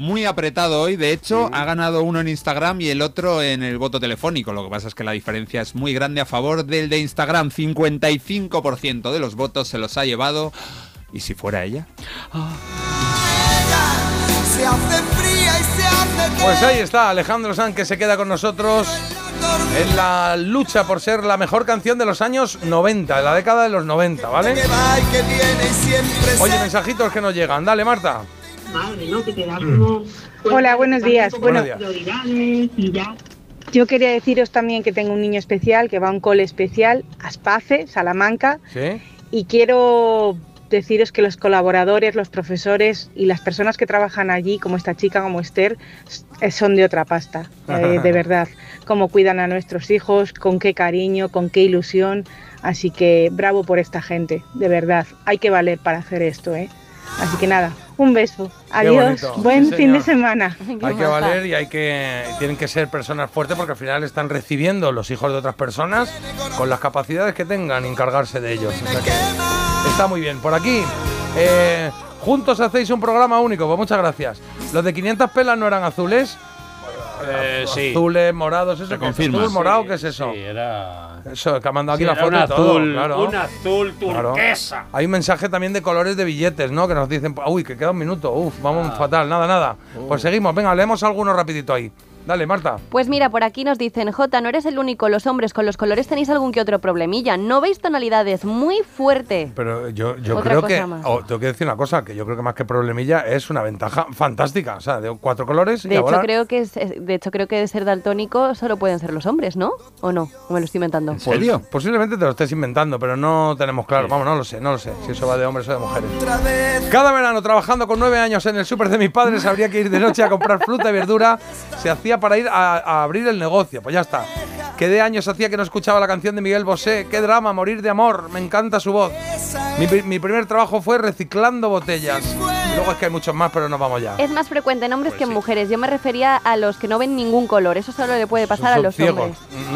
Muy 0.00 0.24
apretado 0.24 0.80
hoy, 0.80 0.96
de 0.96 1.12
hecho, 1.12 1.50
ha 1.52 1.66
ganado 1.66 2.02
uno 2.02 2.20
en 2.20 2.28
Instagram 2.28 2.80
y 2.80 2.88
el 2.88 3.02
otro 3.02 3.42
en 3.42 3.62
el 3.62 3.76
voto 3.76 4.00
telefónico. 4.00 4.50
Lo 4.50 4.64
que 4.64 4.70
pasa 4.70 4.88
es 4.88 4.94
que 4.94 5.04
la 5.04 5.12
diferencia 5.12 5.60
es 5.60 5.74
muy 5.74 5.92
grande 5.92 6.22
a 6.22 6.24
favor 6.24 6.64
del 6.64 6.88
de 6.88 7.00
Instagram. 7.00 7.50
55% 7.50 9.12
de 9.12 9.18
los 9.18 9.34
votos 9.34 9.68
se 9.68 9.76
los 9.76 9.98
ha 9.98 10.06
llevado. 10.06 10.54
¿Y 11.12 11.20
si 11.20 11.34
fuera 11.34 11.64
ella? 11.64 11.86
Pues 16.42 16.62
ahí 16.62 16.78
está, 16.78 17.10
Alejandro 17.10 17.52
Sanz 17.52 17.76
que 17.76 17.84
se 17.84 17.98
queda 17.98 18.16
con 18.16 18.28
nosotros 18.28 18.88
en 19.76 19.96
la 19.96 20.34
lucha 20.38 20.86
por 20.86 21.02
ser 21.02 21.24
la 21.24 21.36
mejor 21.36 21.66
canción 21.66 21.98
de 21.98 22.06
los 22.06 22.22
años 22.22 22.58
90, 22.62 23.18
de 23.18 23.22
la 23.22 23.34
década 23.34 23.64
de 23.64 23.68
los 23.68 23.84
90, 23.84 24.26
¿vale? 24.30 24.54
va 24.54 24.98
y 24.98 25.02
que 25.12 25.20
viene 25.20 25.68
y 25.70 25.74
siempre 25.74 26.40
Oye, 26.40 26.58
se- 28.70 28.96
mensajitos 28.96 29.24
que 29.24 29.42
nos 29.42 29.44
llegan. 29.44 29.64
Dale, 29.64 29.76
Marta. 29.76 30.56
Hola, 30.56 30.76
buenos 30.76 31.02
días. 31.02 31.32
Bueno, 31.40 31.60
yo 33.72 33.86
quería 33.86 34.10
deciros 34.10 34.50
también 34.50 34.82
que 34.82 34.92
tengo 34.92 35.12
un 35.12 35.20
niño 35.20 35.38
especial 35.38 35.88
que 35.88 35.98
va 35.98 36.08
a 36.08 36.12
un 36.12 36.20
cole 36.20 36.42
especial, 36.42 37.04
Aspace, 37.20 37.86
Salamanca, 37.86 38.58
¿Sí? 38.72 39.00
y 39.30 39.44
quiero 39.44 40.36
deciros 40.70 41.10
que 41.12 41.20
los 41.22 41.36
colaboradores, 41.36 42.14
los 42.14 42.28
profesores 42.28 43.10
y 43.16 43.26
las 43.26 43.40
personas 43.40 43.76
que 43.76 43.86
trabajan 43.86 44.30
allí, 44.30 44.58
como 44.58 44.76
esta 44.76 44.94
chica, 44.94 45.20
como 45.20 45.40
Esther, 45.40 45.76
s- 46.06 46.50
son 46.52 46.76
de 46.76 46.84
otra 46.84 47.04
pasta, 47.04 47.50
eh, 47.68 47.98
de 48.02 48.12
verdad. 48.12 48.48
Cómo 48.86 49.08
cuidan 49.08 49.40
a 49.40 49.46
nuestros 49.48 49.90
hijos, 49.90 50.32
con 50.32 50.58
qué 50.60 50.72
cariño, 50.74 51.28
con 51.28 51.50
qué 51.50 51.62
ilusión. 51.62 52.24
Así 52.62 52.90
que 52.90 53.30
bravo 53.32 53.64
por 53.64 53.78
esta 53.80 54.00
gente, 54.02 54.42
de 54.54 54.68
verdad. 54.68 55.06
Hay 55.26 55.38
que 55.38 55.50
valer 55.50 55.78
para 55.78 55.98
hacer 55.98 56.22
esto, 56.22 56.54
¿eh? 56.54 56.68
Así 57.20 57.36
que 57.38 57.46
nada, 57.48 57.72
un 58.00 58.14
beso. 58.14 58.50
Adiós. 58.70 59.26
Buen 59.36 59.66
sí, 59.66 59.74
fin 59.74 59.92
de 59.92 60.00
semana. 60.00 60.56
Hay 60.82 60.94
que 60.94 61.04
valer 61.04 61.44
y 61.44 61.54
hay 61.54 61.66
que 61.66 62.24
tienen 62.38 62.56
que 62.56 62.66
ser 62.66 62.88
personas 62.88 63.30
fuertes 63.30 63.56
porque 63.58 63.72
al 63.72 63.78
final 63.78 64.02
están 64.04 64.30
recibiendo 64.30 64.90
los 64.90 65.10
hijos 65.10 65.30
de 65.30 65.38
otras 65.38 65.54
personas 65.54 66.10
con 66.56 66.70
las 66.70 66.80
capacidades 66.80 67.34
que 67.34 67.44
tengan 67.44 67.84
y 67.84 67.88
encargarse 67.88 68.40
de 68.40 68.52
ellos. 68.52 68.74
O 68.82 68.90
sea 68.90 69.00
que 69.02 69.10
está 69.90 70.06
muy 70.06 70.20
bien. 70.20 70.38
Por 70.38 70.54
aquí, 70.54 70.82
eh, 71.36 71.90
juntos 72.20 72.60
hacéis 72.60 72.88
un 72.88 73.00
programa 73.00 73.38
único. 73.40 73.66
Pues 73.66 73.78
muchas 73.78 73.98
gracias. 73.98 74.40
Los 74.72 74.82
de 74.82 74.94
500 74.94 75.30
pelas 75.30 75.58
no 75.58 75.66
eran 75.66 75.84
azules. 75.84 76.38
Eh, 77.26 77.64
sí. 77.66 77.90
Azules, 77.90 78.32
morados, 78.34 78.80
eso. 78.80 78.98
Confirma. 78.98 79.38
¿Azul, 79.40 79.52
morado? 79.52 79.82
Sí, 79.82 79.88
¿Qué 79.88 79.94
es 79.94 80.04
eso? 80.04 80.30
Sí, 80.32 80.38
era. 80.38 81.20
Eso, 81.30 81.60
que 81.60 81.68
ha 81.68 81.72
mandado 81.72 81.94
aquí 81.96 82.04
la 82.04 82.14
foto 82.16 82.28
un 82.28 82.34
y 82.42 82.46
todo, 82.46 82.70
azul, 82.72 82.92
claro. 82.94 83.22
un 83.24 83.34
azul 83.34 83.94
Claro. 83.98 84.28
turquesa. 84.32 84.84
Hay 84.92 85.04
un 85.04 85.10
mensaje 85.10 85.48
también 85.48 85.72
de 85.72 85.82
colores 85.82 86.16
de 86.16 86.24
billetes, 86.24 86.70
¿no? 86.70 86.88
Que 86.88 86.94
nos 86.94 87.08
dicen, 87.08 87.34
uy, 87.46 87.62
que 87.64 87.76
queda 87.76 87.90
un 87.90 87.98
minuto, 87.98 88.32
uf, 88.32 88.54
vamos 88.62 88.88
Ah. 88.92 88.96
fatal, 88.96 89.28
nada, 89.28 89.46
nada. 89.46 89.76
Pues 90.08 90.22
seguimos, 90.22 90.54
venga, 90.54 90.74
leemos 90.74 91.02
alguno 91.02 91.32
rapidito 91.32 91.74
ahí. 91.74 91.90
Dale, 92.30 92.46
Marta. 92.46 92.76
Pues 92.90 93.08
mira, 93.08 93.28
por 93.28 93.42
aquí 93.42 93.64
nos 93.64 93.76
dicen, 93.76 94.12
J, 94.12 94.40
no 94.40 94.48
eres 94.48 94.64
el 94.64 94.78
único, 94.78 95.08
los 95.08 95.26
hombres 95.26 95.52
con 95.52 95.66
los 95.66 95.76
colores 95.76 96.06
tenéis 96.06 96.30
algún 96.30 96.52
que 96.52 96.60
otro 96.60 96.78
problemilla. 96.78 97.36
¿No 97.36 97.60
veis 97.60 97.80
tonalidades 97.80 98.44
muy 98.44 98.82
fuerte? 98.84 99.50
Pero 99.56 99.88
yo, 99.88 100.16
yo 100.18 100.36
Otra 100.38 100.50
creo 100.50 100.60
cosa 100.62 100.74
que, 100.76 100.86
más. 100.86 101.02
oh, 101.04 101.24
tengo 101.24 101.40
que 101.40 101.46
decir 101.46 101.66
una 101.66 101.76
cosa, 101.76 102.04
que 102.04 102.14
yo 102.14 102.24
creo 102.24 102.36
que 102.36 102.42
más 102.44 102.54
que 102.54 102.64
problemilla 102.64 103.22
es 103.26 103.50
una 103.50 103.62
ventaja 103.62 104.06
fantástica. 104.12 104.76
O 104.76 104.80
sea, 104.80 105.00
de 105.00 105.10
cuatro 105.20 105.44
colores 105.44 105.84
y 105.84 105.88
De 105.88 105.96
hecho, 105.96 106.20
creo 106.20 106.46
que 106.46 106.58
es, 106.60 106.76
es- 106.76 107.04
de 107.04 107.14
hecho, 107.14 107.32
creo 107.32 107.48
que 107.48 107.56
de 107.56 107.66
ser 107.66 107.84
daltónico 107.84 108.54
solo 108.54 108.76
pueden 108.76 109.00
ser 109.00 109.12
los 109.12 109.26
hombres, 109.26 109.56
¿no? 109.56 109.72
¿O 110.00 110.12
no? 110.12 110.28
¿O 110.48 110.54
me 110.54 110.60
lo 110.60 110.66
estoy 110.66 110.78
inventando? 110.78 111.16
Pues, 111.24 111.50
posiblemente 111.68 112.16
te 112.16 112.24
lo 112.24 112.30
estés 112.30 112.52
inventando, 112.52 113.00
pero 113.00 113.16
no 113.16 113.56
tenemos 113.58 113.86
claro. 113.86 114.06
Vamos, 114.06 114.24
no 114.24 114.36
lo 114.36 114.44
sé, 114.44 114.60
no 114.60 114.70
lo 114.70 114.78
sé. 114.78 114.92
Si 115.04 115.10
eso 115.10 115.26
va 115.26 115.36
de 115.36 115.46
hombres 115.46 115.68
o 115.68 115.72
de 115.72 115.78
mujeres. 115.80 116.08
Cada 116.92 117.10
verano, 117.10 117.42
trabajando 117.42 117.88
con 117.88 117.98
nueve 117.98 118.20
años 118.20 118.46
en 118.46 118.54
el 118.56 118.64
súper 118.64 118.88
de 118.88 118.98
mis 118.98 119.10
padres, 119.10 119.44
habría 119.46 119.68
que 119.68 119.80
ir 119.80 119.90
de 119.90 119.98
noche 119.98 120.22
a 120.22 120.28
comprar 120.28 120.60
fruta 120.64 120.90
y 120.90 120.92
verdura. 120.92 121.40
Se 121.82 121.90
hacía 121.90 122.19
para 122.20 122.38
ir 122.38 122.48
a, 122.48 122.76
a 122.78 123.02
abrir 123.02 123.26
el 123.26 123.38
negocio. 123.38 123.82
Pues 123.82 123.94
ya 123.94 124.02
está. 124.02 124.24
Que 124.76 124.88
de 124.88 125.00
años 125.02 125.28
hacía 125.28 125.50
que 125.50 125.56
no 125.58 125.62
escuchaba 125.62 126.00
la 126.00 126.06
canción 126.06 126.34
de 126.36 126.40
Miguel 126.40 126.64
Bosé. 126.64 127.06
Qué 127.10 127.20
drama, 127.20 127.52
morir 127.52 127.82
de 127.82 127.90
amor. 127.90 128.30
Me 128.30 128.40
encanta 128.40 128.80
su 128.80 128.92
voz. 128.92 129.12
Mi, 129.78 129.86
pri- 129.86 130.02
mi 130.02 130.18
primer 130.18 130.46
trabajo 130.46 130.80
fue 130.80 130.96
reciclando 130.98 131.68
botellas. 131.68 132.24
Luego 132.76 132.92
es 132.92 132.96
que 132.98 133.04
hay 133.06 133.10
muchos 133.10 133.34
más, 133.34 133.50
pero 133.52 133.68
nos 133.68 133.78
vamos 133.78 134.00
ya. 134.00 134.14
Es 134.16 134.30
más 134.30 134.48
frecuente 134.48 134.86
en 134.86 134.90
Pues 134.92 134.96
hombres 134.96 135.14
que 135.14 135.24
en 135.24 135.30
mujeres. 135.30 135.68
Yo 135.68 135.76
me 135.76 135.86
refería 135.86 136.36
a 136.36 136.56
los 136.56 136.76
que 136.78 136.88
no 136.88 136.98
ven 136.98 137.14
ningún 137.14 137.46
color. 137.46 137.76
Eso 137.76 137.92
solo 137.92 138.14
le 138.16 138.26
puede 138.26 138.46
pasar 138.46 138.72
a 138.72 138.74
Son 138.76 138.82
los 138.84 138.94
ciegos. 138.96 139.20
hombres. 139.20 139.38
No, 139.52 139.68